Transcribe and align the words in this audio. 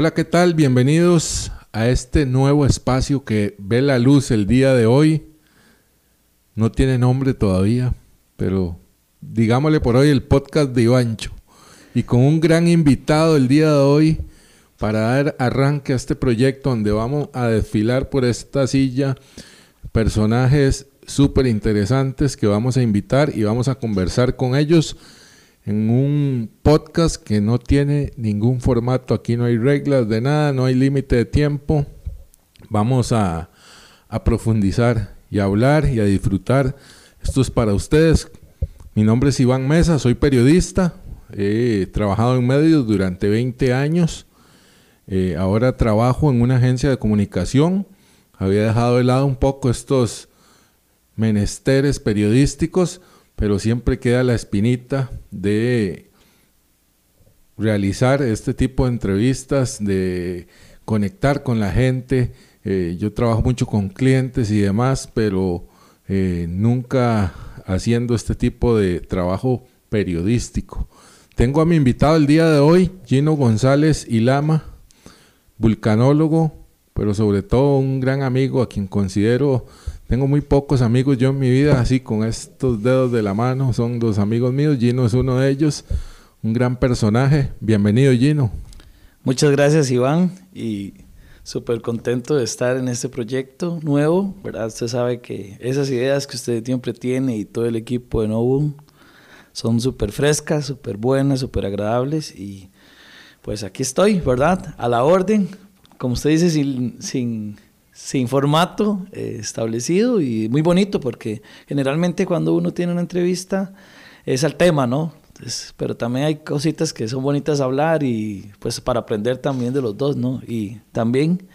Hola, 0.00 0.14
¿qué 0.14 0.24
tal? 0.24 0.54
Bienvenidos 0.54 1.50
a 1.72 1.88
este 1.88 2.24
nuevo 2.24 2.64
espacio 2.64 3.24
que 3.24 3.56
ve 3.58 3.82
la 3.82 3.98
luz 3.98 4.30
el 4.30 4.46
día 4.46 4.72
de 4.72 4.86
hoy. 4.86 5.26
No 6.54 6.70
tiene 6.70 6.98
nombre 6.98 7.34
todavía, 7.34 7.96
pero 8.36 8.78
digámosle 9.20 9.80
por 9.80 9.96
hoy 9.96 10.10
el 10.10 10.22
podcast 10.22 10.70
de 10.70 10.82
Ivancho. 10.82 11.32
Y 11.96 12.04
con 12.04 12.20
un 12.20 12.38
gran 12.38 12.68
invitado 12.68 13.36
el 13.36 13.48
día 13.48 13.72
de 13.72 13.78
hoy 13.80 14.20
para 14.78 15.00
dar 15.00 15.36
arranque 15.40 15.94
a 15.94 15.96
este 15.96 16.14
proyecto 16.14 16.70
donde 16.70 16.92
vamos 16.92 17.30
a 17.32 17.48
desfilar 17.48 18.08
por 18.08 18.24
esta 18.24 18.68
silla 18.68 19.16
personajes 19.90 20.86
súper 21.08 21.48
interesantes 21.48 22.36
que 22.36 22.46
vamos 22.46 22.76
a 22.76 22.82
invitar 22.82 23.32
y 23.34 23.42
vamos 23.42 23.66
a 23.66 23.74
conversar 23.74 24.36
con 24.36 24.54
ellos 24.54 24.96
en 25.68 25.90
un 25.90 26.50
podcast 26.62 27.22
que 27.22 27.42
no 27.42 27.58
tiene 27.58 28.14
ningún 28.16 28.62
formato, 28.62 29.12
aquí 29.12 29.36
no 29.36 29.44
hay 29.44 29.58
reglas 29.58 30.08
de 30.08 30.22
nada, 30.22 30.50
no 30.54 30.64
hay 30.64 30.74
límite 30.74 31.16
de 31.16 31.24
tiempo. 31.26 31.84
Vamos 32.70 33.12
a, 33.12 33.50
profundizar 34.24 35.14
y 35.30 35.40
a 35.40 35.44
hablar 35.44 35.84
y 35.84 36.00
a 36.00 36.04
disfrutar. 36.04 36.74
Esto 37.22 37.42
es 37.42 37.50
para 37.50 37.74
ustedes. 37.74 38.30
Mi 38.94 39.02
nombre 39.02 39.28
es 39.28 39.38
Iván 39.40 39.68
Mesa, 39.68 39.98
soy 39.98 40.14
periodista, 40.14 40.94
he 41.36 41.86
trabajado 41.92 42.38
en 42.38 42.46
medios 42.46 42.86
durante 42.86 43.28
20 43.28 43.74
años. 43.74 44.24
Eh, 45.06 45.36
ahora 45.38 45.76
trabajo 45.76 46.30
en 46.30 46.40
una 46.40 46.56
agencia 46.56 46.88
de 46.88 46.96
comunicación. 46.96 47.86
Había 48.32 48.62
dejado 48.62 48.96
de 48.96 49.04
lado 49.04 49.26
un 49.26 49.36
poco 49.36 49.68
estos 49.68 50.30
menesteres 51.14 52.00
periodísticos 52.00 53.02
pero 53.38 53.60
siempre 53.60 54.00
queda 54.00 54.24
la 54.24 54.34
espinita 54.34 55.12
de 55.30 56.10
realizar 57.56 58.20
este 58.20 58.52
tipo 58.52 58.84
de 58.84 58.90
entrevistas, 58.90 59.78
de 59.80 60.48
conectar 60.84 61.44
con 61.44 61.60
la 61.60 61.70
gente. 61.70 62.32
Eh, 62.64 62.96
yo 62.98 63.12
trabajo 63.12 63.42
mucho 63.42 63.64
con 63.64 63.90
clientes 63.90 64.50
y 64.50 64.58
demás, 64.58 65.08
pero 65.14 65.68
eh, 66.08 66.46
nunca 66.48 67.32
haciendo 67.64 68.16
este 68.16 68.34
tipo 68.34 68.76
de 68.76 68.98
trabajo 68.98 69.62
periodístico. 69.88 70.88
Tengo 71.36 71.60
a 71.60 71.64
mi 71.64 71.76
invitado 71.76 72.16
el 72.16 72.26
día 72.26 72.50
de 72.50 72.58
hoy, 72.58 72.90
Gino 73.06 73.34
González 73.34 74.04
Ilama, 74.08 74.64
vulcanólogo, 75.58 76.66
pero 76.92 77.14
sobre 77.14 77.44
todo 77.44 77.78
un 77.78 78.00
gran 78.00 78.22
amigo 78.22 78.62
a 78.62 78.68
quien 78.68 78.88
considero 78.88 79.66
tengo 80.08 80.26
muy 80.26 80.40
pocos 80.40 80.80
amigos 80.80 81.18
yo 81.18 81.28
en 81.28 81.38
mi 81.38 81.50
vida, 81.50 81.78
así 81.80 82.00
con 82.00 82.24
estos 82.24 82.82
dedos 82.82 83.12
de 83.12 83.22
la 83.22 83.34
mano, 83.34 83.74
son 83.74 83.98
dos 83.98 84.18
amigos 84.18 84.54
míos, 84.54 84.78
Gino 84.80 85.04
es 85.04 85.12
uno 85.12 85.36
de 85.36 85.50
ellos, 85.50 85.84
un 86.42 86.54
gran 86.54 86.76
personaje. 86.76 87.52
Bienvenido 87.60 88.10
Gino. 88.14 88.50
Muchas 89.22 89.50
gracias 89.50 89.90
Iván 89.90 90.32
y 90.54 90.94
súper 91.42 91.82
contento 91.82 92.36
de 92.36 92.44
estar 92.44 92.78
en 92.78 92.88
este 92.88 93.10
proyecto 93.10 93.80
nuevo, 93.82 94.34
¿verdad? 94.42 94.68
Usted 94.68 94.88
sabe 94.88 95.20
que 95.20 95.58
esas 95.60 95.90
ideas 95.90 96.26
que 96.26 96.36
usted 96.36 96.64
siempre 96.64 96.94
tiene 96.94 97.36
y 97.36 97.44
todo 97.44 97.66
el 97.66 97.76
equipo 97.76 98.22
de 98.22 98.28
Novum 98.28 98.72
son 99.52 99.78
súper 99.78 100.12
frescas, 100.12 100.64
súper 100.64 100.96
buenas, 100.96 101.40
súper 101.40 101.66
agradables 101.66 102.34
y 102.34 102.70
pues 103.42 103.62
aquí 103.62 103.82
estoy, 103.82 104.20
¿verdad? 104.20 104.74
A 104.78 104.88
la 104.88 105.04
orden, 105.04 105.50
como 105.98 106.14
usted 106.14 106.30
dice, 106.30 106.48
sin, 106.48 106.96
sin 107.02 107.58
sin 107.98 108.28
formato 108.28 109.04
eh, 109.10 109.38
establecido 109.40 110.20
y 110.20 110.48
muy 110.48 110.62
bonito 110.62 111.00
porque 111.00 111.42
generalmente 111.66 112.26
cuando 112.26 112.54
uno 112.54 112.72
tiene 112.72 112.92
una 112.92 113.00
entrevista 113.00 113.74
es 114.24 114.44
al 114.44 114.54
tema, 114.54 114.86
¿no? 114.86 115.12
pero 115.76 115.96
también 115.96 116.26
hay 116.26 116.36
cositas 116.36 116.92
que 116.92 117.06
son 117.06 117.22
bonitas 117.22 117.60
hablar 117.60 118.02
y 118.02 118.50
pues 118.60 118.80
para 118.80 119.00
aprender 119.00 119.38
también 119.38 119.72
de 119.72 119.80
los 119.80 119.96
dos, 119.96 120.16
¿no? 120.16 120.40
Y 120.46 120.80
también 120.90 121.46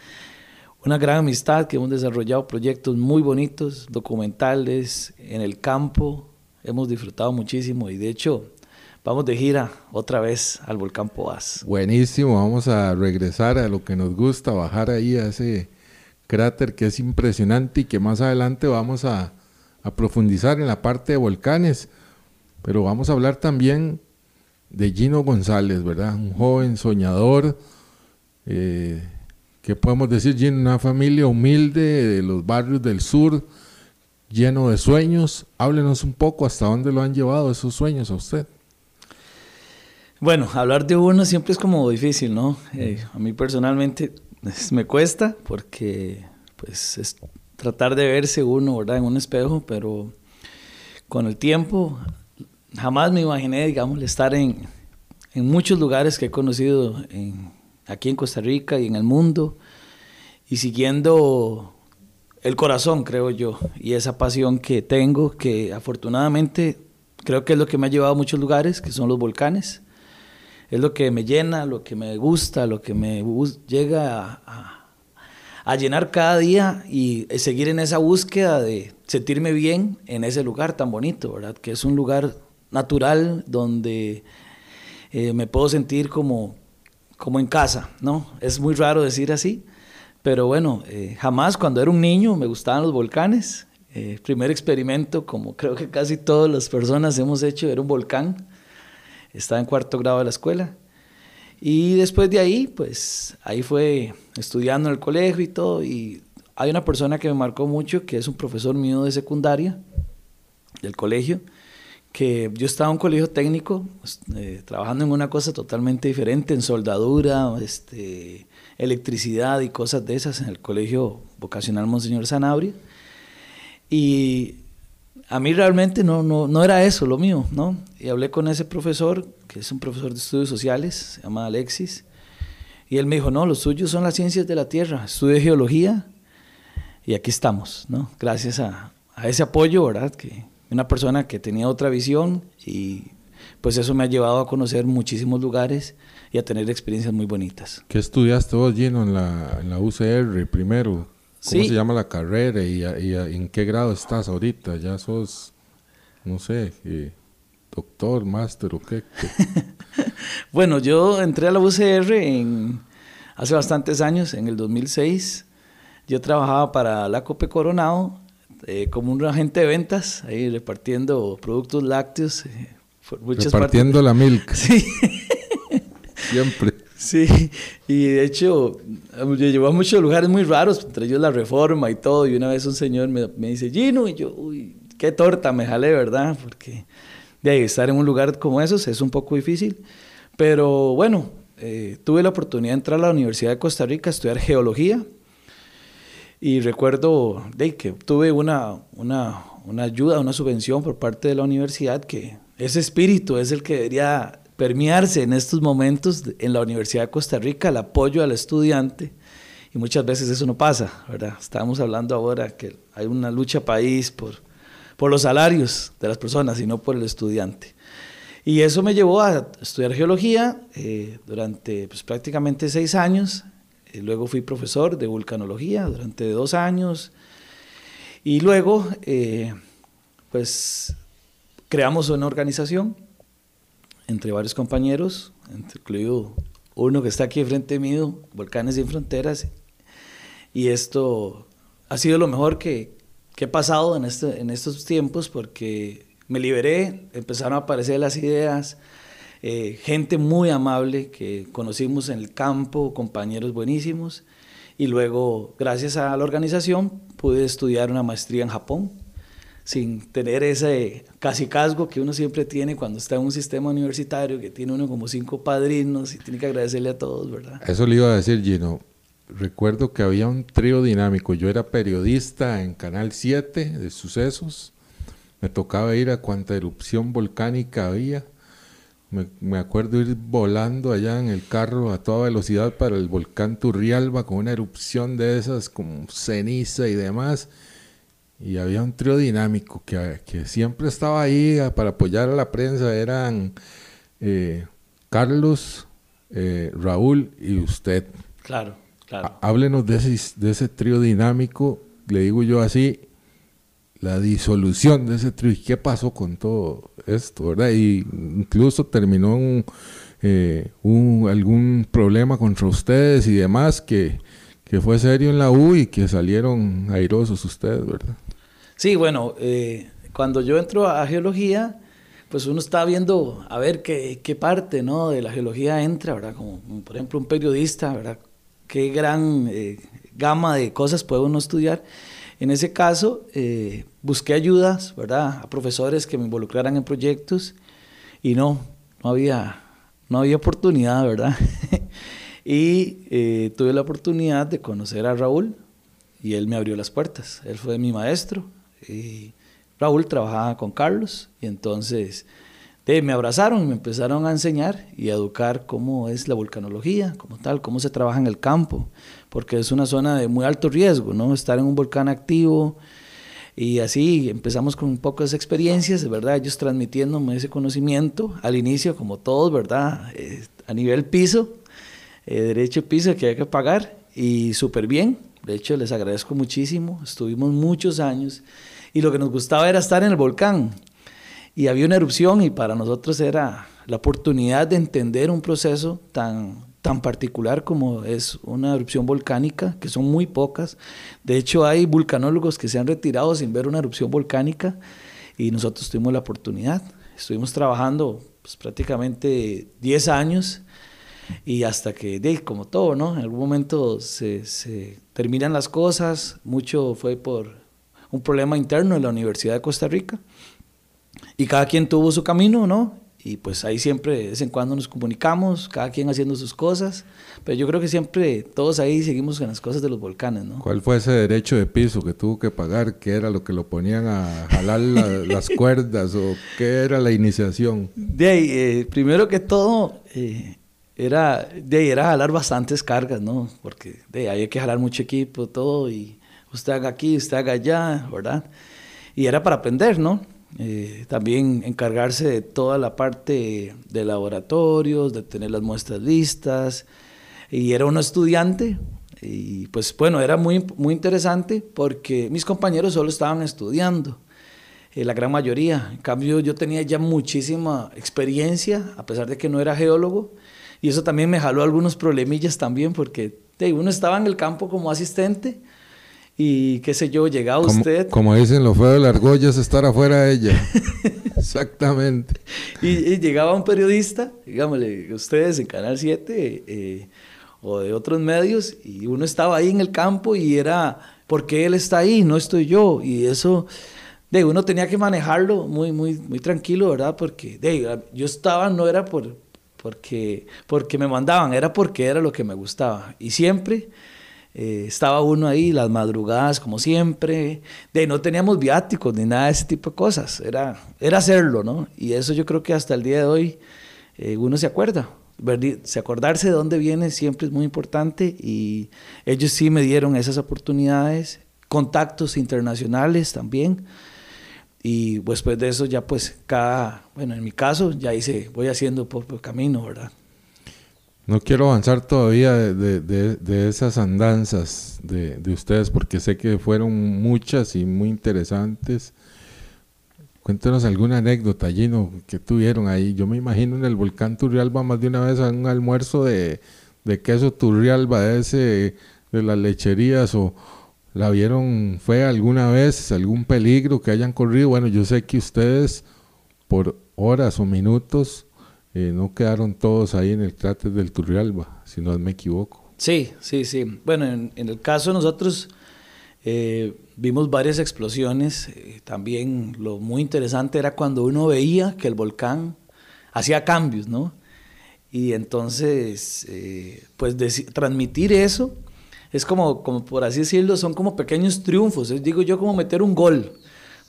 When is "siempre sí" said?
176.15-177.27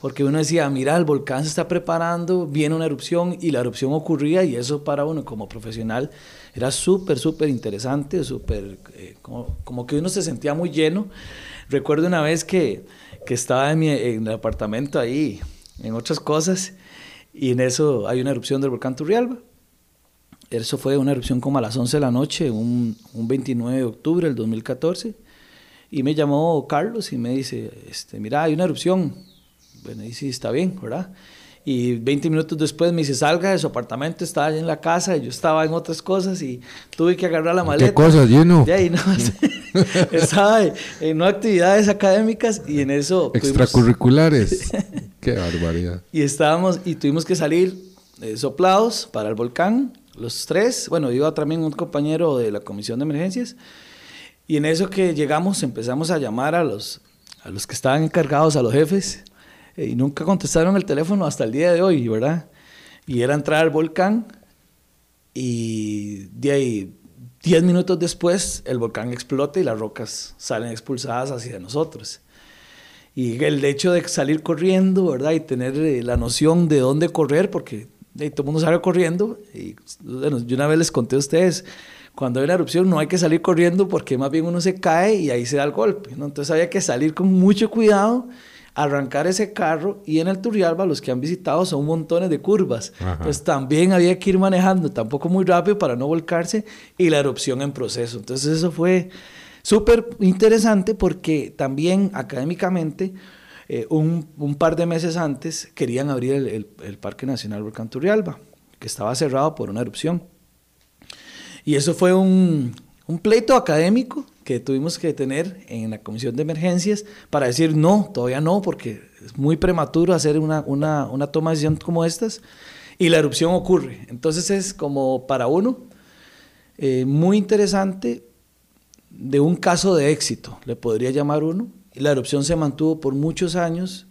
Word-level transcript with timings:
Porque 0.01 0.23
uno 0.23 0.37
decía, 0.37 0.69
mira, 0.69 0.95
el 0.97 1.05
volcán 1.05 1.43
se 1.43 1.49
está 1.49 1.67
preparando, 1.67 2.45
viene 2.45 2.75
una 2.75 2.85
erupción 2.85 3.37
y 3.39 3.51
la 3.51 3.61
erupción 3.61 3.93
ocurría 3.93 4.43
y 4.43 4.55
eso 4.55 4.83
para 4.83 5.05
uno 5.05 5.23
como 5.23 5.47
profesional 5.47 6.11
era 6.53 6.71
súper, 6.71 7.17
súper 7.17 7.49
interesante, 7.49 8.23
súper, 8.23 8.77
eh, 8.93 9.15
como, 9.21 9.57
como 9.63 9.87
que 9.87 9.97
uno 9.97 10.09
se 10.09 10.21
sentía 10.21 10.53
muy 10.53 10.69
lleno. 10.69 11.07
Recuerdo 11.69 12.07
una 12.07 12.21
vez 12.21 12.43
que, 12.43 12.85
que 13.25 13.33
estaba 13.33 13.71
en, 13.71 13.79
mi, 13.79 13.89
en 13.89 14.27
el 14.27 14.33
apartamento 14.33 14.99
ahí, 14.99 15.39
en 15.81 15.93
otras 15.93 16.19
cosas, 16.19 16.73
y 17.33 17.51
en 17.51 17.59
eso 17.59 18.07
hay 18.07 18.21
una 18.21 18.31
erupción 18.31 18.61
del 18.61 18.69
volcán 18.69 18.95
Turrialba. 18.95 19.37
Eso 20.49 20.77
fue 20.77 20.97
una 20.97 21.11
erupción 21.11 21.41
como 21.41 21.57
a 21.57 21.61
las 21.61 21.75
11 21.75 21.97
de 21.97 22.01
la 22.01 22.11
noche, 22.11 22.51
un, 22.51 22.95
un 23.13 23.27
29 23.27 23.77
de 23.77 23.83
octubre 23.83 24.27
del 24.27 24.35
2014. 24.35 25.15
Y 25.91 26.03
me 26.03 26.15
llamó 26.15 26.65
Carlos 26.67 27.11
y 27.11 27.17
me 27.17 27.31
dice, 27.31 27.71
este, 27.89 28.19
mira, 28.19 28.43
hay 28.43 28.53
una 28.53 28.63
erupción. 28.65 29.15
Bueno, 29.85 30.03
y 30.03 30.13
sí, 30.13 30.29
está 30.29 30.51
bien, 30.51 30.77
¿verdad? 30.81 31.09
Y 31.67 31.95
20 31.95 32.29
minutos 32.29 32.57
después 32.59 32.91
me 32.93 33.01
dice, 33.01 33.15
salga 33.15 33.51
de 33.51 33.57
su 33.57 33.65
apartamento, 33.67 34.23
estaba 34.23 34.47
allá 34.47 34.59
en 34.59 34.67
la 34.67 34.79
casa, 34.79 35.17
y 35.17 35.21
yo 35.23 35.29
estaba 35.29 35.65
en 35.65 35.73
otras 35.73 36.01
cosas 36.01 36.39
y 36.43 36.61
tuve 36.95 37.15
que 37.15 37.25
agarrar 37.25 37.55
la 37.55 37.63
maleta. 37.63 37.87
¿Qué 37.89 37.93
cosas, 37.93 38.27
Gino? 38.27 38.63
De 38.65 38.73
ahí, 38.73 38.89
no, 38.91 38.99
estaba 40.11 40.63
en, 41.01 41.17
no 41.17 41.25
actividades 41.25 41.87
académicas 41.87 42.61
y 42.67 42.81
en 42.81 42.91
eso... 42.91 43.31
tuvimos- 43.31 43.47
Extracurriculares. 43.47 44.71
Qué 45.19 45.31
barbaridad. 45.33 46.01
y 46.11 46.21
estábamos 46.21 46.79
y 46.85 46.95
tuvimos 46.95 47.25
que 47.25 47.35
salir 47.35 47.75
eh, 48.21 48.37
soplados 48.37 49.09
para 49.11 49.29
el 49.29 49.33
volcán, 49.35 49.97
los 50.15 50.45
tres. 50.45 50.87
Bueno, 50.87 51.11
iba 51.11 51.33
también 51.33 51.63
un 51.63 51.71
compañero 51.71 52.37
de 52.37 52.51
la 52.51 52.59
comisión 52.59 52.99
de 52.99 53.03
emergencias. 53.05 53.55
Y 54.47 54.57
en 54.57 54.65
eso 54.65 54.89
que 54.91 55.15
llegamos 55.15 55.63
empezamos 55.63 56.11
a 56.11 56.19
llamar 56.19 56.53
a 56.53 56.63
los, 56.63 57.01
a 57.43 57.49
los 57.49 57.65
que 57.65 57.73
estaban 57.73 58.03
encargados, 58.03 58.55
a 58.55 58.61
los 58.61 58.71
jefes, 58.71 59.23
y 59.77 59.95
nunca 59.95 60.23
contestaron 60.23 60.75
el 60.75 60.85
teléfono 60.85 61.25
hasta 61.25 61.43
el 61.43 61.51
día 61.51 61.73
de 61.73 61.81
hoy, 61.81 62.07
¿verdad? 62.07 62.49
Y 63.05 63.21
era 63.21 63.33
entrar 63.33 63.61
al 63.61 63.69
volcán 63.69 64.25
y 65.33 66.27
de 66.31 66.51
ahí, 66.51 66.93
10 67.43 67.63
minutos 67.63 67.99
después, 67.99 68.63
el 68.65 68.79
volcán 68.79 69.11
explota 69.11 69.59
y 69.59 69.63
las 69.63 69.77
rocas 69.77 70.33
salen 70.37 70.71
expulsadas 70.71 71.31
hacia 71.31 71.59
nosotros. 71.59 72.21
Y 73.13 73.43
el 73.43 73.63
hecho 73.63 73.91
de 73.91 74.07
salir 74.07 74.41
corriendo, 74.43 75.07
¿verdad? 75.07 75.31
Y 75.31 75.41
tener 75.41 75.75
eh, 75.77 76.03
la 76.03 76.17
noción 76.17 76.67
de 76.67 76.79
dónde 76.79 77.09
correr, 77.09 77.51
porque 77.51 77.87
todo 78.17 78.41
el 78.41 78.45
mundo 78.45 78.59
sale 78.59 78.81
corriendo. 78.81 79.39
Y 79.53 79.75
yo 80.03 80.55
una 80.55 80.67
vez 80.67 80.77
les 80.77 80.91
conté 80.91 81.15
a 81.15 81.19
ustedes, 81.19 81.65
cuando 82.15 82.39
hay 82.39 82.45
una 82.45 82.53
erupción 82.53 82.89
no 82.89 82.97
hay 82.97 83.07
que 83.07 83.17
salir 83.17 83.41
corriendo 83.41 83.89
porque 83.89 84.17
más 84.17 84.31
bien 84.31 84.45
uno 84.45 84.61
se 84.61 84.75
cae 84.75 85.15
y 85.15 85.29
ahí 85.31 85.45
se 85.45 85.57
da 85.57 85.65
el 85.65 85.71
golpe. 85.71 86.15
¿no? 86.15 86.25
Entonces 86.25 86.49
había 86.49 86.69
que 86.69 86.81
salir 86.81 87.13
con 87.13 87.31
mucho 87.31 87.69
cuidado, 87.69 88.29
arrancar 88.75 89.25
ese 89.25 89.53
carro. 89.53 90.01
Y 90.05 90.19
en 90.19 90.27
el 90.27 90.39
Turrialba, 90.39 90.85
los 90.85 91.01
que 91.01 91.09
han 91.11 91.19
visitado, 91.21 91.65
son 91.65 91.85
montones 91.85 92.29
de 92.29 92.39
curvas. 92.39 92.93
Ajá. 92.99 93.19
Pues 93.23 93.43
también 93.43 93.93
había 93.93 94.19
que 94.19 94.29
ir 94.29 94.37
manejando, 94.37 94.91
tampoco 94.91 95.29
muy 95.29 95.45
rápido 95.45 95.77
para 95.79 95.95
no 95.95 96.05
volcarse 96.07 96.65
y 96.97 97.09
la 97.09 97.19
erupción 97.19 97.61
en 97.61 97.71
proceso. 97.71 98.17
Entonces 98.19 98.57
eso 98.57 98.71
fue 98.71 99.09
súper 99.63 100.07
interesante 100.19 100.93
porque 100.93 101.53
también 101.57 102.11
académicamente 102.13 103.13
eh, 103.67 103.87
un, 103.89 104.27
un 104.37 104.53
par 104.55 104.75
de 104.75 104.85
meses 104.85 105.17
antes 105.17 105.71
querían 105.73 106.09
abrir 106.11 106.33
el, 106.33 106.47
el- 106.47 106.67
el 106.83 106.97
Parque 106.99 107.25
Nacional 107.25 107.63
Volcán 107.63 107.89
Turrialba, 107.89 108.39
que 108.77 108.85
estaba 108.87 109.15
cerrado 109.15 109.55
por 109.55 109.69
una 109.71 109.81
erupción. 109.81 110.21
Y 111.63 111.75
eso 111.75 111.95
fue 111.95 112.13
un, 112.13 112.75
un 113.07 113.17
pleito 113.19 113.55
académico 113.55 114.23
que 114.45 114.61
tuvimos 114.61 114.97
que 114.97 115.13
tener 115.13 115.65
en 115.67 115.89
la 115.89 115.97
comisión 115.97 116.35
de 116.35 116.43
emergencias 116.43 117.03
para 117.29 117.47
decir 117.47 117.75
no, 117.75 118.11
todavía 118.13 118.39
no, 118.39 118.61
porque 118.61 119.01
es 119.25 119.37
muy 119.37 119.57
prematuro 119.57 120.13
hacer 120.13 120.39
una, 120.39 120.63
una, 120.65 121.07
una 121.07 121.27
toma 121.27 121.49
de 121.49 121.55
decisión 121.55 121.75
como 121.75 122.05
estas 122.05 122.41
y 122.97 123.09
la 123.09 123.17
erupción 123.17 123.53
ocurre. 123.53 124.05
Entonces 124.07 124.49
es 124.51 124.73
como 124.73 125.25
para 125.27 125.47
uno 125.47 125.79
eh, 126.77 127.05
muy 127.05 127.37
interesante 127.37 128.23
de 129.09 129.39
un 129.39 129.55
caso 129.55 129.95
de 129.95 130.11
éxito, 130.11 130.59
le 130.65 130.75
podría 130.75 131.09
llamar 131.09 131.43
uno. 131.43 131.67
Y 131.93 132.01
la 132.01 132.11
erupción 132.11 132.43
se 132.43 132.55
mantuvo 132.55 132.99
por 132.99 133.15
muchos 133.15 133.55
años. 133.55 134.07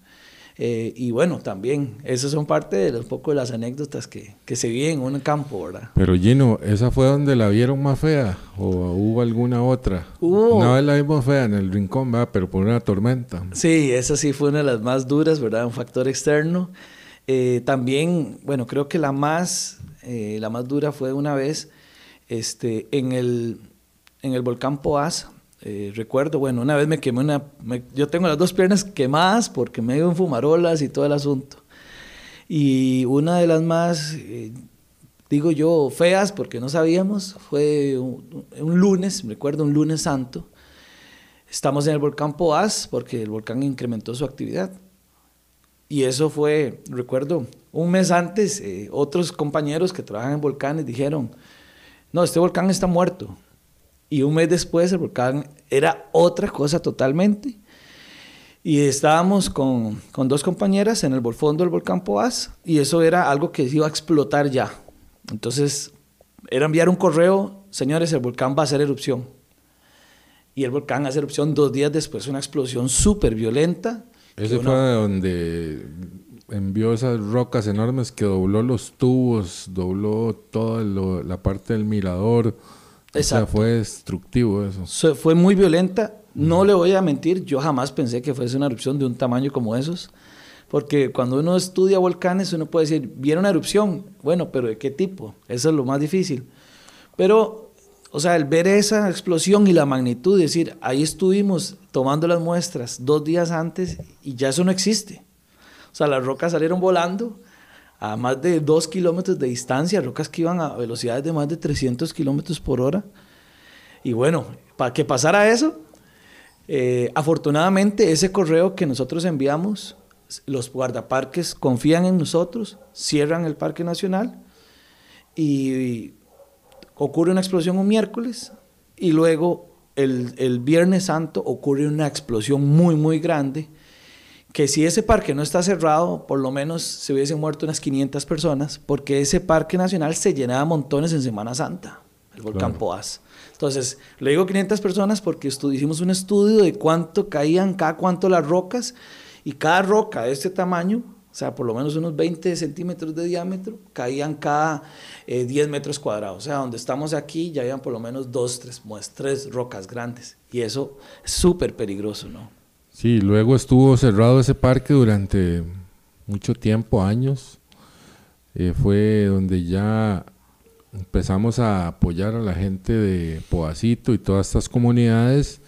Eh, 0.56 0.92
y 0.96 1.10
bueno, 1.10 1.40
también, 1.40 1.96
esas 2.04 2.30
son 2.30 2.46
parte 2.46 2.76
de 2.76 2.92
los 2.92 3.06
poco 3.06 3.32
de 3.32 3.36
las 3.36 3.50
anécdotas 3.50 4.06
que, 4.06 4.36
que 4.44 4.54
se 4.54 4.68
viven 4.68 5.00
en 5.00 5.14
un 5.14 5.18
campo, 5.20 5.64
¿verdad? 5.64 5.90
Pero 5.94 6.14
Gino, 6.16 6.60
¿esa 6.62 6.90
fue 6.92 7.06
donde 7.06 7.34
la 7.34 7.48
vieron 7.48 7.82
más 7.82 7.98
fea? 7.98 8.38
¿O 8.56 8.68
hubo 8.92 9.20
alguna 9.20 9.64
otra? 9.64 10.06
Hubo- 10.20 10.56
Una 10.58 10.74
vez 10.74 10.84
la 10.84 10.94
vimos 10.94 11.24
fea 11.24 11.44
en 11.44 11.54
el 11.54 11.72
rincón, 11.72 12.12
¿verdad? 12.12 12.28
Pero 12.32 12.48
por 12.48 12.62
una 12.64 12.78
tormenta. 12.80 13.44
Sí, 13.52 13.90
esa 13.92 14.16
sí 14.16 14.32
fue 14.32 14.50
una 14.50 14.58
de 14.58 14.64
las 14.64 14.80
más 14.80 15.08
duras, 15.08 15.40
¿verdad? 15.40 15.66
Un 15.66 15.72
factor 15.72 16.06
externo. 16.06 16.70
Eh, 17.26 17.62
también, 17.64 18.38
bueno, 18.44 18.66
creo 18.66 18.86
que 18.86 18.98
la 18.98 19.10
más, 19.10 19.78
eh, 20.02 20.36
la 20.40 20.50
más 20.50 20.68
dura 20.68 20.92
fue 20.92 21.12
una 21.12 21.34
vez 21.34 21.70
este, 22.28 22.86
en, 22.92 23.12
el, 23.12 23.58
en 24.22 24.34
el 24.34 24.42
volcán 24.42 24.80
Poás. 24.82 25.28
Eh, 25.66 25.92
recuerdo, 25.94 26.38
bueno, 26.38 26.60
una 26.60 26.76
vez 26.76 26.86
me 26.86 27.00
quemé 27.00 27.20
una... 27.20 27.42
me- 27.62 27.82
yo 27.94 28.06
tengo 28.08 28.28
las 28.28 28.36
dos 28.36 28.52
piernas 28.52 28.84
quemadas 28.84 29.48
porque 29.48 29.80
me 29.80 29.94
dio 29.94 30.10
en 30.10 30.14
fumarolas 30.14 30.82
y 30.82 30.90
todo 30.90 31.06
el 31.06 31.12
asunto. 31.12 31.56
Y 32.48 33.06
una 33.06 33.38
de 33.38 33.46
las 33.46 33.62
más, 33.62 34.12
eh, 34.14 34.52
digo 35.30 35.50
yo, 35.50 35.88
feas 35.88 36.32
porque 36.32 36.60
no 36.60 36.68
sabíamos, 36.68 37.36
fue 37.48 37.98
un, 37.98 38.44
un 38.60 38.78
lunes, 38.78 39.24
recuerdo 39.26 39.64
un 39.64 39.72
lunes 39.72 40.02
santo. 40.02 40.46
Estamos 41.50 41.86
en 41.86 41.94
el 41.94 41.98
volcán 41.98 42.36
Poás 42.36 42.86
porque 42.86 43.22
el 43.22 43.30
volcán 43.30 43.62
incrementó 43.62 44.14
su 44.14 44.26
actividad. 44.26 44.70
Y 45.88 46.02
eso 46.02 46.28
fue, 46.28 46.82
recuerdo, 46.90 47.46
un 47.72 47.90
mes 47.90 48.10
antes, 48.10 48.60
eh, 48.60 48.88
otros 48.92 49.32
compañeros 49.32 49.94
que 49.94 50.02
trabajan 50.02 50.32
en 50.34 50.40
volcanes 50.42 50.84
dijeron, 50.84 51.30
no, 52.12 52.22
este 52.22 52.38
volcán 52.38 52.68
está 52.68 52.86
muerto. 52.86 53.34
Y 54.08 54.22
un 54.22 54.34
mes 54.34 54.48
después 54.48 54.92
el 54.92 54.98
volcán 54.98 55.48
era 55.70 56.08
otra 56.12 56.48
cosa 56.48 56.80
totalmente. 56.80 57.58
Y 58.62 58.80
estábamos 58.80 59.50
con, 59.50 60.00
con 60.10 60.28
dos 60.28 60.42
compañeras 60.42 61.04
en 61.04 61.12
el 61.12 61.22
fondo 61.34 61.64
del 61.64 61.70
volcán 61.70 62.02
Poás 62.02 62.50
y 62.64 62.78
eso 62.78 63.02
era 63.02 63.30
algo 63.30 63.52
que 63.52 63.64
iba 63.64 63.86
a 63.86 63.88
explotar 63.90 64.50
ya. 64.50 64.72
Entonces, 65.30 65.92
era 66.50 66.66
enviar 66.66 66.88
un 66.88 66.96
correo, 66.96 67.64
señores, 67.70 68.12
el 68.12 68.20
volcán 68.20 68.54
va 68.56 68.62
a 68.62 68.64
hacer 68.64 68.80
erupción. 68.80 69.26
Y 70.54 70.64
el 70.64 70.70
volcán 70.70 71.06
hace 71.06 71.18
erupción 71.18 71.54
dos 71.54 71.72
días 71.72 71.92
después, 71.92 72.28
una 72.28 72.38
explosión 72.38 72.88
súper 72.88 73.34
violenta. 73.34 74.04
Ese 74.36 74.58
fue 74.58 74.72
donde 74.72 75.86
envió 76.48 76.92
esas 76.92 77.20
rocas 77.20 77.66
enormes 77.66 78.12
que 78.12 78.24
dobló 78.24 78.62
los 78.62 78.92
tubos, 78.92 79.68
dobló 79.70 80.34
toda 80.50 80.82
la 81.22 81.42
parte 81.42 81.72
del 81.72 81.84
mirador. 81.84 82.56
O 83.14 83.22
sea, 83.22 83.46
fue 83.46 83.66
destructivo 83.72 84.64
eso. 84.64 85.14
fue 85.14 85.34
muy 85.34 85.54
violenta 85.54 86.20
no 86.34 86.64
le 86.64 86.74
voy 86.74 86.92
a 86.92 87.02
mentir, 87.02 87.44
yo 87.44 87.60
jamás 87.60 87.92
pensé 87.92 88.20
que 88.20 88.34
fuese 88.34 88.56
una 88.56 88.66
erupción 88.66 88.98
de 88.98 89.06
un 89.06 89.14
tamaño 89.14 89.52
como 89.52 89.76
esos, 89.76 90.10
porque 90.68 91.12
cuando 91.12 91.38
uno 91.38 91.56
estudia 91.56 91.98
volcanes 91.98 92.52
uno 92.52 92.66
puede 92.66 92.86
decir, 92.86 93.12
viene 93.16 93.38
una 93.38 93.50
erupción, 93.50 94.06
bueno, 94.22 94.50
pero 94.50 94.68
¿de 94.68 94.76
qué 94.76 94.90
tipo? 94.90 95.34
Eso 95.46 95.68
es 95.68 95.74
lo 95.74 95.84
más 95.84 96.00
difícil. 96.00 96.44
Pero, 97.16 97.70
o 98.10 98.18
sea, 98.18 98.34
el 98.34 98.44
ver 98.44 98.66
esa 98.66 99.08
explosión 99.08 99.68
y 99.68 99.72
la 99.72 99.86
magnitud, 99.86 100.38
decir, 100.38 100.76
ahí 100.80 101.02
estuvimos 101.02 101.76
tomando 101.92 102.26
las 102.26 102.40
muestras 102.40 103.04
dos 103.04 103.22
días 103.22 103.52
antes 103.52 103.98
y 104.22 104.34
ya 104.34 104.48
eso 104.48 104.64
no 104.64 104.72
existe. 104.72 105.22
O 105.92 105.94
sea, 105.94 106.08
las 106.08 106.24
rocas 106.24 106.50
salieron 106.50 106.80
volando 106.80 107.38
a 108.12 108.16
más 108.16 108.40
de 108.42 108.60
dos 108.60 108.86
kilómetros 108.86 109.38
de 109.38 109.46
distancia, 109.46 110.00
rocas 110.00 110.28
que 110.28 110.42
iban 110.42 110.60
a 110.60 110.74
velocidades 110.74 111.24
de 111.24 111.32
más 111.32 111.48
de 111.48 111.56
300 111.56 112.12
kilómetros 112.12 112.60
por 112.60 112.80
hora. 112.80 113.04
Y 114.02 114.12
bueno, 114.12 114.44
para 114.76 114.92
que 114.92 115.04
pasara 115.04 115.48
eso, 115.48 115.80
eh, 116.68 117.10
afortunadamente, 117.14 118.12
ese 118.12 118.30
correo 118.30 118.74
que 118.74 118.86
nosotros 118.86 119.24
enviamos, 119.24 119.96
los 120.46 120.70
guardaparques 120.70 121.54
confían 121.54 122.04
en 122.04 122.18
nosotros, 122.18 122.78
cierran 122.92 123.46
el 123.46 123.56
Parque 123.56 123.84
Nacional 123.84 124.42
y 125.34 126.14
ocurre 126.94 127.30
una 127.30 127.40
explosión 127.40 127.78
un 127.78 127.88
miércoles 127.88 128.52
y 128.96 129.12
luego 129.12 129.70
el, 129.96 130.34
el, 130.38 130.60
Viernes 130.60 131.04
Santo 131.04 131.42
ocurre 131.44 131.86
una 131.86 132.06
explosión 132.06 132.66
muy, 132.66 132.96
muy 132.96 133.18
grande, 133.18 133.68
que 134.54 134.68
si 134.68 134.86
ese 134.86 135.02
parque 135.02 135.34
no 135.34 135.42
está 135.42 135.64
cerrado, 135.64 136.28
por 136.28 136.38
lo 136.38 136.52
menos 136.52 136.84
se 136.84 137.12
hubiesen 137.12 137.40
muerto 137.40 137.66
unas 137.66 137.80
500 137.80 138.24
personas, 138.24 138.78
porque 138.78 139.20
ese 139.20 139.40
Parque 139.40 139.76
Nacional 139.76 140.14
se 140.14 140.32
llenaba 140.32 140.64
montones 140.64 141.12
en 141.12 141.22
Semana 141.22 141.56
Santa, 141.56 142.02
el 142.36 142.42
volcán 142.42 142.74
Poás. 142.74 143.20
Entonces, 143.50 143.98
le 144.20 144.30
digo 144.30 144.46
500 144.46 144.80
personas 144.80 145.20
porque 145.20 145.48
hicimos 145.48 146.00
un 146.00 146.10
estudio 146.10 146.62
de 146.62 146.72
cuánto 146.72 147.28
caían 147.28 147.74
cada 147.74 147.96
cuánto 147.96 148.28
las 148.28 148.46
rocas 148.46 148.94
y 149.42 149.54
cada 149.54 149.82
roca 149.82 150.22
de 150.22 150.30
este 150.30 150.50
tamaño, 150.50 150.98
o 150.98 151.34
sea, 151.34 151.52
por 151.56 151.66
lo 151.66 151.74
menos 151.74 151.96
unos 151.96 152.14
20 152.14 152.54
centímetros 152.54 153.12
de 153.12 153.24
diámetro, 153.24 153.80
caían 153.92 154.34
cada 154.34 154.84
10 155.26 155.50
eh, 155.50 155.68
metros 155.68 155.98
cuadrados. 155.98 156.38
O 156.38 156.40
sea, 156.42 156.58
donde 156.58 156.76
estamos 156.76 157.12
aquí 157.12 157.50
ya 157.50 157.62
habían 157.62 157.80
por 157.80 157.92
lo 157.92 157.98
menos 157.98 158.30
dos, 158.30 158.60
tres, 158.60 158.80
tres 159.14 159.50
rocas 159.50 159.88
grandes. 159.88 160.36
Y 160.52 160.60
eso 160.60 160.96
es 161.24 161.32
súper 161.32 161.74
peligroso, 161.74 162.28
¿no? 162.28 162.53
Sí, 162.94 163.20
luego 163.20 163.56
estuvo 163.56 163.96
cerrado 163.96 164.38
ese 164.38 164.54
parque 164.54 164.94
durante 164.94 165.64
mucho 166.28 166.54
tiempo, 166.54 167.02
años. 167.02 167.58
Eh, 168.54 168.72
fue 168.72 169.24
donde 169.24 169.64
ya 169.64 170.24
empezamos 170.92 171.58
a 171.58 171.88
apoyar 171.88 172.36
a 172.36 172.38
la 172.38 172.54
gente 172.54 172.92
de 172.92 173.42
Poacito 173.50 174.14
y 174.14 174.18
todas 174.18 174.46
estas 174.46 174.68
comunidades 174.68 175.60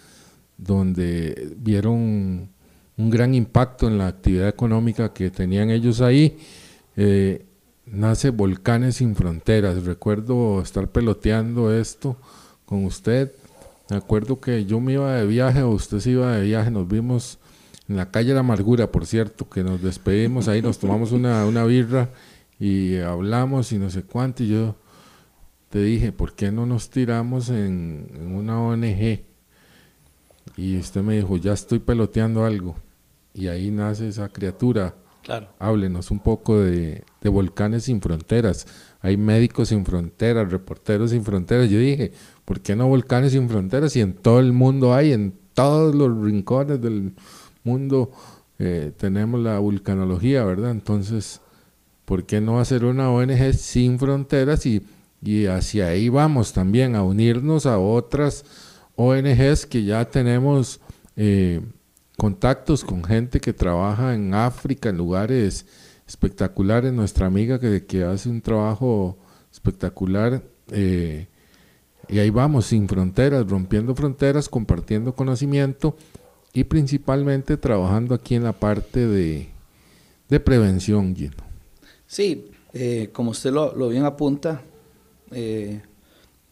donde 0.57 1.53
vieron 1.57 2.49
un 2.95 3.09
gran 3.09 3.35
impacto 3.35 3.89
en 3.89 3.97
la 3.97 4.07
actividad 4.07 4.47
económica 4.47 5.11
que 5.11 5.29
tenían 5.29 5.69
ellos 5.69 5.99
ahí. 5.99 6.37
Eh, 6.95 7.45
nace 7.85 8.29
Volcanes 8.29 8.95
sin 8.95 9.17
Fronteras. 9.17 9.83
Recuerdo 9.83 10.61
estar 10.61 10.87
peloteando 10.93 11.73
esto 11.73 12.15
con 12.63 12.85
usted. 12.85 13.33
Me 13.89 13.97
acuerdo 13.97 14.39
que 14.39 14.65
yo 14.65 14.79
me 14.79 14.93
iba 14.93 15.13
de 15.13 15.25
viaje 15.25 15.61
o 15.61 15.69
usted 15.69 15.99
se 15.99 16.11
iba 16.11 16.35
de 16.35 16.43
viaje. 16.43 16.71
Nos 16.71 16.87
vimos 16.87 17.39
en 17.87 17.97
la 17.97 18.11
calle 18.11 18.33
La 18.33 18.41
Amargura, 18.41 18.91
por 18.91 19.05
cierto, 19.05 19.49
que 19.49 19.63
nos 19.63 19.81
despedimos 19.81 20.47
ahí, 20.47 20.61
nos 20.61 20.77
tomamos 20.77 21.11
una, 21.13 21.45
una 21.45 21.63
birra 21.63 22.09
y 22.59 22.97
hablamos 22.97 23.71
y 23.71 23.77
no 23.77 23.89
sé 23.89 24.03
cuánto. 24.03 24.43
Y 24.43 24.49
yo 24.49 24.75
te 25.69 25.81
dije, 25.81 26.11
¿por 26.11 26.33
qué 26.33 26.51
no 26.51 26.65
nos 26.65 26.89
tiramos 26.89 27.49
en, 27.49 28.07
una 28.33 28.61
ONG? 28.61 29.21
Y 30.55 30.77
usted 30.77 31.01
me 31.01 31.15
dijo, 31.15 31.37
ya 31.37 31.53
estoy 31.53 31.79
peloteando 31.79 32.45
algo. 32.45 32.75
Y 33.33 33.47
ahí 33.47 33.69
nace 33.69 34.07
esa 34.07 34.29
criatura. 34.29 34.95
Claro. 35.23 35.49
Háblenos 35.59 36.09
un 36.09 36.19
poco 36.19 36.59
de, 36.59 37.03
Volcanes 37.23 37.83
sin 37.83 38.01
Fronteras. 38.01 38.65
Hay 39.01 39.17
médicos 39.17 39.69
sin 39.69 39.85
fronteras, 39.85 40.49
reporteros 40.49 41.11
sin 41.11 41.23
fronteras. 41.23 41.69
Yo 41.69 41.77
dije, 41.77 42.13
¿por 42.47 42.61
qué 42.61 42.75
no 42.75 42.87
Volcanes 42.87 43.33
sin 43.33 43.49
Fronteras? 43.49 43.95
Y 43.95 44.01
en 44.01 44.13
todo 44.13 44.39
el 44.39 44.53
mundo 44.53 44.95
hay, 44.95 45.11
en 45.11 45.33
todos 45.53 45.93
los 45.93 46.23
rincones 46.23 46.81
del 46.81 47.13
mundo 47.63 48.11
eh, 48.57 48.91
tenemos 48.97 49.39
la 49.41 49.59
vulcanología, 49.59 50.43
¿verdad? 50.45 50.71
Entonces, 50.71 51.41
¿por 52.05 52.25
qué 52.25 52.41
no 52.41 52.59
hacer 52.59 52.85
una 52.85 53.11
ONG 53.11 53.53
sin 53.53 53.99
fronteras 53.99 54.65
y 54.65 54.81
y 55.21 55.47
hacia 55.47 55.87
ahí 55.87 56.09
vamos 56.09 56.53
también 56.53 56.95
a 56.95 57.03
unirnos 57.03 57.65
a 57.65 57.79
otras 57.79 58.45
ONGs 58.95 59.65
que 59.65 59.83
ya 59.83 60.05
tenemos 60.09 60.79
eh, 61.15 61.61
contactos 62.17 62.83
con 62.83 63.03
gente 63.03 63.39
que 63.39 63.53
trabaja 63.53 64.13
en 64.13 64.33
África, 64.33 64.89
en 64.89 64.97
lugares 64.97 65.65
espectaculares. 66.07 66.93
Nuestra 66.93 67.27
amiga 67.27 67.59
que, 67.59 67.85
que 67.85 68.03
hace 68.03 68.29
un 68.29 68.41
trabajo 68.41 69.17
espectacular. 69.51 70.43
Eh, 70.71 71.27
y 72.09 72.19
ahí 72.19 72.29
vamos, 72.29 72.67
sin 72.67 72.87
fronteras, 72.87 73.47
rompiendo 73.49 73.93
fronteras, 73.95 74.47
compartiendo 74.49 75.13
conocimiento 75.13 75.95
y 76.53 76.63
principalmente 76.63 77.57
trabajando 77.57 78.15
aquí 78.15 78.35
en 78.35 78.43
la 78.43 78.53
parte 78.53 79.05
de, 79.05 79.49
de 80.29 80.39
prevención. 80.39 81.15
Sí, 82.05 82.49
eh, 82.73 83.09
como 83.11 83.31
usted 83.31 83.51
lo, 83.51 83.89
bien 83.89 84.05
apunta, 84.05 84.61
eh, 85.31 85.81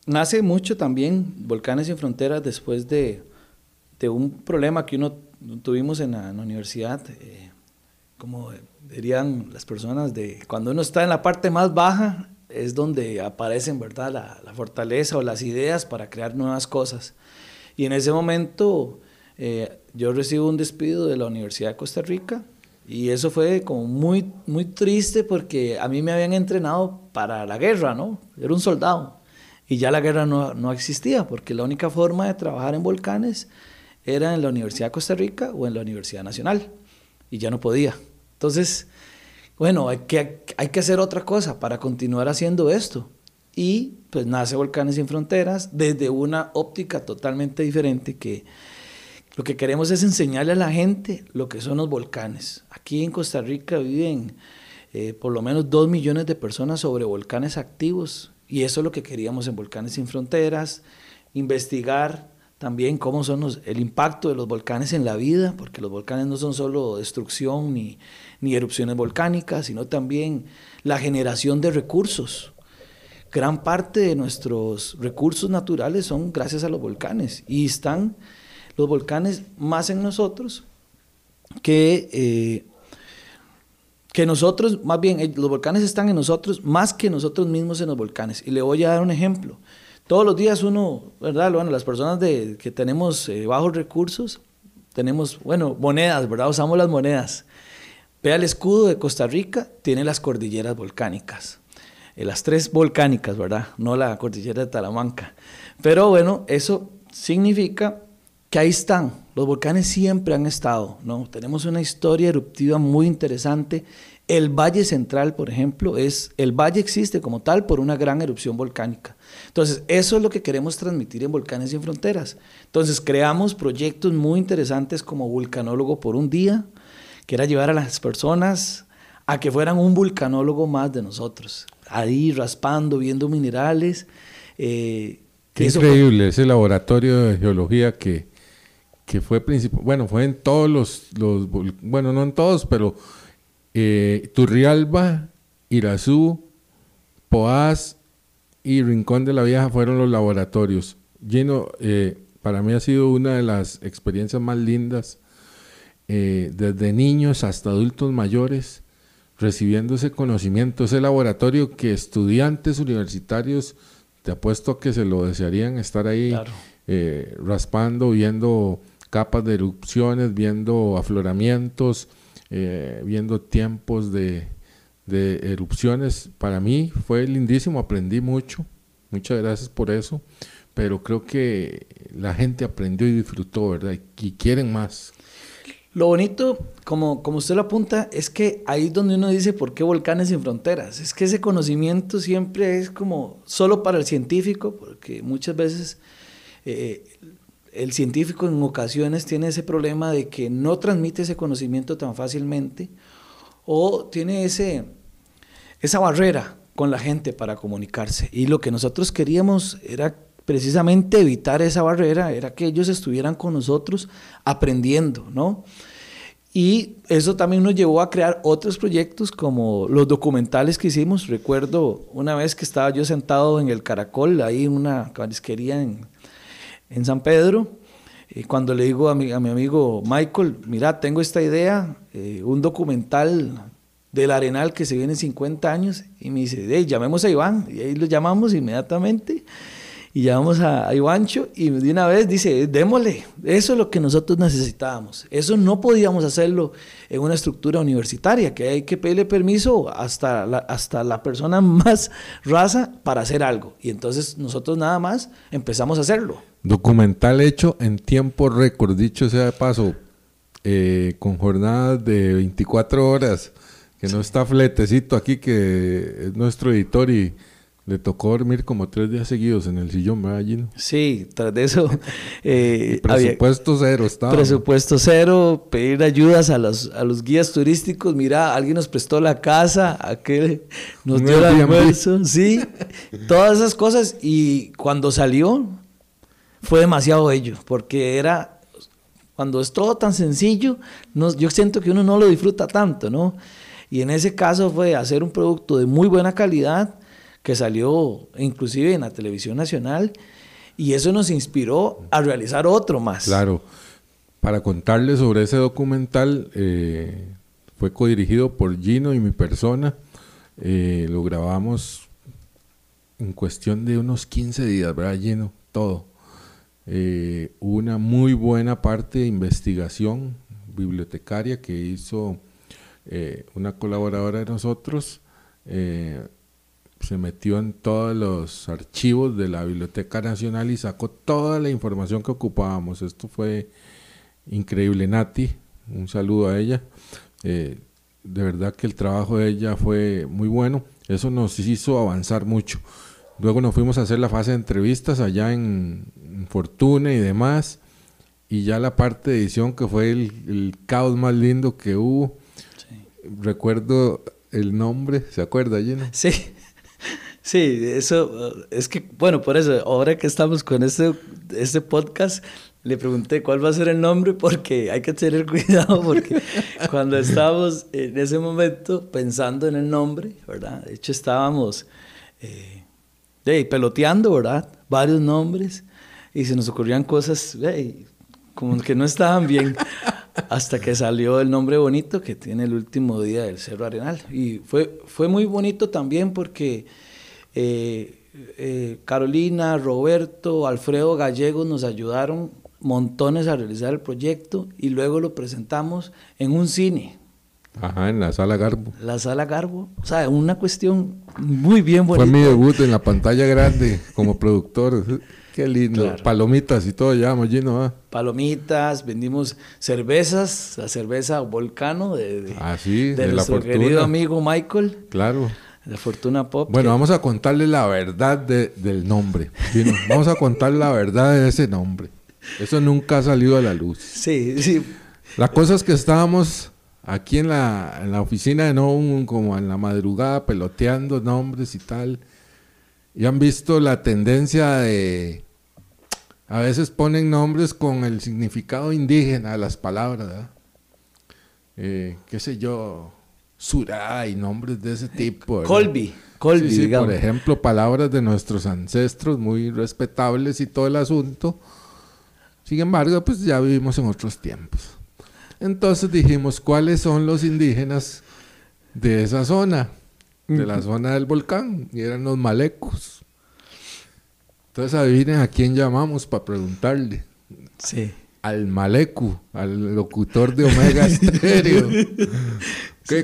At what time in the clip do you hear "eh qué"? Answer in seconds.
134.58-135.66, 441.78-442.40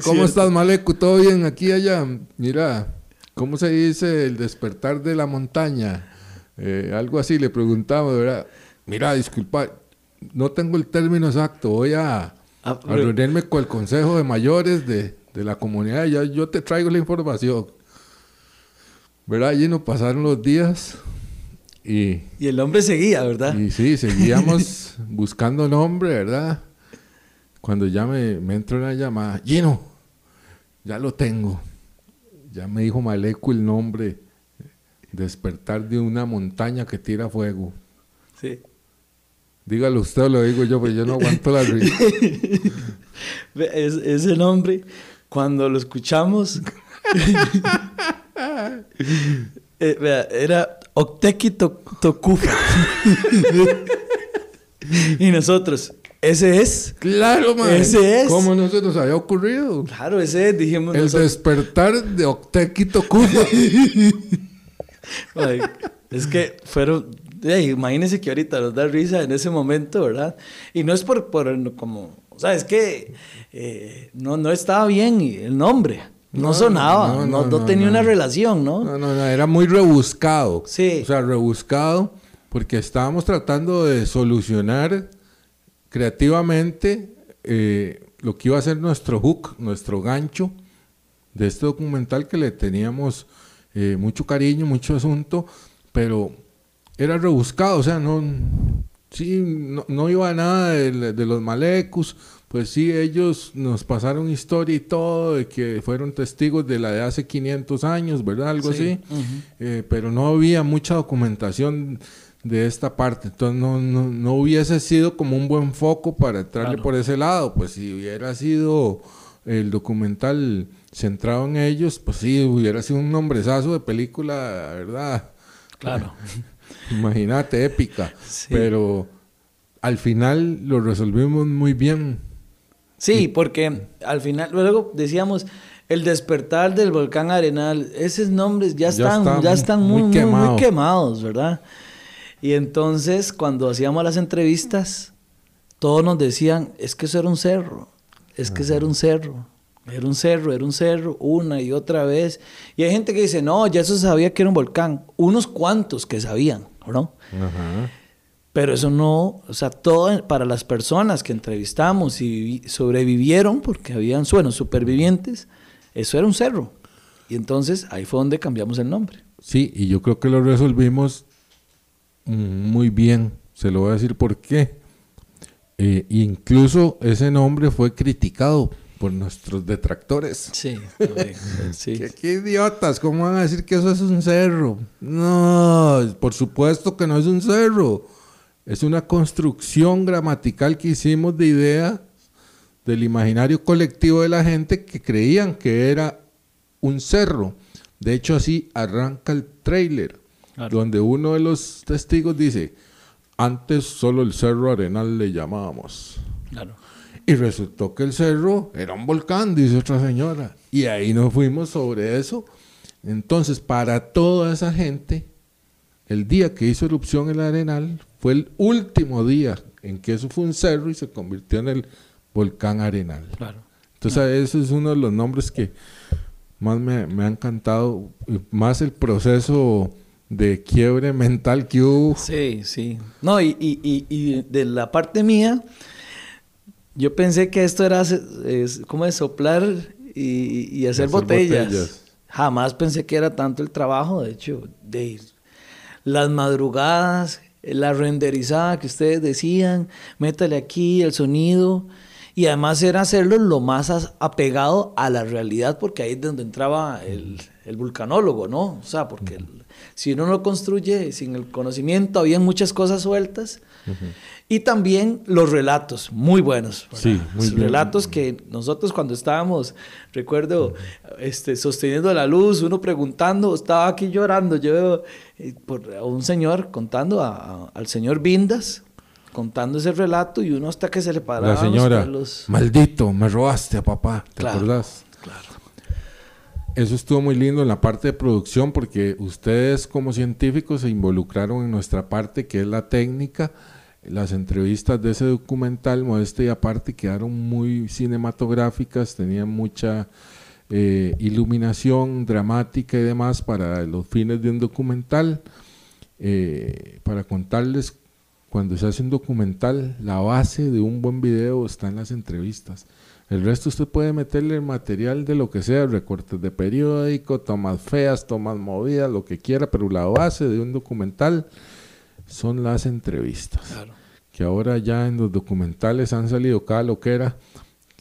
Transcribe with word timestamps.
¿Cómo 0.03 0.25
estás, 0.25 0.49
Malecu? 0.49 0.95
¿Todo 0.95 1.17
bien 1.17 1.45
aquí 1.45 1.71
allá? 1.71 2.07
Mira, 2.37 2.95
¿cómo 3.35 3.55
se 3.57 3.69
dice 3.69 4.25
el 4.25 4.37
despertar 4.37 5.03
de 5.03 5.13
la 5.13 5.27
montaña? 5.27 6.11
Eh, 6.57 6.91
algo 6.95 7.19
así 7.19 7.37
le 7.37 7.51
preguntaba, 7.51 8.11
¿verdad? 8.13 8.47
Mira, 8.87 9.13
disculpa, 9.13 9.69
no 10.33 10.51
tengo 10.51 10.77
el 10.77 10.87
término 10.87 11.27
exacto, 11.27 11.69
voy 11.69 11.93
a, 11.93 12.35
ah, 12.63 12.79
reunirme 12.85 13.43
con 13.43 13.59
el 13.59 13.67
consejo 13.67 14.17
de 14.17 14.23
mayores 14.23 14.85
de, 14.87 15.15
la 15.33 15.55
comunidad, 15.55 16.05
ya 16.05 16.23
yo 16.23 16.49
te 16.49 16.61
traigo 16.61 16.89
la 16.89 16.97
información. 16.97 17.67
¿Verdad? 19.25 19.49
Allí 19.49 19.67
nos 19.67 19.81
pasaron 19.81 20.23
los 20.23 20.41
días 20.41 20.97
y... 21.85 22.23
Y 22.37 22.47
el 22.47 22.59
hombre 22.59 22.81
seguía, 22.81 23.23
¿verdad? 23.23 23.57
Y 23.57 23.71
sí, 23.71 23.95
seguíamos 23.95 24.95
buscando 25.09 25.69
nombre, 25.69 26.09
¿verdad? 26.09 26.63
Cuando 27.61 27.87
ya 27.87 28.05
me, 28.05 28.39
me 28.39 28.55
entró 28.55 28.77
una 28.77 28.93
llamada, 28.93 29.41
Gino, 29.45 29.81
ya 30.83 30.99
lo 30.99 31.13
tengo. 31.13 31.61
Ya 32.51 32.67
me 32.67 32.81
dijo 32.81 33.01
Maleco 33.01 33.53
el 33.53 33.63
nombre, 33.63 34.19
despertar 35.13 35.87
de 35.87 35.99
una 35.99 36.25
montaña 36.25 36.85
que 36.85 36.97
tira 36.97 37.29
fuego. 37.29 37.71
Sí. 38.39 38.59
Dígalo 39.65 40.01
usted 40.01 40.23
o 40.23 40.29
lo 40.29 40.43
digo 40.43 40.63
yo, 40.63 40.79
pues 40.79 40.95
yo 40.95 41.05
no 41.05 41.13
aguanto 41.13 41.51
la 41.51 41.63
risa. 41.63 41.95
ese 43.55 44.35
nombre, 44.35 44.83
cuando 45.29 45.69
lo 45.69 45.77
escuchamos, 45.77 46.61
eh, 49.79 50.27
era 50.31 50.79
Octeki 50.93 51.51
Tokufa. 51.51 52.51
y 55.19 55.31
nosotros, 55.31 55.93
ese 56.21 56.61
es. 56.61 56.95
Claro, 56.99 57.55
man. 57.55 57.71
Ese 57.71 58.21
es. 58.21 58.27
¿Cómo 58.29 58.55
no 58.55 58.67
se 58.67 58.81
nos 58.81 58.97
había 58.97 59.15
ocurrido? 59.15 59.83
Claro, 59.83 60.19
ese 60.19 60.49
es, 60.49 60.57
dijimos. 60.57 60.95
El 60.95 61.09
despertar 61.09 62.03
de 62.03 62.25
Octeki 62.25 62.85
Tokufa. 62.85 63.41
es 66.09 66.27
que 66.27 66.57
fueron 66.65 67.15
imagínense 67.43 68.21
que 68.21 68.29
ahorita 68.29 68.59
nos 68.59 68.73
da 68.73 68.87
risa 68.87 69.21
en 69.23 69.31
ese 69.31 69.49
momento, 69.49 70.03
¿verdad? 70.03 70.35
Y 70.73 70.83
no 70.83 70.93
es 70.93 71.03
por, 71.03 71.29
por 71.29 71.75
como, 71.75 72.17
o 72.29 72.39
sea, 72.39 72.53
es 72.53 72.63
que 72.63 73.13
eh, 73.51 74.09
no, 74.13 74.37
no 74.37 74.51
estaba 74.51 74.85
bien 74.87 75.21
el 75.21 75.57
nombre. 75.57 76.01
No, 76.33 76.53
sonaba, 76.53 77.25
no, 77.25 77.45
no, 77.45 77.65
tenía 77.65 77.89
una 77.89 78.01
relación, 78.01 78.63
¿no? 78.63 78.85
No, 78.85 78.97
no, 78.97 79.13
no, 79.13 79.25
era 79.25 79.47
muy 79.47 79.67
rebuscado. 79.67 80.63
Sí. 80.65 81.01
O 81.03 81.05
sea, 81.05 81.21
rebuscado 81.21 82.13
porque 82.47 82.77
estábamos 82.77 83.25
tratando 83.25 83.85
de 83.85 84.05
solucionar 84.05 85.09
creativamente 85.89 87.15
eh, 87.43 88.03
lo 88.19 88.37
que 88.37 88.47
iba 88.47 88.57
a 88.57 88.61
ser 88.61 88.77
nuestro 88.77 89.19
hook, 89.19 89.55
nuestro 89.57 90.01
gancho 90.01 90.51
de 91.33 91.47
este 91.47 91.65
documental 91.65 92.27
que 92.27 92.37
le 92.37 92.51
teníamos 92.51 93.25
eh, 93.73 93.95
mucho 93.97 94.25
cariño, 94.25 94.65
mucho 94.65 94.95
asunto, 94.95 95.45
pero 95.91 96.31
era 96.97 97.17
rebuscado, 97.17 97.79
o 97.79 97.83
sea, 97.83 97.99
no, 97.99 98.23
sí, 99.09 99.43
no, 99.87 100.09
iba 100.09 100.33
nada 100.33 100.71
de, 100.71 101.25
los 101.25 101.41
malecus, 101.41 102.15
pues 102.47 102.69
sí, 102.69 102.91
ellos 102.91 103.51
nos 103.53 103.83
pasaron 103.83 104.29
historia 104.29 104.75
y 104.75 104.79
todo, 104.79 105.35
de 105.35 105.47
que 105.47 105.81
fueron 105.83 106.13
testigos 106.13 106.67
de 106.67 106.79
la 106.79 106.91
de 106.91 107.01
hace 107.01 107.27
500 107.27 107.83
años, 107.83 108.25
¿verdad? 108.25 108.49
Algo 108.49 108.69
así, 108.71 108.99
eh, 109.59 109.83
pero 109.87 110.11
no 110.11 110.27
había 110.27 110.63
mucha 110.63 110.95
documentación 110.95 111.99
de 112.43 112.65
esta 112.65 112.95
parte, 112.95 113.27
entonces 113.27 113.59
no, 113.59 113.79
no, 113.79 114.33
hubiese 114.33 114.79
sido 114.79 115.15
como 115.15 115.37
un 115.37 115.47
buen 115.47 115.73
foco 115.73 116.15
para 116.15 116.39
entrarle 116.39 116.81
por 116.81 116.95
ese 116.95 117.15
lado, 117.15 117.53
pues 117.53 117.71
si 117.71 117.93
hubiera 117.93 118.33
sido 118.33 119.01
el 119.45 119.71
documental 119.71 120.67
centrado 120.91 121.45
en 121.45 121.57
ellos, 121.57 121.99
pues 121.99 122.17
sí, 122.17 122.43
hubiera 122.43 122.81
sido 122.81 122.99
un 122.99 123.11
nombrezazo 123.11 123.73
de 123.73 123.79
película, 123.79 124.73
¿verdad? 124.75 125.29
Claro. 125.79 126.13
Imagínate, 126.91 127.65
épica. 127.65 128.13
Pero 128.49 129.07
al 129.81 129.97
final 129.97 130.59
lo 130.63 130.79
resolvimos 130.79 131.47
muy 131.47 131.73
bien. 131.73 132.19
Sí, 132.97 133.27
porque 133.27 133.87
al 134.05 134.21
final, 134.21 134.49
luego 134.51 134.91
decíamos, 134.93 135.47
el 135.89 136.03
despertar 136.03 136.75
del 136.75 136.91
volcán 136.91 137.31
Arenal, 137.31 137.91
esos 137.95 138.29
nombres 138.29 138.75
ya 138.75 138.89
están, 138.89 139.41
ya 139.41 139.53
están 139.53 139.81
muy, 139.81 140.03
muy, 140.03 140.55
quemados, 140.55 141.23
¿verdad? 141.23 141.61
Y 142.41 142.53
entonces, 142.53 143.33
cuando 143.33 143.69
hacíamos 143.69 144.03
las 144.03 144.17
entrevistas, 144.17 145.13
todos 145.79 146.03
nos 146.03 146.17
decían, 146.17 146.73
es 146.77 146.95
que 146.95 147.07
eso 147.07 147.19
era 147.19 147.27
un 147.27 147.37
cerro, 147.37 147.89
es 148.35 148.51
que 148.51 148.61
eso 148.61 148.75
era 148.75 148.85
un 148.85 148.95
cerro. 148.95 149.47
Era 149.91 150.05
un 150.05 150.13
cerro, 150.13 150.53
era 150.53 150.63
un 150.63 150.71
cerro, 150.71 151.17
una 151.19 151.59
y 151.59 151.71
otra 151.71 152.05
vez. 152.05 152.39
Y 152.75 152.83
hay 152.83 152.91
gente 152.91 153.13
que 153.13 153.21
dice, 153.23 153.41
no, 153.41 153.65
ya 153.65 153.81
eso 153.81 153.97
sabía 153.97 154.31
que 154.31 154.43
era 154.43 154.49
un 154.49 154.53
volcán. 154.53 155.05
Unos 155.17 155.47
cuantos 155.47 156.05
que 156.05 156.21
sabían. 156.21 156.67
¿No? 156.87 157.13
Pero 158.53 158.73
eso 158.73 158.89
no, 158.89 159.41
o 159.47 159.53
sea, 159.53 159.69
todo 159.69 160.27
para 160.27 160.45
las 160.45 160.63
personas 160.63 161.23
que 161.23 161.31
entrevistamos 161.31 162.21
y 162.21 162.61
sobrevivieron, 162.67 163.61
porque 163.61 163.93
habían, 163.93 164.23
bueno, 164.31 164.51
supervivientes, 164.51 165.47
eso 165.93 166.17
era 166.17 166.27
un 166.27 166.33
cerro. 166.33 166.73
Y 167.29 167.35
entonces 167.35 167.87
ahí 167.91 168.03
fue 168.03 168.19
donde 168.19 168.39
cambiamos 168.39 168.77
el 168.79 168.89
nombre. 168.89 169.23
Sí, 169.39 169.71
y 169.73 169.87
yo 169.87 170.01
creo 170.01 170.19
que 170.19 170.29
lo 170.29 170.41
resolvimos 170.43 171.25
muy 172.25 172.89
bien. 172.89 173.31
Se 173.53 173.71
lo 173.71 173.81
voy 173.81 173.91
a 173.91 173.93
decir 173.93 174.15
por 174.15 174.37
qué. 174.37 174.79
Eh, 175.77 176.05
incluso 176.09 176.97
ese 177.01 177.31
nombre 177.31 177.71
fue 177.71 177.95
criticado 177.95 178.69
por 179.01 179.11
nuestros 179.11 179.65
detractores. 179.65 180.51
Sí, 180.53 180.77
sí. 181.71 181.99
¿Qué, 182.21 182.33
idiotas, 182.33 182.99
¿cómo 182.99 183.23
van 183.23 183.37
a 183.37 183.41
decir 183.41 183.65
que 183.65 183.73
eso 183.73 183.89
es 183.89 183.99
un 183.99 184.21
cerro? 184.21 184.77
No, 184.99 186.15
por 186.19 186.35
supuesto 186.35 186.95
que 186.95 187.07
no 187.07 187.17
es 187.17 187.25
un 187.25 187.41
cerro. 187.41 188.05
Es 188.63 188.83
una 188.83 189.07
construcción 189.07 190.05
gramatical 190.05 190.77
que 190.77 190.89
hicimos 190.89 191.35
de 191.35 191.47
idea 191.47 192.01
del 192.85 193.01
imaginario 193.01 193.63
colectivo 193.63 194.21
de 194.21 194.29
la 194.29 194.43
gente 194.43 194.85
que 194.85 195.01
creían 195.01 195.55
que 195.55 195.89
era 195.89 196.19
un 196.79 197.01
cerro. 197.01 197.55
De 197.99 198.13
hecho, 198.13 198.35
así 198.35 198.69
arranca 198.75 199.31
el 199.31 199.47
trailer, 199.63 200.19
donde 200.69 200.99
uno 200.99 201.33
de 201.33 201.39
los 201.39 201.81
testigos 201.85 202.37
dice, 202.37 202.75
antes 203.35 203.83
solo 203.83 204.21
el 204.21 204.33
cerro 204.33 204.71
arenal 204.71 205.17
le 205.17 205.31
llamábamos. 205.31 206.17
Claro. 206.51 206.75
Y 207.25 207.35
resultó 207.35 207.93
que 207.93 208.03
el 208.03 208.13
cerro 208.13 208.71
era 208.75 208.93
un 208.93 209.05
volcán, 209.05 209.55
dice 209.55 209.77
otra 209.77 209.99
señora. 209.99 210.55
Y 210.71 210.85
ahí 210.85 211.13
nos 211.13 211.33
fuimos 211.33 211.69
sobre 211.69 212.17
eso. 212.17 212.45
Entonces, 213.03 213.59
para 213.59 214.11
toda 214.11 214.53
esa 214.53 214.73
gente, 214.73 215.27
el 216.07 216.27
día 216.27 216.53
que 216.53 216.65
hizo 216.65 216.85
erupción 216.85 217.29
el 217.29 217.39
Arenal 217.39 217.99
fue 218.19 218.33
el 218.33 218.51
último 218.57 219.25
día 219.25 219.57
en 219.81 219.99
que 219.99 220.13
eso 220.13 220.29
fue 220.29 220.43
un 220.43 220.53
cerro 220.53 220.89
y 220.89 220.93
se 220.93 221.09
convirtió 221.09 221.59
en 221.59 221.67
el 221.67 221.87
volcán 222.33 222.81
Arenal. 222.81 223.27
Claro. 223.37 223.61
Entonces, 223.93 224.49
ese 224.49 224.61
es 224.61 224.71
uno 224.71 224.91
de 224.91 224.95
los 224.95 225.11
nombres 225.11 225.51
que 225.51 225.71
más 226.59 226.79
me, 226.79 227.07
me 227.07 227.23
ha 227.23 227.27
encantado, 227.27 228.11
más 228.51 228.81
el 228.81 228.91
proceso 228.91 229.91
de 230.29 230.63
quiebre 230.63 231.11
mental 231.11 231.67
que 231.67 231.81
hubo. 231.81 232.15
Sí, 232.15 232.61
sí. 232.63 232.97
No, 233.21 233.41
y, 233.41 233.57
y, 233.59 233.79
y, 233.83 234.05
y 234.09 234.41
de 234.43 234.65
la 234.65 234.91
parte 234.91 235.23
mía, 235.23 235.63
yo 236.95 237.15
pensé 237.15 237.49
que 237.49 237.63
esto 237.63 237.85
era 237.85 238.01
es, 238.01 238.81
como 238.87 239.05
de 239.05 239.11
soplar 239.11 239.63
y, 240.13 240.69
y 240.77 240.87
hacer, 240.87 241.05
Hacer 241.05 241.09
botellas. 241.21 241.65
botellas. 241.65 242.01
Jamás 242.29 242.73
pensé 242.73 243.05
que 243.05 243.15
era 243.15 243.35
tanto 243.35 243.61
el 243.63 243.71
trabajo, 243.71 244.21
de 244.23 244.31
hecho, 244.31 244.63
de 244.83 245.19
las 246.03 246.29
madrugadas, 246.29 247.41
la 247.61 247.93
renderizada 247.93 248.79
que 248.79 248.87
ustedes 248.87 249.21
decían, 249.21 249.89
métale 250.17 250.55
aquí 250.55 251.01
el 251.01 251.13
sonido. 251.13 251.87
Y 252.33 252.45
además 252.45 252.81
era 252.81 253.01
hacerlo 253.01 253.37
lo 253.37 253.59
más 253.59 253.89
apegado 254.19 254.93
a 254.95 255.09
la 255.09 255.25
realidad, 255.25 255.77
porque 255.77 256.03
ahí 256.03 256.13
es 256.13 256.21
donde 256.21 256.43
entraba 256.43 257.03
el, 257.05 257.41
el 257.65 257.75
vulcanólogo, 257.75 258.47
¿no? 258.47 258.79
O 258.79 258.83
sea, 258.83 259.09
porque 259.09 259.35
el- 259.35 259.65
si 259.95 260.13
uno 260.13 260.25
lo 260.27 260.41
construye 260.41 261.11
sin 261.11 261.35
el 261.35 261.47
conocimiento, 261.51 262.19
había 262.19 262.39
muchas 262.39 262.71
cosas 262.71 263.01
sueltas. 263.01 263.59
Y 264.51 264.59
también 264.59 265.21
los 265.27 265.49
relatos, 265.49 266.11
muy 266.11 266.41
buenos. 266.41 266.85
¿verdad? 266.91 267.01
Sí, 267.01 267.21
muy 267.35 267.45
Los 267.45 267.55
bien. 267.55 267.67
relatos 267.67 268.05
que 268.05 268.35
nosotros 268.49 268.91
cuando 268.91 269.13
estábamos, 269.13 269.75
recuerdo, 270.11 270.73
este, 271.19 271.55
sosteniendo 271.55 272.13
la 272.13 272.27
luz, 272.27 272.61
uno 272.61 272.81
preguntando, 272.81 273.55
estaba 273.55 273.87
aquí 273.87 274.09
llorando, 274.11 274.57
yo 274.57 275.03
eh, 275.37 275.53
por 275.65 275.87
un 275.87 276.21
señor 276.21 276.69
contando, 276.69 277.21
a- 277.21 277.29
a- 277.37 277.71
al 277.73 277.87
señor 277.87 278.19
Vindas, 278.19 278.83
contando 279.31 279.77
ese 279.77 279.93
relato 279.93 280.43
y 280.43 280.51
uno 280.51 280.67
hasta 280.67 280.89
que 280.89 281.01
se 281.01 281.13
le 281.13 281.21
paraban 281.21 281.55
La 281.55 281.61
señora, 281.61 281.95
los 281.99 282.05
pelos. 282.05 282.43
maldito, 282.49 283.13
me 283.13 283.29
robaste 283.29 283.77
a 283.77 283.81
papá, 283.83 284.25
¿te 284.33 284.41
Claro. 284.41 284.57
acordás? 284.57 285.05
Claro. 285.21 285.47
Eso 286.75 286.95
estuvo 286.95 287.21
muy 287.21 287.35
lindo 287.35 287.61
en 287.61 287.69
la 287.69 287.79
parte 287.79 288.09
de 288.09 288.13
producción 288.13 288.73
porque 288.73 289.15
ustedes 289.19 289.87
como 289.87 290.11
científicos 290.11 290.81
se 290.81 290.89
involucraron 290.89 291.63
en 291.63 291.71
nuestra 291.71 292.09
parte 292.09 292.47
que 292.47 292.59
es 292.61 292.67
la 292.67 292.89
técnica. 292.89 293.51
Las 294.03 294.31
entrevistas 294.31 294.99
de 295.01 295.11
ese 295.11 295.25
documental, 295.25 296.03
modesta 296.03 296.43
y 296.43 296.47
aparte, 296.47 296.93
quedaron 296.93 297.31
muy 297.31 297.87
cinematográficas, 297.87 299.15
tenían 299.15 299.49
mucha 299.49 300.07
eh, 300.71 301.15
iluminación 301.19 302.25
dramática 302.25 302.97
y 302.97 303.03
demás 303.03 303.43
para 303.43 303.85
los 303.85 304.07
fines 304.07 304.41
de 304.41 304.49
un 304.49 304.59
documental. 304.59 305.41
Eh, 306.17 306.99
para 307.03 307.23
contarles, 307.23 307.95
cuando 308.49 308.75
se 308.75 308.87
hace 308.87 309.03
un 309.03 309.11
documental, 309.11 309.95
la 310.01 310.19
base 310.19 310.71
de 310.71 310.79
un 310.79 311.01
buen 311.01 311.21
video 311.21 311.65
está 311.65 311.87
en 311.87 311.97
las 311.97 312.09
entrevistas. 312.09 312.87
El 313.29 313.43
resto 313.43 313.69
usted 313.69 313.87
puede 313.87 314.13
meterle 314.13 314.59
material 314.61 315.25
de 315.25 315.35
lo 315.35 315.49
que 315.49 315.61
sea, 315.61 315.85
recortes 315.85 316.41
de 316.41 316.51
periódico, 316.51 317.39
tomas 317.39 317.79
feas, 317.79 318.27
tomas 318.27 318.57
movidas, 318.57 319.09
lo 319.09 319.23
que 319.25 319.37
quiera, 319.37 319.69
pero 319.69 319.89
la 319.89 320.05
base 320.05 320.49
de 320.49 320.59
un 320.59 320.73
documental 320.73 321.47
son 322.31 322.63
las 322.63 322.85
entrevistas. 322.85 323.61
Claro. 323.67 323.93
Que 324.31 324.43
ahora 324.43 324.77
ya 324.77 325.07
en 325.07 325.17
los 325.17 325.31
documentales 325.31 326.13
han 326.13 326.29
salido 326.29 326.65
cada 326.65 326.83
loquera 326.83 327.37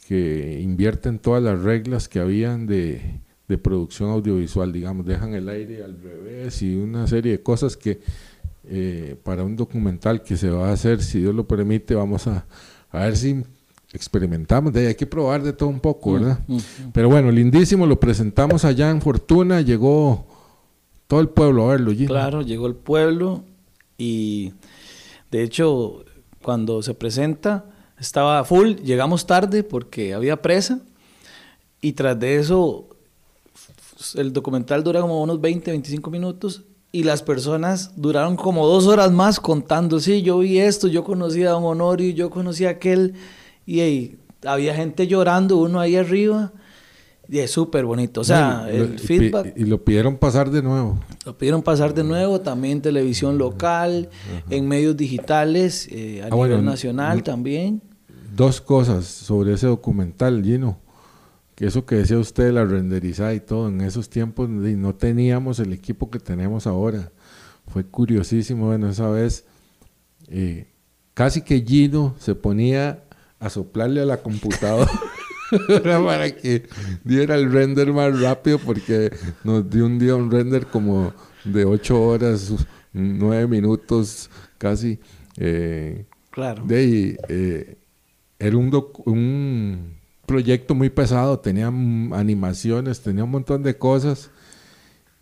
que 0.07 0.59
invierten 0.61 1.19
todas 1.19 1.43
las 1.43 1.61
reglas 1.61 2.07
que 2.07 2.19
habían 2.19 2.67
de, 2.67 3.19
de 3.47 3.57
producción 3.57 4.09
audiovisual, 4.09 4.71
digamos, 4.71 5.05
dejan 5.05 5.33
el 5.33 5.49
aire 5.49 5.83
al 5.83 6.01
revés 6.01 6.61
y 6.61 6.75
una 6.75 7.05
serie 7.07 7.33
de 7.33 7.43
cosas 7.43 7.77
que 7.77 7.99
eh, 8.63 9.15
para 9.23 9.43
un 9.43 9.55
documental 9.55 10.23
que 10.23 10.37
se 10.37 10.49
va 10.49 10.69
a 10.69 10.73
hacer, 10.73 11.01
si 11.01 11.19
Dios 11.19 11.35
lo 11.35 11.47
permite, 11.47 11.95
vamos 11.95 12.27
a, 12.27 12.45
a 12.91 12.99
ver 12.99 13.17
si 13.17 13.43
experimentamos, 13.93 14.71
de 14.71 14.81
ahí 14.81 14.85
hay 14.87 14.95
que 14.95 15.05
probar 15.05 15.43
de 15.43 15.53
todo 15.53 15.69
un 15.69 15.79
poco, 15.79 16.13
¿verdad? 16.13 16.39
Mm, 16.47 16.55
mm. 16.55 16.61
Pero 16.93 17.09
bueno, 17.09 17.31
lindísimo, 17.31 17.85
lo 17.85 17.99
presentamos 17.99 18.63
allá 18.63 18.89
en 18.89 19.01
Fortuna, 19.01 19.61
llegó 19.61 20.25
todo 21.07 21.19
el 21.19 21.27
pueblo 21.27 21.65
a 21.65 21.71
verlo. 21.71 21.91
Gino. 21.91 22.07
Claro, 22.07 22.41
llegó 22.41 22.67
el 22.67 22.75
pueblo 22.75 23.43
y 23.97 24.53
de 25.31 25.43
hecho 25.43 26.05
cuando 26.41 26.81
se 26.81 26.93
presenta 26.93 27.65
estaba 27.99 28.43
full, 28.43 28.75
llegamos 28.83 29.27
tarde 29.27 29.63
porque 29.63 30.13
había 30.13 30.41
presa. 30.41 30.79
Y 31.81 31.93
tras 31.93 32.19
de 32.19 32.37
eso 32.37 32.89
el 34.15 34.33
documental 34.33 34.83
dura 34.83 35.01
como 35.01 35.21
unos 35.21 35.39
20, 35.39 35.71
25 35.71 36.09
minutos 36.09 36.63
y 36.91 37.03
las 37.03 37.21
personas 37.21 37.93
duraron 37.95 38.35
como 38.35 38.67
dos 38.67 38.87
horas 38.87 39.11
más 39.11 39.39
contando, 39.39 39.99
sí, 39.99 40.23
yo 40.23 40.39
vi 40.39 40.59
esto, 40.59 40.87
yo 40.87 41.03
conocí 41.03 41.43
a 41.43 41.51
don 41.51 41.63
Honorio, 41.63 42.11
yo 42.11 42.29
conocí 42.29 42.65
a 42.65 42.71
aquel 42.71 43.13
y 43.65 43.79
ey, 43.79 44.17
había 44.45 44.75
gente 44.75 45.07
llorando, 45.07 45.57
uno 45.57 45.79
ahí 45.79 45.95
arriba 45.95 46.51
y 47.31 47.39
es 47.39 47.49
súper 47.49 47.85
bonito, 47.85 48.21
o 48.21 48.23
sea, 48.25 48.67
Y 48.71 48.75
el 48.75 48.95
y 48.95 48.97
feedback... 48.97 49.53
Y, 49.55 49.63
lo 49.63 49.83
pidieron 49.83 50.17
pasar 50.17 50.51
de 50.51 50.61
nuevo. 50.61 50.99
Lo 51.25 51.37
pidieron 51.37 51.63
pasar 51.63 51.93
de 51.93 52.03
nuevo, 52.03 52.41
también 52.41 52.81
televisión 52.81 53.37
local, 53.37 54.09
en 54.49 54.67
medios 54.67 54.97
digitales, 54.97 55.87
eh, 55.89 56.21
a 56.21 56.25
Ah, 56.25 56.29
nivel 56.29 56.37
bueno, 56.51 56.61
nacional 56.61 57.17
no- 57.19 57.23
también. 57.23 57.81
Dos 58.35 58.59
cosas 58.61 59.05
sobre 59.05 59.53
ese 59.53 59.67
documental, 59.67 60.43
Gino. 60.43 60.77
Que 61.55 61.67
eso 61.67 61.85
que 61.85 61.95
decía 61.95 62.17
usted, 62.17 62.51
la 62.51 62.65
renderizada 62.65 63.33
y 63.33 63.39
todo, 63.39 63.69
en 63.69 63.81
esos 63.81 64.09
tiempos 64.09 64.49
no 64.49 64.95
teníamos 64.95 65.59
el 65.59 65.71
equipo 65.73 66.09
que 66.09 66.19
tenemos 66.19 66.67
ahora. 66.67 67.11
Fue 67.67 67.85
curiosísimo, 67.85 68.65
bueno, 68.67 68.89
esa 68.89 69.07
vez 69.09 69.45
eh, 70.27 70.67
casi 71.13 71.41
que 71.43 71.61
Gino 71.61 72.15
se 72.19 72.35
ponía 72.35 73.03
a 73.39 73.49
soplarle 73.49 74.01
a 74.01 74.05
la 74.05 74.17
computadora 74.21 74.91
para 76.05 76.31
que 76.35 76.63
diera 77.03 77.35
el 77.35 77.51
render 77.51 77.91
más 77.93 78.19
rápido 78.19 78.59
porque 78.59 79.11
nos 79.43 79.69
dio 79.69 79.85
un 79.85 79.99
día 79.99 80.15
un 80.15 80.31
render 80.31 80.67
como 80.67 81.13
de 81.43 81.65
ocho 81.65 82.01
horas, 82.01 82.51
nueve 82.93 83.47
minutos 83.47 84.29
casi. 84.57 84.99
eh, 85.37 86.05
Claro. 86.29 86.63
de 86.65 86.77
ahí, 86.77 87.17
eh, 87.27 87.77
era 88.39 88.55
un, 88.55 88.71
un 89.05 89.97
proyecto 90.25 90.73
muy 90.73 90.89
pesado, 90.89 91.39
tenía 91.39 91.67
animaciones, 91.67 93.01
tenía 93.01 93.25
un 93.25 93.31
montón 93.31 93.63
de 93.63 93.77
cosas 93.77 94.31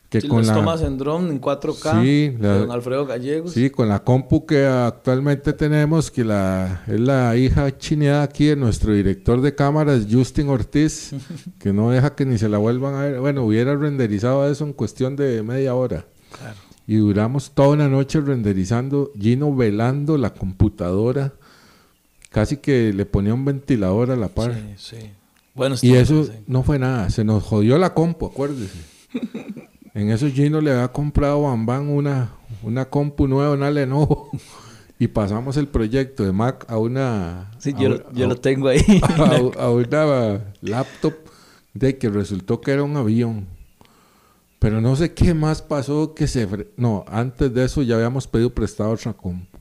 que 0.10 0.22
Sí, 0.22 0.28
con 0.28 0.40
las 0.40 0.48
la, 0.48 0.54
tomas 0.56 0.82
en 0.82 0.98
drone 0.98 1.30
en 1.30 1.40
4K 1.40 2.02
Sí, 2.04 2.34
la- 2.40 2.58
don 2.60 2.72
Alfredo 2.72 3.06
Gallegos. 3.06 3.52
sí, 3.54 3.70
con 3.70 3.90
la 3.90 4.04
compu 4.04 4.46
que 4.48 4.66
actualmente 4.66 5.54
tenemos, 5.54 6.10
que 6.10 6.24
la, 6.24 6.82
es 6.88 7.00
la 7.00 7.38
hija 7.38 7.78
chineada 7.78 8.24
aquí 8.24 8.46
de 8.46 8.56
nuestro 8.56 8.94
director 8.94 9.40
de 9.42 9.54
cámaras, 9.54 10.08
Justin 10.10 10.50
Ortiz, 10.50 11.12
que 11.60 11.72
no 11.74 11.92
deja 11.92 12.16
que 12.16 12.26
ni 12.26 12.38
se 12.40 12.50
la 12.50 12.58
vuelvan 12.58 12.96
a 12.96 13.02
ver. 13.04 13.20
Bueno, 13.20 13.44
hubiera 13.44 13.76
renderizado 13.76 14.50
eso 14.50 14.64
en 14.66 14.74
cuestión 14.74 15.16
de 15.16 15.44
media 15.44 15.76
hora. 15.76 16.06
Claro. 16.38 16.56
Y 16.88 16.96
duramos 16.96 17.52
toda 17.52 17.70
una 17.70 17.88
noche 17.88 18.20
renderizando, 18.20 19.12
Gino 19.16 19.56
velando 19.56 20.18
la 20.18 20.34
computadora, 20.34 21.34
casi 22.32 22.58
que 22.58 22.94
le 22.94 23.06
ponía 23.06 23.36
un 23.36 23.46
ventilador 23.46 24.10
a 24.10 24.16
la 24.16 24.30
par. 24.30 24.56
Sí, 24.76 24.96
sí. 24.98 25.10
Bueno, 25.54 25.76
y 25.84 25.94
eso 25.94 26.28
no 26.48 26.64
fue 26.64 26.80
nada, 26.80 27.12
se 27.12 27.24
nos 27.24 27.44
jodió 27.44 27.78
la 27.78 27.94
compu, 27.94 28.26
acuérdese. 28.26 28.80
en 29.94 30.10
eso 30.12 30.28
Gino 30.30 30.62
le 30.62 30.72
había 30.72 30.88
comprado 30.90 31.46
a 31.48 31.52
Bambam 31.52 31.90
una, 31.90 32.32
una 32.64 32.86
compu 32.86 33.28
nueva, 33.28 33.54
una 33.54 33.72
Lenovo, 33.72 34.30
y 35.00 35.08
pasamos 35.08 35.58
el 35.58 35.68
proyecto 35.68 36.24
de 36.24 36.32
Mac 36.32 36.66
a 36.68 36.78
una... 36.78 37.52
Sí, 37.60 37.74
a 37.76 37.80
yo, 37.80 38.12
yo 38.12 38.26
a- 38.26 38.30
lo 38.30 38.36
tengo 38.36 38.68
ahí. 38.68 38.82
a, 39.60 39.70
una 39.72 40.44
laptop 40.62 41.14
de 41.74 41.98
que 41.98 42.10
resultó 42.10 42.62
que 42.62 42.72
era 42.72 42.84
un 42.84 42.98
avión. 42.98 43.48
Pero 44.60 44.82
no 44.82 44.96
sé 44.98 45.14
qué 45.14 45.34
más 45.34 45.62
pasó 45.62 46.14
que 46.14 46.28
se... 46.28 46.46
No, 46.76 47.06
antes 47.08 47.54
de 47.54 47.64
eso 47.64 47.82
ya 47.82 47.96
habíamos 47.96 48.28
pedido 48.28 48.54
prestado 48.54 48.92
otra 48.92 49.14
compu. 49.14 49.58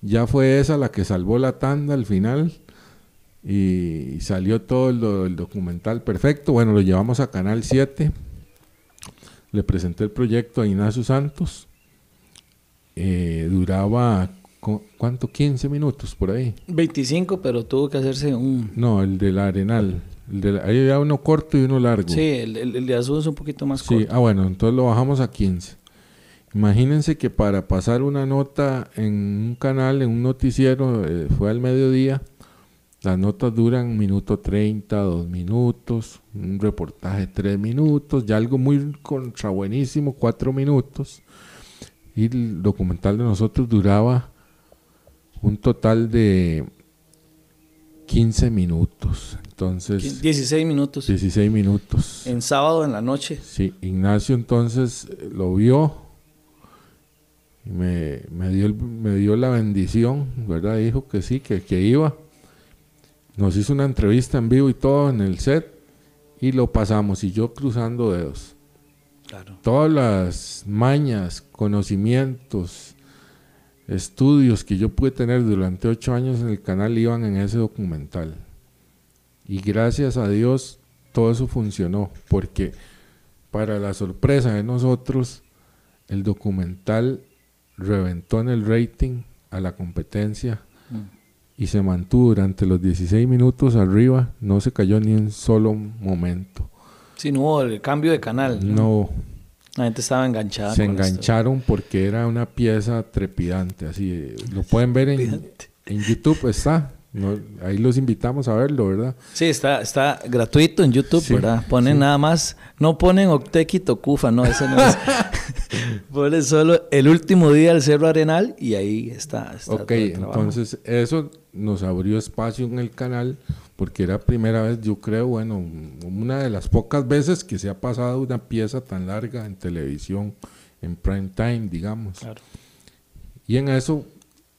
Ya 0.00 0.28
fue 0.28 0.60
esa 0.60 0.76
la 0.76 0.92
que 0.92 1.04
salvó 1.04 1.38
la 1.40 1.58
tanda 1.58 1.94
al 1.94 2.06
final 2.06 2.52
y 3.42 4.18
salió 4.20 4.62
todo 4.62 4.90
el, 4.90 5.00
do- 5.00 5.26
el 5.26 5.34
documental 5.34 6.02
perfecto. 6.02 6.52
Bueno, 6.52 6.72
lo 6.72 6.80
llevamos 6.82 7.18
a 7.18 7.32
Canal 7.32 7.64
7. 7.64 8.12
Le 9.52 9.62
presenté 9.62 10.04
el 10.04 10.10
proyecto 10.10 10.60
a 10.62 10.66
Ignacio 10.66 11.02
Santos. 11.02 11.68
Eh, 12.96 13.48
duraba, 13.50 14.28
cu- 14.60 14.82
¿cuánto? 14.98 15.28
15 15.28 15.68
minutos 15.68 16.14
por 16.14 16.30
ahí. 16.30 16.54
25, 16.66 17.40
pero 17.40 17.64
tuvo 17.64 17.88
que 17.88 17.98
hacerse 17.98 18.34
un... 18.34 18.70
No, 18.74 19.02
el 19.02 19.18
del 19.18 19.38
Arenal. 19.38 20.02
El 20.30 20.40
de 20.40 20.52
la- 20.52 20.64
ahí 20.64 20.78
había 20.80 20.98
uno 20.98 21.18
corto 21.22 21.56
y 21.56 21.62
uno 21.62 21.78
largo. 21.78 22.08
Sí, 22.08 22.20
el, 22.20 22.56
el- 22.56 22.76
el 22.76 22.86
de 22.86 22.94
azul 22.96 23.20
es 23.20 23.26
un 23.26 23.34
poquito 23.34 23.66
más 23.66 23.80
Sí, 23.82 23.94
corto. 23.94 24.12
ah, 24.14 24.18
bueno, 24.18 24.46
entonces 24.46 24.76
lo 24.76 24.86
bajamos 24.86 25.20
a 25.20 25.30
15. 25.30 25.76
Imagínense 26.54 27.16
que 27.16 27.30
para 27.30 27.68
pasar 27.68 28.02
una 28.02 28.26
nota 28.26 28.90
en 28.96 29.12
un 29.14 29.56
canal, 29.58 30.02
en 30.02 30.10
un 30.10 30.22
noticiero, 30.22 31.04
eh, 31.06 31.28
fue 31.38 31.50
al 31.50 31.60
mediodía, 31.60 32.22
las 33.02 33.16
notas 33.16 33.54
duran 33.54 33.96
minuto 33.96 34.38
30, 34.38 34.96
dos 34.96 35.28
minutos, 35.28 36.20
un 36.34 36.58
reportaje 36.58 37.28
tres 37.28 37.58
minutos, 37.58 38.26
ya 38.26 38.36
algo 38.36 38.58
muy 38.58 38.92
contra 39.02 39.50
buenísimo, 39.50 40.14
cuatro 40.14 40.52
minutos. 40.52 41.22
y 42.16 42.26
el 42.26 42.62
documental 42.62 43.16
de 43.16 43.24
nosotros 43.24 43.68
duraba 43.68 44.30
un 45.40 45.56
total 45.56 46.10
de 46.10 46.64
15 48.06 48.50
minutos. 48.50 49.38
Entonces, 49.44 50.20
16 50.20 50.66
minutos. 50.66 51.06
16 51.06 51.50
minutos. 51.52 52.26
En 52.26 52.42
sábado 52.42 52.84
en 52.84 52.92
la 52.92 53.02
noche. 53.02 53.38
Sí, 53.42 53.74
Ignacio 53.80 54.34
entonces 54.34 55.06
eh, 55.10 55.28
lo 55.32 55.54
vio 55.54 55.94
y 57.64 57.70
me, 57.70 58.22
me 58.30 58.48
dio, 58.48 58.74
me 58.74 59.14
dio 59.14 59.36
la 59.36 59.50
bendición, 59.50 60.26
¿verdad? 60.48 60.78
Dijo 60.78 61.06
que 61.06 61.22
sí, 61.22 61.38
que, 61.38 61.62
que 61.62 61.80
iba. 61.80 62.14
Nos 63.38 63.56
hizo 63.56 63.72
una 63.72 63.84
entrevista 63.84 64.36
en 64.36 64.48
vivo 64.48 64.68
y 64.68 64.74
todo 64.74 65.10
en 65.10 65.20
el 65.20 65.38
set 65.38 65.72
y 66.40 66.50
lo 66.50 66.72
pasamos 66.72 67.22
y 67.22 67.30
yo 67.30 67.54
cruzando 67.54 68.10
dedos. 68.10 68.56
Claro. 69.28 69.56
Todas 69.62 69.92
las 69.92 70.64
mañas, 70.66 71.40
conocimientos, 71.52 72.96
estudios 73.86 74.64
que 74.64 74.76
yo 74.76 74.88
pude 74.88 75.12
tener 75.12 75.44
durante 75.44 75.86
ocho 75.86 76.14
años 76.14 76.40
en 76.40 76.48
el 76.48 76.60
canal 76.60 76.98
iban 76.98 77.24
en 77.24 77.36
ese 77.36 77.58
documental. 77.58 78.34
Y 79.46 79.60
gracias 79.60 80.16
a 80.16 80.28
Dios 80.28 80.80
todo 81.12 81.30
eso 81.30 81.46
funcionó, 81.46 82.10
porque 82.28 82.72
para 83.52 83.78
la 83.78 83.94
sorpresa 83.94 84.52
de 84.52 84.64
nosotros, 84.64 85.44
el 86.08 86.24
documental 86.24 87.22
reventó 87.76 88.40
en 88.40 88.48
el 88.48 88.66
rating 88.66 89.22
a 89.50 89.60
la 89.60 89.76
competencia 89.76 90.60
y 91.58 91.66
se 91.66 91.82
mantuvo 91.82 92.28
durante 92.28 92.64
los 92.64 92.80
16 92.80 93.26
minutos 93.26 93.74
arriba, 93.74 94.30
no 94.40 94.60
se 94.60 94.72
cayó 94.72 95.00
ni 95.00 95.12
un 95.14 95.32
solo 95.32 95.74
momento. 95.74 96.70
Sí, 97.16 97.32
no 97.32 97.40
hubo 97.40 97.62
el 97.62 97.80
cambio 97.80 98.12
de 98.12 98.20
canal. 98.20 98.60
¿no? 98.62 98.74
No, 98.74 99.10
La 99.76 99.84
gente 99.84 100.00
estaba 100.00 100.24
enganchada. 100.24 100.72
se 100.74 100.84
engancharon 100.84 101.60
porque 101.66 102.06
era 102.06 102.28
una 102.28 102.46
pieza 102.46 103.02
trepidante, 103.02 103.86
así 103.86 104.12
eh, 104.12 104.36
lo 104.52 104.62
pueden 104.62 104.92
ver 104.92 105.08
en, 105.08 105.50
YouTube 105.86 106.48
está, 106.48 106.92
no, 107.12 107.36
ahí 107.64 107.78
los 107.78 107.96
invitamos 107.96 108.46
a 108.46 108.54
verlo, 108.54 108.88
¿verdad? 108.88 109.16
Sí, 109.32 109.46
está, 109.46 109.80
está 109.80 110.20
gratuito 110.28 110.84
en 110.84 110.92
YouTube, 110.92 111.22
Sí, 111.22 111.34
¿verdad? 111.34 111.66
Ponen 111.68 111.94
sí. 111.94 112.00
nada 112.00 112.18
más, 112.18 112.56
no 112.78 112.98
ponen 112.98 113.30
Octequi 113.30 113.80
Tocufa, 113.80 114.30
no, 114.30 114.44
ese 114.44 114.68
no 114.68 114.80
es. 114.80 114.96
ponen 116.12 116.44
solo 116.44 116.82
el 116.90 117.08
último 117.08 117.52
día 117.52 117.72
del 117.72 117.82
Cerro 117.82 118.06
Arenal 118.06 118.54
y 118.58 118.74
ahí 118.74 119.10
está. 119.10 119.54
está 119.56 119.72
Ok, 119.72 119.86
todo 119.88 119.94
el 119.98 120.12
trabajo. 120.12 120.38
entonces 120.40 120.78
eso 120.84 121.30
nos 121.58 121.82
abrió 121.82 122.18
espacio 122.18 122.66
en 122.66 122.78
el 122.78 122.90
canal 122.90 123.36
porque 123.76 124.02
era 124.02 124.18
primera 124.18 124.62
vez, 124.62 124.80
yo 124.80 124.96
creo, 124.96 125.28
bueno, 125.28 125.64
una 126.04 126.38
de 126.42 126.50
las 126.50 126.68
pocas 126.68 127.06
veces 127.06 127.44
que 127.44 127.58
se 127.58 127.68
ha 127.68 127.80
pasado 127.80 128.20
una 128.20 128.38
pieza 128.38 128.80
tan 128.80 129.06
larga 129.06 129.46
en 129.46 129.54
televisión, 129.54 130.34
en 130.82 130.96
prime 130.96 131.30
time, 131.34 131.68
digamos. 131.68 132.18
Claro. 132.18 132.40
Y 133.46 133.56
en 133.56 133.68
eso 133.68 134.04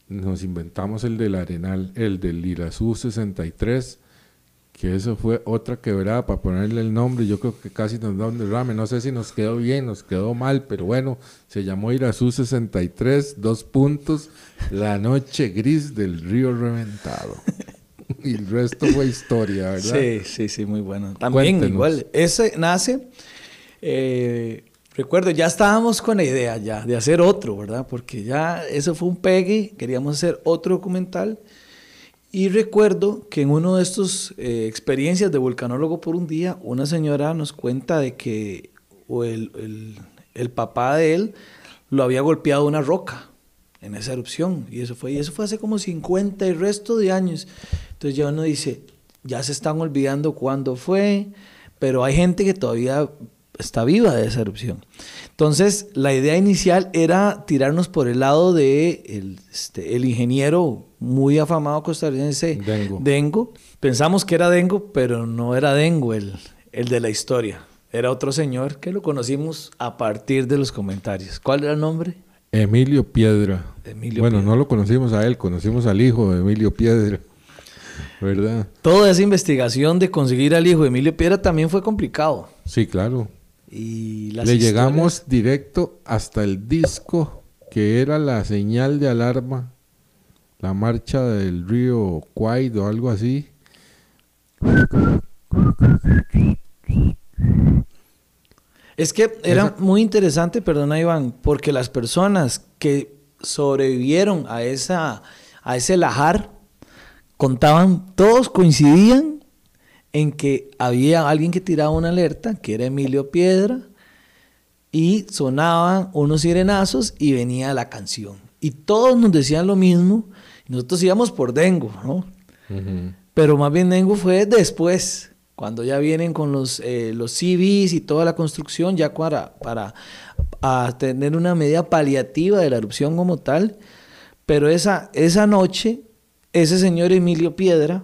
nos 0.07 0.43
inventamos 0.43 1.03
el 1.03 1.17
del 1.17 1.35
Arenal, 1.35 1.91
el 1.95 2.19
del 2.19 2.45
Irazú 2.45 2.95
63, 2.95 3.99
que 4.79 4.95
eso 4.95 5.17
fue 5.17 5.41
otra 5.43 5.75
quebrada 5.75 6.25
para 6.25 6.41
ponerle 6.41 6.79
el 6.79 6.93
nombre. 6.93 7.27
Yo 7.27 7.37
creo 7.37 7.59
que 7.59 7.69
casi 7.69 7.99
nos 7.99 8.17
da 8.17 8.27
un 8.27 8.37
derrame. 8.37 8.73
No 8.73 8.87
sé 8.87 9.01
si 9.01 9.11
nos 9.11 9.33
quedó 9.33 9.57
bien, 9.57 9.85
nos 9.85 10.03
quedó 10.03 10.33
mal, 10.33 10.63
pero 10.63 10.85
bueno, 10.85 11.17
se 11.49 11.65
llamó 11.65 11.91
Irazú 11.91 12.31
63, 12.31 13.41
dos 13.41 13.65
puntos, 13.65 14.29
la 14.71 14.97
noche 14.97 15.49
gris 15.49 15.95
del 15.95 16.21
río 16.21 16.55
reventado. 16.55 17.35
y 18.23 18.35
el 18.35 18.47
resto 18.47 18.85
fue 18.87 19.07
historia, 19.07 19.71
¿verdad? 19.71 19.99
Sí, 19.99 20.21
sí, 20.23 20.47
sí, 20.47 20.65
muy 20.65 20.79
bueno. 20.79 21.13
También 21.19 21.59
Cuéntenos. 21.59 21.73
igual, 21.73 22.07
ese 22.13 22.53
nace, 22.57 23.09
eh, 23.81 24.63
recuerdo, 24.95 25.29
ya 25.31 25.47
estábamos 25.47 26.01
con 26.01 26.15
la 26.15 26.23
idea 26.23 26.55
ya 26.55 26.85
de 26.85 26.95
hacer 26.95 27.19
otro, 27.19 27.57
¿verdad? 27.57 27.85
Porque 27.85 28.23
ya 28.23 28.65
eso 28.65 28.95
fue 28.95 29.09
un 29.09 29.17
pegue, 29.17 29.73
queríamos 29.77 30.15
hacer 30.15 30.39
otro 30.45 30.75
documental. 30.75 31.37
Y 32.31 32.49
recuerdo 32.49 33.27
que 33.29 33.41
en 33.41 33.49
uno 33.49 33.75
de 33.77 33.83
estos 33.83 34.33
eh, 34.37 34.67
experiencias 34.67 35.31
de 35.31 35.37
vulcanólogo 35.39 35.99
por 35.99 36.15
un 36.15 36.27
día, 36.27 36.57
una 36.61 36.85
señora 36.85 37.33
nos 37.33 37.53
cuenta 37.53 37.99
de 37.99 38.15
que 38.15 38.69
o 39.07 39.23
el, 39.23 39.51
el- 39.55 39.97
el 40.35 40.51
papá 40.51 40.95
de 40.95 41.15
él 41.15 41.33
lo 41.89 42.03
había 42.03 42.21
golpeado 42.21 42.65
una 42.67 42.81
roca 42.81 43.29
en 43.81 43.95
esa 43.95 44.13
erupción. 44.13 44.67
Y 44.69 44.81
eso 44.81 44.95
fue, 44.95 45.11
y 45.13 45.17
eso 45.17 45.31
fue 45.31 45.45
hace 45.45 45.57
como 45.57 45.79
50 45.79 46.45
y 46.47 46.53
resto 46.53 46.97
de 46.97 47.11
años. 47.11 47.47
Entonces 47.93 48.15
ya 48.15 48.27
uno 48.29 48.43
dice, 48.43 48.83
ya 49.23 49.41
se 49.41 49.51
están 49.51 49.81
olvidando 49.81 50.33
cuándo 50.35 50.75
fue, 50.75 51.29
pero 51.79 52.03
hay 52.03 52.15
gente 52.15 52.45
que 52.45 52.53
todavía 52.53 53.09
está 53.59 53.83
viva 53.83 54.15
de 54.15 54.25
esa 54.25 54.41
erupción. 54.41 54.83
Entonces, 55.29 55.87
la 55.93 56.13
idea 56.13 56.35
inicial 56.35 56.89
era 56.93 57.45
tirarnos 57.45 57.87
por 57.87 58.07
el 58.07 58.21
lado 58.21 58.53
de 58.53 59.03
el, 59.05 59.39
este, 59.51 59.95
el 59.95 60.05
ingeniero 60.05 60.87
muy 60.99 61.37
afamado 61.37 61.83
costarricense 61.83 62.55
Dengo. 62.65 62.99
Dengo. 63.01 63.53
Pensamos 63.79 64.25
que 64.25 64.35
era 64.35 64.49
Dengo, 64.49 64.91
pero 64.91 65.27
no 65.27 65.55
era 65.55 65.73
Dengo 65.73 66.13
el, 66.13 66.33
el 66.71 66.87
de 66.87 66.99
la 66.99 67.09
historia. 67.09 67.61
Era 67.91 68.11
otro 68.11 68.31
señor 68.31 68.79
que 68.79 68.91
lo 68.91 69.01
conocimos 69.01 69.71
a 69.77 69.97
partir 69.97 70.47
de 70.47 70.57
los 70.57 70.71
comentarios. 70.71 71.39
¿Cuál 71.39 71.63
era 71.63 71.73
el 71.73 71.79
nombre? 71.79 72.15
Emilio 72.51 73.03
Piedra. 73.03 73.65
Emilio 73.83 74.21
bueno, 74.21 74.37
Piedra. 74.37 74.51
no 74.51 74.57
lo 74.57 74.67
conocimos 74.67 75.13
a 75.13 75.25
él, 75.25 75.37
conocimos 75.37 75.85
al 75.85 76.01
hijo 76.01 76.33
de 76.33 76.41
Emilio 76.41 76.73
Piedra. 76.73 77.19
¿Verdad? 78.21 78.67
Toda 78.81 79.09
esa 79.09 79.21
investigación 79.21 79.99
de 79.99 80.11
conseguir 80.11 80.53
al 80.55 80.67
hijo 80.67 80.81
de 80.81 80.89
Emilio 80.89 81.15
Piedra 81.15 81.41
también 81.41 81.69
fue 81.69 81.81
complicado. 81.81 82.49
Sí, 82.65 82.85
claro. 82.85 83.27
Y 83.71 84.31
las 84.31 84.47
Le 84.47 84.55
historias- 84.55 84.61
llegamos 84.71 85.23
directo 85.27 85.99
hasta 86.05 86.43
el 86.43 86.67
disco 86.67 87.43
que 87.69 88.01
era 88.01 88.17
la 88.17 88.43
señal 88.43 88.99
de 88.99 89.09
alarma, 89.09 89.71
la 90.59 90.73
marcha 90.73 91.21
del 91.23 91.67
río 91.67 92.21
Quaid 92.33 92.79
o 92.79 92.87
algo 92.87 93.09
así. 93.11 93.47
Es 98.97 99.13
que 99.13 99.31
era 99.43 99.67
Esa- 99.67 99.75
muy 99.79 100.01
interesante, 100.01 100.61
perdona 100.61 100.99
Iván, 100.99 101.31
porque 101.41 101.71
las 101.71 101.89
personas 101.89 102.65
que 102.79 103.15
sobrevivieron 103.41 104.45
a, 104.49 104.63
esa, 104.63 105.21
a 105.63 105.77
ese 105.77 105.95
lajar 105.95 106.49
contaban, 107.37 108.13
todos 108.15 108.49
coincidían 108.49 109.38
en 110.13 110.31
que 110.31 110.71
había 110.79 111.29
alguien 111.29 111.51
que 111.51 111.61
tiraba 111.61 111.91
una 111.91 112.09
alerta, 112.09 112.55
que 112.55 112.73
era 112.73 112.85
Emilio 112.85 113.31
Piedra, 113.31 113.81
y 114.91 115.25
sonaban 115.29 116.09
unos 116.13 116.41
sirenazos 116.41 117.13
y 117.19 117.33
venía 117.33 117.73
la 117.73 117.89
canción. 117.89 118.37
Y 118.59 118.71
todos 118.71 119.17
nos 119.17 119.31
decían 119.31 119.67
lo 119.67 119.75
mismo, 119.75 120.25
y 120.67 120.73
nosotros 120.73 121.03
íbamos 121.03 121.31
por 121.31 121.53
Dengo, 121.53 121.91
¿no? 122.03 122.25
Pero 123.33 123.57
más 123.57 123.71
bien 123.71 123.89
Dengo 123.89 124.15
fue 124.15 124.45
después, 124.45 125.31
cuando 125.55 125.83
ya 125.83 125.97
vienen 125.97 126.33
con 126.33 126.51
los, 126.51 126.79
eh, 126.81 127.13
los 127.15 127.31
CVs 127.31 127.93
y 127.93 128.01
toda 128.01 128.25
la 128.25 128.35
construcción, 128.35 128.97
ya 128.97 129.13
para, 129.13 129.53
para 129.59 129.93
a 130.61 130.95
tener 130.97 131.35
una 131.35 131.55
medida 131.55 131.89
paliativa 131.89 132.59
de 132.59 132.69
la 132.69 132.77
erupción 132.77 133.15
como 133.15 133.37
tal. 133.37 133.77
Pero 134.45 134.69
esa, 134.69 135.09
esa 135.13 135.47
noche, 135.47 136.01
ese 136.53 136.79
señor 136.79 137.11
Emilio 137.11 137.55
Piedra, 137.55 138.03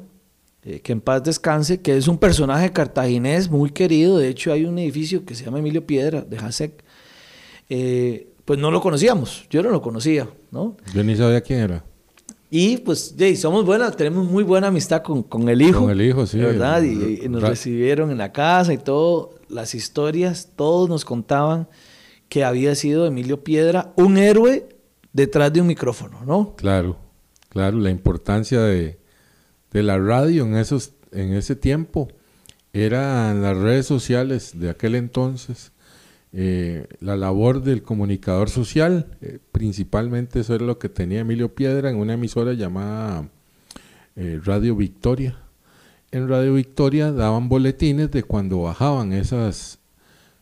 eh, 0.66 0.80
que 0.80 0.93
en 0.93 0.99
paz 1.01 1.24
descanse, 1.24 1.80
que 1.80 1.95
es 1.95 2.07
un 2.07 2.18
personaje 2.18 2.72
cartaginés 2.72 3.51
muy 3.51 3.70
querido, 3.70 4.18
de 4.18 4.30
hecho 4.30 4.51
hay 4.51 4.66
un 4.66 4.80
edificio 4.80 5.24
que 5.24 5.36
se 5.36 5.45
llama 5.45 5.59
Emilio 5.59 5.86
Piedra, 5.86 6.22
de 6.22 6.38
Hasek, 6.38 6.84
eh, 7.70 8.30
pues 8.45 8.57
no 8.57 8.72
lo 8.72 8.82
conocíamos, 8.82 9.45
yo 9.51 9.61
no 9.61 9.70
lo 9.70 9.80
conocía, 9.80 10.28
¿no? 10.49 10.76
Yo 10.91 11.03
ni 11.03 11.16
sabía 11.16 11.41
quién 11.41 11.59
era. 11.59 11.84
Y 12.49 12.78
pues, 12.78 13.13
sí, 13.16 13.36
somos 13.36 13.63
buenas, 13.63 13.95
tenemos 13.95 14.26
muy 14.26 14.43
buena 14.43 14.68
amistad 14.68 15.03
con, 15.03 15.22
con 15.22 15.47
el 15.49 15.61
hijo. 15.61 15.82
Con 15.82 15.91
el 15.91 16.01
hijo, 16.01 16.26
sí. 16.26 16.39
¿Verdad? 16.39 16.82
Y, 16.82 17.26
y 17.26 17.30
nos 17.30 17.43
recibieron 17.43 18.09
en 18.09 18.18
la 18.18 18.32
casa 18.32 18.74
y 18.74 18.80
todo, 18.80 19.36
las 19.49 19.76
historias, 19.76 20.49
todos 20.55 20.89
nos 20.89 21.05
contaban 21.05 21.68
que 22.28 22.43
había 22.43 22.74
sido 22.74 23.05
Emilio 23.05 23.43
Piedra 23.43 23.93
un 23.97 24.18
héroe 24.18 24.68
detrás 25.13 25.53
de 25.53 25.61
un 25.61 25.68
micrófono, 25.68 26.24
¿no? 26.26 26.55
Claro, 26.55 26.97
claro, 27.49 27.78
la 27.78 27.91
importancia 27.91 28.61
de, 28.61 28.97
de 29.76 29.84
la 29.84 29.97
radio 29.97 30.45
en, 30.45 30.55
esos, 30.55 30.93
en 31.11 31.34
ese 31.34 31.53
tiempo 31.53 32.07
eran 32.71 33.41
las 33.41 33.57
redes 33.57 33.86
sociales 33.86 34.57
de 34.57 34.69
aquel 34.69 34.95
entonces, 34.95 35.73
eh, 36.32 36.88
la 37.01 37.17
labor 37.17 37.61
del 37.61 37.84
comunicador 37.84 38.49
social, 38.49 39.17
eh, 39.19 39.39
principalmente 39.51 40.39
eso 40.39 40.55
era 40.55 40.63
lo 40.63 40.80
que 40.80 40.88
tenía 40.88 41.19
Emilio 41.19 41.53
Piedra 41.53 41.89
en 41.89 41.97
una 41.97 42.13
emisora 42.13 42.53
llamada 42.53 43.28
eh, 44.15 44.39
Radio 44.45 44.78
Victoria. 44.78 45.39
En 46.09 46.30
Radio 46.30 46.53
Victoria 46.53 47.11
daban 47.11 47.49
boletines 47.49 48.09
de 48.11 48.23
cuando 48.23 48.61
bajaban 48.61 49.11
esas, 49.11 49.80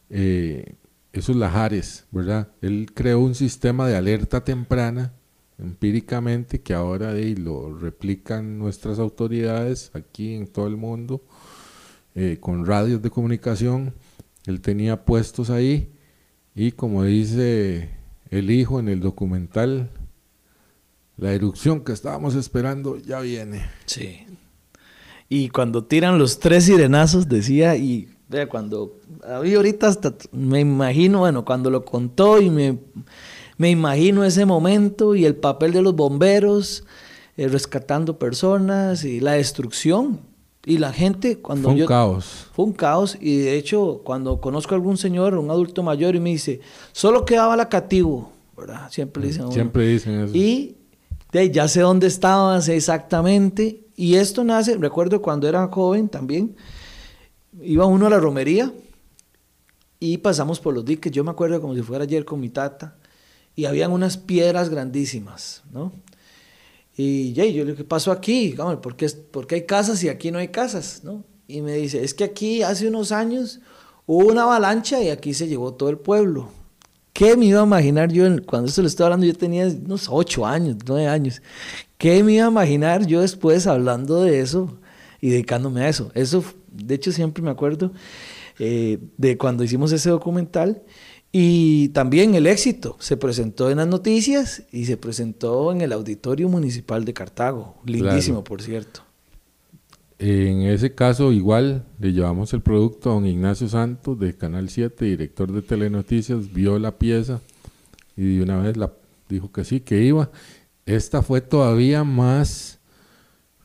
esos 0.10 1.36
lajares, 1.36 2.06
¿verdad? 2.12 2.50
Él 2.62 2.92
creó 2.94 3.20
un 3.20 3.34
sistema 3.34 3.88
de 3.88 3.96
alerta 3.96 4.44
temprana 4.44 5.12
empíricamente 5.60 6.62
que 6.62 6.74
ahora 6.74 7.16
eh, 7.16 7.36
lo 7.38 7.78
replican 7.78 8.58
nuestras 8.58 9.00
autoridades 9.00 9.92
aquí 9.94 10.34
en 10.34 10.48
todo 10.48 10.68
el 10.68 10.78
mundo 10.78 11.22
eh, 12.16 12.38
con 12.40 12.66
radios 12.66 13.02
de 13.02 13.10
comunicación 13.10 13.94
él 14.46 14.62
tenía 14.62 15.06
puestos 15.06 15.50
ahí 15.50 15.94
y 16.56 16.72
como 16.72 17.04
dice 17.04 17.90
el 18.30 18.50
hijo 18.50 18.80
en 18.80 18.90
el 18.90 19.00
documental, 19.00 19.90
la 21.18 21.34
erupción 21.34 21.84
que 21.84 21.92
estábamos 21.92 22.36
esperando 22.36 22.98
ya 22.98 23.20
viene. 23.20 23.66
Sí. 23.86 24.26
Y 25.30 25.50
cuando 25.50 25.86
tiran 25.86 26.18
los 26.18 26.40
tres 26.40 26.66
sirenazos, 26.66 27.30
decía, 27.30 27.76
y 27.76 28.10
vea, 28.28 28.50
cuando 28.50 29.00
había 29.24 29.58
ahorita 29.58 29.88
hasta 29.88 30.16
me 30.32 30.60
imagino, 30.60 31.20
bueno, 31.20 31.46
cuando 31.46 31.70
lo 31.70 31.86
contó 31.86 32.42
y 32.42 32.50
me, 32.50 32.80
me 33.58 33.70
imagino 33.70 34.24
ese 34.24 34.46
momento 34.46 35.16
y 35.16 35.26
el 35.26 35.36
papel 35.36 35.74
de 35.74 35.82
los 35.82 35.96
bomberos 35.96 36.84
eh, 37.38 37.48
rescatando 37.48 38.18
personas 38.20 39.04
y 39.04 39.20
la 39.20 39.34
destrucción. 39.34 40.20
Y 40.66 40.78
la 40.78 40.94
gente 40.94 41.40
cuando 41.40 41.70
Fue 41.72 41.82
un 41.82 41.88
caos. 41.88 42.48
Fue 42.54 42.66
un 42.66 42.72
caos 42.72 43.18
y 43.20 43.38
de 43.40 43.58
hecho 43.58 44.02
cuando 44.06 44.40
conozco 44.40 44.74
a 44.74 44.78
algún 44.78 44.98
señor, 44.98 45.36
un 45.36 45.50
adulto 45.50 45.84
mayor 45.84 46.16
y 46.16 46.22
me 46.22 46.30
dice, 46.30 46.62
solo 46.94 47.26
quedaba 47.26 47.58
la 47.58 47.68
cativo, 47.68 48.32
¿verdad? 48.56 48.90
Siempre 48.90 49.28
dicen. 49.28 49.52
Siempre 49.52 49.88
dicen 49.88 50.22
eso. 50.22 50.38
Y 50.38 50.78
de, 51.34 51.52
ya 51.52 51.68
sé 51.68 51.82
dónde 51.82 52.08
estaba, 52.08 52.62
sé 52.62 52.78
exactamente. 52.78 53.84
Y 53.98 54.16
esto 54.16 54.46
nace, 54.46 54.78
recuerdo 54.78 55.22
cuando 55.22 55.50
era 55.50 55.68
joven 55.68 56.08
también, 56.08 56.56
iba 57.62 57.86
uno 57.86 58.08
a 58.08 58.10
la 58.10 58.20
romería 58.20 58.72
y 60.00 60.18
pasamos 60.20 60.62
por 60.62 60.74
los 60.74 60.86
diques. 60.86 61.12
Yo 61.12 61.26
me 61.26 61.32
acuerdo 61.32 61.60
como 61.60 61.76
si 61.76 61.82
fuera 61.82 62.06
ayer 62.06 62.24
con 62.24 62.40
mi 62.40 62.50
tata 62.50 62.96
y 63.56 63.66
habían 63.66 63.92
unas 63.92 64.18
piedras 64.18 64.70
grandísimas, 64.70 65.64
¿no? 65.72 65.92
Y 66.96 67.34
ya, 67.34 67.46
yo 67.46 67.64
le 67.64 67.72
digo, 67.72 67.78
¿qué 67.78 67.84
pasó 67.84 68.12
aquí? 68.12 68.56
¿por 68.82 68.96
qué, 68.96 69.10
por 69.10 69.48
qué 69.48 69.56
hay 69.56 69.66
casas 69.66 70.04
y 70.04 70.10
aquí 70.10 70.32
no 70.32 70.38
hay 70.38 70.50
casas? 70.50 71.02
¿no? 71.04 71.24
Y 71.48 71.62
me 71.62 71.74
dice, 71.74 72.04
es 72.04 72.14
que 72.14 72.24
aquí 72.24 72.62
hace 72.62 72.88
unos 72.88 73.12
años 73.12 73.60
hubo 74.06 74.28
una 74.28 74.44
avalancha 74.44 75.02
y 75.02 75.10
aquí 75.10 75.34
se 75.34 75.48
llevó 75.48 75.74
todo 75.74 75.90
el 75.90 75.98
pueblo. 75.98 76.50
¿Qué 77.14 77.38
me 77.38 77.46
iba 77.46 77.62
a 77.62 77.66
imaginar 77.66 78.12
yo 78.12 78.26
cuando 78.46 78.70
esto 78.70 78.82
lo 78.82 78.88
estoy 78.88 79.06
hablando? 79.06 79.26
Yo 79.26 79.36
tenía 79.36 79.68
unos 79.68 80.08
ocho 80.10 80.46
años, 80.46 80.78
nueve 80.86 81.08
años. 81.08 81.42
¿Qué 81.98 82.24
me 82.24 82.34
iba 82.34 82.46
a 82.46 82.50
imaginar 82.50 83.06
yo 83.06 83.22
después 83.22 83.68
hablando 83.68 84.24
de 84.24 84.40
eso 84.40 84.78
y 85.22 85.30
dedicándome 85.30 85.82
a 85.82 85.90
eso? 85.90 86.12
Eso, 86.16 86.44
de 86.72 86.96
hecho, 86.96 87.12
siempre 87.12 87.44
me 87.44 87.52
acuerdo 87.52 87.92
eh, 88.58 89.00
de 89.18 89.38
cuando 89.38 89.64
hicimos 89.64 89.92
ese 89.92 90.10
documental. 90.10 90.82
Y 91.36 91.90
también 91.90 92.36
el 92.36 92.46
éxito. 92.46 92.96
Se 93.00 93.18
presentó 93.18 93.72
en 93.72 93.78
las 93.78 93.88
noticias 93.88 94.64
y 94.72 94.86
se 94.86 94.98
presentó 94.98 95.72
en 95.72 95.82
el 95.82 95.92
Auditorio 95.92 96.48
Municipal 96.48 97.06
de 97.06 97.14
Cartago. 97.14 97.76
Lindísimo, 97.86 98.44
por 98.44 98.62
cierto. 98.62 99.02
En 100.20 100.62
ese 100.62 100.94
caso, 100.94 101.34
igual 101.34 101.86
le 102.00 102.14
llevamos 102.14 102.54
el 102.54 102.62
producto 102.62 103.10
a 103.10 103.14
don 103.16 103.26
Ignacio 103.26 103.68
Santos 103.68 104.20
de 104.20 104.38
Canal 104.38 104.70
7, 104.70 105.04
director 105.04 105.52
de 105.52 105.64
Telenoticias, 105.64 106.54
vio 106.54 106.78
la 106.78 106.98
pieza 106.98 107.42
y 108.16 108.38
de 108.38 108.44
una 108.44 108.60
vez 108.60 108.78
la 108.78 108.94
dijo 109.28 109.52
que 109.52 109.66
sí, 109.66 109.80
que 109.80 110.04
iba. 110.04 110.30
Esta 110.86 111.24
fue 111.24 111.42
todavía 111.42 112.04
más 112.04 112.80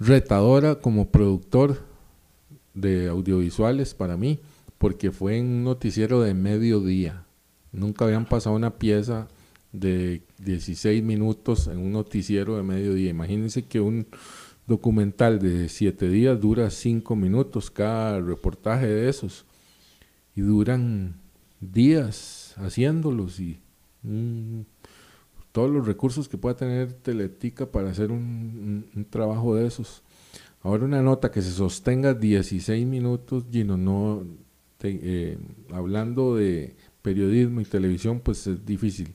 retadora 0.01 0.77
como 0.77 1.11
productor 1.11 1.83
de 2.73 3.09
audiovisuales 3.09 3.93
para 3.93 4.17
mí, 4.17 4.41
porque 4.79 5.13
fue 5.13 5.37
en 5.37 5.47
un 5.47 5.65
noticiero 5.65 6.23
de 6.23 6.33
mediodía. 6.33 7.25
Nunca 7.73 8.05
habían 8.05 8.27
pasado 8.27 8.57
una 8.57 8.79
pieza 8.79 9.29
de 9.73 10.23
16 10.39 11.03
minutos 11.03 11.67
en 11.67 11.79
un 11.79 11.93
noticiero 11.93 12.57
de 12.57 12.63
mediodía. 12.63 13.11
Imagínense 13.11 13.65
que 13.65 13.81
un 13.81 14.07
documental 14.67 15.39
de 15.39 15.69
7 15.69 16.09
días 16.09 16.41
dura 16.41 16.71
5 16.71 17.17
minutos 17.17 17.71
cada 17.71 18.21
reportaje 18.21 18.87
de 18.87 19.09
esos. 19.09 19.45
Y 20.35 20.41
duran 20.41 21.17
días 21.61 22.55
haciéndolos 22.59 23.41
y 23.41 23.59
todos 25.53 25.71
los 25.71 25.87
recursos 25.87 26.29
que 26.29 26.39
pueda 26.39 26.57
tener 26.57 26.93
Teletica 26.93 27.67
para 27.67 27.91
hacer 27.91 28.13
un, 28.13 29.07
trabajo 29.11 29.57
de 29.57 29.67
esos. 29.67 30.03
Ahora 30.63 30.85
una 30.85 31.03
nota 31.03 31.31
que 31.31 31.43
se 31.43 31.51
sostenga 31.51 32.15
16 32.15 32.87
minutos, 32.87 33.45
Gino, 33.51 33.77
no 33.77 34.25
eh, 34.83 35.39
hablando 35.73 36.37
de 36.37 36.77
periodismo 37.03 37.61
y 37.61 37.65
televisión, 37.65 38.21
pues 38.21 38.47
es 38.47 38.65
difícil. 38.67 39.13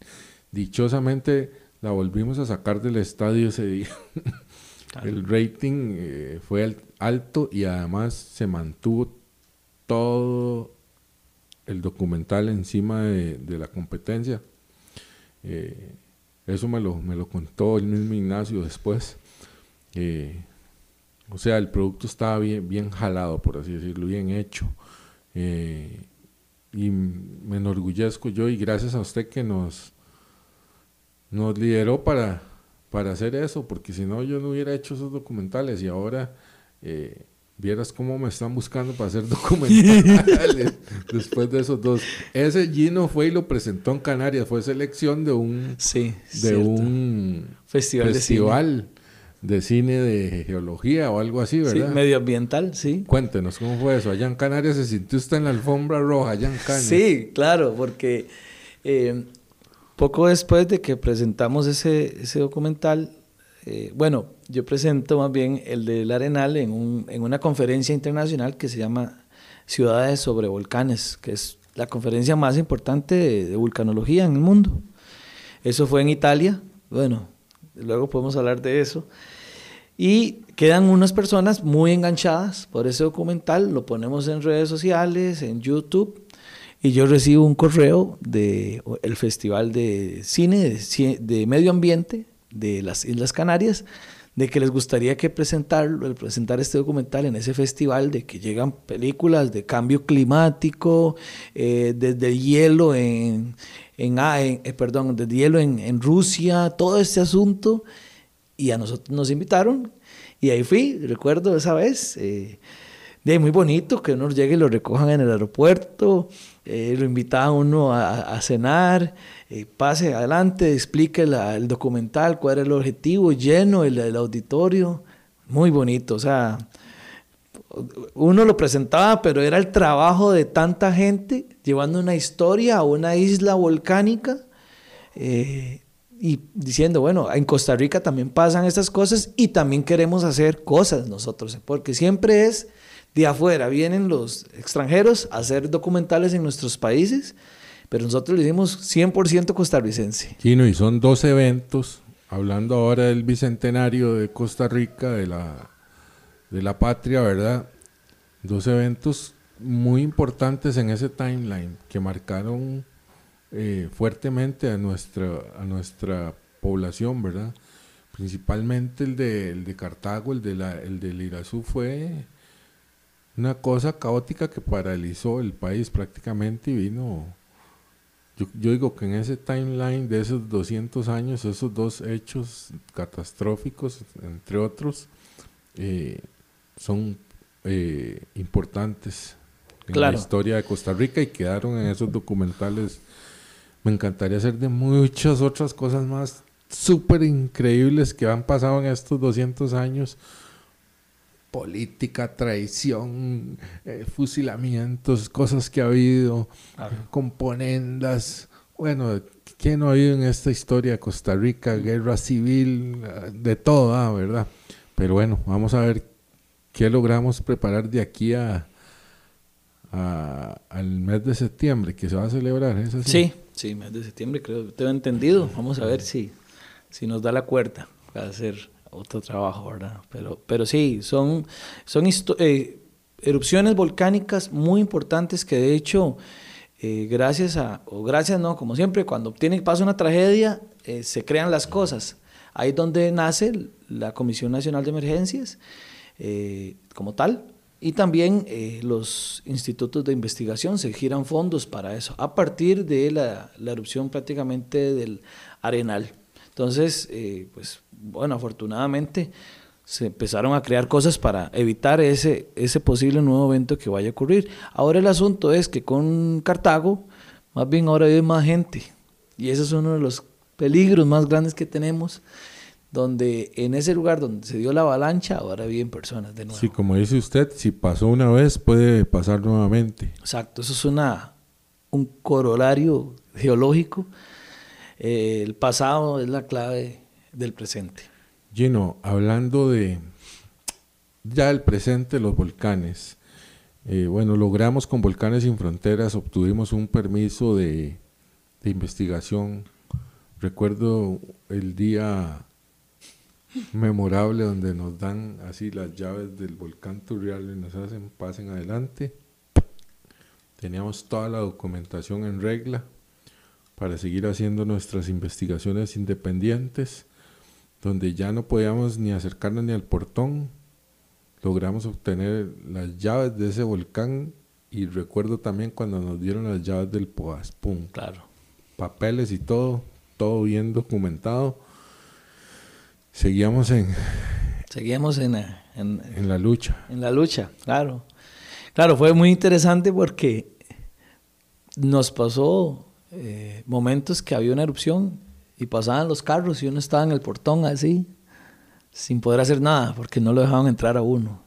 Dichosamente 0.52 1.52
la 1.82 1.92
volvimos 1.92 2.40
a 2.40 2.46
sacar 2.46 2.82
del 2.82 2.98
estadio 2.98 3.50
ese 3.50 3.66
día. 3.66 3.88
El 5.04 5.28
rating 5.28 5.96
eh, 5.98 6.40
fue 6.48 6.64
al- 6.64 6.84
alto 7.00 7.50
y 7.52 7.64
además 7.66 8.14
se 8.14 8.46
mantuvo 8.48 9.18
todo 9.88 10.72
el 11.66 11.82
documental 11.82 12.48
encima 12.50 13.02
de, 13.04 13.38
de 13.38 13.58
la 13.58 13.68
competencia. 13.68 14.42
Eh, 15.44 15.92
eso 16.46 16.68
me 16.68 16.80
lo, 16.80 16.96
me 16.98 17.16
lo 17.16 17.28
contó 17.28 17.78
el 17.78 17.86
mismo 17.86 18.14
Ignacio 18.14 18.62
después. 18.64 19.18
Eh, 19.96 20.44
o 21.30 21.38
sea, 21.38 21.58
el 21.58 21.70
producto 21.70 22.06
estaba 22.06 22.38
bien, 22.40 22.68
bien 22.68 22.90
jalado, 22.92 23.42
por 23.42 23.58
así 23.58 23.72
decirlo, 23.72 24.06
bien 24.08 24.30
hecho. 24.30 24.68
Eh, 25.34 26.02
y 26.74 26.90
me 26.90 27.58
enorgullezco 27.58 28.30
yo 28.30 28.50
y 28.50 28.58
gracias 28.58 28.96
a 28.96 29.00
usted 29.00 29.30
que 29.30 29.44
nos, 29.44 29.94
nos 31.30 31.58
lideró 31.58 32.04
para, 32.04 32.42
para 32.90 33.12
hacer 33.12 33.36
eso, 33.36 33.68
porque 33.68 33.94
si 33.94 34.06
no 34.06 34.24
yo 34.24 34.40
no 34.40 34.50
hubiera 34.50 34.74
hecho 34.74 34.96
esos 34.96 35.12
documentales 35.12 35.82
y 35.84 35.88
ahora 35.88 36.36
eh, 36.82 37.26
vieras 37.58 37.94
cómo 37.94 38.18
me 38.18 38.30
están 38.30 38.56
buscando 38.56 38.94
para 38.94 39.08
hacer 39.08 39.28
documentales 39.30 40.74
después 41.14 41.50
de 41.52 41.60
esos 41.60 41.80
dos. 41.80 42.02
Ese 42.34 42.68
Gino 42.72 43.08
fue 43.08 43.28
y 43.28 43.32
lo 43.32 43.48
presentó 43.48 43.92
en 43.92 44.00
Canarias, 44.00 44.48
fue 44.48 44.62
selección 44.64 45.24
de 45.24 45.32
un, 45.32 45.76
Sí, 45.78 46.16
de 46.34 46.40
cierto. 46.40 46.60
un 46.60 47.48
festival, 47.68 48.14
festival 48.14 48.78
de 48.78 48.82
cine 48.84 49.03
de 49.44 50.44
geología 50.46 51.12
o 51.12 51.20
algo 51.20 51.42
así, 51.42 51.60
de 51.60 51.66
cine. 51.66 51.80
¿verdad? 51.82 51.90
Sí, 51.90 51.96
medioambiental, 51.96 52.74
sí. 52.74 53.04
Cuéntenos 53.06 53.60
cómo 53.60 53.78
fue 53.78 53.98
eso. 53.98 54.10
Allá 54.12 54.26
en 54.26 54.36
Canarias 54.36 54.76
se 54.78 54.86
sintió 54.86 55.18
usted 55.18 55.38
en 55.38 55.44
la 55.44 55.50
alfombra 55.50 56.00
roja, 56.00 56.32
allá 56.32 56.48
en 56.48 56.58
Canarias. 56.58 56.84
Sí, 56.86 57.32
claro, 57.36 57.74
porque 57.76 58.28
eh, 58.84 59.26
poco 59.96 60.28
después 60.28 60.68
de 60.68 60.82
que 60.82 60.96
presentamos 60.98 61.68
ese, 61.68 62.22
ese 62.24 62.40
documental, 62.40 63.12
eh, 63.66 63.92
bueno, 63.96 64.28
yo 64.50 64.66
presento 64.66 65.18
más 65.20 65.32
bien 65.32 65.62
el 65.66 65.86
del 65.86 66.12
Arenal 66.12 66.58
en, 66.58 66.72
un- 66.72 67.06
en 67.10 67.22
una 67.22 67.40
conferencia 67.40 67.94
internacional 67.94 68.58
que 68.58 68.68
se 68.70 68.78
llama 68.78 69.26
Ciudades 69.66 70.20
sobre 70.20 70.48
Volcanes, 70.48 71.18
que 71.22 71.32
es 71.34 71.58
la 71.76 71.88
conferencia 71.88 72.36
más 72.36 72.58
importante 72.58 73.16
de, 73.16 73.46
de 73.46 73.56
vulcanología 73.56 74.26
en 74.26 74.34
el 74.34 74.40
mundo. 74.40 74.82
Eso 75.64 75.88
fue 75.88 76.02
en 76.02 76.10
Italia, 76.10 76.62
bueno, 76.90 77.30
luego 77.76 78.10
podemos 78.10 78.36
hablar 78.36 78.62
de 78.62 78.82
eso. 78.82 79.08
Y 79.98 80.44
quedan 80.56 80.86
unas 80.86 81.14
personas 81.14 81.64
muy 81.64 81.92
enganchadas 81.92 82.68
por 82.68 82.88
ese 82.88 83.04
documental, 83.04 83.72
lo 83.72 83.86
ponemos 83.86 84.28
en 84.28 84.42
redes 84.42 84.70
sociales, 84.70 85.42
en 85.42 85.62
YouTube, 85.62 86.24
y 86.82 86.92
yo 86.92 87.06
recibo 87.06 87.46
un 87.46 87.56
correo 87.56 88.18
del 88.20 89.16
Festival 89.16 89.72
de 89.72 90.22
Cine 90.24 90.58
de, 90.58 91.18
de 91.22 91.48
Medio 91.48 91.72
Ambiente 91.72 92.26
de 92.52 92.82
las 92.82 93.06
Islas 93.06 93.34
Canarias, 93.34 93.86
de 94.36 94.50
que 94.50 94.60
les 94.60 94.72
gustaría 94.72 95.16
que 95.16 95.30
presentarlo, 95.30 96.14
presentar 96.16 96.60
este 96.60 96.80
documental 96.80 97.26
en 97.26 97.36
ese 97.36 97.54
festival, 97.54 98.10
de 98.10 98.26
que 98.26 98.40
llegan 98.40 98.72
películas 98.72 99.52
de 99.52 99.66
cambio 99.66 100.06
climático, 100.06 101.16
eh, 101.54 101.94
desde 101.96 102.30
el 102.30 102.42
hielo 102.42 102.96
en, 102.96 103.56
en, 103.96 104.20
ah, 104.20 104.42
eh, 104.42 104.74
perdón, 104.76 105.16
desde 105.16 105.36
hielo 105.36 105.60
en 105.60 106.02
Rusia, 106.02 106.72
todo 106.72 107.00
este 107.00 107.22
asunto, 107.22 107.84
y 108.58 108.72
a 108.72 108.78
nosotros 108.78 109.16
nos 109.16 109.32
invitaron, 109.32 109.92
y 110.40 110.50
ahí 110.50 110.64
fui, 110.64 110.98
recuerdo 110.98 111.56
esa 111.56 111.74
vez, 111.74 112.18
eh, 112.18 112.60
muy 113.24 113.52
bonito 113.52 114.04
que 114.04 114.14
uno 114.14 114.30
llegue 114.30 114.56
y 114.56 114.58
lo 114.58 114.68
recojan 114.68 115.10
en 115.10 115.22
el 115.22 115.32
aeropuerto, 115.32 116.28
eh, 116.66 116.96
lo 116.98 117.06
invitaban 117.06 117.48
a 117.48 117.52
uno 117.52 117.94
a, 117.94 118.40
cenar, 118.42 119.16
eh, 119.50 119.66
pase 119.66 120.14
adelante, 120.14 120.74
explique 120.74 121.22
el 121.22 121.68
documental, 121.68 122.40
cuál 122.40 122.60
era 122.60 122.68
el 122.68 122.74
objetivo, 122.74 123.32
lleno 123.32 123.86
el, 123.86 124.16
auditorio, 124.16 125.04
muy 125.48 125.70
bonito, 125.70 126.16
o 126.16 126.20
sea, 126.20 126.58
uno 128.14 128.46
lo 128.46 128.58
presentaba, 128.58 129.22
pero 129.22 129.42
era 129.42 129.58
el 129.58 129.72
trabajo 129.72 130.32
de 130.32 130.46
tanta 130.46 130.92
gente 130.92 131.48
llevando 131.64 132.00
una 132.00 132.16
historia 132.16 132.78
a 132.78 132.84
una 132.84 133.16
isla 133.16 133.56
volcánica 133.56 134.38
y 136.26 136.40
diciendo, 136.54 137.02
bueno, 137.02 137.30
en 137.34 137.44
Costa 137.44 137.76
Rica 137.76 138.00
también 138.00 138.30
pasan 138.30 138.64
estas 138.64 138.90
cosas 138.90 139.32
y 139.36 139.50
también 139.50 139.84
queremos 139.84 140.24
hacer 140.24 140.64
cosas 140.64 141.10
nosotros, 141.10 141.60
porque 141.66 141.94
siempre 141.94 142.46
es 142.46 142.70
de 143.14 143.28
afuera, 143.28 143.68
vienen 143.68 144.08
los 144.08 144.46
extranjeros 144.58 145.28
a 145.32 145.40
hacer 145.40 145.70
documentales 145.70 146.34
en 146.34 146.42
nuestros 146.42 146.78
países, 146.78 147.36
pero 147.90 148.06
nosotros 148.06 148.38
lo 148.38 148.42
hicimos 148.42 148.96
100% 148.96 149.54
costarricense. 149.54 150.38
Gino, 150.40 150.66
y 150.66 150.74
son 150.74 151.02
dos 151.02 151.26
eventos, 151.26 152.04
hablando 152.30 152.76
ahora 152.76 153.08
del 153.08 153.24
bicentenario 153.24 154.14
de 154.14 154.32
Costa 154.32 154.70
Rica, 154.70 155.12
de 155.12 155.28
la, 155.28 155.72
de 156.52 156.62
la 156.62 156.80
patria, 156.80 157.20
¿verdad? 157.20 157.68
Dos 158.44 158.66
eventos 158.68 159.36
muy 159.60 160.04
importantes 160.04 160.78
en 160.78 160.90
ese 160.90 161.10
timeline 161.10 161.78
que 161.90 162.00
marcaron 162.00 162.86
eh, 163.54 163.90
fuertemente 163.92 164.70
a 164.70 164.78
nuestra, 164.78 165.40
a 165.58 165.64
nuestra 165.64 166.34
población, 166.62 167.22
¿verdad? 167.22 167.54
Principalmente 168.12 169.04
el 169.04 169.16
de, 169.16 169.52
el 169.52 169.64
de 169.64 169.76
Cartago, 169.76 170.34
el 170.34 170.42
de 170.42 170.56
la, 170.56 170.74
el 170.82 171.00
del 171.00 171.22
Irazú 171.22 171.64
fue 171.64 172.26
una 173.38 173.56
cosa 173.56 173.98
caótica 173.98 174.50
que 174.50 174.62
paralizó 174.62 175.40
el 175.40 175.54
país 175.54 175.90
prácticamente 175.90 176.72
y 176.72 176.76
vino 176.76 177.26
yo, 178.38 178.48
yo, 178.60 178.72
digo 178.72 178.96
que 178.96 179.06
en 179.06 179.14
ese 179.14 179.38
timeline 179.38 180.10
de 180.10 180.20
esos 180.20 180.50
200 180.50 181.08
años, 181.08 181.46
esos 181.46 181.72
dos 181.72 182.02
hechos 182.02 182.70
catastróficos, 182.96 184.00
entre 184.24 184.58
otros, 184.58 185.08
eh, 185.76 186.20
son 186.76 187.18
eh, 187.64 188.24
importantes 188.34 189.36
en 189.88 190.00
la 190.00 190.14
historia 190.14 190.56
de 190.56 190.64
Costa 190.64 190.94
Rica 190.94 191.22
y 191.22 191.28
quedaron 191.28 191.78
en 191.78 191.88
esos 191.88 192.12
documentales. 192.12 193.00
Me 193.84 193.92
encantaría 193.92 194.38
hacer 194.38 194.58
de 194.58 194.70
muchas 194.70 195.42
otras 195.42 195.74
cosas 195.74 196.06
más 196.06 196.44
súper 196.70 197.24
increíbles 197.24 198.14
que 198.14 198.26
han 198.26 198.44
pasado 198.44 198.80
en 198.80 198.88
estos 198.88 199.20
200 199.20 199.74
años. 199.74 200.18
Política, 201.52 202.36
traición, 202.36 203.60
eh, 203.86 204.06
fusilamientos, 204.12 205.30
cosas 205.30 205.70
que 205.70 205.82
ha 205.82 205.86
habido, 205.86 206.48
componendas. 207.12 208.50
Bueno, 208.78 209.22
¿quién 209.58 209.82
no 209.82 209.90
ha 209.90 209.92
habido 209.92 210.16
en 210.16 210.24
esta 210.24 210.50
historia 210.50 211.00
Costa 211.00 211.36
Rica? 211.36 211.76
Guerra 211.76 212.18
civil, 212.18 213.04
de 213.34 213.56
todo, 213.56 213.94
ah, 213.94 214.12
¿verdad? 214.14 214.48
Pero 214.96 215.14
bueno, 215.14 215.40
vamos 215.46 215.74
a 215.74 215.82
ver 215.82 216.04
qué 216.72 216.90
logramos 216.90 217.42
preparar 217.42 217.88
de 217.90 218.02
aquí 218.02 218.34
a, 218.34 218.66
al 219.94 220.90
mes 220.90 221.24
de 221.24 221.36
septiembre 221.36 221.96
que 221.96 222.10
se 222.10 222.16
va 222.16 222.24
a 222.24 222.30
celebrar, 222.30 222.78
¿es 222.80 222.96
así? 222.96 223.10
Sí, 223.10 223.34
sí, 223.52 223.76
mes 223.76 223.94
de 223.94 224.04
septiembre 224.04 224.42
creo, 224.42 224.74
tengo 224.74 224.90
entendido. 224.90 225.50
Vamos 225.56 225.80
a 225.80 225.86
ver 225.86 226.02
si, 226.02 226.32
si 226.90 227.06
nos 227.06 227.22
da 227.22 227.32
la 227.32 227.44
cuerda 227.44 227.88
para 228.12 228.28
hacer 228.28 228.72
otro 228.90 229.22
trabajo, 229.22 229.70
¿verdad? 229.72 230.02
Pero, 230.10 230.42
pero 230.48 230.66
sí, 230.66 231.00
son, 231.04 231.46
son 231.86 232.08
eh, 232.40 232.80
erupciones 233.22 233.76
volcánicas 233.76 234.52
muy 234.52 234.82
importantes 234.82 235.46
que 235.46 235.58
de 235.58 235.76
hecho, 235.76 236.18
eh, 236.80 237.08
gracias 237.10 237.58
a, 237.58 237.82
o 237.86 238.04
gracias 238.04 238.40
no, 238.40 238.56
como 238.56 238.76
siempre, 238.76 239.06
cuando 239.06 239.32
tiene, 239.32 239.62
pasa 239.62 239.84
una 239.84 239.96
tragedia, 239.96 240.60
eh, 240.86 241.04
se 241.04 241.24
crean 241.24 241.52
las 241.52 241.68
cosas. 241.68 242.18
Ahí 242.56 242.70
es 242.70 242.76
donde 242.76 243.12
nace 243.12 243.70
la 243.90 244.14
Comisión 244.14 244.52
Nacional 244.52 244.84
de 244.84 244.90
Emergencias 244.90 245.60
como 246.94 247.16
tal, 247.16 247.53
y 247.84 247.92
también 247.92 248.46
eh, 248.48 248.80
los 248.82 249.44
institutos 249.44 250.06
de 250.06 250.14
investigación 250.14 250.78
se 250.78 250.94
giran 250.94 251.26
fondos 251.26 251.66
para 251.66 251.98
eso, 251.98 252.16
a 252.18 252.34
partir 252.34 252.86
de 252.86 253.12
la, 253.12 253.52
erupción 253.60 254.10
prácticamente 254.10 254.94
del 254.94 255.20
arenal. 255.62 256.10
Entonces, 256.48 257.10
eh, 257.12 257.50
pues 257.54 257.82
bueno, 257.92 258.36
afortunadamente 258.36 259.32
se 259.84 260.06
empezaron 260.06 260.54
a 260.54 260.62
crear 260.62 260.88
cosas 260.88 261.18
para 261.18 261.52
evitar 261.54 262.00
ese, 262.00 262.48
ese 262.56 262.80
posible 262.80 263.22
nuevo 263.22 263.54
evento 263.54 263.78
que 263.78 263.90
vaya 263.90 264.08
a 264.08 264.12
ocurrir. 264.12 264.48
Ahora 264.72 265.00
el 265.00 265.08
asunto 265.08 265.52
es 265.52 265.68
que 265.68 265.84
con 265.84 266.40
Cartago, 266.40 267.04
más 267.54 267.68
bien 267.68 267.90
ahora 267.90 268.08
vive 268.08 268.22
más 268.22 268.46
gente. 268.46 268.82
Y 269.36 269.50
ese 269.50 269.64
es 269.64 269.74
uno 269.74 269.96
de 269.96 270.00
los 270.00 270.24
peligros 270.56 271.06
más 271.06 271.28
grandes 271.28 271.54
que 271.54 271.66
tenemos 271.66 272.22
donde 272.94 273.52
en 273.56 273.74
ese 273.74 273.96
lugar 273.96 274.20
donde 274.20 274.46
se 274.48 274.60
dio 274.60 274.72
la 274.72 274.82
avalancha, 274.82 275.38
ahora 275.38 275.66
viven 275.66 275.90
personas 275.90 276.36
de 276.36 276.46
nuevo. 276.46 276.60
Sí, 276.60 276.70
como 276.70 276.96
dice 276.96 277.18
usted, 277.18 277.52
si 277.56 277.72
pasó 277.72 278.06
una 278.08 278.30
vez, 278.30 278.60
puede 278.60 279.04
pasar 279.04 279.42
nuevamente. 279.42 280.14
Exacto, 280.20 280.62
eso 280.62 280.74
es 280.74 280.86
una, 280.86 281.34
un 281.90 282.06
corolario 282.22 283.16
geológico. 283.34 284.06
Eh, 285.00 285.42
el 285.42 285.56
pasado 285.56 286.20
es 286.20 286.30
la 286.30 286.46
clave 286.46 287.02
del 287.32 287.54
presente. 287.54 288.04
Gino, 288.54 288.98
hablando 289.02 289.72
de 289.72 289.98
ya 291.24 291.50
el 291.50 291.64
presente, 291.64 292.20
los 292.20 292.36
volcanes. 292.36 293.18
Eh, 293.86 294.06
bueno, 294.06 294.38
logramos 294.38 294.86
con 294.86 295.02
Volcanes 295.02 295.42
Sin 295.44 295.58
Fronteras, 295.58 296.14
obtuvimos 296.14 296.72
un 296.72 296.88
permiso 296.88 297.56
de, 297.56 297.98
de 298.62 298.70
investigación. 298.70 299.64
Recuerdo 300.40 301.20
el 301.50 301.76
día 301.76 302.46
memorable 303.74 304.44
donde 304.44 304.74
nos 304.74 304.98
dan 305.00 305.40
así 305.48 305.72
las 305.72 305.94
llaves 305.96 306.38
del 306.38 306.56
volcán 306.56 307.02
Turrial 307.02 307.44
y 307.44 307.60
nos 307.60 307.76
hacen 307.76 308.10
pasen 308.10 308.50
adelante. 308.50 309.14
Teníamos 310.60 311.06
toda 311.06 311.30
la 311.30 311.40
documentación 311.40 312.24
en 312.24 312.42
regla 312.42 312.84
para 313.76 313.98
seguir 313.98 314.26
haciendo 314.28 314.66
nuestras 314.66 315.10
investigaciones 315.10 315.98
independientes, 315.98 317.06
donde 317.82 318.14
ya 318.14 318.32
no 318.32 318.48
podíamos 318.48 318.98
ni 318.98 319.12
acercarnos 319.12 319.64
ni 319.64 319.74
al 319.74 319.84
portón. 319.84 320.50
Logramos 321.42 321.86
obtener 321.86 322.54
las 322.66 322.98
llaves 322.98 323.38
de 323.38 323.50
ese 323.50 323.64
volcán 323.64 324.34
y 324.72 324.86
recuerdo 324.86 325.40
también 325.40 325.72
cuando 325.72 326.00
nos 326.00 326.20
dieron 326.22 326.46
las 326.46 326.62
llaves 326.64 326.92
del 326.92 327.08
Poas, 327.08 327.52
pum. 327.52 327.88
Claro. 327.92 328.24
Papeles 328.78 329.32
y 329.32 329.40
todo, 329.40 329.84
todo 330.18 330.44
bien 330.44 330.74
documentado 330.74 331.63
Seguíamos 333.14 333.70
en... 333.70 333.94
Seguíamos 334.70 335.20
en, 335.20 335.36
en, 335.76 336.28
la 336.28 336.40
lucha. 336.40 336.76
En 336.90 337.00
la 337.00 337.12
lucha, 337.12 337.52
claro. 337.64 338.04
Claro, 338.74 338.98
fue 338.98 339.14
muy 339.14 339.30
interesante 339.30 339.94
porque 339.94 340.58
nos 341.76 342.12
pasó 342.12 342.88
eh, 343.12 343.64
momentos 343.68 344.24
que 344.24 344.34
había 344.34 344.52
una 344.52 344.64
erupción 344.64 345.20
y 345.58 345.68
pasaban 345.68 346.08
los 346.08 346.24
carros 346.24 346.64
y 346.64 346.68
uno 346.68 346.80
estaba 346.80 347.04
en 347.04 347.12
el 347.12 347.22
portón 347.22 347.66
así, 347.66 348.08
sin 348.90 349.22
poder 349.22 349.42
hacer 349.42 349.62
nada, 349.62 349.94
porque 349.96 350.20
no 350.20 350.34
lo 350.34 350.42
dejaban 350.42 350.66
entrar 350.66 350.98
a 350.98 351.04
uno. 351.04 351.44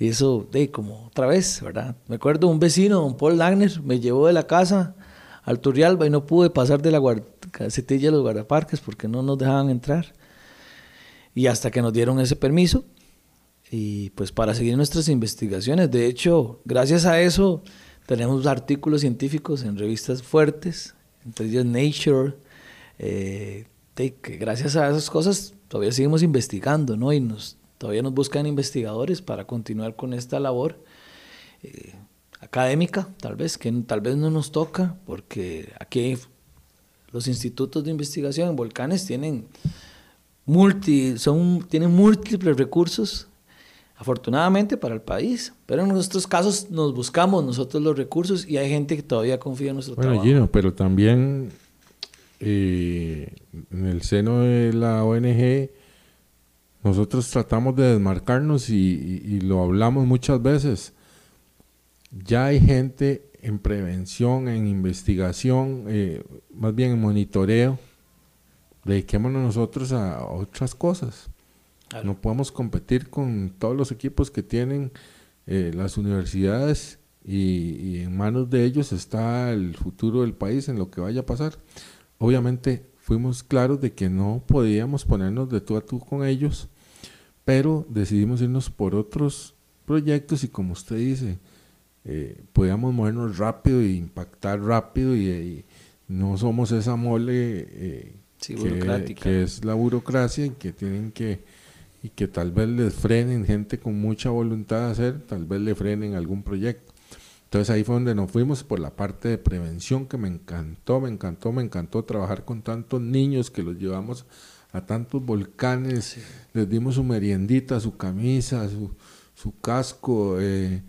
Y 0.00 0.08
eso, 0.08 0.48
de 0.50 0.72
como 0.72 1.06
otra 1.06 1.28
vez, 1.28 1.62
¿verdad? 1.62 1.94
Me 2.08 2.16
acuerdo 2.16 2.48
un 2.48 2.58
vecino, 2.58 3.00
don 3.00 3.16
Paul 3.16 3.38
Lagner, 3.38 3.80
me 3.80 4.00
llevó 4.00 4.26
de 4.26 4.32
la 4.32 4.48
casa 4.48 4.96
al 5.44 5.60
Turrialba 5.60 6.04
y 6.04 6.10
no 6.10 6.26
pude 6.26 6.50
pasar 6.50 6.82
de 6.82 6.90
la 6.90 7.00
casetilla 7.52 8.08
de 8.08 8.12
los 8.12 8.22
guardaparques 8.22 8.80
porque 8.80 9.06
no 9.06 9.22
nos 9.22 9.38
dejaban 9.38 9.70
entrar. 9.70 10.12
Y 11.36 11.46
hasta 11.46 11.70
que 11.70 11.82
nos 11.82 11.92
dieron 11.92 12.18
ese 12.18 12.34
permiso, 12.34 12.84
y 13.70 14.10
pues 14.10 14.32
para 14.32 14.54
seguir 14.54 14.76
nuestras 14.76 15.08
investigaciones. 15.08 15.90
De 15.90 16.06
hecho, 16.06 16.60
gracias 16.64 17.06
a 17.06 17.20
eso 17.20 17.62
tenemos 18.06 18.46
artículos 18.46 19.02
científicos 19.02 19.62
en 19.62 19.76
revistas 19.76 20.22
fuertes, 20.22 20.94
entre 21.24 21.46
ellas 21.46 21.64
Nature, 21.64 22.34
eh, 22.98 23.66
gracias 24.38 24.76
a 24.76 24.88
esas 24.88 25.10
cosas 25.10 25.54
todavía 25.68 25.92
seguimos 25.92 26.22
investigando, 26.22 26.96
¿no? 26.96 27.12
Y 27.12 27.20
nos, 27.20 27.56
todavía 27.78 28.02
nos 28.02 28.14
buscan 28.14 28.46
investigadores 28.46 29.22
para 29.22 29.46
continuar 29.46 29.96
con 29.96 30.14
esta 30.14 30.40
labor 30.40 30.82
eh, 31.62 31.94
académica, 32.40 33.08
tal 33.20 33.36
vez, 33.36 33.58
que 33.58 33.72
tal 33.86 34.00
vez 34.00 34.16
no 34.16 34.30
nos 34.30 34.52
toca, 34.52 34.96
porque 35.06 35.72
aquí 35.80 36.16
los 37.12 37.26
institutos 37.26 37.84
de 37.84 37.90
investigación 37.90 38.48
en 38.48 38.56
volcanes 38.56 39.06
tienen 39.06 39.48
multi, 40.46 41.18
son, 41.18 41.66
tienen 41.68 41.90
múltiples 41.90 42.56
recursos, 42.56 43.28
afortunadamente 43.96 44.76
para 44.76 44.94
el 44.94 45.02
país, 45.02 45.52
pero 45.66 45.82
en 45.82 45.88
nuestros 45.88 46.26
casos 46.26 46.70
nos 46.70 46.94
buscamos 46.94 47.44
nosotros 47.44 47.82
los 47.82 47.96
recursos 47.96 48.46
y 48.48 48.56
hay 48.56 48.68
gente 48.68 48.96
que 48.96 49.02
todavía 49.02 49.38
confía 49.38 49.70
en 49.70 49.74
nuestro 49.74 49.96
bueno, 49.96 50.22
trabajo. 50.22 50.48
pero 50.52 50.72
también 50.72 51.50
eh, 52.40 53.34
en 53.70 53.86
el 53.86 54.02
seno 54.02 54.40
de 54.40 54.72
la 54.72 55.02
ONG 55.04 55.70
nosotros 56.84 57.28
tratamos 57.30 57.74
de 57.74 57.92
desmarcarnos 57.92 58.70
y, 58.70 59.40
lo 59.40 59.62
hablamos 59.62 60.06
muchas 60.06 60.40
veces. 60.40 60.92
Ya 62.24 62.46
hay 62.46 62.60
gente 62.60 63.28
en 63.42 63.58
prevención, 63.58 64.48
en 64.48 64.68
investigación, 64.68 65.86
eh, 65.88 66.22
más 66.54 66.74
bien 66.76 66.92
en 66.92 67.00
monitoreo, 67.00 67.78
dediquémonos 68.86 69.42
nosotros 69.42 69.92
a 69.92 70.24
otras 70.24 70.74
cosas. 70.74 71.28
No 72.04 72.20
podemos 72.20 72.50
competir 72.50 73.10
con 73.10 73.52
todos 73.58 73.76
los 73.76 73.92
equipos 73.92 74.30
que 74.30 74.42
tienen 74.42 74.92
eh, 75.46 75.72
las 75.74 75.98
universidades 75.98 76.98
y, 77.24 77.98
en 77.98 78.16
manos 78.16 78.48
de 78.50 78.64
ellos 78.64 78.92
está 78.92 79.52
el 79.52 79.76
futuro 79.76 80.22
del 80.22 80.34
país 80.34 80.68
en 80.68 80.78
lo 80.78 80.90
que 80.90 81.00
vaya 81.00 81.20
a 81.20 81.26
pasar. 81.26 81.58
Obviamente 82.18 82.86
fuimos 82.98 83.42
claros 83.42 83.80
de 83.80 83.92
que 83.92 84.08
no 84.08 84.42
podíamos 84.46 85.04
ponernos 85.04 85.48
de 85.48 85.60
tú 85.60 85.76
a 85.76 85.80
tú 85.80 85.98
con 86.00 86.24
ellos, 86.24 86.68
pero 87.44 87.86
decidimos 87.88 88.40
irnos 88.40 88.70
por 88.70 88.94
otros 88.94 89.54
proyectos 89.84 90.44
y 90.44 90.48
como 90.48 90.72
usted 90.72 90.96
dice, 90.96 91.38
eh, 92.04 92.44
podíamos 92.52 92.94
movernos 92.94 93.38
rápido 93.38 93.80
e 93.80 93.92
impactar 93.92 94.60
rápido 94.60 95.16
y, 95.16 95.64
no 96.08 96.36
somos 96.36 96.70
esa 96.70 96.94
mole 96.94 97.66
eh, 97.68 98.14
que, 98.54 99.42
es 99.42 99.64
la 99.64 99.74
burocracia 99.74 100.46
y 100.46 100.50
que 100.50 100.72
tienen 100.72 101.12
que 101.12 101.44
y 102.02 102.10
que 102.10 102.28
tal 102.28 102.52
vez 102.52 102.68
les 102.68 102.94
frenen 102.94 103.44
gente 103.44 103.78
con 103.78 104.00
mucha 104.00 104.30
voluntad 104.30 104.86
de 104.86 104.92
hacer, 104.92 105.20
tal 105.22 105.44
vez 105.44 105.60
le 105.60 105.74
frenen 105.74 106.14
algún 106.14 106.42
proyecto. 106.42 106.92
Entonces 107.44 107.70
ahí 107.70 107.84
fue 107.84 107.96
donde 107.96 108.14
nos 108.14 108.30
fuimos 108.30 108.62
por 108.62 108.78
la 108.78 108.90
parte 108.90 109.28
de 109.28 109.38
prevención 109.38 110.06
que 110.06 110.16
me 110.16 110.28
encantó, 110.28 111.00
me 111.00 111.08
encantó, 111.08 111.52
me 111.52 111.62
encantó 111.62 112.04
trabajar 112.04 112.44
con 112.44 112.62
tantos 112.62 113.00
niños 113.00 113.50
que 113.50 113.62
los 113.62 113.76
llevamos 113.76 114.24
a 114.72 114.84
tantos 114.84 115.24
volcanes, 115.24 116.18
les 116.52 116.68
dimos 116.68 116.96
su 116.96 117.04
meriendita, 117.04 117.80
su 117.80 117.96
camisa, 117.96 118.68
su, 118.68 118.92
su 119.34 119.58
casco, 119.60 120.38
eh, 120.40 120.82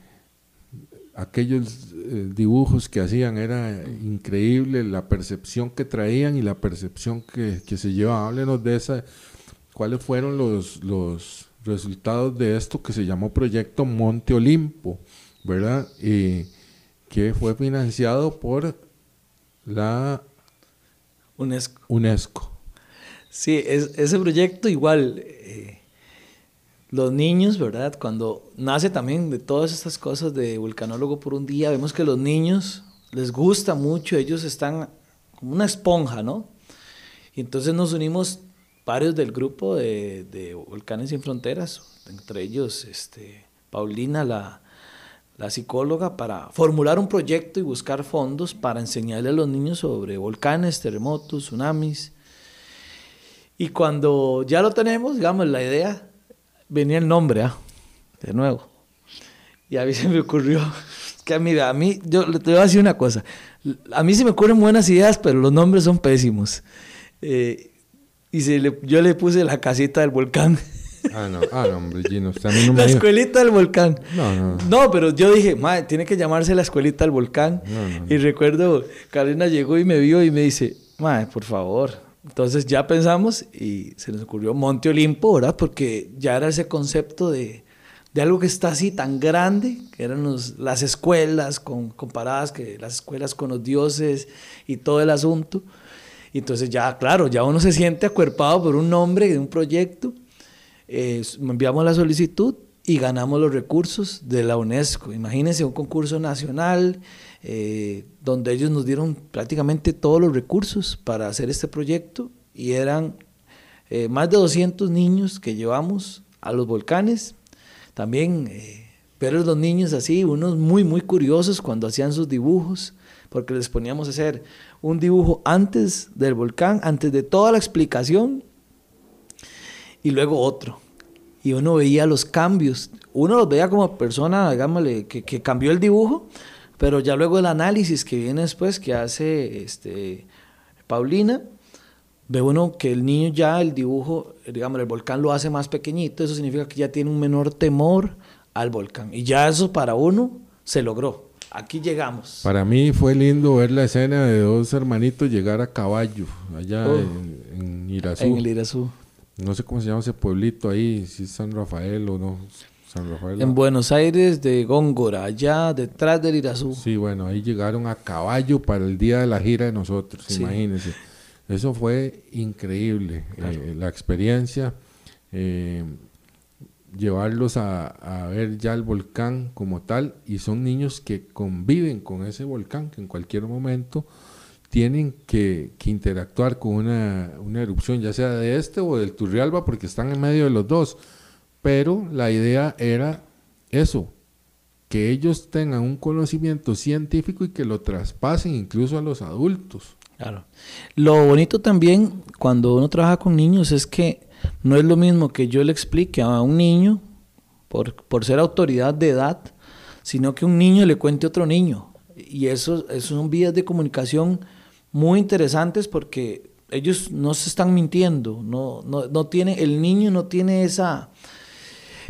aquellos 1.18 1.94
eh, 1.94 2.30
dibujos 2.34 2.88
que 2.88 3.00
hacían 3.00 3.40
era 3.40 3.84
increíble 4.04 4.84
la 4.84 5.10
percepción 5.10 5.72
que 5.72 5.84
traían 5.84 6.38
y 6.38 6.44
la 6.44 6.54
percepción 6.54 7.22
que, 7.22 7.60
que 7.66 7.76
se 7.76 7.92
llevaba. 7.92 8.28
Háblenos 8.28 8.64
de 8.64 8.76
esa, 8.76 9.04
cuáles 9.74 10.04
fueron 10.04 10.38
los, 10.38 10.84
los 10.84 11.48
resultados 11.66 12.38
de 12.38 12.56
esto 12.56 12.84
que 12.84 12.94
se 12.94 13.06
llamó 13.06 13.34
Proyecto 13.34 13.84
Monte 13.84 14.36
Olimpo, 14.36 15.00
¿verdad? 15.44 15.88
Y 16.00 16.46
que 17.10 17.34
fue 17.34 17.56
financiado 17.56 18.40
por 18.40 18.80
la 19.66 20.22
UNESCO. 21.36 21.82
UNESCO. 21.88 22.52
Sí, 23.32 23.64
es, 23.66 23.98
ese 23.98 24.20
proyecto 24.20 24.70
igual, 24.70 25.24
eh, 25.26 25.77
los 26.90 27.12
niños, 27.12 27.58
¿verdad? 27.58 27.98
Cuando 28.00 28.50
nace 28.56 28.90
también 28.90 29.30
de 29.30 29.40
todas 29.40 29.74
estas 29.74 29.98
cosas 29.98 30.34
de 30.34 30.58
vulcanólogo 30.58 31.20
por 31.20 31.34
un 31.34 31.46
día, 31.46 31.70
vemos 31.70 31.94
que 31.94 32.04
los 32.04 32.18
niños 32.18 32.84
les 33.12 33.32
gusta 33.32 33.76
mucho, 33.76 34.18
ellos 34.18 34.44
están 34.44 34.90
como 35.36 35.54
una 35.54 35.66
esponja, 35.66 36.24
¿no? 36.24 36.48
Y 37.36 37.42
entonces 37.42 37.74
nos 37.74 37.94
unimos 37.94 38.40
varios 38.86 39.16
del 39.16 39.32
grupo 39.32 39.76
de, 39.76 40.26
de 40.32 40.54
Volcanes 40.54 41.10
Sin 41.10 41.22
Fronteras, 41.22 42.04
entre 42.08 42.42
ellos 42.42 42.86
este, 42.86 43.46
Paulina, 43.70 44.24
la, 44.24 44.62
la 45.38 45.50
psicóloga, 45.50 46.18
para 46.18 46.50
formular 46.50 46.98
un 46.98 47.08
proyecto 47.08 47.60
y 47.60 47.64
buscar 47.64 48.04
fondos 48.04 48.54
para 48.54 48.80
enseñarle 48.80 49.30
a 49.30 49.34
los 49.34 49.48
niños 49.48 49.80
sobre 49.80 50.18
volcanes, 50.18 50.80
terremotos, 50.80 51.44
tsunamis. 51.44 52.14
Y 53.58 53.70
cuando 53.70 54.44
ya 54.44 54.62
lo 54.62 54.72
tenemos, 54.72 55.16
digamos, 55.16 55.48
la 55.48 55.62
idea, 55.62 56.07
venía 56.70 56.98
el 56.98 57.08
nombre, 57.08 57.44
¿ah? 57.44 57.56
De 58.22 58.34
nuevo. 58.34 58.68
Y 59.70 59.78
a 59.78 59.86
mí 59.86 59.94
se 59.94 60.08
me 60.08 60.20
ocurrió, 60.20 60.62
que 61.26 61.34
a 61.34 61.40
mí, 61.40 61.58
a 61.58 61.74
mí, 61.74 62.00
yo 62.06 62.26
le 62.26 62.40
voy 62.40 62.56
a 62.56 62.62
decir 62.62 62.80
una 62.80 62.98
cosa, 62.98 63.24
a 63.92 64.04
mí 64.04 64.14
se 64.14 64.24
me 64.24 64.32
ocurren 64.32 64.60
buenas 64.60 64.90
ideas, 64.90 65.18
pero 65.18 65.40
los 65.40 65.52
nombres 65.52 65.84
son 65.84 65.98
pésimos. 65.98 66.64
Eh, 67.22 67.72
y 68.32 68.42
se 68.42 68.60
le, 68.60 68.80
yo 68.84 69.02
le 69.02 69.16
puse 69.16 69.44
la 69.44 69.60
casita 69.60 70.02
del 70.02 70.12
volcán. 70.12 70.58
Ah, 71.14 71.30
no, 71.32 71.40
ah, 71.52 71.68
no 71.70 71.78
hombre, 71.78 72.04
Gino, 72.08 72.30
usted 72.30 72.50
a 72.50 72.52
mí 72.52 72.66
no 72.68 72.74
me 72.74 72.80
La 72.80 72.86
escuelita 72.86 73.40
del 73.40 73.50
volcán. 73.50 74.00
No, 74.16 74.36
no. 74.36 74.58
No, 74.70 74.92
pero 74.92 75.16
yo 75.16 75.34
dije, 75.34 75.56
madre, 75.56 75.84
tiene 75.84 76.06
que 76.06 76.18
llamarse 76.18 76.54
la 76.54 76.62
escuelita 76.62 77.04
del 77.04 77.12
volcán. 77.12 77.64
No, 77.66 78.00
no, 78.00 78.06
Y 78.14 78.18
recuerdo, 78.18 78.84
Carolina 79.10 79.48
llegó 79.48 79.78
y 79.78 79.86
me 79.86 80.00
vio 80.00 80.24
y 80.24 80.32
me 80.32 80.42
dice, 80.42 80.76
madre, 80.98 81.28
por 81.28 81.44
favor. 81.44 82.07
Entonces 82.28 82.66
ya 82.66 82.86
pensamos 82.88 83.46
y 83.54 83.94
se 83.98 84.12
nos 84.12 84.22
ocurrió 84.22 84.54
Monte 84.54 84.90
Olimpo, 84.90 85.34
¿verdad? 85.34 85.56
Porque 85.56 86.12
ya 86.18 86.36
era 86.36 86.48
ese 86.50 86.68
concepto 86.68 87.32
de, 87.32 87.64
de 88.14 88.22
algo 88.22 88.38
que 88.40 88.48
está 88.48 88.70
así 88.70 88.92
tan 88.92 89.20
grande, 89.20 89.78
que 89.96 90.04
eran 90.04 90.24
los- 90.24 90.58
las 90.60 90.82
escuelas 90.84 91.60
con, 91.60 91.90
comparadas, 91.90 92.52
que 92.52 92.78
las 92.80 92.96
escuelas 92.96 93.34
con 93.34 93.50
los 93.50 93.64
dioses 93.64 94.28
y 94.68 94.78
todo 94.78 95.02
el 95.02 95.10
asunto. 95.10 95.64
Y 96.34 96.40
entonces 96.40 96.70
ya, 96.70 96.98
claro, 96.98 97.28
ya 97.28 97.44
uno 97.44 97.60
se 97.60 97.72
siente 97.72 98.06
acuerpado 98.06 98.62
por 98.62 98.76
un 98.76 98.90
nombre 98.90 99.30
de 99.30 99.40
un 99.40 99.48
proyecto. 99.48 100.14
Eh, 100.90 101.22
enviamos 101.40 101.84
la 101.86 101.94
solicitud 101.94 102.56
y 102.86 102.98
ganamos 103.00 103.40
los 103.40 103.54
recursos 103.54 104.24
de 104.30 104.44
la 104.44 104.58
UNESCO. 104.58 105.14
Imagínense 105.14 105.64
un 105.64 105.72
concurso 105.74 106.20
nacional 106.20 107.00
eh, 107.44 108.06
donde 108.22 108.52
ellos 108.54 108.72
nos 108.72 108.86
dieron 108.86 109.16
prácticamente 109.16 109.94
todos 109.94 110.20
los 110.20 110.34
recursos 110.34 110.98
para 110.98 111.28
hacer 111.28 111.50
este 111.50 111.68
proyecto 111.68 112.32
y 112.54 112.74
eran 112.74 113.16
eh, 113.90 114.10
más 114.10 114.30
de 114.30 114.38
200 114.38 114.90
niños 114.90 115.40
que 115.40 115.56
llevamos 115.56 116.24
a 116.42 116.52
los 116.52 116.68
volcanes. 116.68 117.36
También 117.94 118.48
eh, 118.50 118.90
ver 119.20 119.36
a 119.36 119.40
los 119.40 119.58
niños 119.58 119.94
así, 119.94 120.24
unos 120.24 120.58
muy, 120.58 120.84
muy 120.84 121.02
curiosos 121.02 121.62
cuando 121.62 121.88
hacían 121.88 122.12
sus 122.14 122.28
dibujos, 122.28 122.94
porque 123.30 123.54
les 123.54 123.70
poníamos 123.70 124.08
a 124.08 124.12
hacer 124.12 124.44
un 124.82 125.00
dibujo 125.00 125.42
antes 125.46 126.10
del 126.16 126.34
volcán, 126.34 126.80
antes 126.84 127.12
de 127.12 127.24
toda 127.24 127.52
la 127.52 127.58
explicación, 127.58 128.44
y 130.04 130.12
luego 130.12 130.40
otro. 130.40 130.80
Y 131.44 131.54
uno 131.54 131.76
veía 131.76 132.06
los 132.06 132.26
cambios. 132.26 132.92
Uno 133.14 133.38
los 133.38 133.50
veía 133.50 133.70
como 133.70 133.98
persona, 133.98 134.52
digámosle, 134.52 135.08
que, 135.08 135.24
que 135.24 135.42
cambió 135.42 135.72
el 135.72 135.80
dibujo, 135.80 136.28
pero 136.78 137.00
ya 137.00 137.16
luego 137.16 137.40
el 137.40 137.46
análisis 137.46 138.06
que 138.06 138.18
viene 138.18 138.42
después, 138.42 138.80
que 138.80 138.94
hace 138.94 139.64
este, 139.64 140.26
Paulina, 140.88 141.42
ve 142.28 142.42
uno 142.42 142.78
que 142.78 142.92
el 142.92 143.06
niño 143.06 143.30
ya 143.34 143.62
el 143.62 143.74
dibujo, 143.74 144.36
digamos, 144.46 144.80
el 144.80 144.86
volcán 144.86 145.22
lo 145.22 145.32
hace 145.32 145.50
más 145.50 145.68
pequeñito, 145.68 146.24
eso 146.24 146.36
significa 146.36 146.68
que 146.68 146.76
ya 146.76 146.92
tiene 146.92 147.10
un 147.10 147.20
menor 147.20 147.54
temor 147.54 148.16
al 148.54 148.70
volcán. 148.70 149.14
Y 149.14 149.24
ya 149.24 149.48
eso 149.48 149.72
para 149.72 149.96
uno 149.96 150.32
se 150.64 150.82
logró. 150.82 151.28
Aquí 151.50 151.80
llegamos. 151.80 152.42
Para 152.44 152.66
mí 152.66 152.92
fue 152.92 153.16
lindo 153.16 153.56
ver 153.56 153.72
la 153.72 153.86
escena 153.86 154.26
de 154.26 154.40
dos 154.42 154.74
hermanitos 154.74 155.30
llegar 155.32 155.62
a 155.62 155.68
caballo, 155.68 156.26
allá 156.56 156.86
Oh. 156.88 156.98
en, 156.98 157.42
en 157.62 157.90
Irazú. 157.90 158.26
En 158.26 158.38
el 158.38 158.48
Irazú. 158.48 158.90
No 159.38 159.56
sé 159.56 159.64
cómo 159.64 159.80
se 159.80 159.88
llama 159.88 160.02
ese 160.02 160.14
pueblito 160.14 160.70
ahí, 160.70 161.06
si 161.08 161.24
es 161.24 161.32
San 161.32 161.52
Rafael 161.52 162.10
o 162.10 162.18
no. 162.18 162.38
San 162.98 163.10
Rafael. 163.10 163.42
En 163.42 163.56
Buenos 163.56 163.92
Aires 163.92 164.42
de 164.42 164.66
Góngora, 164.66 165.24
allá 165.24 165.74
detrás 165.74 166.22
del 166.22 166.36
Irazú. 166.36 166.74
Sí, 166.74 166.96
bueno, 166.98 167.26
ahí 167.28 167.42
llegaron 167.42 167.88
a 167.88 167.96
caballo 167.96 168.62
para 168.62 168.86
el 168.86 168.98
día 168.98 169.20
de 169.20 169.28
la 169.28 169.40
gira 169.40 169.66
de 169.66 169.72
nosotros, 169.72 170.26
Sí. 170.28 170.42
imagínense. 170.44 170.94
Eso 171.48 171.74
fue 171.74 172.24
increíble, 172.34 173.24
eh, 173.38 173.74
la 173.78 173.88
experiencia, 173.88 174.74
eh, 175.32 175.84
llevarlos 176.98 177.58
a, 177.58 177.88
a 177.88 178.28
ver 178.28 178.58
ya 178.58 178.74
el 178.74 178.82
volcán 178.82 179.52
como 179.54 179.82
tal, 179.82 180.16
y 180.26 180.40
son 180.40 180.64
niños 180.64 181.00
que 181.00 181.26
conviven 181.28 182.00
con 182.00 182.26
ese 182.26 182.44
volcán, 182.44 182.90
que 182.90 183.02
en 183.02 183.08
cualquier 183.08 183.44
momento 183.44 184.06
tienen 184.70 185.14
que, 185.26 185.72
que 185.78 185.90
interactuar 185.90 186.60
con 186.60 186.76
una, 186.76 187.32
una 187.40 187.62
erupción, 187.62 188.02
ya 188.02 188.12
sea 188.12 188.32
de 188.32 188.58
este 188.58 188.82
o 188.82 188.98
del 188.98 189.14
Turrialba, 189.14 189.64
porque 189.64 189.86
están 189.86 190.12
en 190.12 190.20
medio 190.20 190.44
de 190.46 190.50
los 190.50 190.68
dos. 190.68 190.98
Pero 191.68 192.08
la 192.14 192.32
idea 192.32 192.78
era 192.80 193.26
eso, 193.72 194.14
que 194.88 195.12
ellos 195.12 195.52
tengan 195.52 195.82
un 195.82 195.98
conocimiento 195.98 196.76
científico 196.76 197.44
y 197.44 197.50
que 197.50 197.66
lo 197.66 197.82
traspasen 197.82 198.56
incluso 198.56 198.98
a 198.98 199.02
los 199.02 199.22
adultos. 199.22 199.98
Claro. 200.16 200.46
Lo 200.96 201.26
bonito 201.26 201.60
también 201.60 202.24
cuando 202.40 202.74
uno 202.74 202.88
trabaja 202.88 203.18
con 203.18 203.36
niños 203.36 203.74
es 203.74 203.86
que 203.86 204.30
no 204.64 204.78
es 204.78 204.86
lo 204.86 204.96
mismo 204.96 205.28
que 205.28 205.50
yo 205.50 205.62
le 205.62 205.74
explique 205.74 206.22
a 206.22 206.40
un 206.40 206.56
niño 206.56 207.02
por, 207.68 207.96
por 207.96 208.24
ser 208.24 208.40
autoridad 208.40 208.94
de 208.94 209.10
edad, 209.10 209.42
sino 210.04 210.34
que 210.36 210.46
un 210.46 210.58
niño 210.58 210.86
le 210.86 210.96
cuente 210.96 211.26
a 211.26 211.28
otro 211.28 211.46
niño. 211.46 211.92
Y 212.16 212.48
eso, 212.48 212.88
eso 212.90 213.18
son 213.18 213.30
vías 213.30 213.54
de 213.54 213.66
comunicación 213.66 214.40
muy 214.94 215.20
interesantes 215.20 215.90
porque 215.90 216.50
ellos 216.72 217.12
no 217.12 217.34
se 217.34 217.50
están 217.50 217.74
mintiendo, 217.74 218.42
no, 218.42 218.84
no, 218.86 219.08
no 219.08 219.28
tiene, 219.28 219.62
el 219.62 219.82
niño 219.82 220.12
no 220.12 220.28
tiene 220.28 220.64
esa, 220.64 221.10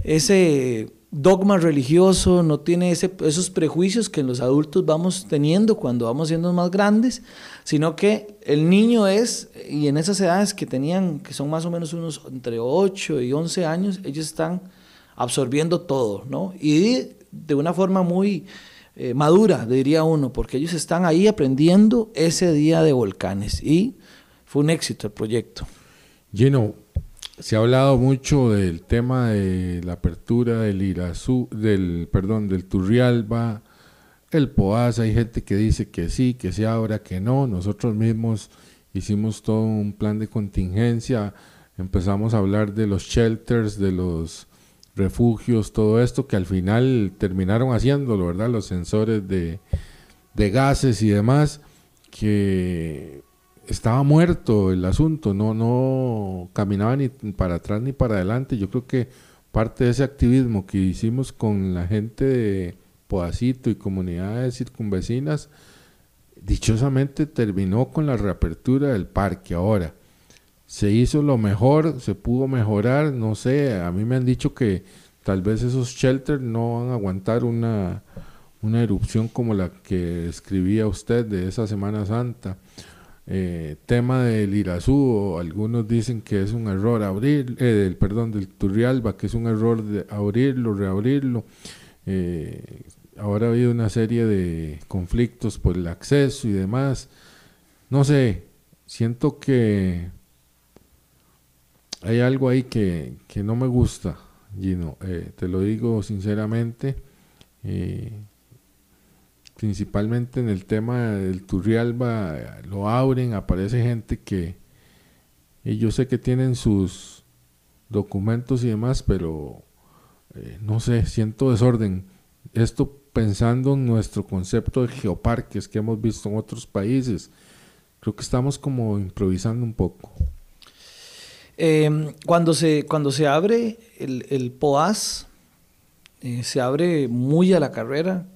ese 0.04 0.92
dogma 1.10 1.58
religioso, 1.58 2.44
no 2.44 2.60
tiene 2.60 2.92
ese, 2.92 3.12
esos 3.22 3.50
prejuicios 3.50 4.10
que 4.10 4.24
los 4.24 4.42
adultos 4.42 4.86
vamos 4.86 5.26
teniendo 5.30 5.78
cuando 5.78 6.06
vamos 6.06 6.28
siendo 6.28 6.52
más 6.54 6.70
grandes, 6.70 7.24
sino 7.64 7.96
que 7.96 8.38
el 8.44 8.70
niño 8.70 9.08
es, 9.08 9.50
y 9.70 9.88
en 9.88 9.98
esas 9.98 10.20
edades 10.20 10.54
que 10.54 10.66
tenían, 10.66 11.20
que 11.20 11.34
son 11.34 11.50
más 11.50 11.66
o 11.66 11.72
menos 11.72 11.94
unos 11.94 12.22
entre 12.30 12.60
8 12.60 13.22
y 13.22 13.34
11 13.34 13.66
años, 13.66 14.00
ellos 14.04 14.26
están 14.26 14.62
absorbiendo 15.16 15.82
todo, 15.82 16.26
¿no? 16.30 16.54
Y 16.60 17.10
de 17.32 17.56
una 17.56 17.74
forma 17.74 18.04
muy 18.04 18.46
eh, 18.96 19.14
madura, 19.14 19.66
diría 19.66 20.04
uno, 20.04 20.34
porque 20.34 20.58
ellos 20.58 20.74
están 20.74 21.06
ahí 21.06 21.28
aprendiendo 21.28 22.12
ese 22.16 22.52
día 22.52 22.82
de 22.82 22.94
volcanes 22.94 23.62
y 23.64 23.96
fue 24.46 24.64
un 24.64 24.70
éxito 24.70 25.08
el 25.08 25.14
proyecto. 25.14 25.68
Gino, 26.34 26.74
se 27.40 27.56
ha 27.56 27.60
hablado 27.60 27.98
mucho 27.98 28.50
del 28.50 28.82
tema 28.82 29.30
de 29.30 29.82
la 29.84 29.94
apertura 29.94 30.62
del 30.62 30.82
Irazú, 30.82 31.48
del, 31.52 32.10
perdón, 32.12 32.48
del 32.48 32.66
Turrialba, 32.66 33.62
el 34.32 34.50
Poás, 34.50 35.00
hay 35.00 35.14
gente 35.14 35.44
que 35.44 35.56
dice 35.56 35.90
que 35.90 36.10
sí, 36.10 36.34
que 36.34 36.52
se 36.52 36.66
abra, 36.66 37.04
que 37.04 37.22
no. 37.22 37.48
Nosotros 37.48 37.96
mismos 37.96 38.50
hicimos 38.94 39.44
todo 39.44 39.62
un 39.62 39.94
plan 39.94 40.20
de 40.20 40.28
contingencia, 40.28 41.34
empezamos 41.78 42.34
a 42.34 42.40
hablar 42.40 42.74
de 42.74 42.88
los 42.88 43.04
shelters, 43.04 43.78
de 43.78 43.92
los 43.92 44.48
refugios, 44.96 45.74
todo 45.74 46.02
esto 46.02 46.28
que 46.28 46.36
al 46.36 46.48
final 46.48 47.14
terminaron 47.20 47.74
haciéndolo, 47.74 48.28
¿verdad? 48.28 48.50
Los 48.50 48.66
sensores 48.66 49.28
de 49.28 49.60
gases 50.36 51.04
y 51.04 51.10
demás, 51.10 51.62
que 52.10 53.22
estaba 53.68 54.04
muerto 54.04 54.72
el 54.72 54.84
asunto, 54.86 55.34
no, 55.34 55.54
no 55.54 56.50
caminaba 56.54 56.96
ni 56.96 57.10
para 57.10 57.56
atrás 57.56 57.82
ni 57.82 57.92
para 57.92 58.16
adelante. 58.16 58.58
Yo 58.58 58.70
creo 58.70 58.88
que 58.88 59.10
parte 59.52 59.86
de 59.86 59.92
ese 59.92 60.04
activismo 60.04 60.66
que 60.66 60.78
hicimos 60.78 61.32
con 61.34 61.74
la 61.74 61.88
gente 61.88 62.26
de 62.26 62.78
Poacito 63.08 63.70
y 63.70 63.76
comunidades 63.76 64.58
circunvecinas, 64.58 65.50
dichosamente 66.42 67.26
terminó 67.26 67.90
con 67.90 68.06
la 68.06 68.18
reapertura 68.18 68.90
del 68.90 69.08
parque. 69.08 69.54
Ahora, 69.54 69.94
se 70.66 70.92
hizo 70.92 71.22
lo 71.22 71.38
mejor, 71.38 72.02
se 72.02 72.16
pudo 72.16 72.48
mejorar, 72.48 73.14
no 73.14 73.36
sé, 73.36 73.80
a 73.80 73.92
mí 73.92 74.04
me 74.04 74.18
han 74.18 74.26
dicho 74.26 74.54
que 74.54 74.84
tal 75.24 75.42
vez 75.42 75.64
esos 75.64 75.90
shelters 75.90 76.42
no 76.42 76.80
van 76.80 76.90
a 76.90 76.94
aguantar 76.94 77.44
una, 77.46 78.04
una 78.62 78.84
erupción 78.84 79.30
como 79.30 79.54
la 79.54 79.70
que 79.70 80.28
escribía 80.28 80.88
usted 80.88 81.26
de 81.26 81.48
esa 81.48 81.68
Semana 81.68 82.06
Santa. 82.06 82.58
Eh, 83.30 83.76
tema 83.86 84.24
del 84.24 84.56
Irazú, 84.56 85.38
algunos 85.38 85.86
dicen 85.86 86.22
que 86.22 86.42
es 86.42 86.54
un 86.54 86.68
error 86.68 87.04
abrir, 87.04 87.58
eh, 87.60 87.94
perdón, 88.00 88.32
del 88.32 88.48
Turrialba, 88.48 89.18
que 89.18 89.28
es 89.28 89.34
un 89.34 89.48
error 89.48 89.84
de 89.84 90.06
abrirlo, 90.10 90.74
reabrirlo. 90.74 91.44
Eh, 92.06 92.84
ahora 93.18 93.48
ha 93.48 93.50
habido 93.50 93.72
una 93.72 93.90
serie 93.90 94.26
de 94.26 94.80
conflictos 94.88 95.60
por 95.60 95.76
el 95.76 95.88
acceso 95.88 96.48
y 96.48 96.54
demás. 96.54 97.10
No 97.90 98.06
sé, 98.06 98.46
siento 98.86 99.40
que 99.40 100.10
hay 102.02 102.22
algo 102.22 102.48
ahí 102.48 102.64
que, 102.64 103.18
que 103.28 103.44
no 103.44 103.58
me 103.58 103.68
gusta, 103.68 104.18
Gino. 104.58 104.98
Eh, 105.02 105.32
te 105.36 105.50
lo 105.50 105.60
digo 105.62 106.02
sinceramente. 106.02 106.96
Eh, 109.58 109.60
principalmente 109.60 110.40
en 110.40 110.50
el 110.50 110.66
tema 110.66 111.12
del 111.12 111.44
Turrialba, 111.44 112.62
lo 112.68 112.90
abren, 112.90 113.34
aparece 113.34 113.82
gente 113.82 114.20
que 114.20 114.56
y 115.64 115.78
yo 115.78 115.92
sé 115.92 116.08
que 116.08 116.18
tienen 116.18 116.56
sus 116.56 117.26
documentos 117.90 118.64
y 118.64 118.70
demás, 118.70 119.04
pero 119.04 119.64
eh, 120.36 120.58
no 120.62 120.80
sé, 120.80 121.06
siento 121.06 121.52
desorden. 121.52 122.06
Esto 122.54 123.02
pensando 123.12 123.74
en 123.74 123.86
nuestro 123.86 124.26
concepto 124.26 124.84
de 124.84 124.88
geoparques 124.88 125.68
que 125.68 125.80
hemos 125.80 126.00
visto 126.00 126.30
en 126.30 126.38
otros 126.38 126.66
países. 126.66 127.32
Creo 128.00 128.16
que 128.16 128.22
estamos 128.24 128.58
como 128.58 128.98
improvisando 128.98 129.66
un 129.66 129.74
poco. 129.74 130.14
Em, 131.58 132.14
cuando, 132.26 132.54
se, 132.54 132.84
cuando 132.84 133.12
se 133.12 133.28
abre 133.28 133.78
el, 133.98 134.26
el 134.30 134.52
POAS, 134.52 135.28
eh, 136.22 136.44
se 136.44 136.62
abre 136.62 137.10
muy 137.10 137.52
a 137.52 137.60
la 137.60 137.72
carrera. 137.72 138.28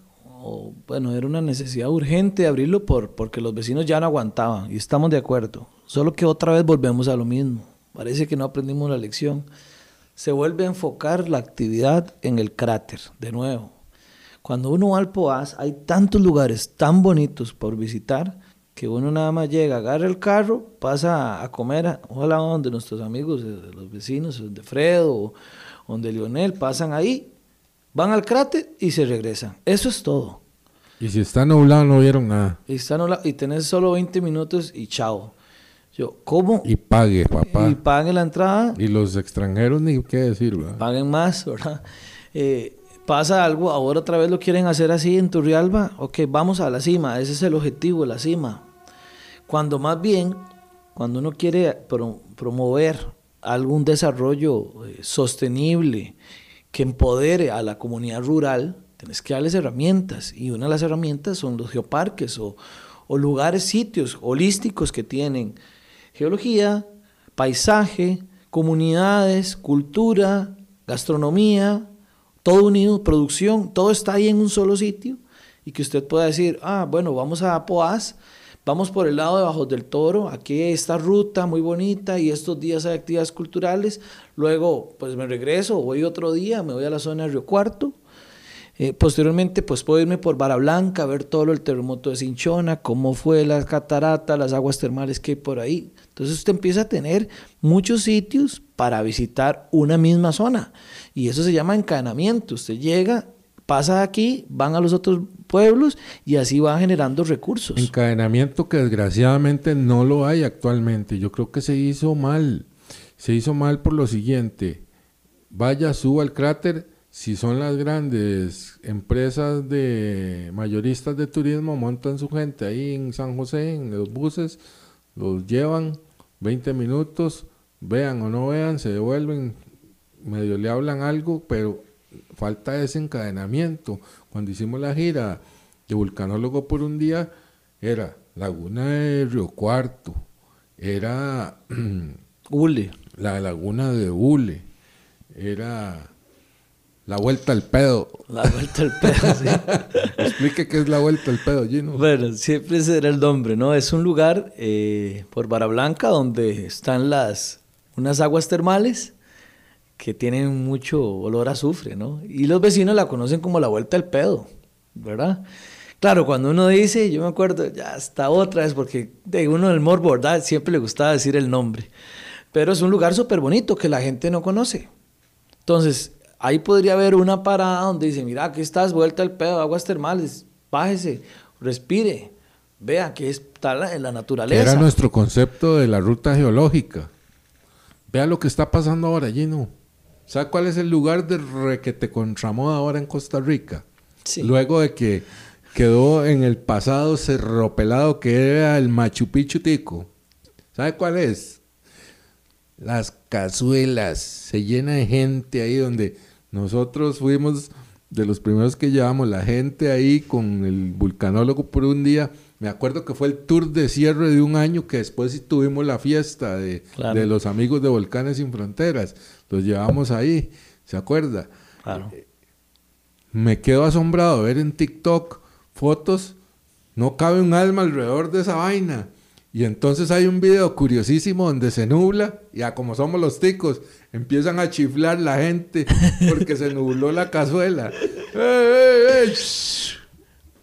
Bueno, 0.87 1.13
era 1.13 1.27
una 1.27 1.41
necesidad 1.41 1.89
urgente 1.89 2.47
abrirlo 2.47 2.85
por, 2.85 3.15
porque 3.15 3.41
los 3.41 3.53
vecinos 3.53 3.85
ya 3.85 3.99
no 3.99 4.07
aguantaban 4.07 4.71
y 4.71 4.75
estamos 4.75 5.09
de 5.09 5.17
acuerdo. 5.17 5.67
Solo 5.85 6.13
que 6.13 6.25
otra 6.25 6.53
vez 6.53 6.65
volvemos 6.65 7.07
a 7.07 7.15
lo 7.15 7.25
mismo. 7.25 7.63
Parece 7.93 8.27
que 8.27 8.35
no 8.35 8.45
aprendimos 8.45 8.89
la 8.89 8.97
lección. 8.97 9.45
Se 10.15 10.31
vuelve 10.31 10.63
a 10.63 10.67
enfocar 10.67 11.29
la 11.29 11.37
actividad 11.37 12.15
en 12.21 12.39
el 12.39 12.53
cráter, 12.53 12.99
de 13.19 13.31
nuevo. 13.31 13.71
Cuando 14.41 14.69
uno 14.69 14.89
va 14.89 14.97
al 14.97 15.11
POAS, 15.11 15.55
hay 15.59 15.73
tantos 15.85 16.21
lugares 16.21 16.75
tan 16.75 17.03
bonitos 17.03 17.53
por 17.53 17.75
visitar 17.75 18.39
que 18.73 18.87
uno 18.87 19.11
nada 19.11 19.31
más 19.31 19.49
llega, 19.49 19.77
agarra 19.77 20.07
el 20.07 20.17
carro, 20.17 20.65
pasa 20.79 21.43
a 21.43 21.51
comer, 21.51 21.85
a, 21.85 22.01
ojalá 22.09 22.37
donde 22.37 22.71
nuestros 22.71 23.01
amigos, 23.01 23.43
de 23.43 23.71
los 23.73 23.91
vecinos, 23.91 24.41
de 24.53 24.63
Fredo 24.63 25.33
donde 25.87 26.11
Lionel, 26.11 26.53
pasan 26.53 26.93
ahí, 26.93 27.33
van 27.93 28.11
al 28.11 28.25
cráter 28.25 28.75
y 28.79 28.91
se 28.91 29.05
regresan. 29.05 29.57
Eso 29.65 29.89
es 29.89 30.03
todo. 30.03 30.41
Y 30.99 31.09
si 31.09 31.19
está 31.19 31.45
nublado 31.45 31.83
no 31.83 31.99
vieron 31.99 32.27
nada. 32.27 32.59
Y, 32.67 32.75
está 32.75 32.97
nublado, 32.97 33.21
y 33.25 33.33
tenés 33.33 33.65
solo 33.65 33.91
20 33.91 34.21
minutos 34.21 34.71
y 34.73 34.87
chao. 34.87 35.33
Yo, 35.97 36.17
¿cómo? 36.23 36.61
Y 36.63 36.75
pague, 36.75 37.25
papá. 37.25 37.67
Y 37.69 37.75
pague 37.75 38.13
la 38.13 38.21
entrada. 38.21 38.73
Y 38.77 38.87
los 38.87 39.15
extranjeros 39.15 39.81
ni 39.81 40.01
qué 40.03 40.17
decir, 40.17 40.55
¿verdad? 40.55 40.77
Paguen 40.77 41.09
más, 41.09 41.45
¿verdad? 41.47 41.83
Eh, 42.33 42.77
pasa 43.05 43.43
algo, 43.43 43.71
ahora 43.71 43.99
otra 43.99 44.17
vez 44.17 44.29
lo 44.29 44.39
quieren 44.39 44.67
hacer 44.67 44.91
así 44.91 45.17
en 45.17 45.29
Turrialba, 45.29 45.91
ok, 45.97 46.19
vamos 46.29 46.61
a 46.61 46.69
la 46.69 46.79
cima, 46.79 47.19
ese 47.19 47.33
es 47.33 47.43
el 47.43 47.55
objetivo, 47.55 48.05
la 48.05 48.19
cima. 48.19 48.63
Cuando 49.47 49.79
más 49.79 49.99
bien, 49.99 50.35
cuando 50.93 51.19
uno 51.19 51.31
quiere 51.33 51.73
promover 52.37 53.07
algún 53.41 53.83
desarrollo 53.83 54.85
eh, 54.85 54.99
sostenible 55.01 56.15
que 56.71 56.83
empodere 56.83 57.51
a 57.51 57.61
la 57.61 57.77
comunidad 57.77 58.21
rural, 58.21 58.77
tienes 58.97 59.21
que 59.21 59.33
darles 59.33 59.53
herramientas. 59.53 60.33
Y 60.35 60.51
una 60.51 60.65
de 60.65 60.69
las 60.69 60.81
herramientas 60.81 61.37
son 61.37 61.57
los 61.57 61.69
geoparques 61.69 62.39
o, 62.39 62.55
o 63.07 63.17
lugares, 63.17 63.63
sitios 63.63 64.17
holísticos 64.21 64.91
que 64.91 65.03
tienen 65.03 65.55
geología, 66.13 66.87
paisaje, 67.35 68.23
comunidades, 68.49 69.57
cultura, 69.57 70.55
gastronomía, 70.87 71.89
todo 72.43 72.65
unido, 72.65 73.03
producción, 73.03 73.73
todo 73.73 73.91
está 73.91 74.13
ahí 74.13 74.27
en 74.27 74.37
un 74.37 74.49
solo 74.49 74.75
sitio. 74.75 75.17
Y 75.63 75.71
que 75.71 75.81
usted 75.81 76.05
pueda 76.05 76.25
decir, 76.25 76.59
ah, 76.63 76.87
bueno, 76.89 77.13
vamos 77.13 77.41
a 77.41 77.65
Poás, 77.65 78.15
vamos 78.65 78.91
por 78.91 79.07
el 79.07 79.15
lado 79.15 79.37
de 79.37 79.43
Bajos 79.43 79.67
del 79.67 79.85
Toro, 79.85 80.29
aquí 80.29 80.61
esta 80.61 80.97
ruta 80.97 81.45
muy 81.45 81.61
bonita 81.61 82.19
y 82.19 82.29
estos 82.29 82.59
días 82.59 82.85
hay 82.85 82.95
actividades 82.95 83.31
culturales, 83.31 84.01
luego 84.35 84.95
pues 84.99 85.15
me 85.15 85.27
regreso, 85.27 85.81
voy 85.81 86.03
otro 86.03 86.31
día, 86.31 86.63
me 86.63 86.73
voy 86.73 86.85
a 86.85 86.89
la 86.89 86.99
zona 86.99 87.23
de 87.23 87.29
Río 87.29 87.45
Cuarto, 87.45 87.93
eh, 88.77 88.93
posteriormente 88.93 89.61
pues 89.61 89.83
puedo 89.83 90.01
irme 90.01 90.17
por 90.17 90.37
Vara 90.37 90.55
Blanca, 90.55 91.05
ver 91.05 91.23
todo 91.23 91.51
el 91.51 91.61
terremoto 91.61 92.09
de 92.09 92.15
Cinchona, 92.15 92.81
cómo 92.81 93.13
fue 93.13 93.45
la 93.45 93.63
catarata, 93.63 94.37
las 94.37 94.53
aguas 94.53 94.79
termales 94.79 95.19
que 95.19 95.33
hay 95.33 95.35
por 95.35 95.59
ahí. 95.59 95.93
Entonces 96.07 96.37
usted 96.37 96.53
empieza 96.53 96.81
a 96.81 96.89
tener 96.89 97.29
muchos 97.59 98.03
sitios 98.03 98.61
para 98.75 99.01
visitar 99.03 99.67
una 99.71 99.99
misma 99.99 100.31
zona. 100.31 100.73
Y 101.13 101.29
eso 101.29 101.43
se 101.43 101.53
llama 101.53 101.75
encadenamiento. 101.75 102.55
Usted 102.55 102.79
llega, 102.79 103.27
pasa 103.65 104.01
aquí, 104.01 104.45
van 104.49 104.75
a 104.75 104.81
los 104.81 104.93
otros 104.93 105.21
pueblos 105.47 105.97
y 106.25 106.37
así 106.37 106.59
va 106.59 106.79
generando 106.79 107.23
recursos. 107.23 107.77
Encadenamiento 107.77 108.69
que 108.69 108.77
desgraciadamente 108.77 109.75
no 109.75 110.05
lo 110.05 110.25
hay 110.25 110.43
actualmente. 110.43 111.19
Yo 111.19 111.31
creo 111.31 111.51
que 111.51 111.61
se 111.61 111.75
hizo 111.75 112.15
mal. 112.15 112.65
Se 113.17 113.33
hizo 113.33 113.53
mal 113.53 113.81
por 113.81 113.93
lo 113.93 114.07
siguiente. 114.07 114.83
Vaya, 115.49 115.93
suba 115.93 116.23
al 116.23 116.33
cráter. 116.33 116.89
Si 117.09 117.35
son 117.35 117.59
las 117.59 117.75
grandes 117.75 118.79
empresas 118.83 119.67
de 119.67 120.49
mayoristas 120.53 121.17
de 121.17 121.27
turismo, 121.27 121.75
montan 121.75 122.17
su 122.17 122.29
gente 122.29 122.65
ahí 122.65 122.95
en 122.95 123.11
San 123.11 123.35
José, 123.35 123.75
en 123.75 123.91
los 123.91 124.13
buses, 124.13 124.59
los 125.15 125.45
llevan 125.45 125.97
20 126.39 126.73
minutos, 126.73 127.47
vean 127.81 128.21
o 128.21 128.29
no 128.29 128.47
vean, 128.47 128.79
se 128.79 128.89
devuelven, 128.89 129.55
medio 130.23 130.57
le 130.57 130.69
hablan 130.69 131.01
algo, 131.01 131.43
pero 131.49 131.83
falta 132.35 132.81
ese 132.81 132.99
encadenamiento. 132.99 133.99
Cuando 134.29 134.51
hicimos 134.51 134.79
la 134.79 134.93
gira 134.93 135.41
de 135.87 135.95
vulcanólogo 135.95 136.67
por 136.67 136.81
un 136.83 136.97
día, 136.97 137.31
era 137.81 138.17
Laguna 138.35 138.85
de 138.85 139.25
Río 139.25 139.47
Cuarto, 139.49 140.13
era 140.77 141.57
Ule. 142.49 142.91
la 143.15 143.39
laguna 143.39 143.91
de 143.91 144.09
Ule, 144.09 144.61
era 145.35 146.11
la 147.05 147.17
vuelta 147.17 147.51
al 147.51 147.63
pedo. 147.63 148.07
La 148.29 148.43
vuelta 148.43 148.83
al 148.83 148.99
pedo, 148.99 149.35
sí. 149.35 149.45
Explique 150.17 150.67
qué 150.67 150.79
es 150.79 150.87
la 150.87 150.99
vuelta 150.99 151.31
al 151.31 151.39
pedo, 151.39 151.67
Gino. 151.67 151.97
Bueno, 151.97 152.33
siempre 152.33 152.81
será 152.81 153.09
el 153.09 153.19
nombre, 153.19 153.57
¿no? 153.57 153.73
Es 153.73 153.91
un 153.91 154.03
lugar 154.03 154.53
eh, 154.57 155.25
por 155.29 155.47
Barra 155.47 155.65
Blanca 155.65 156.07
donde 156.07 156.65
están 156.65 157.09
las 157.09 157.61
unas 157.97 158.21
aguas 158.21 158.47
termales 158.47 159.13
que 160.01 160.15
tienen 160.15 160.65
mucho 160.65 160.99
olor 161.05 161.47
a 161.47 161.51
azufre, 161.51 161.95
¿no? 161.95 162.21
Y 162.27 162.45
los 162.45 162.59
vecinos 162.59 162.95
la 162.95 163.07
conocen 163.07 163.39
como 163.39 163.59
la 163.59 163.67
vuelta 163.67 163.97
al 163.97 164.05
pedo, 164.05 164.47
¿verdad? 164.95 165.43
Claro, 165.99 166.25
cuando 166.25 166.49
uno 166.49 166.67
dice, 166.69 167.11
yo 167.11 167.21
me 167.21 167.27
acuerdo, 167.27 167.71
ya 167.71 167.95
está 167.97 168.31
otra 168.31 168.63
vez, 168.63 168.73
porque 168.73 169.13
de 169.25 169.47
uno 169.47 169.69
del 169.69 169.79
morbo, 169.79 170.09
¿verdad? 170.09 170.43
Siempre 170.43 170.71
le 170.71 170.79
gustaba 170.79 171.11
decir 171.11 171.35
el 171.35 171.51
nombre. 171.51 171.91
Pero 172.51 172.71
es 172.71 172.81
un 172.81 172.89
lugar 172.89 173.13
súper 173.13 173.41
bonito 173.41 173.75
que 173.75 173.89
la 173.89 174.01
gente 174.01 174.31
no 174.31 174.41
conoce. 174.41 174.89
Entonces, 175.59 176.13
ahí 176.39 176.57
podría 176.57 176.93
haber 176.93 177.13
una 177.13 177.43
parada 177.43 177.81
donde 177.81 178.07
dice, 178.07 178.25
mira, 178.25 178.45
aquí 178.45 178.61
estás, 178.61 178.93
vuelta 178.93 179.21
al 179.21 179.33
pedo, 179.33 179.61
aguas 179.61 179.83
termales, 179.83 180.47
bájese, 180.71 181.21
respire, 181.59 182.31
vea 182.79 183.13
que 183.13 183.29
está 183.29 183.93
en 183.93 184.01
la 184.01 184.11
naturaleza. 184.11 184.63
Era 184.63 184.81
nuestro 184.81 185.11
concepto 185.11 185.77
de 185.77 185.85
la 185.85 185.99
ruta 185.99 186.35
geológica. 186.35 187.11
Vea 188.11 188.25
lo 188.25 188.39
que 188.39 188.47
está 188.47 188.71
pasando 188.71 189.05
ahora, 189.05 189.31
Gino. 189.31 189.69
¿Sabe 190.31 190.49
cuál 190.49 190.67
es 190.67 190.77
el 190.77 190.89
lugar 190.89 191.27
de 191.27 191.39
requete 191.39 192.09
contramoda 192.09 192.77
ahora 192.77 192.99
en 192.99 193.05
Costa 193.05 193.41
Rica? 193.41 193.83
Sí. 194.23 194.41
Luego 194.41 194.79
de 194.79 194.93
que 194.93 195.23
quedó 195.73 196.25
en 196.25 196.43
el 196.43 196.55
pasado 196.55 197.17
cerropelado 197.17 198.21
que 198.21 198.51
era 198.51 198.77
el 198.77 198.87
Machu 198.87 199.27
Picchu 199.27 199.59
Tico. 199.59 200.09
¿Sabe 200.71 200.95
cuál 200.95 201.17
es? 201.17 201.59
Las 202.77 203.11
cazuelas. 203.27 204.19
Se 204.19 204.63
llena 204.63 204.93
de 204.93 205.05
gente 205.05 205.63
ahí 205.63 205.75
donde 205.75 206.15
nosotros 206.49 207.19
fuimos 207.19 207.69
de 208.09 208.25
los 208.25 208.39
primeros 208.39 208.77
que 208.77 208.89
llevamos 208.89 209.27
la 209.27 209.41
gente 209.41 209.91
ahí 209.91 210.21
con 210.21 210.63
el 210.63 210.93
vulcanólogo 210.93 211.71
por 211.71 211.83
un 211.83 212.05
día. 212.05 212.31
Me 212.59 212.69
acuerdo 212.69 213.05
que 213.05 213.15
fue 213.15 213.27
el 213.27 213.37
tour 213.37 213.71
de 213.73 213.89
cierre 213.89 214.29
de 214.29 214.41
un 214.41 214.55
año 214.55 214.85
que 214.87 214.97
después 214.97 215.31
sí 215.31 215.39
tuvimos 215.39 215.85
la 215.85 215.99
fiesta 215.99 216.55
de, 216.57 216.83
Claro. 216.95 217.19
de 217.19 217.25
los 217.25 217.45
amigos 217.45 217.81
de 217.81 217.89
Volcanes 217.89 218.37
Sin 218.37 218.51
Fronteras. 218.51 219.15
Los 219.51 219.63
llevamos 219.63 220.09
ahí, 220.09 220.49
¿se 220.85 220.97
acuerda? 220.97 221.47
Claro. 221.83 222.11
me 223.31 223.61
quedo 223.61 223.83
asombrado 223.85 224.39
de 224.39 224.43
ver 224.53 224.57
en 224.57 224.71
TikTok 224.71 225.39
fotos, 225.73 226.35
no 226.95 227.15
cabe 227.17 227.39
un 227.41 227.53
alma 227.53 227.83
alrededor 227.83 228.31
de 228.31 228.41
esa 228.41 228.55
vaina. 228.55 229.07
Y 229.53 229.65
entonces 229.65 230.11
hay 230.11 230.27
un 230.27 230.39
video 230.39 230.75
curiosísimo 230.75 231.45
donde 231.47 231.71
se 231.71 231.85
nubla, 231.85 232.39
y 232.53 232.61
a 232.61 232.73
como 232.73 232.95
somos 232.95 233.19
los 233.19 233.39
ticos, 233.41 233.81
empiezan 234.13 234.59
a 234.59 234.69
chiflar 234.69 235.19
la 235.19 235.37
gente 235.39 235.85
porque 236.29 236.55
se 236.55 236.73
nubló 236.73 237.11
la 237.11 237.29
cazuela. 237.29 237.89
¡Eh, 237.89 238.21
eh, 238.35 239.25
eh! 239.25 239.33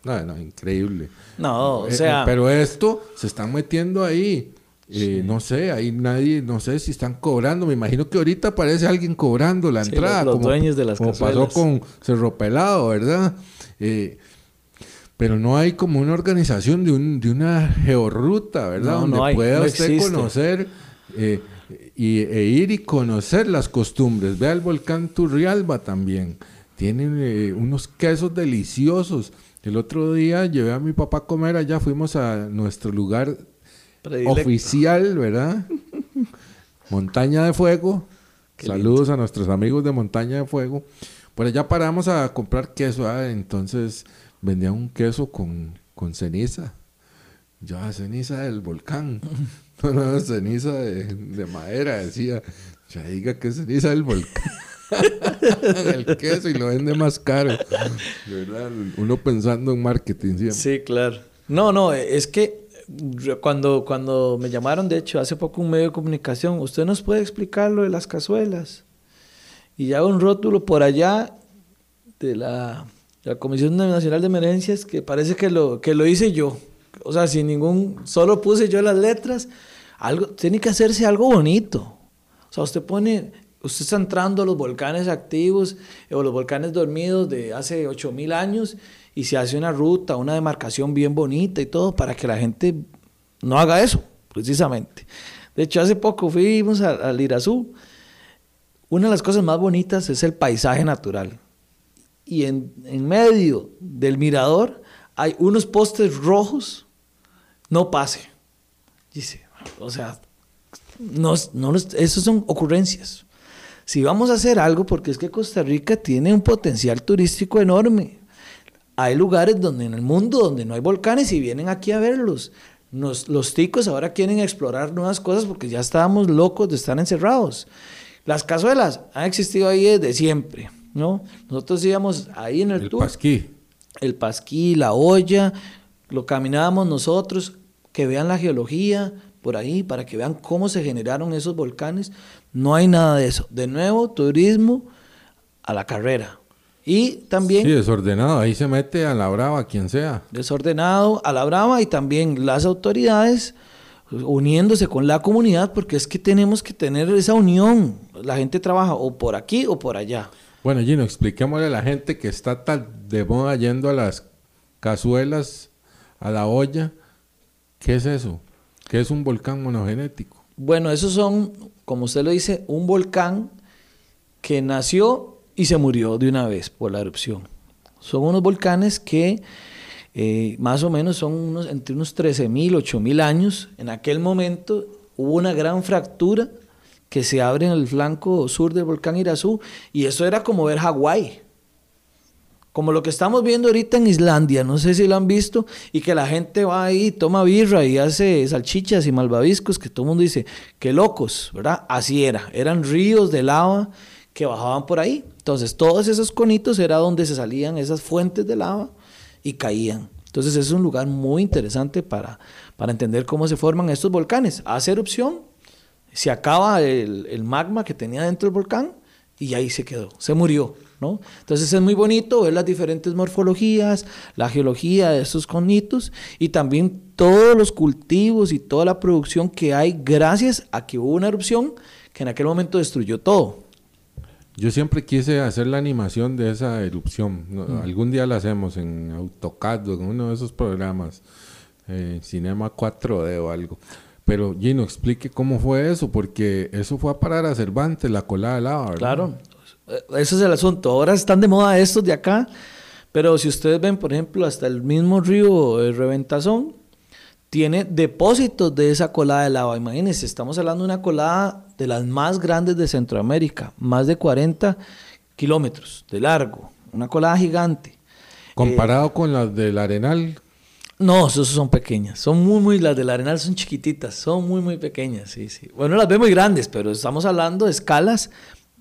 No, 0.04 0.24
no, 0.24 0.38
increíble. 0.38 1.10
No, 1.36 1.80
o 1.80 1.88
Eh, 1.88 1.92
sea... 1.92 2.22
eh, 2.22 2.24
pero 2.24 2.48
esto 2.48 3.04
se 3.14 3.26
están 3.26 3.52
metiendo 3.52 4.04
ahí. 4.04 4.54
Eh, 4.90 5.22
No 5.24 5.38
sé, 5.40 5.70
ahí 5.70 5.92
nadie, 5.92 6.40
no 6.40 6.60
sé 6.60 6.78
si 6.78 6.90
están 6.92 7.14
cobrando. 7.14 7.66
Me 7.66 7.74
imagino 7.74 8.08
que 8.08 8.16
ahorita 8.18 8.48
aparece 8.48 8.86
alguien 8.86 9.14
cobrando 9.14 9.70
la 9.70 9.84
Sí, 9.84 9.90
entrada. 9.90 10.24
los- 10.24 10.34
los 10.36 10.42
dueños 10.44 10.76
de 10.76 10.84
las 10.86 10.98
Como 10.98 11.12
pasó 11.12 11.48
con 11.48 11.82
Cerro 12.00 12.38
Pelado, 12.38 12.88
¿verdad? 12.88 13.34
Eh, 13.80 14.16
pero 15.16 15.38
no 15.38 15.56
hay 15.58 15.72
como 15.72 16.00
una 16.00 16.14
organización 16.14 16.84
de, 16.84 16.92
un, 16.92 17.20
de 17.20 17.30
una 17.30 17.68
georruta, 17.84 18.68
¿verdad? 18.68 18.92
No, 18.94 19.00
Donde 19.02 19.16
no 19.18 19.24
hay, 19.24 19.34
pueda 19.34 19.58
no 19.60 19.64
usted 19.66 19.84
existe. 19.90 20.12
conocer 20.14 20.68
eh, 21.16 21.40
y, 21.96 22.20
e 22.20 22.44
ir 22.44 22.70
y 22.70 22.78
conocer 22.78 23.48
las 23.48 23.68
costumbres. 23.68 24.38
Vea 24.38 24.52
el 24.52 24.60
volcán 24.60 25.08
Turrialba 25.08 25.80
también. 25.80 26.38
Tienen 26.76 27.52
unos 27.56 27.88
quesos 27.88 28.32
deliciosos. 28.34 29.32
El 29.64 29.76
otro 29.76 30.12
día 30.14 30.46
llevé 30.46 30.72
a 30.72 30.78
mi 30.78 30.92
papá 30.92 31.18
a 31.18 31.24
comer 31.26 31.56
allá, 31.56 31.80
fuimos 31.80 32.14
a 32.14 32.48
nuestro 32.48 32.92
lugar 32.92 33.36
predilecto. 34.08 34.40
oficial, 34.40 35.18
¿verdad? 35.18 35.66
Montaña 36.90 37.44
de 37.44 37.52
Fuego. 37.52 38.06
Qué 38.56 38.66
Saludos 38.66 39.08
a 39.08 39.16
nuestros 39.16 39.48
amigos 39.48 39.84
de 39.84 39.92
Montaña 39.92 40.36
de 40.38 40.46
Fuego. 40.46 40.84
Por 41.34 41.46
allá 41.46 41.68
paramos 41.68 42.08
a 42.08 42.32
comprar 42.32 42.74
queso, 42.74 43.08
ah, 43.08 43.30
entonces 43.30 44.04
vendían 44.40 44.72
un 44.72 44.88
queso 44.88 45.30
con, 45.30 45.78
con 45.94 46.14
ceniza. 46.14 46.74
Ya, 47.60 47.92
ceniza 47.92 48.42
del 48.42 48.60
volcán. 48.60 49.20
No, 49.80 49.92
no, 49.92 50.18
ceniza 50.18 50.72
de, 50.72 51.04
de 51.04 51.46
madera, 51.46 51.98
decía. 51.98 52.42
Ya 52.88 53.04
diga 53.04 53.38
que 53.38 53.46
es 53.46 53.54
ceniza 53.54 53.90
del 53.90 54.02
volcán. 54.02 54.42
el 55.94 56.16
queso 56.16 56.48
y 56.48 56.54
lo 56.54 56.66
vende 56.66 56.94
más 56.94 57.18
caro. 57.18 57.56
¿Verdad? 58.26 58.70
Uno 58.96 59.16
pensando 59.18 59.72
en 59.72 59.82
marketing 59.82 60.36
siempre. 60.36 60.52
Sí, 60.52 60.80
claro. 60.84 61.18
No, 61.46 61.72
no, 61.72 61.92
es 61.92 62.26
que 62.26 62.67
cuando, 63.40 63.84
cuando 63.84 64.38
me 64.40 64.50
llamaron, 64.50 64.88
de 64.88 64.98
hecho, 64.98 65.20
hace 65.20 65.36
poco 65.36 65.60
un 65.60 65.70
medio 65.70 65.86
de 65.86 65.92
comunicación, 65.92 66.58
¿usted 66.60 66.84
nos 66.84 67.02
puede 67.02 67.20
explicar 67.20 67.70
lo 67.70 67.82
de 67.82 67.90
las 67.90 68.06
cazuelas? 68.06 68.84
Y 69.76 69.88
ya 69.88 70.04
un 70.04 70.20
rótulo 70.20 70.64
por 70.64 70.82
allá 70.82 71.34
de 72.18 72.34
la, 72.34 72.86
la 73.24 73.36
Comisión 73.36 73.76
Nacional 73.76 74.20
de 74.20 74.26
Emergencias 74.26 74.84
que 74.84 75.02
parece 75.02 75.36
que 75.36 75.50
lo, 75.50 75.80
que 75.80 75.94
lo 75.94 76.06
hice 76.06 76.32
yo. 76.32 76.56
O 77.04 77.12
sea, 77.12 77.26
sin 77.26 77.46
ningún, 77.46 78.00
solo 78.04 78.40
puse 78.40 78.68
yo 78.68 78.80
las 78.82 78.96
letras. 78.96 79.48
Algo, 79.98 80.28
tiene 80.28 80.58
que 80.60 80.70
hacerse 80.70 81.06
algo 81.06 81.26
bonito. 81.32 81.98
O 82.50 82.52
sea, 82.52 82.64
usted 82.64 82.82
pone, 82.82 83.32
usted 83.62 83.82
está 83.82 83.96
entrando 83.96 84.42
a 84.42 84.46
los 84.46 84.56
volcanes 84.56 85.08
activos 85.08 85.76
o 86.10 86.22
los 86.22 86.32
volcanes 86.32 86.72
dormidos 86.72 87.28
de 87.28 87.52
hace 87.52 87.86
8000 87.86 88.32
años 88.32 88.76
y 89.18 89.24
se 89.24 89.36
hace 89.36 89.58
una 89.58 89.72
ruta, 89.72 90.14
una 90.14 90.34
demarcación 90.34 90.94
bien 90.94 91.12
bonita 91.12 91.60
y 91.60 91.66
todo 91.66 91.92
para 91.96 92.14
que 92.14 92.28
la 92.28 92.38
gente 92.38 92.72
no 93.42 93.58
haga 93.58 93.82
eso, 93.82 94.04
precisamente. 94.32 95.08
De 95.56 95.64
hecho, 95.64 95.80
hace 95.80 95.96
poco 95.96 96.30
fuimos 96.30 96.80
al 96.82 97.20
Irazú. 97.20 97.72
Una 98.88 99.08
de 99.08 99.10
las 99.10 99.22
cosas 99.24 99.42
más 99.42 99.58
bonitas 99.58 100.08
es 100.08 100.22
el 100.22 100.34
paisaje 100.34 100.84
natural. 100.84 101.36
Y 102.24 102.44
en, 102.44 102.72
en 102.84 103.08
medio 103.08 103.70
del 103.80 104.18
mirador 104.18 104.82
hay 105.16 105.34
unos 105.40 105.66
postes 105.66 106.16
rojos, 106.18 106.86
no 107.70 107.90
pase. 107.90 108.20
Dice, 109.12 109.44
o 109.80 109.90
sea, 109.90 110.20
no, 111.00 111.34
no 111.54 111.74
eso 111.74 112.20
son 112.20 112.44
ocurrencias. 112.46 113.26
Si 113.84 114.00
vamos 114.04 114.30
a 114.30 114.34
hacer 114.34 114.60
algo, 114.60 114.86
porque 114.86 115.10
es 115.10 115.18
que 115.18 115.28
Costa 115.28 115.64
Rica 115.64 115.96
tiene 115.96 116.32
un 116.32 116.40
potencial 116.40 117.02
turístico 117.02 117.60
enorme. 117.60 118.17
Hay 119.00 119.14
lugares 119.14 119.60
donde 119.60 119.84
en 119.84 119.94
el 119.94 120.02
mundo 120.02 120.40
donde 120.40 120.64
no 120.64 120.74
hay 120.74 120.80
volcanes 120.80 121.32
y 121.32 121.38
vienen 121.38 121.68
aquí 121.68 121.92
a 121.92 122.00
verlos. 122.00 122.50
Nos- 122.90 123.28
los 123.28 123.54
ticos 123.54 123.86
ahora 123.86 124.12
quieren 124.12 124.40
explorar 124.40 124.92
nuevas 124.92 125.20
cosas 125.20 125.44
porque 125.44 125.68
ya 125.68 125.78
estábamos 125.78 126.28
locos 126.28 126.68
de 126.68 126.74
estar 126.74 126.98
encerrados. 126.98 127.68
Las 128.24 128.42
cazuelas 128.42 129.00
han 129.14 129.24
existido 129.26 129.68
ahí 129.68 129.84
desde 129.84 130.14
siempre, 130.14 130.70
¿no? 130.94 131.22
Nosotros 131.48 131.84
íbamos 131.84 132.28
ahí 132.34 132.62
en 132.62 132.72
el, 132.72 132.82
El 132.82 132.88
tour 132.88 133.00
pasquí. 133.04 133.50
el 134.00 134.16
pasquí, 134.16 134.74
la 134.74 134.92
olla, 134.94 135.52
lo 136.08 136.26
caminábamos 136.26 136.88
nosotros, 136.88 137.54
que 137.92 138.06
vean 138.08 138.26
la 138.26 138.36
geología 138.38 139.12
por 139.42 139.56
ahí, 139.56 139.84
para 139.84 140.04
que 140.06 140.16
vean 140.16 140.34
cómo 140.34 140.68
se 140.68 140.82
generaron 140.82 141.32
esos 141.34 141.54
volcanes. 141.54 142.10
No 142.52 142.74
hay 142.74 142.88
nada 142.88 143.16
de 143.16 143.28
eso. 143.28 143.46
De 143.50 143.68
nuevo, 143.68 144.10
turismo 144.10 144.86
a 145.62 145.72
la 145.72 145.84
carrera. 145.86 146.37
Y 146.88 147.16
también 147.28 147.64
Sí, 147.64 147.70
desordenado. 147.70 148.38
Ahí 148.38 148.54
se 148.54 148.66
mete 148.66 149.04
a 149.04 149.12
la 149.12 149.28
brava 149.28 149.66
quien 149.66 149.90
sea. 149.90 150.22
desordenado 150.30 151.20
a 151.22 151.34
la 151.34 151.44
brava 151.44 151.82
y 151.82 151.86
también 151.86 152.46
las 152.46 152.64
autoridades 152.64 153.54
uniéndose 154.10 154.86
con 154.86 155.06
la 155.06 155.20
comunidad 155.20 155.74
porque 155.74 155.96
es 155.96 156.06
que 156.06 156.18
tenemos 156.18 156.62
que 156.62 156.72
tener 156.72 157.10
esa 157.10 157.34
unión. 157.34 157.98
La 158.22 158.38
gente 158.38 158.58
trabaja 158.58 158.94
o 158.94 159.18
por 159.18 159.36
aquí 159.36 159.66
o 159.66 159.78
por 159.78 159.98
allá. 159.98 160.30
Bueno, 160.64 160.80
Gino, 160.80 161.02
expliquémosle 161.02 161.66
a 161.66 161.70
la 161.70 161.82
gente 161.82 162.16
que 162.16 162.28
está 162.28 162.64
tan 162.64 163.06
de 163.06 163.22
moda 163.22 163.54
yendo 163.56 163.90
a 163.90 163.92
las 163.92 164.24
cazuelas, 164.80 165.68
a 166.20 166.30
la 166.30 166.46
olla. 166.46 166.92
¿Qué 167.78 167.96
es 167.96 168.06
eso? 168.06 168.40
¿Qué 168.88 168.98
es 168.98 169.10
un 169.10 169.24
volcán 169.24 169.62
monogenético? 169.62 170.42
Bueno, 170.56 170.90
esos 170.90 171.12
son, 171.12 171.52
como 171.84 172.06
usted 172.06 172.22
lo 172.24 172.30
dice, 172.30 172.64
un 172.66 172.86
volcán 172.86 173.50
que 174.40 174.62
nació 174.62 175.37
y 175.58 175.64
se 175.64 175.76
murió 175.76 176.18
de 176.18 176.28
una 176.28 176.46
vez 176.46 176.70
por 176.70 176.92
la 176.92 177.00
erupción. 177.00 177.48
Son 177.98 178.22
unos 178.22 178.42
volcanes 178.42 179.00
que 179.00 179.42
eh, 180.14 180.54
más 180.60 180.84
o 180.84 180.88
menos 180.88 181.16
son 181.16 181.32
unos, 181.32 181.66
entre 181.66 181.96
unos 181.96 182.16
13.000, 182.16 182.76
8.000 182.76 183.20
años. 183.20 183.68
En 183.76 183.88
aquel 183.88 184.20
momento 184.20 184.86
hubo 185.16 185.32
una 185.32 185.52
gran 185.52 185.82
fractura 185.82 186.48
que 187.08 187.24
se 187.24 187.42
abre 187.42 187.66
en 187.66 187.72
el 187.72 187.88
flanco 187.88 188.46
sur 188.46 188.72
del 188.72 188.84
volcán 188.84 189.16
Irazú 189.16 189.60
y 189.92 190.04
eso 190.04 190.24
era 190.24 190.44
como 190.44 190.62
ver 190.62 190.78
Hawái. 190.78 191.40
Como 192.70 192.92
lo 192.92 193.02
que 193.02 193.10
estamos 193.10 193.42
viendo 193.42 193.66
ahorita 193.66 193.96
en 193.96 194.06
Islandia, 194.06 194.62
no 194.62 194.78
sé 194.78 194.94
si 194.94 195.08
lo 195.08 195.16
han 195.16 195.26
visto, 195.26 195.66
y 195.90 196.00
que 196.00 196.14
la 196.14 196.28
gente 196.28 196.64
va 196.64 196.84
ahí, 196.84 197.10
toma 197.10 197.42
birra 197.42 197.84
y 197.84 197.98
hace 197.98 198.46
salchichas 198.46 199.08
y 199.08 199.10
malvaviscos, 199.10 199.80
que 199.80 199.88
todo 199.88 200.04
el 200.04 200.08
mundo 200.10 200.22
dice, 200.22 200.46
qué 200.78 200.92
locos, 200.92 201.50
¿verdad? 201.52 201.84
Así 201.88 202.24
era, 202.24 202.48
eran 202.52 202.84
ríos 202.84 203.32
de 203.32 203.42
lava 203.42 203.90
que 204.38 204.46
bajaban 204.46 204.86
por 204.86 205.00
ahí. 205.00 205.24
Entonces, 205.38 205.76
todos 205.76 206.06
esos 206.06 206.30
conitos 206.30 206.78
era 206.78 206.98
donde 206.98 207.26
se 207.26 207.34
salían 207.34 207.76
esas 207.76 208.00
fuentes 208.00 208.46
de 208.46 208.54
lava 208.54 208.88
y 209.42 209.54
caían. 209.54 210.08
Entonces, 210.26 210.54
es 210.54 210.70
un 210.70 210.80
lugar 210.80 211.08
muy 211.08 211.42
interesante 211.42 212.04
para, 212.04 212.38
para 212.76 212.92
entender 212.92 213.26
cómo 213.26 213.48
se 213.48 213.56
forman 213.56 213.90
estos 213.90 214.12
volcanes. 214.12 214.62
Hace 214.64 214.92
erupción, 214.92 215.40
se 216.12 216.30
acaba 216.30 216.80
el, 216.80 217.26
el 217.28 217.42
magma 217.42 217.82
que 217.82 217.94
tenía 217.94 218.22
dentro 218.22 218.46
del 218.46 218.54
volcán 218.54 218.92
y 219.40 219.54
ahí 219.54 219.70
se 219.70 219.84
quedó, 219.84 220.08
se 220.18 220.34
murió, 220.34 220.76
¿no? 221.00 221.20
Entonces 221.40 221.72
es 221.72 221.80
muy 221.80 221.94
bonito 221.94 222.42
ver 222.42 222.52
las 222.52 222.64
diferentes 222.64 223.16
morfologías, 223.16 224.06
la 224.36 224.48
geología 224.48 225.10
de 225.10 225.22
estos 225.22 225.48
conitos 225.48 226.12
y 226.38 226.50
también 226.50 227.02
todos 227.16 227.56
los 227.56 227.72
cultivos 227.72 228.52
y 228.52 228.60
toda 228.60 228.84
la 228.84 229.00
producción 229.00 229.48
que 229.48 229.74
hay 229.74 229.98
gracias 230.00 230.68
a 230.70 230.86
que 230.86 230.96
hubo 230.96 231.10
una 231.14 231.26
erupción 231.26 231.74
que 232.12 232.22
en 232.22 232.28
aquel 232.28 232.46
momento 232.46 232.78
destruyó 232.78 233.18
todo. 233.18 233.67
Yo 234.58 234.72
siempre 234.72 235.04
quise 235.04 235.38
hacer 235.38 235.68
la 235.68 235.78
animación 235.78 236.36
de 236.36 236.50
esa 236.50 236.82
erupción. 236.82 237.46
No, 237.48 237.80
Algún 237.80 238.10
día 238.10 238.26
la 238.26 238.36
hacemos 238.36 238.76
en 238.76 239.12
AutoCAD 239.12 239.88
o 239.88 239.94
en 239.94 240.02
uno 240.02 240.28
de 240.28 240.34
esos 240.34 240.50
programas, 240.50 241.22
eh, 241.86 242.18
Cinema 242.24 242.74
4D 242.74 243.38
o 243.40 243.52
algo. 243.52 243.78
Pero 244.24 244.56
Gino, 244.58 244.82
explique 244.82 245.30
cómo 245.30 245.60
fue 245.60 245.92
eso, 245.92 246.10
porque 246.10 246.70
eso 246.72 246.98
fue 246.98 247.12
a 247.12 247.20
parar 247.20 247.46
a 247.46 247.54
Cervantes, 247.54 248.10
la 248.10 248.22
colada 248.22 248.56
de 248.56 248.60
lava, 248.62 248.82
¿verdad? 248.86 248.98
Claro, 248.98 249.38
eh, 249.86 250.02
eso 250.18 250.36
es 250.36 250.42
el 250.42 250.52
asunto. 250.52 250.90
Ahora 250.90 251.14
están 251.14 251.40
de 251.40 251.46
moda 251.46 251.78
estos 251.78 252.02
de 252.02 252.12
acá, 252.12 252.48
pero 253.12 253.38
si 253.38 253.46
ustedes 253.46 253.80
ven, 253.80 253.96
por 253.96 254.12
ejemplo, 254.12 254.44
hasta 254.44 254.66
el 254.66 254.82
mismo 254.82 255.20
río 255.20 255.80
eh, 255.80 255.92
Reventazón, 255.92 256.74
tiene 257.48 257.84
depósitos 257.84 258.74
de 258.74 258.90
esa 258.90 259.12
colada 259.12 259.44
de 259.44 259.50
lava. 259.50 259.76
Imagínense, 259.76 260.26
estamos 260.26 260.58
hablando 260.58 260.82
de 260.82 260.86
una 260.86 261.00
colada 261.00 261.67
de 261.78 261.86
las 261.86 262.04
más 262.04 262.38
grandes 262.40 262.76
de 262.76 262.86
Centroamérica, 262.88 263.72
más 263.78 264.06
de 264.06 264.16
40 264.16 264.76
kilómetros 265.36 266.04
de 266.10 266.20
largo, 266.20 266.70
una 266.92 267.08
colada 267.08 267.36
gigante. 267.38 267.96
Comparado 268.54 269.14
con 269.14 269.32
las 269.32 269.54
del 269.54 269.78
Arenal, 269.78 270.38
No, 270.98 271.28
esos 271.28 271.46
son 271.46 271.68
pequeñas, 271.68 272.18
son 272.18 272.44
muy, 272.44 272.60
muy, 272.60 272.78
las 272.80 272.96
del 272.96 273.08
Arenal 273.08 273.38
son 273.38 273.54
chiquititas, 273.54 274.16
son 274.16 274.48
muy, 274.48 274.60
muy 274.60 274.76
pequeñas, 274.78 275.30
sí, 275.30 275.48
sí. 275.48 275.68
Bueno, 275.76 275.94
las 275.94 276.08
ve 276.08 276.18
muy 276.18 276.30
grandes, 276.32 276.66
pero 276.66 276.90
estamos 276.90 277.24
hablando 277.24 277.66
de 277.66 277.70
escalas 277.70 278.30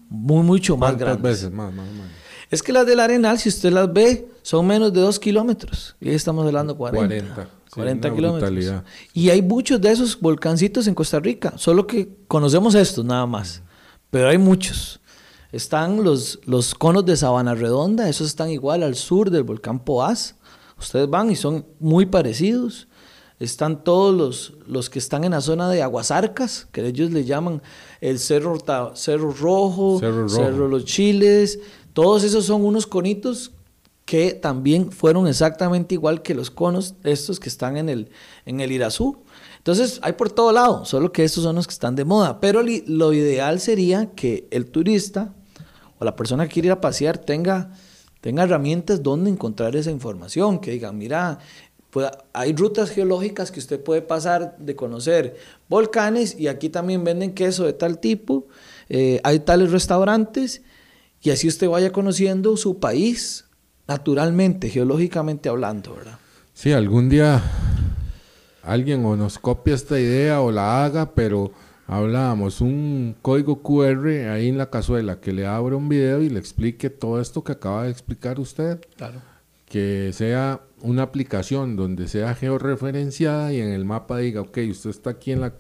muy, 0.10 0.44
mucho 0.44 0.76
más 0.78 0.90
¿cuántas 0.92 1.08
grandes. 1.08 1.24
veces 1.24 1.52
más, 1.52 1.72
más, 1.72 1.86
más? 1.92 2.08
Es 2.50 2.64
que 2.64 2.74
las 2.74 2.88
del 2.88 3.00
Arenal, 3.02 3.38
si 3.38 3.50
usted 3.50 3.72
las 3.72 3.92
ve, 3.94 4.28
son 4.42 4.66
menos 4.66 4.92
de 4.94 5.02
2 5.02 5.20
kilómetros. 5.20 5.96
Y 6.00 6.10
ahí 6.10 6.16
estamos 6.16 6.44
hablando 6.48 6.76
40. 6.76 7.08
40. 7.08 7.50
40 7.72 8.14
kilómetros. 8.14 8.84
Y 9.14 9.30
hay 9.30 9.42
muchos 9.42 9.82
de 9.82 9.92
esos 9.92 10.20
volcancitos 10.20 10.88
en 10.88 10.96
Costa 10.96 11.20
Rica, 11.20 11.54
solo 11.58 11.88
que 11.88 12.10
conocemos 12.28 12.76
estos 12.76 13.06
nada 13.06 13.26
más. 13.26 13.62
Pero 14.10 14.30
hay 14.30 14.38
muchos. 14.38 15.00
Están 15.52 16.04
los, 16.04 16.40
los 16.46 16.76
conos 16.76 17.06
de 17.06 17.16
Sabana 17.16 17.56
Redonda, 17.56 18.10
esos 18.10 18.28
están 18.28 18.50
igual 18.50 18.84
al 18.84 18.96
sur 18.96 19.32
del 19.32 19.44
volcán 19.44 19.80
Poás. 19.80 20.36
Ustedes 20.80 21.10
van 21.10 21.32
y 21.32 21.36
son 21.36 21.66
muy 21.80 22.06
parecidos. 22.06 22.88
Están 23.40 23.84
todos 23.84 24.16
los, 24.16 24.54
los 24.68 24.90
que 24.90 25.00
están 25.00 25.24
en 25.24 25.32
la 25.32 25.42
zona 25.42 25.70
de 25.70 25.84
Aguasarcas, 25.84 26.68
que 26.72 26.86
ellos 26.86 27.12
le 27.12 27.24
llaman 27.24 27.62
el 28.02 28.20
Cerro, 28.20 28.58
Cerro 28.96 29.32
Rojo, 29.32 30.00
Cerro, 30.00 30.28
Cerro 30.28 30.68
Los 30.68 30.86
Chiles. 30.86 31.60
Todos 31.94 32.24
esos 32.24 32.46
son 32.46 32.66
unos 32.66 32.88
conitos 32.88 33.52
que 34.08 34.34
también 34.34 34.94
fueron 34.94 35.28
exactamente 35.28 35.94
igual 35.94 36.22
que 36.22 36.34
los 36.34 36.50
conos 36.50 36.96
estos 37.04 37.42
que 37.42 37.50
están 37.50 37.76
en 37.76 37.90
el, 37.90 38.10
en 38.46 38.62
el 38.62 38.72
Irazú. 38.72 39.18
Entonces 39.58 40.00
hay 40.02 40.14
por 40.14 40.32
todo 40.32 40.54
lado, 40.54 40.86
solo 40.86 41.12
que 41.12 41.26
estos 41.26 41.44
son 41.44 41.58
los 41.58 41.68
que 41.68 41.74
están 41.74 41.98
de 41.98 42.06
moda. 42.06 42.40
Pero 42.40 42.64
lo 42.64 43.12
ideal 43.12 43.60
sería 43.60 44.12
que 44.16 44.48
el 44.50 44.68
turista 44.68 45.34
o 46.00 46.06
la 46.06 46.16
persona 46.16 46.48
que 46.48 46.54
quiere 46.54 46.68
ir 46.68 46.72
a 46.72 46.80
pasear 46.80 47.18
tenga, 47.18 47.74
tenga 48.22 48.44
herramientas 48.44 49.04
donde 49.04 49.30
encontrar 49.30 49.76
esa 49.76 49.92
información, 49.92 50.60
que 50.60 50.72
digan, 50.72 50.98
mira, 50.98 51.40
hay 52.32 52.56
rutas 52.56 52.92
geológicas 52.92 53.52
que 53.52 53.60
usted 53.60 53.84
puede 53.84 54.02
pasar 54.02 54.56
de 54.58 54.74
conocer 54.78 55.36
volcanes 55.68 56.40
y 56.40 56.48
aquí 56.48 56.70
también 56.70 57.04
venden 57.04 57.34
queso 57.34 57.66
de 57.66 57.74
tal 57.74 58.00
tipo, 58.00 58.48
eh, 58.88 59.20
hay 59.26 59.40
tales 59.40 59.74
restaurantes 59.74 60.62
y 61.22 61.32
así 61.32 61.50
usted 61.50 61.68
vaya 61.68 61.92
conociendo 61.92 62.56
su 62.56 62.80
país, 62.80 63.47
naturalmente, 63.88 64.70
geológicamente 64.70 65.50
hablando, 65.50 65.96
¿verdad? 65.96 66.20
Sí, 66.54 66.74
algún 66.74 67.10
día 67.10 67.42
alguien 68.64 69.06
o 69.06 69.16
nos 69.16 69.40
copia 69.40 69.76
esta 69.76 70.00
idea 70.00 70.42
o 70.42 70.52
la 70.52 70.84
haga, 70.84 71.14
pero 71.14 71.52
hablábamos 71.88 72.60
un 72.60 73.16
código 73.22 73.62
QR 73.62 74.08
ahí 74.30 74.50
en 74.50 74.58
la 74.58 74.70
cazuela 74.70 75.22
que 75.22 75.32
le 75.32 75.46
abra 75.46 75.78
un 75.78 75.88
video 75.88 76.22
y 76.22 76.30
le 76.30 76.40
explique 76.40 76.90
todo 76.90 77.22
esto 77.22 77.44
que 77.44 77.54
acaba 77.54 77.84
de 77.84 77.92
explicar 77.92 78.40
usted. 78.40 78.82
Claro. 78.98 79.22
Que 79.70 80.12
sea 80.14 80.62
una 80.82 81.04
aplicación 81.04 81.76
donde 81.76 82.08
sea 82.08 82.36
georreferenciada 82.36 83.54
y 83.54 83.62
en 83.62 83.70
el 83.70 83.86
mapa 83.86 84.18
diga, 84.18 84.42
ok, 84.42 84.58
usted 84.70 84.90
está 84.90 85.12
aquí 85.12 85.32
en 85.32 85.42
la, 85.42 85.54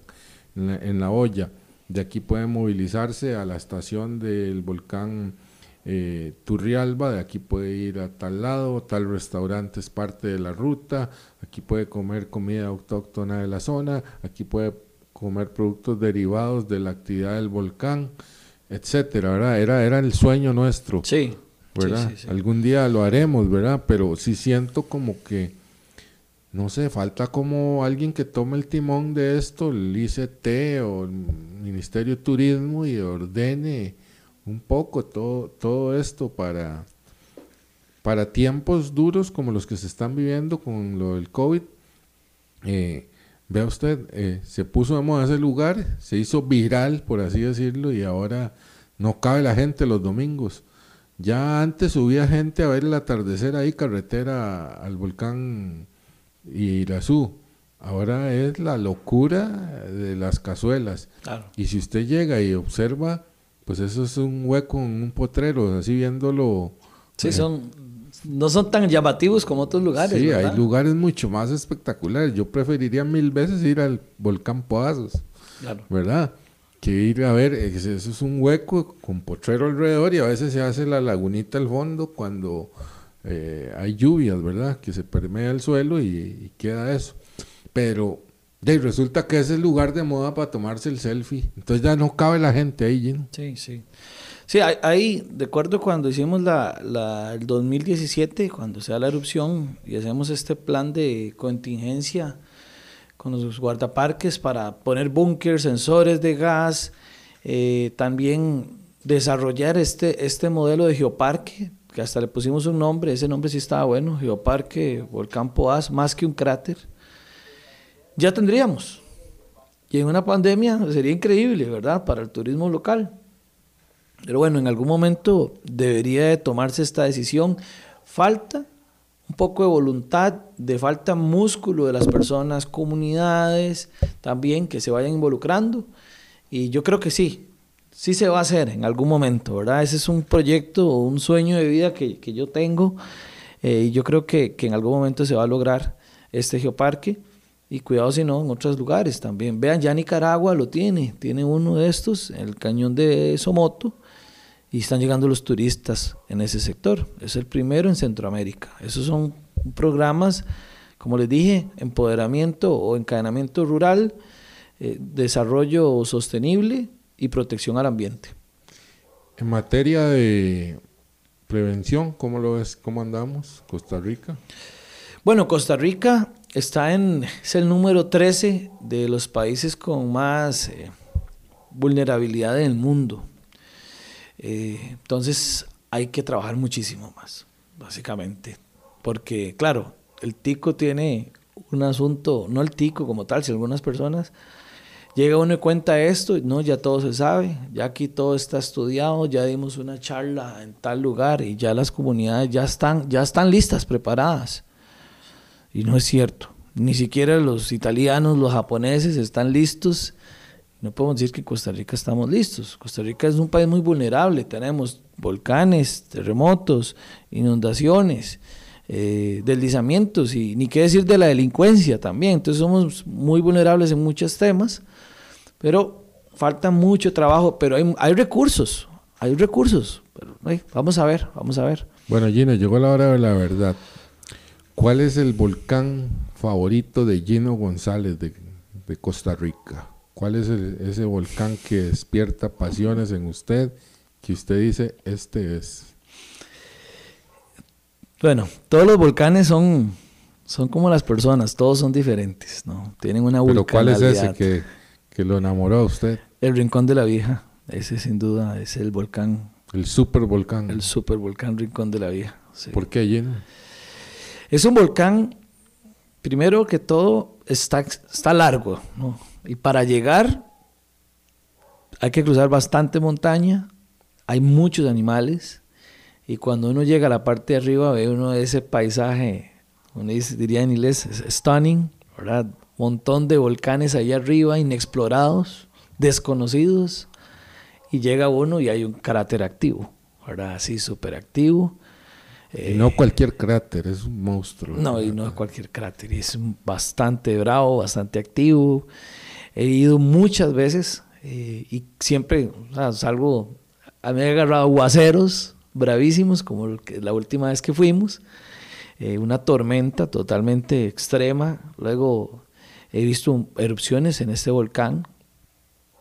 en 0.55 0.99
la 0.99 1.09
olla, 1.09 1.49
de 1.87 2.01
aquí 2.01 2.19
puede 2.19 2.45
movilizarse 2.47 3.35
a 3.35 3.45
la 3.45 3.55
estación 3.55 4.19
del 4.19 4.61
volcán 4.61 5.33
eh, 5.89 6.33
Turrialba, 6.43 7.13
de 7.13 7.19
aquí 7.21 7.39
puede 7.39 7.73
ir 7.73 7.99
a 7.99 8.09
tal 8.09 8.41
lado, 8.41 8.83
tal 8.83 9.09
restaurante 9.09 9.79
es 9.79 9.89
parte 9.89 10.27
de 10.27 10.37
la 10.37 10.51
ruta, 10.51 11.09
aquí 11.41 11.61
puede 11.61 11.87
comer 11.87 12.29
comida 12.29 12.67
autóctona 12.67 13.39
de 13.39 13.47
la 13.47 13.61
zona, 13.61 14.03
aquí 14.21 14.43
puede 14.43 14.73
comer 15.13 15.53
productos 15.53 15.97
derivados 15.97 16.67
de 16.67 16.81
la 16.81 16.89
actividad 16.89 17.35
del 17.35 17.47
volcán, 17.47 18.09
etcétera, 18.69 19.31
¿verdad? 19.31 19.61
Era, 19.61 19.85
era 19.85 19.99
el 19.99 20.11
sueño 20.11 20.51
nuestro. 20.51 21.03
Sí. 21.05 21.33
¿Verdad? 21.73 22.11
Algún 22.27 22.61
día 22.61 22.89
lo 22.89 23.03
haremos, 23.05 23.49
¿verdad? 23.49 23.85
Pero 23.87 24.17
sí 24.17 24.35
siento 24.35 24.81
como 24.83 25.15
que, 25.23 25.53
no 26.51 26.67
sé, 26.67 26.89
falta 26.89 27.27
como 27.27 27.85
alguien 27.85 28.11
que 28.11 28.25
tome 28.25 28.57
el 28.57 28.67
timón 28.67 29.13
de 29.13 29.37
esto, 29.37 29.69
el 29.69 29.95
ICT 29.95 30.81
o 30.83 31.05
el 31.05 31.11
Ministerio 31.63 32.17
de 32.17 32.21
Turismo 32.21 32.85
y 32.85 32.97
ordene 32.97 33.95
un 34.47 34.59
poco 34.61 35.03
todo, 35.05 35.49
todo 35.49 35.97
esto 35.97 36.29
para, 36.29 36.85
para 38.01 38.31
tiempos 38.31 38.95
duros 38.95 39.29
como 39.29 39.51
los 39.51 39.67
que 39.67 39.77
se 39.77 39.87
están 39.87 40.15
viviendo 40.15 40.59
con 40.59 40.97
lo 40.97 41.15
del 41.15 41.29
COVID. 41.29 41.61
Eh, 42.63 43.09
vea 43.49 43.65
usted, 43.65 44.07
eh, 44.11 44.39
se 44.43 44.65
puso 44.65 44.95
de 44.95 45.03
moda 45.03 45.25
ese 45.25 45.37
lugar, 45.37 45.97
se 45.99 46.17
hizo 46.17 46.41
viral, 46.41 47.03
por 47.03 47.19
así 47.19 47.41
decirlo, 47.41 47.91
y 47.91 48.03
ahora 48.03 48.53
no 48.97 49.19
cabe 49.19 49.41
la 49.41 49.53
gente 49.53 49.85
los 49.85 50.01
domingos. 50.01 50.63
Ya 51.17 51.61
antes 51.61 51.93
subía 51.93 52.27
gente 52.27 52.63
a 52.63 52.67
ver 52.67 52.83
el 52.83 52.93
atardecer 52.93 53.55
ahí, 53.55 53.73
carretera 53.73 54.67
al 54.67 54.97
volcán 54.97 55.87
Irazú. 56.45 57.37
Ahora 57.79 58.33
es 58.33 58.59
la 58.59 58.77
locura 58.77 59.49
de 59.85 60.15
las 60.15 60.39
cazuelas. 60.39 61.09
Y 61.55 61.65
si 61.65 61.77
usted 61.79 62.05
llega 62.07 62.41
y 62.41 62.53
observa 62.53 63.25
pues 63.67 63.79
eso 63.79 64.05
es 64.05 64.15
un 64.15 64.43
hueco 64.45 64.77
en 64.77 65.03
un 65.03 65.11
potrero, 65.11 65.77
así 65.77 65.93
viéndolo. 65.93 66.71
Sí, 67.17 67.33
son, 67.33 67.69
no 68.23 68.47
son 68.47 68.71
tan 68.71 68.87
llamativos 68.87 69.45
como 69.45 69.63
otros 69.63 69.83
lugares. 69.83 70.17
Sí, 70.17 70.31
hay 70.31 70.55
lugares 70.55 70.95
mucho 70.95 71.29
más 71.29 71.51
espectaculares. 71.51 72.33
Yo 72.33 72.45
preferiría 72.49 73.03
mil 73.03 73.29
veces 73.29 73.61
ir 73.63 73.81
al 73.81 73.99
volcán 74.17 74.63
Poazos, 74.63 75.21
claro. 75.59 75.83
¿verdad? 75.89 76.33
Que 76.79 76.91
ir 76.91 77.25
a 77.25 77.33
ver, 77.33 77.53
eso 77.53 77.91
es 77.91 78.21
un 78.21 78.41
hueco 78.41 78.95
con 79.01 79.19
potrero 79.19 79.65
alrededor 79.65 80.13
y 80.13 80.19
a 80.19 80.23
veces 80.23 80.53
se 80.53 80.61
hace 80.61 80.85
la 80.85 81.01
lagunita 81.01 81.57
al 81.57 81.67
fondo 81.67 82.13
cuando 82.13 82.71
eh, 83.25 83.73
hay 83.77 83.95
lluvias, 83.95 84.41
¿verdad? 84.41 84.79
Que 84.79 84.93
se 84.93 85.03
permea 85.03 85.51
el 85.51 85.59
suelo 85.59 85.99
y, 85.99 86.07
y 86.07 86.51
queda 86.57 86.95
eso. 86.95 87.15
Pero 87.73 88.21
y 88.61 88.77
resulta 88.79 89.27
que 89.27 89.39
es 89.39 89.49
el 89.49 89.61
lugar 89.61 89.93
de 89.93 90.03
moda 90.03 90.33
para 90.33 90.49
tomarse 90.49 90.89
el 90.89 90.99
selfie. 90.99 91.51
Entonces 91.55 91.83
ya 91.83 91.95
no 91.95 92.15
cabe 92.15 92.39
la 92.39 92.51
gente 92.51 92.85
ahí, 92.85 93.13
¿no? 93.13 93.27
Sí, 93.31 93.55
sí. 93.55 93.83
Sí, 94.45 94.59
ahí, 94.59 95.27
de 95.29 95.45
acuerdo 95.45 95.79
cuando 95.79 96.09
hicimos 96.09 96.41
la, 96.41 96.79
la, 96.83 97.33
el 97.33 97.45
2017, 97.45 98.49
cuando 98.49 98.79
se 98.79 98.93
da 98.93 98.99
la 98.99 99.09
erupción 99.09 99.77
y 99.85 99.97
hacemos 99.97 100.29
este 100.29 100.55
plan 100.55 100.93
de 100.93 101.33
contingencia 101.35 102.37
con 103.17 103.33
los 103.33 103.59
guardaparques 103.59 104.39
para 104.39 104.77
poner 104.79 105.09
búnkers, 105.09 105.63
sensores 105.63 106.21
de 106.21 106.35
gas, 106.35 106.93
eh, 107.43 107.91
también 107.97 108.77
desarrollar 109.03 109.77
este, 109.77 110.25
este 110.25 110.49
modelo 110.49 110.85
de 110.85 110.95
geoparque, 110.95 111.71
que 111.93 112.01
hasta 112.01 112.21
le 112.21 112.27
pusimos 112.27 112.65
un 112.67 112.79
nombre, 112.79 113.11
ese 113.11 113.27
nombre 113.27 113.49
sí 113.49 113.57
estaba 113.57 113.83
bueno, 113.83 114.17
Geoparque 114.17 115.05
Volcán 115.11 115.53
Poás, 115.53 115.91
más 115.91 116.15
que 116.15 116.25
un 116.25 116.33
cráter 116.33 116.77
ya 118.17 118.33
tendríamos. 118.33 119.01
Y 119.89 119.99
en 119.99 120.07
una 120.07 120.25
pandemia 120.25 120.79
sería 120.91 121.13
increíble, 121.13 121.63
¿verdad? 121.65 122.03
Para 122.03 122.21
el 122.21 122.29
turismo 122.29 122.69
local. 122.69 123.11
Pero 124.25 124.39
bueno, 124.39 124.59
en 124.59 124.67
algún 124.67 124.87
momento 124.87 125.53
debería 125.63 126.25
de 126.25 126.37
tomarse 126.37 126.81
esta 126.81 127.03
decisión. 127.03 127.57
Falta 128.03 128.65
un 129.29 129.35
poco 129.35 129.63
de 129.63 129.69
voluntad, 129.69 130.33
de 130.57 130.79
falta 130.79 131.15
músculo 131.15 131.85
de 131.85 131.93
las 131.93 132.07
personas, 132.07 132.65
comunidades 132.65 133.89
también 134.21 134.67
que 134.67 134.81
se 134.81 134.91
vayan 134.91 135.11
involucrando. 135.11 135.85
Y 136.49 136.69
yo 136.69 136.83
creo 136.83 136.99
que 136.99 137.11
sí, 137.11 137.47
sí 137.91 138.13
se 138.13 138.27
va 138.27 138.39
a 138.39 138.41
hacer 138.41 138.69
en 138.69 138.83
algún 138.83 139.07
momento, 139.07 139.57
¿verdad? 139.57 139.83
Ese 139.83 139.97
es 139.97 140.09
un 140.09 140.23
proyecto 140.23 140.89
un 140.97 141.19
sueño 141.19 141.57
de 141.57 141.67
vida 141.67 141.93
que, 141.93 142.33
yo 142.33 142.47
tengo 142.47 142.95
eh, 143.61 143.85
y 143.87 143.91
yo 143.91 144.03
creo 144.03 144.25
que, 144.25 144.55
que 144.55 144.67
en 144.67 144.73
algún 144.73 144.93
momento 144.93 145.25
se 145.25 145.35
va 145.35 145.43
a 145.43 145.47
lograr 145.47 145.97
este 146.31 146.59
geoparque. 146.59 147.19
Y 147.69 147.81
cuidado 147.81 148.11
si 148.11 148.23
no, 148.23 148.41
en 148.41 148.49
otros 148.49 148.77
lugares 148.79 149.19
también. 149.19 149.59
Vean, 149.59 149.81
ya 149.81 149.93
Nicaragua 149.93 150.55
lo 150.55 150.69
tiene, 150.69 151.13
tiene 151.19 151.43
uno 151.43 151.75
de 151.75 151.89
estos, 151.89 152.29
el 152.31 152.55
cañón 152.55 152.95
de 152.95 153.37
Somoto, 153.37 153.93
y 154.71 154.79
están 154.79 154.99
llegando 154.99 155.27
los 155.27 155.43
turistas 155.43 156.15
en 156.29 156.41
ese 156.41 156.59
sector. 156.59 157.07
Es 157.19 157.35
el 157.35 157.45
primero 157.45 157.89
en 157.89 157.95
Centroamérica. 157.95 158.69
Esos 158.79 159.05
son 159.05 159.33
programas, 159.75 160.45
como 160.97 161.17
les 161.17 161.27
dije, 161.27 161.69
empoderamiento 161.77 162.73
o 162.75 162.95
encadenamiento 162.95 163.65
rural, 163.65 164.13
eh, 164.79 164.97
desarrollo 164.99 166.05
sostenible 166.05 166.89
y 167.17 167.27
protección 167.29 167.77
al 167.77 167.85
ambiente. 167.85 168.29
En 169.37 169.47
materia 169.49 170.07
de 170.07 170.79
prevención, 171.47 172.11
¿cómo 172.11 172.39
lo 172.39 172.53
ves? 172.53 172.75
¿Cómo 172.75 173.01
andamos? 173.01 173.63
Costa 173.67 173.99
Rica. 173.99 174.37
Bueno, 175.23 175.47
Costa 175.47 175.75
Rica 175.75 176.31
está 176.53 176.93
en, 176.93 177.23
es 177.43 177.55
el 177.55 177.67
número 177.67 178.07
13 178.07 178.71
de 178.81 179.09
los 179.09 179.27
países 179.27 179.75
con 179.75 180.11
más 180.11 180.69
eh, 180.69 180.91
vulnerabilidad 181.71 182.59
en 182.59 182.71
el 182.71 182.75
mundo. 182.75 183.23
Eh, 184.37 184.79
entonces 184.91 185.65
hay 185.91 186.07
que 186.07 186.23
trabajar 186.23 186.55
muchísimo 186.55 187.13
más, 187.15 187.45
básicamente. 187.77 188.57
Porque, 189.01 189.55
claro, 189.55 189.95
el 190.21 190.35
tico 190.35 190.75
tiene 190.75 191.31
un 191.71 191.83
asunto, 191.83 192.47
no 192.49 192.61
el 192.61 192.71
tico 192.71 193.07
como 193.07 193.25
tal, 193.25 193.43
si 193.43 193.51
algunas 193.51 193.81
personas 193.81 194.31
llega 195.15 195.37
uno 195.37 195.55
y 195.55 195.57
cuenta 195.57 195.99
esto, 195.99 196.37
no, 196.43 196.61
ya 196.61 196.77
todo 196.77 197.01
se 197.01 197.13
sabe, 197.13 197.57
ya 197.73 197.85
aquí 197.85 198.07
todo 198.07 198.35
está 198.35 198.59
estudiado, 198.59 199.25
ya 199.25 199.43
dimos 199.45 199.77
una 199.77 199.99
charla 199.99 200.61
en 200.61 200.73
tal 200.73 201.01
lugar 201.01 201.41
y 201.41 201.55
ya 201.55 201.73
las 201.73 201.91
comunidades 201.91 202.49
ya 202.49 202.63
están, 202.63 203.09
ya 203.09 203.23
están 203.23 203.49
listas, 203.49 203.85
preparadas. 203.85 204.63
Y 205.77 205.83
no 205.83 205.95
es 205.95 206.05
cierto. 206.05 206.49
Ni 206.73 206.95
siquiera 206.95 207.37
los 207.37 207.71
italianos, 207.71 208.35
los 208.35 208.51
japoneses 208.51 209.15
están 209.15 209.53
listos 209.53 210.15
No 210.81 210.89
podemos 210.89 211.17
decir 211.19 211.31
que 211.31 211.43
Costa 211.43 211.71
Rica 211.71 211.95
estamos 211.95 212.27
listos. 212.27 212.77
Costa 212.77 213.03
Rica 213.03 213.27
es 213.27 213.35
un 213.35 213.47
país 213.47 213.67
muy 213.67 213.79
vulnerable. 213.81 214.43
Tenemos 214.43 215.01
volcanes, 215.17 216.05
terremotos, 216.09 216.95
inundaciones, 217.29 218.39
eh, 218.87 219.43
deslizamientos 219.45 220.33
y 220.33 220.55
ni 220.55 220.67
qué 220.67 220.81
decir 220.81 221.05
de 221.05 221.19
la 221.19 221.27
delincuencia 221.27 221.99
también. 221.99 222.33
Entonces 222.33 222.59
somos 222.59 223.05
muy 223.05 223.39
vulnerables 223.39 223.91
en 223.91 224.03
muchos 224.03 224.35
temas, 224.35 224.81
pero 225.59 226.05
falta 226.33 226.71
mucho 226.71 227.13
trabajo, 227.13 227.59
pero 227.59 227.75
hay, 227.75 227.93
hay 227.99 228.13
recursos, 228.13 228.87
hay 229.19 229.35
recursos. 229.35 230.01
Pero, 230.17 230.39
vamos 230.73 230.97
a 230.97 231.05
ver, 231.05 231.27
vamos 231.35 231.59
a 231.59 231.65
ver. 231.65 231.85
Bueno, 232.07 232.29
Gino, 232.29 232.55
llegó 232.55 232.79
la 232.79 232.89
hora 232.89 233.11
de 233.11 233.19
la 233.19 233.33
verdad. 233.33 233.75
¿Cuál 234.77 235.01
es 235.01 235.17
el 235.17 235.33
volcán 235.33 236.07
favorito 236.35 237.03
de 237.03 237.21
Gino 237.21 237.53
González 237.53 238.19
de, 238.19 238.31
de 238.85 238.95
Costa 238.95 239.35
Rica? 239.35 239.89
¿Cuál 240.13 240.35
es 240.35 240.49
ese 240.49 241.03
volcán 241.03 241.57
que 241.67 241.81
despierta 241.81 242.49
pasiones 242.49 243.11
en 243.11 243.25
usted? 243.25 243.73
Que 244.21 244.33
usted 244.33 244.59
dice, 244.59 244.95
este 245.03 245.57
es. 245.57 245.95
Bueno, 248.21 248.47
todos 248.69 248.85
los 248.85 248.97
volcanes 248.97 249.47
son, 249.47 249.93
son 250.45 250.67
como 250.67 250.91
las 250.91 251.01
personas, 251.01 251.55
todos 251.55 251.79
son 251.79 251.91
diferentes, 251.91 252.67
¿no? 252.67 252.93
Tienen 252.99 253.23
una 253.23 253.43
Pero 253.43 253.65
¿cuál 253.65 253.89
es 253.89 253.99
ese 253.99 254.31
que, 254.33 254.61
que, 255.09 255.25
lo 255.25 255.39
enamoró 255.39 255.79
a 255.79 255.85
usted? 255.85 256.19
El 256.39 256.55
Rincón 256.55 256.85
de 256.85 256.93
la 256.93 257.03
Vieja, 257.03 257.45
ese 257.67 257.97
sin 257.97 258.19
duda 258.19 258.61
es 258.61 258.77
el 258.77 258.91
volcán. 258.91 259.49
El 259.73 259.87
super 259.87 260.21
volcán. 260.21 260.69
El 260.69 260.83
super 260.83 261.17
volcán 261.17 261.57
Rincón 261.57 261.89
de 261.89 261.97
la 261.97 262.09
Vieja. 262.09 262.35
¿Por 262.71 262.89
qué 262.89 263.07
lleno? 263.07 263.33
Es 264.49 264.65
un 264.65 264.73
volcán, 264.73 265.35
primero 266.21 266.65
que 266.65 266.79
todo, 266.79 267.37
está, 267.45 267.79
está 267.79 268.33
largo, 268.33 268.79
¿no? 268.95 269.19
Y 269.43 269.55
para 269.55 269.83
llegar 269.83 270.45
hay 271.99 272.11
que 272.11 272.23
cruzar 272.23 272.49
bastante 272.49 272.99
montaña, 272.99 273.69
hay 274.25 274.39
muchos 274.41 274.87
animales 274.87 275.63
y 276.27 276.37
cuando 276.37 276.69
uno 276.69 276.83
llega 276.83 277.07
a 277.07 277.09
la 277.09 277.23
parte 277.23 277.53
de 277.53 277.57
arriba 277.57 277.91
ve 277.91 278.09
uno 278.09 278.33
ese 278.33 278.61
paisaje, 278.61 279.51
uno 279.95 280.11
diría 280.11 280.61
en 280.61 280.71
inglés, 280.71 281.07
stunning, 281.29 281.89
¿verdad? 282.17 282.45
Montón 282.77 283.27
de 283.27 283.37
volcanes 283.37 283.95
ahí 283.95 284.11
arriba, 284.11 284.59
inexplorados, 284.59 285.67
desconocidos, 285.97 287.07
y 287.91 287.99
llega 287.99 288.29
uno 288.29 288.59
y 288.59 288.69
hay 288.69 288.83
un 288.83 288.93
cráter 288.93 289.43
activo, 289.43 289.91
¿verdad? 290.25 290.55
Así 290.55 290.77
súper 290.77 291.15
activo. 291.15 291.79
Y 292.53 292.73
no 292.73 292.95
cualquier 292.95 293.35
cráter, 293.35 293.87
es 293.87 294.05
un 294.05 294.21
monstruo. 294.21 294.77
No, 294.77 295.01
y 295.01 295.11
no 295.11 295.27
es 295.27 295.33
cualquier 295.33 295.69
cráter, 295.69 296.13
es 296.13 296.37
bastante 296.63 297.37
bravo, 297.37 297.77
bastante 297.77 298.19
activo. 298.19 298.87
He 299.53 299.65
ido 299.65 299.99
muchas 299.99 300.53
veces 300.53 301.03
eh, 301.23 301.65
y 301.69 301.85
siempre 301.99 302.51
salgo, 302.93 303.57
a 304.01 304.13
mí 304.13 304.19
me 304.19 304.27
he 304.27 304.31
agarrado 304.31 304.63
aguaceros 304.63 305.55
bravísimos, 305.73 306.43
como 306.43 306.77
la 307.01 307.13
última 307.13 307.49
vez 307.49 307.61
que 307.61 307.73
fuimos, 307.73 308.21
eh, 308.99 309.17
una 309.17 309.39
tormenta 309.39 310.07
totalmente 310.09 310.87
extrema, 310.87 311.73
luego 311.77 312.43
he 312.91 313.03
visto 313.03 313.47
erupciones 313.57 314.21
en 314.21 314.29
este 314.29 314.49
volcán 314.49 315.07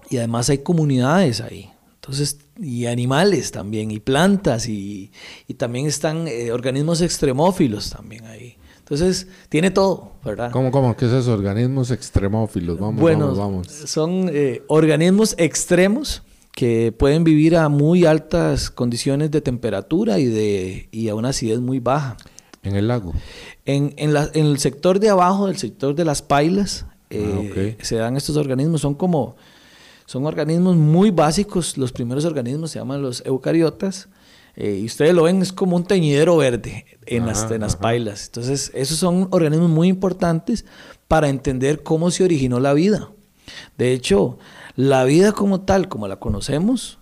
y 0.09 0.19
además 0.19 0.49
hay 0.49 0.59
comunidades 0.59 1.41
ahí. 1.41 1.71
Entonces, 2.07 2.39
y 2.63 2.87
animales 2.87 3.51
también, 3.51 3.91
y 3.91 3.99
plantas, 3.99 4.69
y, 4.69 5.11
y 5.49 5.55
también 5.55 5.87
están 5.87 6.29
eh, 6.29 6.53
organismos 6.53 7.01
extremófilos 7.01 7.91
también 7.91 8.25
ahí. 8.27 8.57
Entonces, 8.79 9.27
tiene 9.49 9.73
todo, 9.73 10.13
¿verdad? 10.25 10.53
¿Cómo, 10.53 10.71
cómo? 10.71 10.97
¿Qué 10.97 11.07
es 11.07 11.13
eso? 11.13 11.33
Organismos 11.33 11.91
extremófilos. 11.91 12.79
Vamos, 12.79 13.01
bueno, 13.01 13.35
vamos, 13.35 13.39
vamos. 13.39 13.67
Son 13.67 14.31
eh, 14.33 14.63
organismos 14.69 15.35
extremos 15.39 16.23
que 16.53 16.93
pueden 16.97 17.25
vivir 17.25 17.57
a 17.57 17.69
muy 17.69 18.07
altas 18.07 18.71
condiciones 18.71 19.33
de 19.33 19.41
temperatura 19.41 20.21
y, 20.21 20.27
de, 20.27 20.89
y 20.93 21.09
a 21.09 21.17
una 21.17 21.31
acidez 21.31 21.59
muy 21.59 21.81
baja. 21.81 22.17
¿En 22.63 22.77
el 22.77 22.87
lago? 22.87 23.13
En, 23.65 23.93
en, 23.97 24.15
la, 24.15 24.31
en 24.33 24.47
el 24.47 24.59
sector 24.59 25.01
de 25.01 25.09
abajo, 25.09 25.49
el 25.49 25.57
sector 25.57 25.97
de 25.97 26.05
las 26.05 26.23
pailas, 26.23 26.87
eh, 27.11 27.77
ah, 27.79 27.85
se 27.85 27.97
dan 27.97 28.17
estos 28.17 28.37
organismos. 28.37 28.81
Son 28.81 28.95
como, 28.95 29.35
son 30.07 30.25
organismos 30.27 30.77
muy 30.77 31.11
básicos. 31.11 31.77
Los 31.77 31.93
primeros 31.93 32.25
organismos 32.25 32.71
se 32.71 32.79
llaman 32.79 33.03
los 33.03 33.25
eucariotas. 33.27 34.09
Eh, 34.55 34.79
y 34.81 34.87
ustedes 34.87 35.15
lo 35.15 35.25
ven, 35.25 35.43
es 35.43 35.53
como 35.53 35.77
un 35.77 35.85
teñidero 35.85 36.39
verde 36.39 36.87
en, 37.05 37.27
las, 37.27 37.51
en 37.51 37.61
las 37.61 37.77
pailas. 37.77 38.27
Entonces, 38.27 38.71
esos 38.75 38.99
son 38.99 39.29
organismos 39.33 39.69
muy 39.69 39.89
importantes 39.89 40.65
para 41.09 41.29
entender 41.29 41.83
cómo 41.83 42.11
se 42.11 42.25
originó 42.25 42.59
la 42.59 42.73
vida. 42.73 43.11
De 43.77 43.93
hecho, 43.93 44.39
la 44.75 45.05
vida 45.05 45.33
como 45.33 45.61
tal, 45.61 45.89
como 45.89 46.09
la 46.09 46.17
conocemos, 46.17 46.99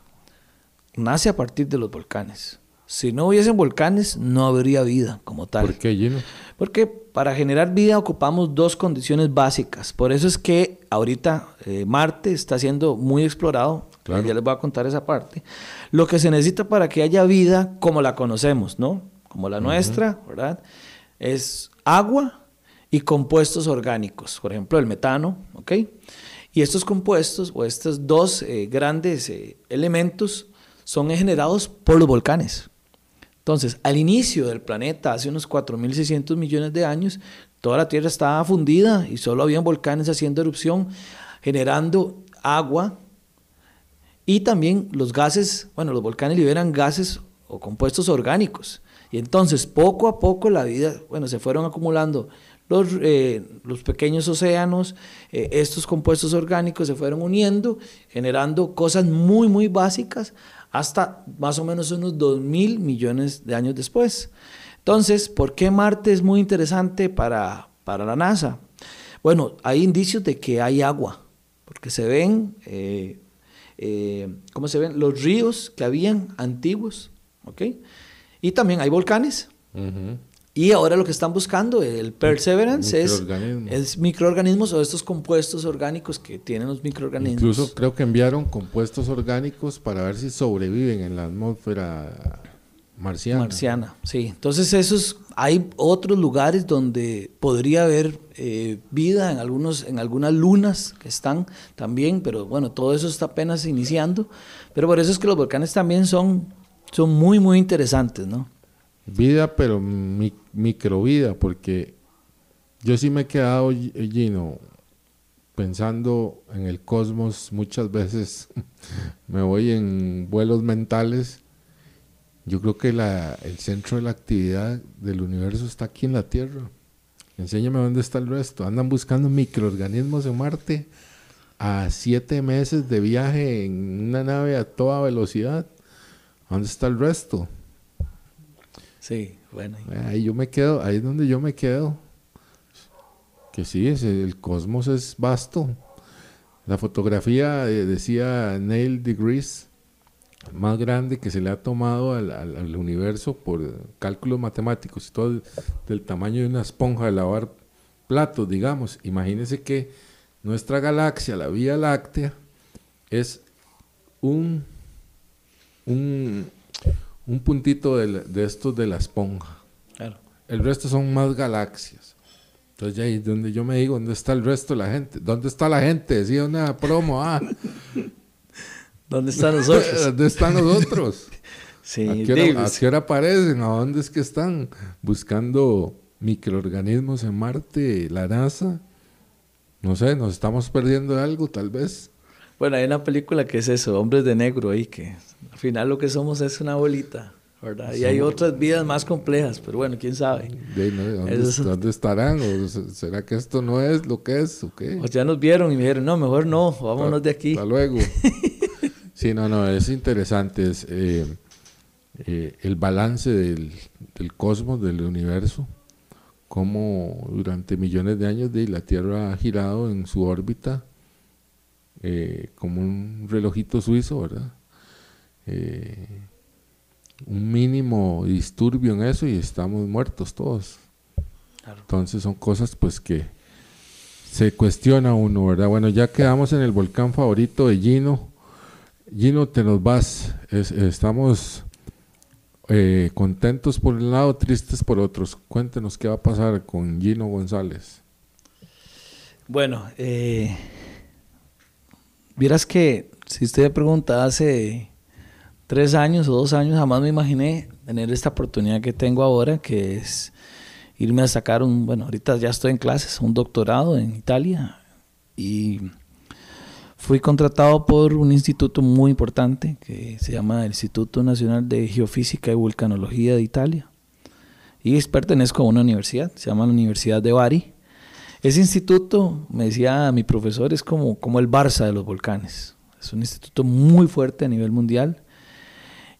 nace 0.96 1.28
a 1.28 1.36
partir 1.36 1.68
de 1.68 1.78
los 1.78 1.90
volcanes. 1.90 2.58
Si 2.86 3.12
no 3.12 3.28
hubiesen 3.28 3.56
volcanes, 3.56 4.16
no 4.16 4.46
habría 4.46 4.82
vida 4.82 5.20
como 5.24 5.46
tal. 5.46 5.66
¿Por 5.66 5.78
qué, 5.78 5.94
Gino? 5.94 6.18
Porque 6.56 7.03
para 7.14 7.32
generar 7.32 7.72
vida 7.72 7.96
ocupamos 7.96 8.56
dos 8.56 8.74
condiciones 8.74 9.32
básicas. 9.32 9.92
Por 9.92 10.10
eso 10.10 10.26
es 10.26 10.36
que 10.36 10.80
ahorita 10.90 11.46
eh, 11.64 11.84
Marte 11.86 12.32
está 12.32 12.58
siendo 12.58 12.96
muy 12.96 13.22
explorado. 13.22 13.88
Ya 14.04 14.34
les 14.34 14.42
voy 14.42 14.52
a 14.52 14.58
contar 14.58 14.84
esa 14.84 15.06
parte. 15.06 15.44
Lo 15.92 16.08
que 16.08 16.18
se 16.18 16.28
necesita 16.28 16.64
para 16.64 16.88
que 16.88 17.02
haya 17.02 17.22
vida 17.22 17.76
como 17.78 18.02
la 18.02 18.16
conocemos, 18.16 18.80
¿no? 18.80 19.02
Como 19.28 19.48
la 19.48 19.60
nuestra, 19.60 20.18
¿verdad? 20.26 20.58
Es 21.20 21.70
agua 21.84 22.46
y 22.90 23.02
compuestos 23.02 23.68
orgánicos. 23.68 24.40
Por 24.40 24.50
ejemplo, 24.50 24.80
el 24.80 24.86
metano, 24.86 25.38
¿ok? 25.52 25.70
Y 26.52 26.62
estos 26.62 26.84
compuestos 26.84 27.52
o 27.54 27.64
estos 27.64 28.08
dos 28.08 28.42
eh, 28.42 28.66
grandes 28.66 29.30
eh, 29.30 29.56
elementos 29.68 30.48
son 30.82 31.10
generados 31.10 31.68
por 31.68 31.96
los 31.96 32.08
volcanes. 32.08 32.70
Entonces, 33.44 33.78
al 33.82 33.98
inicio 33.98 34.46
del 34.46 34.62
planeta, 34.62 35.12
hace 35.12 35.28
unos 35.28 35.46
4.600 35.46 36.34
millones 36.34 36.72
de 36.72 36.86
años, 36.86 37.20
toda 37.60 37.76
la 37.76 37.88
Tierra 37.90 38.08
estaba 38.08 38.42
fundida 38.42 39.06
y 39.06 39.18
solo 39.18 39.42
habían 39.42 39.62
volcanes 39.62 40.08
haciendo 40.08 40.40
erupción, 40.40 40.88
generando 41.42 42.22
agua 42.42 43.00
y 44.24 44.40
también 44.40 44.88
los 44.92 45.12
gases, 45.12 45.68
bueno, 45.76 45.92
los 45.92 46.00
volcanes 46.00 46.38
liberan 46.38 46.72
gases 46.72 47.20
o 47.46 47.60
compuestos 47.60 48.08
orgánicos. 48.08 48.80
Y 49.10 49.18
entonces, 49.18 49.66
poco 49.66 50.08
a 50.08 50.18
poco 50.18 50.48
la 50.48 50.64
vida, 50.64 50.94
bueno, 51.10 51.28
se 51.28 51.38
fueron 51.38 51.66
acumulando 51.66 52.30
los, 52.70 52.88
eh, 53.02 53.42
pequeños 53.84 54.26
océanos, 54.26 54.94
eh, 55.32 55.50
estos 55.52 55.86
compuestos 55.86 56.32
orgánicos 56.32 56.86
se 56.86 56.94
fueron 56.94 57.20
uniendo, 57.20 57.76
generando 58.08 58.74
cosas 58.74 59.04
muy, 59.04 59.48
muy 59.48 59.68
básicas 59.68 60.32
hasta 60.74 61.24
más 61.38 61.60
o 61.60 61.64
menos 61.64 61.92
unos 61.92 62.18
2 62.18 62.40
mil 62.40 62.80
millones 62.80 63.46
de 63.46 63.54
años 63.54 63.76
después. 63.76 64.30
Entonces, 64.78 65.28
¿por 65.28 65.54
qué 65.54 65.70
Marte 65.70 66.12
es 66.12 66.20
muy 66.20 66.40
interesante 66.40 67.08
para, 67.08 67.68
para 67.84 68.04
la 68.04 68.16
NASA? 68.16 68.58
Bueno, 69.22 69.56
hay 69.62 69.84
indicios 69.84 70.24
de 70.24 70.40
que 70.40 70.60
hay 70.60 70.82
agua, 70.82 71.22
porque 71.64 71.90
se 71.90 72.04
ven, 72.08 72.56
eh, 72.66 73.20
eh, 73.78 74.34
¿cómo 74.52 74.66
se 74.66 74.80
ven? 74.80 74.98
Los 74.98 75.22
ríos 75.22 75.70
que 75.70 75.84
habían 75.84 76.34
antiguos, 76.38 77.12
¿ok? 77.44 77.62
Y 78.40 78.50
también 78.50 78.80
hay 78.80 78.90
volcanes. 78.90 79.50
Y 80.56 80.70
ahora 80.70 80.94
lo 80.94 81.04
que 81.04 81.10
están 81.10 81.32
buscando, 81.32 81.82
el 81.82 82.12
Perseverance, 82.12 83.02
es, 83.02 83.24
es, 83.70 83.98
microorganismos 83.98 84.72
o 84.72 84.80
estos 84.80 85.02
compuestos 85.02 85.64
orgánicos 85.64 86.20
que 86.20 86.38
tienen 86.38 86.68
los 86.68 86.84
microorganismos. 86.84 87.42
Incluso 87.42 87.74
creo 87.74 87.92
que 87.92 88.04
enviaron 88.04 88.44
compuestos 88.44 89.08
orgánicos 89.08 89.80
para 89.80 90.04
ver 90.04 90.16
si 90.16 90.30
sobreviven 90.30 91.00
en 91.00 91.16
la 91.16 91.24
atmósfera 91.24 92.40
marciana. 92.96 93.40
Marciana, 93.40 93.96
sí. 94.04 94.28
Entonces 94.28 94.72
esos, 94.74 95.18
hay 95.34 95.68
otros 95.74 96.16
lugares 96.20 96.68
donde 96.68 97.32
podría 97.40 97.82
haber 97.82 98.20
eh, 98.36 98.78
vida 98.92 99.32
en, 99.32 99.38
algunos, 99.38 99.82
en 99.82 99.98
algunas 99.98 100.32
lunas 100.32 100.94
que 101.00 101.08
están 101.08 101.46
también, 101.74 102.20
pero 102.20 102.46
bueno, 102.46 102.70
todo 102.70 102.94
eso 102.94 103.08
está 103.08 103.24
apenas 103.24 103.66
iniciando. 103.66 104.28
Pero 104.72 104.86
por 104.86 105.00
eso 105.00 105.10
es 105.10 105.18
que 105.18 105.26
los 105.26 105.36
volcanes 105.36 105.72
también 105.72 106.06
son, 106.06 106.46
son 106.92 107.10
muy, 107.10 107.40
muy 107.40 107.58
interesantes, 107.58 108.28
¿no? 108.28 108.53
Vida, 109.06 109.54
pero 109.56 109.80
mi, 109.80 110.32
microvida, 110.52 111.34
porque 111.34 111.94
yo 112.82 112.96
sí 112.96 113.10
me 113.10 113.22
he 113.22 113.26
quedado, 113.26 113.70
Gino, 113.70 114.58
pensando 115.54 116.42
en 116.52 116.66
el 116.66 116.80
cosmos 116.80 117.52
muchas 117.52 117.90
veces. 117.90 118.48
me 119.28 119.42
voy 119.42 119.72
en 119.72 120.28
vuelos 120.30 120.62
mentales. 120.62 121.40
Yo 122.46 122.60
creo 122.60 122.76
que 122.76 122.92
la, 122.92 123.34
el 123.42 123.58
centro 123.58 123.96
de 123.96 124.02
la 124.02 124.10
actividad 124.10 124.80
del 125.00 125.22
universo 125.22 125.64
está 125.64 125.86
aquí 125.86 126.06
en 126.06 126.12
la 126.12 126.28
Tierra. 126.28 126.70
Enséñame 127.36 127.78
dónde 127.78 128.00
está 128.00 128.18
el 128.18 128.26
resto. 128.26 128.64
Andan 128.64 128.88
buscando 128.88 129.28
microorganismos 129.28 130.26
en 130.26 130.36
Marte 130.36 130.88
a 131.58 131.88
siete 131.90 132.42
meses 132.42 132.88
de 132.88 133.00
viaje 133.00 133.64
en 133.64 134.08
una 134.08 134.24
nave 134.24 134.56
a 134.56 134.64
toda 134.64 135.00
velocidad. 135.00 135.66
¿Dónde 136.50 136.66
está 136.66 136.86
el 136.86 136.98
resto? 136.98 137.48
Sí, 139.04 139.36
bueno. 139.52 139.76
Ahí 140.06 140.22
yo 140.22 140.32
me 140.32 140.48
quedo, 140.48 140.82
ahí 140.82 140.96
es 140.96 141.02
donde 141.02 141.26
yo 141.26 141.38
me 141.38 141.54
quedo. 141.54 141.98
Que 143.52 143.66
sí, 143.66 143.86
el 143.86 144.40
cosmos 144.40 144.88
es 144.88 145.16
vasto. 145.18 145.68
La 146.64 146.78
fotografía, 146.78 147.68
eh, 147.68 147.84
decía 147.84 148.58
Neil 148.58 149.02
deGrasse, 149.02 149.66
más 150.54 150.78
grande 150.78 151.18
que 151.18 151.30
se 151.30 151.42
le 151.42 151.50
ha 151.50 151.62
tomado 151.62 152.14
al, 152.14 152.76
universo 152.76 153.36
por 153.36 153.90
cálculos 153.98 154.40
matemáticos 154.40 155.08
y 155.08 155.12
todo 155.12 155.42
del 155.86 156.00
tamaño 156.00 156.40
de 156.40 156.46
una 156.46 156.62
esponja 156.62 157.04
de 157.04 157.12
lavar 157.12 157.52
platos, 158.06 158.48
digamos. 158.48 158.98
Imagínense 159.02 159.60
que 159.60 159.90
nuestra 160.42 160.80
galaxia, 160.80 161.36
la 161.36 161.48
Vía 161.48 161.76
Láctea, 161.76 162.32
es 163.10 163.42
un, 164.22 164.64
un, 165.84 166.46
puntito 167.40 167.96
de, 167.96 168.20
de, 168.20 168.44
estos 168.44 168.74
de 168.74 168.86
la 168.86 168.96
esponja. 168.96 169.58
El 170.46 170.58
resto 170.58 170.88
son 170.88 171.14
más 171.14 171.34
galaxias. 171.34 172.14
Entonces 172.72 172.98
ahí 172.98 173.14
es 173.14 173.24
donde 173.24 173.52
yo 173.52 173.64
me 173.64 173.76
digo, 173.76 173.94
¿dónde 173.94 174.12
está 174.12 174.32
el 174.32 174.44
resto 174.44 174.74
de 174.74 174.78
la 174.78 174.90
gente? 174.90 175.20
¿Dónde 175.20 175.48
está 175.48 175.68
la 175.68 175.80
gente? 175.80 176.16
Decía 176.16 176.44
una 176.44 176.76
promo, 176.76 177.22
ah. 177.22 177.40
¿Dónde 179.08 179.30
están 179.30 179.56
los 179.56 179.68
otros? 179.68 180.04
¿Dónde 180.04 180.26
están 180.26 180.54
los 180.54 180.84
otros? 180.84 181.28
sí, 181.82 182.08
¿A 182.08 182.14
qué, 182.24 182.86
hora, 182.86 182.98
aparecen? 182.98 183.60
¿A 183.62 183.66
dónde 183.66 184.00
es 184.00 184.10
que 184.10 184.20
están? 184.20 184.68
Buscando 185.02 186.00
microorganismos 186.18 187.22
en 187.22 187.38
Marte, 187.38 188.08
la 188.10 188.26
NASA. 188.26 188.80
No 189.82 189.94
sé, 189.94 190.16
nos 190.16 190.32
estamos 190.32 190.68
perdiendo 190.70 191.14
de 191.14 191.22
algo, 191.22 191.48
tal 191.48 191.70
vez. 191.70 192.10
Bueno, 192.58 192.76
hay 192.76 192.84
una 192.84 193.02
película 193.02 193.44
que 193.44 193.58
es 193.58 193.68
eso, 193.68 193.98
Hombres 193.98 194.24
de 194.24 194.34
Negro, 194.34 194.70
ahí 194.70 194.86
que 194.86 195.16
al 195.50 195.58
final 195.58 195.88
lo 195.88 195.98
que 195.98 196.08
somos 196.08 196.40
es 196.40 196.60
una 196.60 196.74
bolita. 196.76 197.32
¿verdad? 197.60 197.94
Y 197.94 198.04
hay 198.04 198.20
otras 198.20 198.58
vidas 198.58 198.84
más 198.84 199.06
complejas, 199.06 199.58
pero 199.58 199.78
bueno, 199.78 199.96
quién 199.98 200.14
sabe. 200.14 200.50
¿dónde, 200.76 201.88
estarán? 201.88 202.38
¿O 202.40 202.68
será 202.68 203.24
que 203.24 203.36
esto 203.36 203.62
no 203.62 203.80
es 203.80 204.04
lo 204.04 204.22
que 204.22 204.40
es? 204.40 204.62
¿O 204.62 204.74
qué? 204.74 205.00
O 205.02 205.06
ya 205.06 205.24
nos 205.24 205.40
vieron 205.40 205.72
y 205.72 205.76
me 205.76 205.80
dijeron, 205.80 206.04
no, 206.04 206.18
mejor 206.18 206.44
no, 206.44 206.72
vámonos 206.72 207.22
de 207.22 207.30
aquí. 207.30 207.52
Hasta 207.52 207.64
luego. 207.64 207.98
Sí, 209.16 209.32
no, 209.32 209.48
no, 209.48 209.68
es 209.68 209.88
interesante. 209.90 210.68
Es, 210.68 210.88
eh, 210.90 211.24
eh, 212.26 212.58
el 212.62 212.76
balance 212.76 213.30
del, 213.30 213.72
cosmos, 214.36 214.80
del 214.80 215.00
universo, 215.02 215.68
cómo 216.48 217.28
durante 217.30 217.76
millones 217.76 218.18
de 218.18 218.26
años 218.26 218.52
de 218.52 218.68
la 218.68 218.80
Tierra 218.80 219.32
ha 219.32 219.36
girado 219.36 219.88
en 219.88 220.06
su 220.06 220.24
órbita 220.24 220.84
eh, 222.04 222.50
como 222.54 222.80
un 222.80 223.26
relojito 223.30 223.80
suizo, 223.80 224.20
¿verdad? 224.20 224.52
un 227.26 227.52
mínimo 227.52 228.24
disturbio 228.26 228.94
en 228.94 229.02
eso 229.02 229.26
y 229.26 229.36
estamos 229.36 229.86
muertos 229.88 230.34
todos. 230.34 230.78
Entonces 231.66 232.22
son 232.22 232.34
cosas 232.34 232.74
pues 232.74 233.00
que 233.00 233.26
se 234.30 234.52
cuestiona 234.52 235.14
uno, 235.14 235.46
¿verdad? 235.46 235.68
Bueno, 235.68 235.88
ya 235.88 236.08
quedamos 236.08 236.52
en 236.52 236.60
el 236.60 236.72
volcán 236.72 237.12
favorito 237.12 237.68
de 237.68 237.78
Gino 237.78 238.34
Gino, 239.16 239.46
te 239.48 239.62
nos 239.62 239.82
vas. 239.82 240.34
estamos 240.50 241.62
eh, 242.68 243.10
contentos 243.14 243.78
por 243.78 243.94
un 243.94 244.10
lado, 244.10 244.34
tristes 244.36 244.82
por 244.82 244.98
otros. 244.98 245.36
Cuéntenos 245.36 245.98
qué 245.98 246.08
va 246.08 246.14
a 246.14 246.22
pasar 246.22 246.64
con 246.64 247.00
Gino 247.00 247.26
González. 247.26 248.02
Bueno, 249.46 249.88
eh, 249.98 250.56
vieras 252.36 252.66
que 252.66 253.10
si 253.26 253.44
usted 253.44 253.72
me 253.72 254.24
hace 254.24 254.90
tres 255.66 255.94
años 255.94 256.28
o 256.28 256.32
dos 256.32 256.52
años, 256.52 256.78
jamás 256.78 257.00
me 257.00 257.08
imaginé 257.08 257.68
tener 257.86 258.10
esta 258.10 258.30
oportunidad 258.30 258.80
que 258.80 258.92
tengo 258.92 259.22
ahora, 259.22 259.58
que 259.58 259.96
es 259.96 260.32
irme 260.96 261.22
a 261.22 261.28
sacar 261.28 261.62
un, 261.62 261.86
bueno, 261.86 262.04
ahorita 262.04 262.36
ya 262.36 262.50
estoy 262.50 262.70
en 262.70 262.78
clases, 262.78 263.20
un 263.20 263.34
doctorado 263.34 263.98
en 263.98 264.14
Italia 264.14 264.78
y 265.36 265.80
Fui 267.04 267.20
contratado 267.20 267.84
por 267.84 268.14
un 268.14 268.32
instituto 268.32 268.80
muy 268.80 269.10
importante 269.10 269.76
que 269.78 270.18
se 270.18 270.32
llama 270.32 270.62
el 270.62 270.68
Instituto 270.68 271.22
Nacional 271.22 271.68
de 271.68 271.86
Geofísica 271.86 272.50
y 272.50 272.54
Vulcanología 272.54 273.36
de 273.36 273.42
Italia. 273.42 273.90
Y 274.82 274.98
pertenezco 275.02 275.62
a 275.62 275.66
una 275.66 275.82
universidad, 275.82 276.32
se 276.34 276.48
llama 276.48 276.64
la 276.64 276.72
Universidad 276.72 277.20
de 277.20 277.32
Bari. 277.32 277.73
Ese 278.44 278.60
instituto, 278.60 279.46
me 279.48 279.64
decía 279.64 280.12
mi 280.12 280.22
profesor, 280.22 280.74
es 280.74 280.82
como, 280.82 281.18
como 281.18 281.38
el 281.38 281.50
Barça 281.50 281.86
de 281.86 281.94
los 281.94 282.04
volcanes. 282.04 282.76
Es 283.00 283.10
un 283.14 283.20
instituto 283.20 283.64
muy 283.64 284.06
fuerte 284.06 284.44
a 284.44 284.48
nivel 284.48 284.70
mundial. 284.70 285.22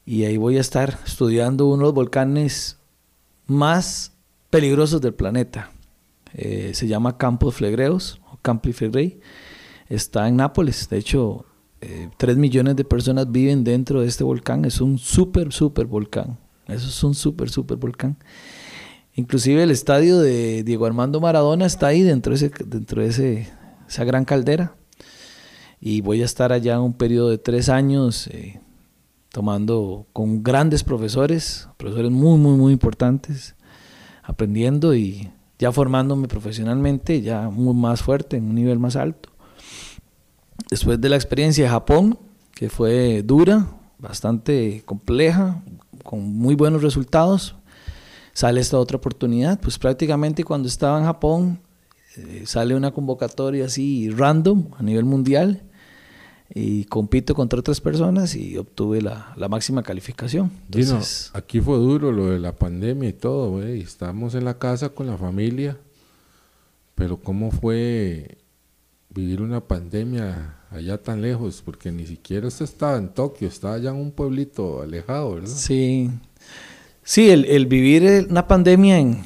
Y 0.06 0.24
ahí 0.24 0.38
voy 0.38 0.56
a 0.56 0.62
estar 0.62 0.98
estudiando 1.04 1.66
uno 1.66 1.76
de 1.76 1.82
los 1.82 1.92
volcanes 1.92 2.78
más 3.46 4.12
peligrosos 4.48 5.02
del 5.02 5.12
planeta. 5.12 5.70
Eh, 6.32 6.70
se 6.72 6.88
llama 6.88 7.18
Campos 7.18 7.56
Flegreos 7.56 8.22
o 8.32 8.38
Campi 8.40 8.72
Flegrei 8.72 9.20
está 9.90 10.26
en 10.26 10.36
Nápoles. 10.36 10.88
De 10.88 10.96
hecho, 10.96 11.44
eh, 11.82 12.08
3 12.16 12.38
millones 12.38 12.74
de 12.76 12.86
personas 12.86 13.30
viven 13.30 13.64
dentro 13.64 14.00
de 14.00 14.06
este 14.06 14.24
volcán. 14.24 14.64
Es 14.64 14.80
un 14.80 14.96
súper, 14.96 15.52
súper 15.52 15.84
volcán. 15.84 16.38
Eso 16.68 16.88
es 16.88 17.04
un 17.04 17.14
súper, 17.14 17.50
súper 17.50 17.76
volcán. 17.76 18.16
Inclusive 19.16 19.62
el 19.62 19.70
estadio 19.70 20.18
de 20.18 20.64
Diego 20.64 20.86
Armando 20.86 21.20
Maradona 21.20 21.66
está 21.66 21.86
ahí 21.86 22.02
dentro 22.02 22.30
de, 22.30 22.36
ese, 22.36 22.50
dentro 22.66 23.00
de 23.00 23.46
esa 23.86 24.04
gran 24.04 24.24
caldera. 24.24 24.74
Y 25.80 26.00
voy 26.00 26.22
a 26.22 26.24
estar 26.24 26.52
allá 26.52 26.80
un 26.80 26.94
periodo 26.94 27.28
de 27.30 27.38
tres 27.38 27.68
años 27.68 28.26
eh, 28.28 28.60
tomando 29.30 30.06
con 30.12 30.42
grandes 30.42 30.82
profesores, 30.82 31.68
profesores 31.76 32.10
muy, 32.10 32.38
muy, 32.38 32.56
muy 32.56 32.72
importantes, 32.72 33.54
aprendiendo 34.22 34.94
y 34.96 35.30
ya 35.58 35.70
formándome 35.70 36.26
profesionalmente, 36.26 37.22
ya 37.22 37.50
muy 37.50 37.74
más 37.74 38.02
fuerte, 38.02 38.36
en 38.36 38.44
un 38.46 38.54
nivel 38.56 38.80
más 38.80 38.96
alto. 38.96 39.30
Después 40.70 41.00
de 41.00 41.08
la 41.08 41.16
experiencia 41.16 41.64
de 41.64 41.70
Japón, 41.70 42.18
que 42.52 42.68
fue 42.68 43.22
dura, 43.22 43.68
bastante 43.98 44.82
compleja, 44.84 45.62
con 46.02 46.36
muy 46.36 46.56
buenos 46.56 46.82
resultados, 46.82 47.56
sale 48.34 48.60
esta 48.60 48.78
otra 48.78 48.98
oportunidad. 48.98 49.58
Pues 49.60 49.78
prácticamente 49.78 50.44
cuando 50.44 50.68
estaba 50.68 50.98
en 50.98 51.04
Japón, 51.04 51.60
eh, 52.16 52.42
sale 52.44 52.74
una 52.74 52.90
convocatoria 52.90 53.64
así 53.64 54.10
random 54.10 54.66
a 54.76 54.82
nivel 54.82 55.04
mundial 55.04 55.62
y 56.54 56.84
compito 56.84 57.34
contra 57.34 57.58
otras 57.58 57.80
personas 57.80 58.34
y 58.36 58.58
obtuve 58.58 59.00
la, 59.00 59.34
máxima 59.48 59.82
calificación. 59.82 60.50
Entonces, 60.66 61.30
aquí 61.32 61.60
fue 61.60 61.78
duro 61.78 62.12
lo 62.12 62.26
de 62.26 62.38
la 62.38 62.54
pandemia 62.54 63.08
y 63.08 63.14
todo, 63.14 63.52
güey. 63.52 63.80
Estamos 63.80 64.34
en 64.34 64.44
la 64.44 64.58
casa 64.58 64.90
con 64.90 65.06
la 65.06 65.16
familia, 65.16 65.78
pero 66.94 67.16
¿cómo 67.16 67.50
fue 67.50 68.38
vivir 69.08 69.40
una 69.40 69.60
pandemia 69.60 70.58
allá 70.70 71.00
tan 71.00 71.22
lejos, 71.22 71.62
porque 71.64 71.92
ni 71.92 72.06
siquiera 72.06 72.48
usted 72.48 72.64
estaba 72.64 72.98
en 72.98 73.08
Tokio, 73.08 73.46
estaba 73.46 73.74
allá 73.74 73.90
en 73.90 73.96
un 73.96 74.10
pueblito 74.10 74.82
alejado, 74.82 75.34
¿verdad? 75.36 75.48
Sí, 75.48 76.10
sí, 77.04 77.30
el, 77.30 77.66
vivir 77.66 78.26
una 78.28 78.48
pandemia 78.48 78.98
en, 78.98 79.22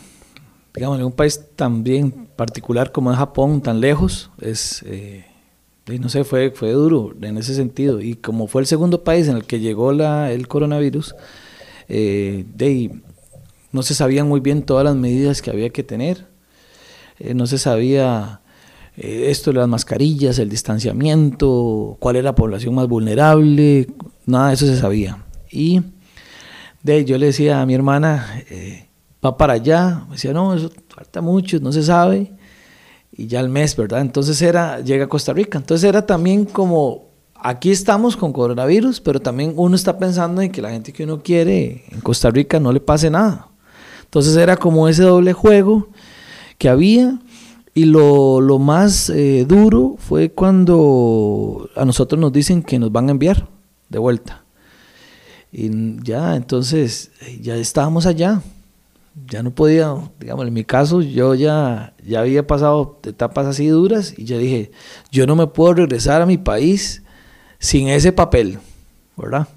digamos, 0.74 1.00
un 1.00 1.12
país 1.12 1.40
tan 1.56 1.82
bien 1.82 2.28
particular 2.36 2.92
como 2.92 3.10
es 3.10 3.18
Japón, 3.18 3.62
tan 3.62 3.80
lejos, 3.80 4.30
es, 4.40 4.84
eh, 4.86 5.24
no 5.86 6.08
sé, 6.08 6.24
fue, 6.24 6.50
fue 6.50 6.72
duro 6.72 7.14
en 7.22 7.38
ese 7.38 7.54
sentido. 7.54 8.00
Y 8.00 8.16
como 8.16 8.46
fue 8.48 8.62
el 8.62 8.66
segundo 8.66 9.02
país 9.04 9.28
en 9.28 9.36
el 9.36 9.44
que 9.44 9.60
llegó 9.60 9.92
la, 9.92 10.30
el 10.32 10.48
coronavirus, 10.48 11.14
eh, 11.88 12.44
no 13.72 13.82
se 13.82 13.94
sabían 13.94 14.28
muy 14.28 14.40
bien 14.40 14.62
todas 14.62 14.84
las 14.84 14.96
medidas 14.96 15.40
que 15.40 15.50
había 15.50 15.70
que 15.70 15.82
tener, 15.82 16.26
eh, 17.18 17.34
no 17.34 17.46
se 17.46 17.58
sabía 17.58 18.40
esto 18.96 19.52
de 19.52 19.60
las 19.60 19.68
mascarillas, 19.68 20.40
el 20.40 20.48
distanciamiento, 20.48 21.96
cuál 22.00 22.16
era 22.16 22.24
la 22.24 22.34
población 22.34 22.74
más 22.74 22.88
vulnerable, 22.88 23.86
nada 24.26 24.48
de 24.48 24.54
eso 24.54 24.66
se 24.66 24.76
sabía. 24.76 25.24
Y 25.52 25.82
de 26.92 27.04
yo 27.04 27.18
le 27.18 27.26
decía 27.26 27.60
a 27.60 27.66
mi 27.66 27.74
hermana, 27.74 28.42
eh, 28.50 28.88
va 29.24 29.36
para 29.36 29.54
allá, 29.54 30.04
me 30.06 30.14
decía, 30.14 30.32
no, 30.32 30.54
eso 30.54 30.70
falta 30.88 31.20
mucho, 31.20 31.58
no 31.60 31.72
se 31.72 31.82
sabe, 31.82 32.32
y 33.12 33.26
ya 33.26 33.40
el 33.40 33.48
mes, 33.48 33.76
¿verdad? 33.76 34.00
Entonces 34.00 34.40
era, 34.42 34.80
llega 34.80 35.04
a 35.04 35.08
Costa 35.08 35.32
Rica, 35.32 35.58
entonces 35.58 35.88
era 35.88 36.06
también 36.06 36.44
como, 36.44 37.08
aquí 37.34 37.70
estamos 37.70 38.16
con 38.16 38.32
coronavirus, 38.32 39.00
pero 39.00 39.20
también 39.20 39.52
uno 39.56 39.76
está 39.76 39.98
pensando 39.98 40.40
en 40.40 40.50
que 40.50 40.62
la 40.62 40.70
gente 40.70 40.92
que 40.92 41.04
uno 41.04 41.22
quiere 41.22 41.84
en 41.90 42.00
Costa 42.00 42.30
Rica 42.30 42.58
no 42.58 42.72
le 42.72 42.80
pase 42.80 43.10
nada. 43.10 43.48
Entonces 44.04 44.36
era 44.36 44.56
como 44.56 44.88
ese 44.88 45.02
doble 45.02 45.34
juego 45.34 45.88
que 46.56 46.68
había 46.68 47.18
y 47.74 47.84
lo, 47.84 48.40
más 48.58 49.10
eh, 49.10 49.44
duro 49.46 49.96
fue 49.98 50.30
cuando 50.30 51.68
a 51.76 51.84
nosotros 51.84 52.18
nos 52.20 52.32
dicen 52.32 52.62
que 52.62 52.78
nos 52.78 52.90
van 52.90 53.08
a 53.08 53.12
enviar 53.12 53.46
de 53.88 53.98
vuelta. 53.98 54.44
Y 55.52 55.70
ya, 56.02 56.36
entonces, 56.36 57.10
ya 57.40 57.56
estábamos 57.56 58.06
allá. 58.06 58.42
Ya 59.28 59.42
no 59.42 59.50
podía, 59.50 59.94
digamos, 60.20 60.46
en 60.46 60.54
mi 60.54 60.64
caso, 60.64 61.02
yo 61.02 61.34
ya, 61.34 61.92
ya 62.06 62.20
había 62.20 62.46
pasado 62.46 63.00
etapas 63.02 63.46
así 63.46 63.66
duras 63.66 64.14
y 64.16 64.24
ya 64.24 64.38
dije, 64.38 64.70
yo 65.10 65.26
no 65.26 65.34
me 65.34 65.48
puedo 65.48 65.74
regresar 65.74 66.22
a 66.22 66.26
mi 66.26 66.38
país 66.38 67.02
sin 67.58 67.88
ese 67.88 68.12
papel, 68.12 68.58
¿verdad? 69.16 69.48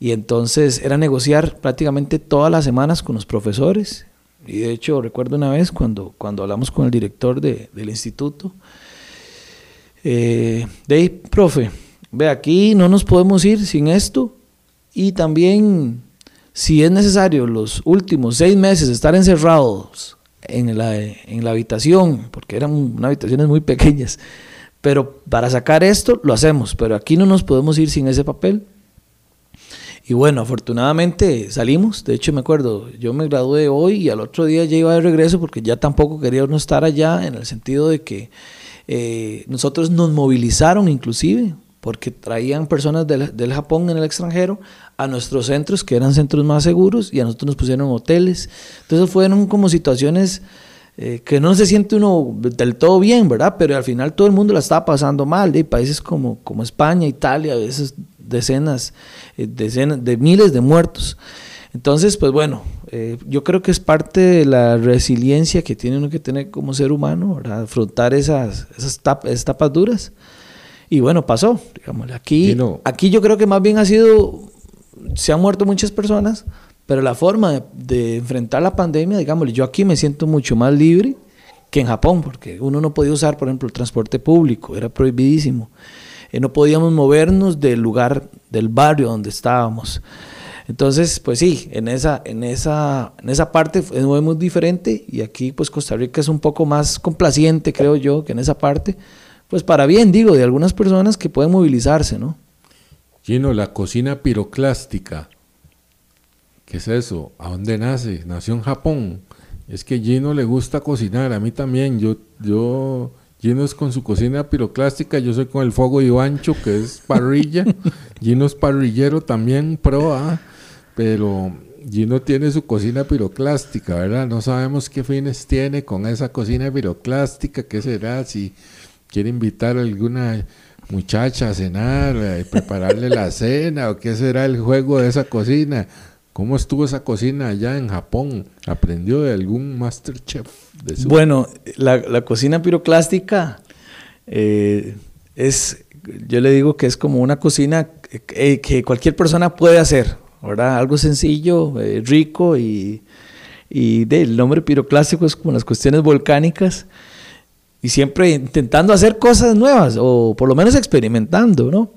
Y 0.00 0.12
entonces 0.12 0.80
era 0.82 0.96
negociar 0.96 1.58
prácticamente 1.58 2.18
todas 2.18 2.50
las 2.50 2.64
semanas 2.64 3.02
con 3.02 3.14
los 3.14 3.26
profesores 3.26 4.06
y 4.46 4.60
de 4.60 4.70
hecho, 4.70 5.02
recuerdo 5.02 5.36
una 5.36 5.50
vez 5.50 5.72
cuando, 5.72 6.14
cuando 6.16 6.42
hablamos 6.42 6.70
con 6.70 6.84
el 6.84 6.90
director 6.90 7.40
del 7.40 7.88
instituto, 7.88 8.52
Eh, 10.08 10.64
de 10.86 11.10
profe, 11.10 11.68
ve 12.12 12.28
aquí 12.28 12.76
no 12.76 12.88
nos 12.88 13.02
podemos 13.02 13.44
ir 13.44 13.66
sin 13.66 13.88
esto 13.88 14.35
y 14.96 15.12
también 15.12 16.00
si 16.54 16.82
es 16.82 16.90
necesario 16.90 17.46
los 17.46 17.82
últimos 17.84 18.38
seis 18.38 18.56
meses 18.56 18.88
estar 18.88 19.14
encerrados 19.14 20.16
en 20.40 20.78
la, 20.78 20.96
en 20.96 21.44
la 21.44 21.50
habitación, 21.50 22.28
porque 22.30 22.56
eran 22.56 22.72
unas 22.72 23.04
habitaciones 23.04 23.46
muy 23.46 23.60
pequeñas, 23.60 24.18
pero 24.80 25.20
para 25.28 25.50
sacar 25.50 25.84
esto 25.84 26.18
lo 26.24 26.32
hacemos, 26.32 26.74
pero 26.74 26.94
aquí 26.94 27.18
no 27.18 27.26
nos 27.26 27.42
podemos 27.42 27.76
ir 27.78 27.90
sin 27.90 28.08
ese 28.08 28.24
papel. 28.24 28.64
Y 30.06 30.14
bueno, 30.14 30.40
afortunadamente 30.40 31.50
salimos. 31.50 32.02
De 32.04 32.14
hecho, 32.14 32.32
me 32.32 32.40
acuerdo, 32.40 32.88
yo 32.98 33.12
me 33.12 33.28
gradué 33.28 33.68
hoy 33.68 33.96
y 33.96 34.08
al 34.08 34.20
otro 34.20 34.46
día 34.46 34.64
ya 34.64 34.78
iba 34.78 34.94
de 34.94 35.02
regreso 35.02 35.38
porque 35.38 35.60
ya 35.60 35.76
tampoco 35.76 36.20
quería 36.20 36.44
uno 36.44 36.56
estar 36.56 36.84
allá 36.84 37.26
en 37.26 37.34
el 37.34 37.44
sentido 37.44 37.90
de 37.90 38.00
que 38.00 38.30
eh, 38.88 39.44
nosotros 39.46 39.90
nos 39.90 40.10
movilizaron 40.12 40.88
inclusive 40.88 41.54
porque 41.86 42.10
traían 42.10 42.66
personas 42.66 43.06
del, 43.06 43.36
del, 43.36 43.52
Japón 43.52 43.88
en 43.90 43.96
el 43.96 44.02
extranjero 44.02 44.58
a 44.96 45.06
nuestros 45.06 45.46
centros, 45.46 45.84
que 45.84 45.94
eran 45.94 46.14
centros 46.14 46.44
más 46.44 46.64
seguros, 46.64 47.14
y 47.14 47.20
a 47.20 47.22
nosotros 47.22 47.46
nos 47.46 47.54
pusieron 47.54 47.88
hoteles. 47.92 48.50
Entonces 48.82 49.08
fueron 49.08 49.46
como 49.46 49.68
situaciones 49.68 50.42
eh, 50.96 51.22
que 51.24 51.38
no 51.38 51.54
se 51.54 51.64
siente 51.64 51.94
uno 51.94 52.34
del 52.40 52.74
todo 52.74 52.98
bien, 52.98 53.28
¿verdad? 53.28 53.54
Pero 53.56 53.76
al 53.76 53.84
final 53.84 54.14
todo 54.14 54.26
el 54.26 54.32
mundo 54.32 54.52
la 54.52 54.58
estaba 54.58 54.84
pasando 54.84 55.26
mal. 55.26 55.52
Hay 55.54 55.62
países 55.62 56.00
como, 56.00 56.40
como 56.42 56.64
España, 56.64 57.06
Italia, 57.06 57.52
a 57.52 57.56
veces 57.56 57.94
decenas, 58.18 58.92
eh, 59.36 59.46
decenas 59.48 60.02
de 60.02 60.16
miles 60.16 60.52
de 60.52 60.60
muertos. 60.60 61.16
Entonces, 61.72 62.16
pues 62.16 62.32
bueno, 62.32 62.62
eh, 62.88 63.16
yo 63.28 63.44
creo 63.44 63.62
que 63.62 63.70
es 63.70 63.78
parte 63.78 64.20
de 64.20 64.44
la 64.44 64.76
resiliencia 64.76 65.62
que 65.62 65.76
tiene 65.76 65.98
uno 65.98 66.10
que 66.10 66.18
tener 66.18 66.50
como 66.50 66.74
ser 66.74 66.90
humano, 66.90 67.36
¿verdad? 67.36 67.62
afrontar 67.62 68.12
esas, 68.12 68.66
esas, 68.76 69.44
tapas 69.44 69.72
duras. 69.72 70.12
Y 70.88 71.00
bueno, 71.00 71.26
pasó, 71.26 71.60
digamos, 71.74 72.10
aquí, 72.12 72.56
aquí 72.84 73.10
yo 73.10 73.20
creo 73.20 73.36
que 73.36 73.46
más 73.46 73.60
bien 73.60 73.78
ha 73.78 73.84
sido, 73.84 74.40
se 75.14 75.32
han 75.32 75.40
muerto 75.40 75.64
muchas 75.64 75.90
personas, 75.90 76.44
pero 76.86 77.02
la 77.02 77.14
forma 77.14 77.52
de, 77.52 77.62
de 77.74 78.16
enfrentar 78.16 78.62
la 78.62 78.76
pandemia, 78.76 79.18
digamos, 79.18 79.52
yo 79.52 79.64
aquí 79.64 79.84
me 79.84 79.96
siento 79.96 80.26
mucho 80.26 80.54
más 80.54 80.72
libre 80.72 81.16
que 81.70 81.80
en 81.80 81.86
Japón, 81.86 82.22
porque 82.22 82.60
uno 82.60 82.80
no 82.80 82.94
podía 82.94 83.12
usar, 83.12 83.36
por 83.36 83.48
ejemplo, 83.48 83.66
el 83.66 83.72
transporte 83.72 84.18
público, 84.18 84.76
era 84.76 84.88
prohibidísimo. 84.88 85.70
Eh, 86.32 86.40
no 86.40 86.52
podíamos 86.52 86.92
movernos 86.92 87.60
del 87.60 87.80
lugar, 87.80 88.28
del 88.50 88.68
barrio 88.68 89.08
donde 89.08 89.30
estábamos. 89.30 90.02
Entonces, 90.68 91.20
pues 91.20 91.38
sí, 91.38 91.68
en 91.70 91.86
esa, 91.86 92.22
en 92.24 92.42
esa, 92.42 93.12
en 93.22 93.28
esa 93.28 93.52
parte 93.52 93.78
es 93.78 94.02
muy 94.02 94.34
diferente 94.34 95.04
y 95.06 95.20
aquí 95.20 95.52
pues 95.52 95.70
Costa 95.70 95.96
Rica 95.96 96.20
es 96.20 96.28
un 96.28 96.40
poco 96.40 96.66
más 96.66 96.98
complaciente, 96.98 97.72
creo 97.72 97.94
yo, 97.94 98.24
que 98.24 98.32
en 98.32 98.40
esa 98.40 98.58
parte 98.58 98.96
pues 99.48 99.62
para 99.62 99.86
bien, 99.86 100.12
digo, 100.12 100.34
de 100.34 100.42
algunas 100.42 100.72
personas 100.72 101.16
que 101.16 101.28
pueden 101.28 101.52
movilizarse, 101.52 102.18
¿no? 102.18 102.36
Gino, 103.22 103.52
la 103.52 103.72
cocina 103.72 104.22
piroclástica, 104.22 105.28
¿qué 106.64 106.76
es 106.76 106.88
eso? 106.88 107.32
¿A 107.38 107.50
dónde 107.50 107.78
nace? 107.78 108.22
Nació 108.24 108.54
en 108.54 108.62
Japón. 108.62 109.20
Es 109.68 109.82
que 109.82 109.98
Gino 109.98 110.32
le 110.32 110.44
gusta 110.44 110.80
cocinar, 110.80 111.32
a 111.32 111.40
mí 111.40 111.50
también. 111.50 111.98
Yo, 111.98 112.16
yo, 112.40 113.12
Gino 113.40 113.64
es 113.64 113.74
con 113.74 113.92
su 113.92 114.04
cocina 114.04 114.48
piroclástica, 114.48 115.18
yo 115.18 115.32
soy 115.32 115.46
con 115.46 115.64
el 115.64 115.72
fuego 115.72 116.00
Ivancho, 116.00 116.54
que 116.62 116.78
es 116.78 117.02
parrilla. 117.04 117.64
Gino 118.20 118.46
es 118.46 118.54
parrillero 118.54 119.20
también, 119.20 119.76
pro, 119.76 120.14
¿ah? 120.14 120.40
pero 120.94 121.52
Gino 121.90 122.22
tiene 122.22 122.50
su 122.50 122.64
cocina 122.64 123.04
piroclástica, 123.04 123.96
¿verdad? 123.96 124.26
No 124.26 124.40
sabemos 124.40 124.88
qué 124.88 125.04
fines 125.04 125.46
tiene 125.46 125.84
con 125.84 126.06
esa 126.06 126.30
cocina 126.30 126.70
piroclástica, 126.70 127.64
qué 127.64 127.82
será, 127.82 128.24
si 128.24 128.54
quiere 129.16 129.30
invitar 129.30 129.78
a 129.78 129.80
alguna 129.80 130.44
muchacha 130.90 131.48
a 131.48 131.54
cenar, 131.54 132.18
a 132.18 132.44
prepararle 132.50 133.08
la 133.08 133.30
cena, 133.30 133.88
o 133.88 133.96
qué 133.96 134.14
será 134.14 134.44
el 134.44 134.60
juego 134.60 135.00
de 135.00 135.08
esa 135.08 135.24
cocina. 135.24 135.88
¿Cómo 136.34 136.54
estuvo 136.54 136.84
esa 136.84 137.02
cocina 137.02 137.48
allá 137.48 137.78
en 137.78 137.88
Japón? 137.88 138.46
¿Aprendió 138.66 139.22
de 139.22 139.32
algún 139.32 139.78
masterchef? 139.78 140.46
De 140.84 140.96
su... 140.96 141.08
Bueno, 141.08 141.48
la, 141.76 141.96
la, 141.96 142.26
cocina 142.26 142.60
piroclástica 142.60 143.62
eh, 144.26 144.96
es, 145.34 145.86
yo 146.28 146.42
le 146.42 146.50
digo 146.50 146.76
que 146.76 146.84
es 146.84 146.98
como 146.98 147.20
una 147.20 147.36
cocina 147.36 147.88
que, 148.26 148.60
que 148.60 148.84
cualquier 148.84 149.16
persona 149.16 149.56
puede 149.56 149.78
hacer, 149.78 150.18
¿verdad? 150.42 150.76
Algo 150.76 150.98
sencillo, 150.98 151.80
eh, 151.80 152.02
rico 152.04 152.58
y, 152.58 153.02
y 153.70 154.04
de, 154.04 154.20
el 154.20 154.36
nombre 154.36 154.60
piroclástico 154.60 155.24
es 155.24 155.36
como 155.36 155.52
las 155.52 155.64
cuestiones 155.64 156.02
volcánicas 156.02 156.84
y 157.86 157.88
siempre 157.88 158.30
intentando 158.30 158.92
hacer 158.92 159.16
cosas 159.16 159.54
nuevas 159.54 159.96
o 159.96 160.34
por 160.36 160.48
lo 160.48 160.56
menos 160.56 160.74
experimentando, 160.74 161.70
¿no? 161.70 161.92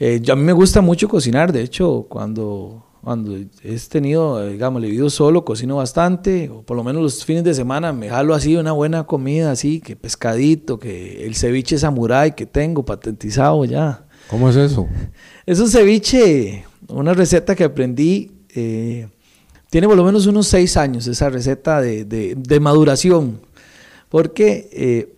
Eh, 0.00 0.18
yo, 0.20 0.32
a 0.32 0.36
mí 0.36 0.42
me 0.42 0.52
gusta 0.52 0.80
mucho 0.80 1.08
cocinar, 1.08 1.52
de 1.52 1.62
hecho, 1.62 2.06
cuando, 2.08 2.84
cuando 3.04 3.36
he 3.36 3.78
tenido, 3.88 4.44
digamos, 4.48 4.82
he 4.82 4.86
vivido 4.86 5.08
solo, 5.08 5.44
cocino 5.44 5.76
bastante, 5.76 6.50
o 6.50 6.62
por 6.62 6.76
lo 6.76 6.82
menos 6.82 7.02
los 7.02 7.24
fines 7.24 7.44
de 7.44 7.54
semana 7.54 7.92
me 7.92 8.08
jalo 8.08 8.34
así 8.34 8.56
una 8.56 8.72
buena 8.72 9.04
comida, 9.04 9.52
así, 9.52 9.78
que 9.78 9.94
pescadito, 9.94 10.76
que 10.76 11.24
el 11.24 11.36
ceviche 11.36 11.78
samurai 11.78 12.34
que 12.34 12.44
tengo 12.44 12.84
patentizado 12.84 13.64
ya. 13.64 14.08
¿Cómo 14.28 14.50
es 14.50 14.56
eso? 14.56 14.88
Es 15.46 15.60
un 15.60 15.68
ceviche, 15.68 16.64
una 16.88 17.14
receta 17.14 17.54
que 17.54 17.62
aprendí, 17.62 18.32
eh, 18.56 19.06
tiene 19.70 19.86
por 19.86 19.96
lo 19.96 20.02
menos 20.02 20.26
unos 20.26 20.48
seis 20.48 20.76
años 20.76 21.06
esa 21.06 21.30
receta 21.30 21.80
de, 21.80 22.04
de, 22.04 22.34
de 22.34 22.58
maduración. 22.58 23.45
Porque 24.08 24.68
eh, 24.72 25.16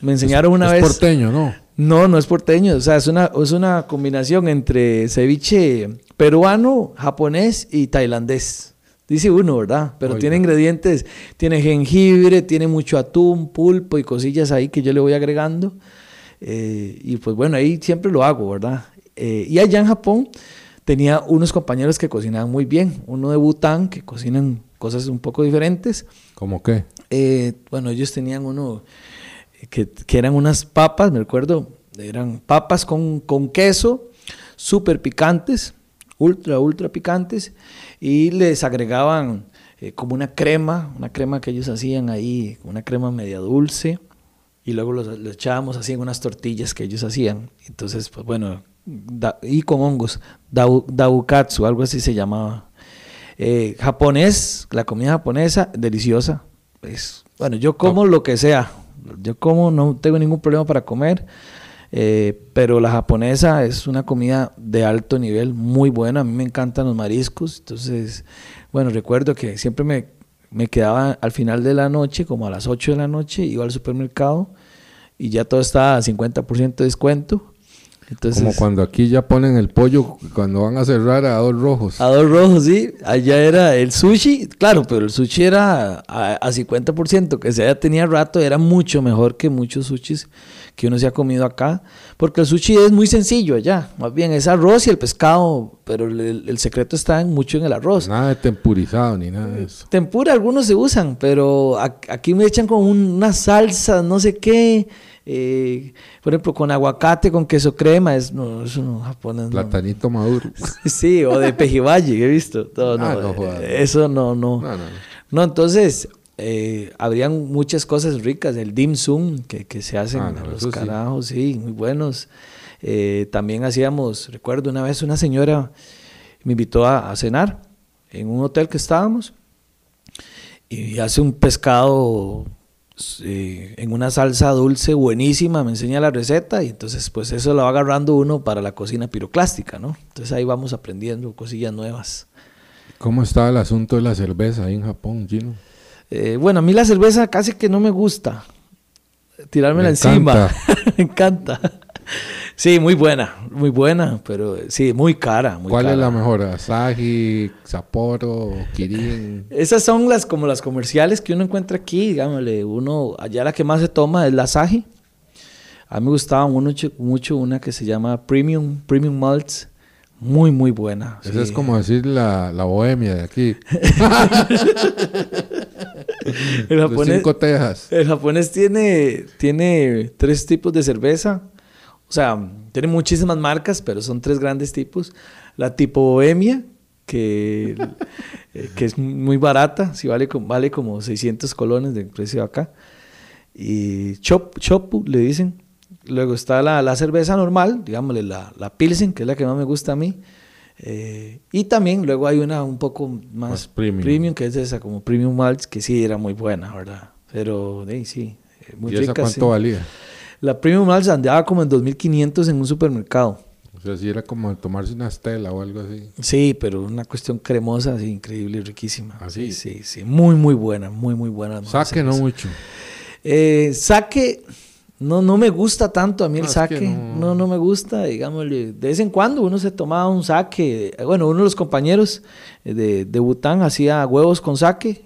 me 0.00 0.12
enseñaron 0.12 0.52
una 0.52 0.70
vez. 0.70 0.82
Es 0.82 0.90
porteño, 0.90 1.30
¿no? 1.30 1.54
No, 1.76 2.08
no 2.08 2.18
es 2.18 2.26
porteño. 2.26 2.76
O 2.76 2.80
sea, 2.80 2.96
es 2.96 3.06
una, 3.06 3.30
es 3.40 3.52
una 3.52 3.86
combinación 3.86 4.48
entre 4.48 5.08
ceviche 5.08 5.88
peruano, 6.16 6.92
japonés 6.96 7.68
y 7.70 7.86
tailandés. 7.86 8.74
Dice 9.08 9.30
uno, 9.30 9.58
¿verdad? 9.58 9.94
Pero 9.98 10.16
tiene 10.16 10.36
ingredientes, 10.36 11.04
tiene 11.36 11.60
jengibre, 11.60 12.40
tiene 12.40 12.66
mucho 12.66 12.96
atún, 12.96 13.48
pulpo 13.48 13.98
y 13.98 14.04
cosillas 14.04 14.52
ahí 14.52 14.68
que 14.68 14.80
yo 14.80 14.92
le 14.92 15.00
voy 15.00 15.12
agregando. 15.12 15.74
Eh, 16.40 16.98
y 17.02 17.16
pues 17.18 17.36
bueno, 17.36 17.56
ahí 17.56 17.78
siempre 17.82 18.10
lo 18.10 18.24
hago, 18.24 18.50
¿verdad? 18.50 18.86
Eh, 19.16 19.46
y 19.48 19.58
allá 19.58 19.80
en 19.80 19.86
Japón 19.86 20.28
tenía 20.84 21.20
unos 21.20 21.52
compañeros 21.52 21.98
que 21.98 22.08
cocinaban 22.08 22.50
muy 22.50 22.64
bien. 22.64 23.02
Uno 23.06 23.30
de 23.30 23.36
Bután, 23.36 23.88
que 23.88 24.02
cocinan 24.02 24.62
cosas 24.78 25.08
un 25.08 25.18
poco 25.18 25.42
diferentes. 25.42 26.06
¿Cómo 26.34 26.62
qué? 26.62 26.84
Eh, 27.14 27.52
bueno, 27.70 27.90
ellos 27.90 28.10
tenían 28.10 28.46
uno 28.46 28.84
que, 29.68 29.86
eran 30.16 30.34
unas 30.34 30.64
papas, 30.64 31.12
me 31.12 31.20
acuerdo, 31.20 31.68
eran 31.98 32.40
papas 32.40 32.86
con, 32.86 33.20
queso, 33.52 34.08
súper 34.56 35.02
picantes, 35.02 35.74
ultra, 36.16 36.58
ultra 36.58 36.88
picantes, 36.88 37.52
y 38.00 38.30
les 38.30 38.64
agregaban 38.64 39.44
eh, 39.78 39.92
como 39.92 40.14
una 40.14 40.34
crema, 40.34 40.90
una 40.96 41.12
crema 41.12 41.42
que 41.42 41.50
ellos 41.50 41.68
hacían 41.68 42.08
ahí, 42.08 42.56
una 42.64 42.80
crema 42.80 43.10
media 43.12 43.40
dulce, 43.40 43.98
y 44.64 44.72
luego 44.72 44.94
los 44.94 45.34
echábamos 45.34 45.76
así 45.76 45.92
en 45.92 46.00
unas 46.00 46.18
tortillas 46.20 46.72
que 46.72 46.84
ellos 46.84 47.04
hacían. 47.04 47.50
Entonces, 47.66 48.08
pues 48.08 48.24
bueno, 48.24 48.62
y 49.42 49.60
con 49.60 49.82
hongos, 49.82 50.18
dau, 50.50 50.86
daukatsu, 50.88 51.66
algo 51.66 51.82
así 51.82 52.00
se 52.00 52.14
llamaba. 52.14 52.70
Eh, 53.36 53.76
japonés, 53.78 54.66
la 54.70 54.84
comida 54.84 55.10
japonesa, 55.10 55.70
deliciosa, 55.76 56.44
pues, 56.82 57.24
bueno, 57.38 57.56
yo 57.56 57.76
como 57.76 58.06
lo 58.06 58.24
que 58.24 58.36
sea. 58.36 58.72
Yo 59.22 59.38
como, 59.38 59.70
no 59.70 59.96
tengo 60.00 60.18
ningún 60.18 60.40
problema 60.40 60.64
para 60.64 60.84
comer. 60.84 61.24
Eh, 61.92 62.48
pero 62.54 62.80
la 62.80 62.90
japonesa 62.90 63.64
es 63.64 63.86
una 63.86 64.02
comida 64.02 64.52
de 64.56 64.84
alto 64.84 65.20
nivel, 65.20 65.54
muy 65.54 65.90
buena. 65.90 66.20
A 66.20 66.24
mí 66.24 66.32
me 66.32 66.42
encantan 66.42 66.86
los 66.86 66.96
mariscos. 66.96 67.60
Entonces, 67.60 68.24
bueno, 68.72 68.90
recuerdo 68.90 69.36
que 69.36 69.58
siempre 69.58 69.84
me, 69.84 70.08
me 70.50 70.66
quedaba 70.66 71.12
al 71.20 71.30
final 71.30 71.62
de 71.62 71.74
la 71.74 71.88
noche, 71.88 72.26
como 72.26 72.48
a 72.48 72.50
las 72.50 72.66
8 72.66 72.92
de 72.92 72.96
la 72.96 73.06
noche, 73.06 73.44
iba 73.44 73.62
al 73.62 73.70
supermercado 73.70 74.50
y 75.18 75.28
ya 75.28 75.44
todo 75.44 75.60
estaba 75.60 75.96
a 75.96 76.00
50% 76.00 76.74
de 76.74 76.84
descuento. 76.84 77.51
Como 78.20 78.54
cuando 78.54 78.82
aquí 78.82 79.08
ya 79.08 79.26
ponen 79.26 79.56
el 79.56 79.68
pollo, 79.68 80.16
cuando 80.34 80.62
van 80.62 80.76
a 80.76 80.84
cerrar 80.84 81.24
a 81.24 81.36
dos 81.36 81.58
rojos. 81.58 82.00
A 82.00 82.08
dos 82.08 82.28
rojos, 82.28 82.64
sí. 82.64 82.92
Allá 83.04 83.36
era 83.36 83.76
el 83.76 83.92
sushi, 83.92 84.46
claro, 84.46 84.82
pero 84.88 85.04
el 85.04 85.10
sushi 85.10 85.44
era 85.44 86.02
a, 86.06 86.34
a 86.34 86.50
50%, 86.50 87.38
que 87.38 87.52
se 87.52 87.64
ya 87.64 87.74
tenía 87.74 88.06
rato, 88.06 88.40
era 88.40 88.58
mucho 88.58 89.02
mejor 89.02 89.36
que 89.36 89.48
muchos 89.50 89.86
sushis 89.86 90.28
que 90.74 90.86
uno 90.86 90.98
se 90.98 91.06
ha 91.06 91.10
comido 91.10 91.44
acá, 91.44 91.82
porque 92.16 92.40
el 92.40 92.46
sushi 92.46 92.76
es 92.76 92.92
muy 92.92 93.06
sencillo 93.06 93.56
allá, 93.56 93.90
más 93.98 94.12
bien 94.14 94.32
es 94.32 94.48
arroz 94.48 94.86
y 94.86 94.90
el 94.90 94.98
pescado, 94.98 95.78
pero 95.84 96.06
el, 96.06 96.44
el 96.48 96.58
secreto 96.58 96.96
está 96.96 97.20
en, 97.20 97.32
mucho 97.32 97.58
en 97.58 97.64
el 97.64 97.72
arroz. 97.72 98.08
Nada 98.08 98.28
de 98.28 98.36
tempurizado 98.36 99.18
ni 99.18 99.30
nada 99.30 99.48
de 99.48 99.64
eso. 99.64 99.86
Tempura 99.90 100.32
algunos 100.32 100.66
se 100.66 100.74
usan, 100.74 101.16
pero 101.16 101.78
aquí 101.78 102.34
me 102.34 102.44
echan 102.44 102.66
con 102.66 102.82
una 102.84 103.32
salsa, 103.32 104.02
no 104.02 104.18
sé 104.18 104.36
qué 104.36 104.88
eh, 105.24 105.92
por 106.22 106.32
ejemplo, 106.32 106.52
con 106.52 106.70
aguacate, 106.70 107.30
con 107.30 107.46
queso 107.46 107.74
crema, 107.76 108.16
es, 108.16 108.32
no, 108.32 108.64
eso 108.64 108.82
no 108.82 109.00
japonés. 109.00 109.50
Platanito 109.50 110.10
maduro. 110.10 110.50
sí, 110.84 111.24
o 111.24 111.38
de 111.38 111.52
pejibaye, 111.52 112.22
he 112.22 112.28
visto. 112.28 112.70
No, 112.76 112.92
ah, 112.92 112.96
no, 113.36 113.52
eso 113.60 114.08
no, 114.08 114.34
no. 114.34 114.62
No, 115.30 115.42
entonces, 115.42 116.08
eh, 116.38 116.92
habrían 116.98 117.52
muchas 117.52 117.86
cosas 117.86 118.22
ricas, 118.22 118.56
el 118.56 118.74
dim 118.74 118.96
sum 118.96 119.38
que, 119.38 119.64
que 119.64 119.80
se 119.82 119.96
hacen 119.98 120.20
Ah, 120.20 120.32
no, 120.32 120.44
los 120.46 120.58
eso 120.58 120.72
sí. 120.72 120.78
carajos, 120.78 121.26
sí, 121.26 121.58
muy 121.62 121.72
buenos. 121.72 122.28
Eh, 122.80 123.28
también 123.30 123.62
hacíamos, 123.64 124.28
recuerdo 124.32 124.70
una 124.70 124.82
vez 124.82 125.02
una 125.02 125.16
señora 125.16 125.70
me 126.42 126.52
invitó 126.52 126.84
a, 126.84 127.12
a 127.12 127.16
cenar 127.16 127.62
en 128.10 128.28
un 128.28 128.42
hotel 128.42 128.68
que 128.68 128.76
estábamos 128.76 129.32
y 130.68 130.98
hace 130.98 131.20
un 131.20 131.32
pescado 131.32 132.44
eh, 133.24 133.74
en 133.78 133.92
una 133.92 134.10
salsa 134.10 134.50
dulce 134.50 134.94
buenísima, 134.94 135.64
me 135.64 135.70
enseña 135.70 136.00
la 136.00 136.10
receta 136.10 136.62
y 136.62 136.68
entonces 136.68 137.08
pues 137.10 137.32
eso 137.32 137.54
lo 137.54 137.62
va 137.62 137.70
agarrando 137.70 138.14
uno 138.16 138.44
para 138.44 138.62
la 138.62 138.72
cocina 138.72 139.08
piroclástica, 139.08 139.78
¿no? 139.78 139.96
Entonces 140.08 140.32
ahí 140.32 140.44
vamos 140.44 140.72
aprendiendo 140.72 141.32
cosillas 141.34 141.72
nuevas. 141.72 142.26
¿Cómo 142.98 143.22
estaba 143.22 143.48
el 143.48 143.56
asunto 143.56 143.96
de 143.96 144.02
la 144.02 144.14
cerveza 144.14 144.64
ahí 144.64 144.74
en 144.74 144.82
Japón, 144.82 145.26
Gino? 145.28 145.54
Eh, 146.10 146.36
bueno, 146.36 146.58
a 146.58 146.62
mí 146.62 146.72
la 146.72 146.84
cerveza 146.84 147.26
casi 147.28 147.54
que 147.54 147.68
no 147.68 147.80
me 147.80 147.90
gusta. 147.90 148.44
Tirármela 149.50 149.88
Me 149.88 149.90
encima. 149.90 150.50
me 150.96 151.04
encanta. 151.04 151.60
Sí, 152.62 152.78
muy 152.78 152.94
buena, 152.94 153.34
muy 153.50 153.70
buena, 153.70 154.20
pero 154.24 154.56
eh, 154.56 154.66
sí, 154.68 154.92
muy 154.92 155.16
cara. 155.16 155.58
Muy 155.58 155.68
¿Cuál 155.68 155.86
cara. 155.86 155.94
es 155.94 155.98
la 155.98 156.12
mejor? 156.12 156.42
¿Asahi, 156.42 157.50
Sapporo, 157.64 158.54
Kirin? 158.72 159.46
Esas 159.50 159.82
son 159.82 160.08
las 160.08 160.24
como 160.24 160.46
las 160.46 160.62
comerciales 160.62 161.20
que 161.20 161.32
uno 161.32 161.42
encuentra 161.42 161.76
aquí, 161.76 162.10
digámosle, 162.10 162.64
uno, 162.64 163.16
allá 163.18 163.42
la 163.42 163.52
que 163.52 163.64
más 163.64 163.80
se 163.80 163.88
toma 163.88 164.28
es 164.28 164.32
la 164.32 164.44
Asahi. 164.44 164.86
A 165.88 165.98
mí 165.98 166.04
me 166.04 166.12
gustaba 166.12 166.46
mucho, 166.46 166.92
mucho 166.98 167.36
una 167.36 167.60
que 167.60 167.72
se 167.72 167.84
llama 167.84 168.24
Premium, 168.28 168.78
Premium 168.86 169.18
Malts, 169.18 169.68
muy 170.20 170.52
muy 170.52 170.70
buena. 170.70 171.18
Esa 171.24 171.32
sí. 171.32 171.40
es 171.40 171.50
como 171.50 171.76
decir 171.76 172.06
la, 172.06 172.52
la 172.52 172.62
bohemia 172.62 173.16
de 173.16 173.22
aquí. 173.22 173.56
el 176.68 176.68
De 176.68 176.78
japonés, 176.78 177.16
cinco 177.16 177.34
tejas. 177.34 177.90
el 177.90 178.06
japonés 178.06 178.52
tiene, 178.52 179.24
tiene 179.36 180.12
tres 180.16 180.46
tipos 180.46 180.72
de 180.72 180.84
cerveza. 180.84 181.42
O 182.12 182.14
sea, 182.14 182.38
tiene 182.72 182.88
muchísimas 182.88 183.38
marcas, 183.38 183.80
pero 183.80 184.02
son 184.02 184.20
tres 184.20 184.38
grandes 184.38 184.70
tipos. 184.70 185.14
La 185.56 185.76
tipo 185.76 186.02
bohemia, 186.02 186.62
que, 187.06 187.74
eh, 188.52 188.68
que 188.76 188.84
es 188.84 188.98
muy 188.98 189.38
barata, 189.38 189.94
sí 189.94 190.08
vale, 190.08 190.28
vale 190.30 190.70
como 190.70 191.00
600 191.00 191.54
colones 191.54 191.94
de 191.94 192.04
precio 192.04 192.42
acá. 192.42 192.70
Y 193.54 194.16
chop, 194.18 194.58
chopu, 194.58 195.02
le 195.06 195.20
dicen. 195.20 195.62
Luego 196.04 196.34
está 196.34 196.60
la, 196.60 196.82
la 196.82 196.96
cerveza 196.96 197.34
normal, 197.34 197.80
digámosle 197.82 198.24
la, 198.24 198.52
la 198.58 198.76
Pilsen, 198.76 199.14
que 199.14 199.22
es 199.22 199.26
la 199.26 199.34
que 199.34 199.46
más 199.46 199.56
me 199.56 199.64
gusta 199.64 199.92
a 199.92 199.96
mí. 199.96 200.20
Eh, 200.80 201.40
y 201.50 201.64
también 201.64 202.04
luego 202.04 202.26
hay 202.26 202.40
una 202.40 202.62
un 202.62 202.76
poco 202.76 203.08
más, 203.08 203.50
Más 203.50 203.68
premium. 203.68 204.34
que 204.34 204.44
es 204.44 204.56
esa, 204.56 204.80
como 204.80 205.02
Premium 205.02 205.34
Malts, 205.34 205.66
que 205.66 205.80
sí 205.80 206.04
era 206.04 206.18
muy 206.18 206.34
buena, 206.34 206.74
¿verdad? 206.74 207.12
Pero 207.32 207.88
eh, 207.88 208.04
sí, 208.04 208.36
muy 208.76 208.92
¿Y 208.92 208.96
esa 208.96 209.00
rica. 209.00 209.14
cuánto 209.14 209.32
sí. 209.32 209.40
valía? 209.40 209.86
La 210.42 210.60
Premium 210.60 210.86
Malts 210.86 211.08
andaba 211.08 211.44
como 211.44 211.62
en 211.62 211.70
2.500 211.70 212.48
en 212.50 212.56
un 212.56 212.66
supermercado. 212.66 213.38
O 213.76 213.80
sea, 213.80 213.96
si 213.96 214.08
era 214.08 214.22
como 214.22 214.54
tomarse 214.56 214.92
una 214.92 215.06
estela 215.08 215.52
o 215.52 215.62
algo 215.62 215.80
así. 215.80 216.08
Sí, 216.20 216.52
pero 216.60 216.82
una 216.82 217.04
cuestión 217.04 217.38
cremosa, 217.38 217.96
sí, 217.98 218.06
increíble 218.10 218.58
y 218.58 218.60
riquísima. 218.60 219.16
¿Ah, 219.20 219.30
sí, 219.30 219.52
sí? 219.52 219.74
sí, 219.78 219.80
sí. 219.84 220.04
Muy, 220.04 220.34
muy 220.34 220.54
buena, 220.54 220.90
muy, 220.90 221.14
muy 221.14 221.30
buena. 221.30 221.64
Saque 221.64 222.02
no 222.02 222.16
mucho. 222.16 222.48
Eh, 223.24 223.70
saque, 223.72 224.42
no, 224.98 225.22
no 225.22 225.36
me 225.36 225.48
gusta 225.48 225.92
tanto 225.92 226.24
a 226.24 226.28
mí 226.28 226.38
el 226.38 226.44
No, 226.46 226.50
saque. 226.50 226.78
que 226.80 226.88
no... 226.88 227.14
no- 227.20 227.34
no, 227.36 227.46
me 227.46 227.56
gusta, 227.56 228.02
digámosle. 228.04 228.72
De 228.72 228.88
vez 228.88 228.98
en 228.98 229.10
cuando 229.10 229.42
uno 229.42 229.58
se 229.58 229.70
tomaba 229.70 230.08
un 230.08 230.24
saque. 230.24 230.92
Bueno, 231.04 231.28
uno 231.28 231.38
de 231.38 231.44
los 231.44 231.54
compañeros 231.54 232.22
eh, 232.64 232.74
de, 232.74 233.04
de 233.04 233.18
Bután 233.20 233.62
hacía 233.62 234.04
huevos 234.08 234.40
con 234.40 234.56
saque. 234.56 235.04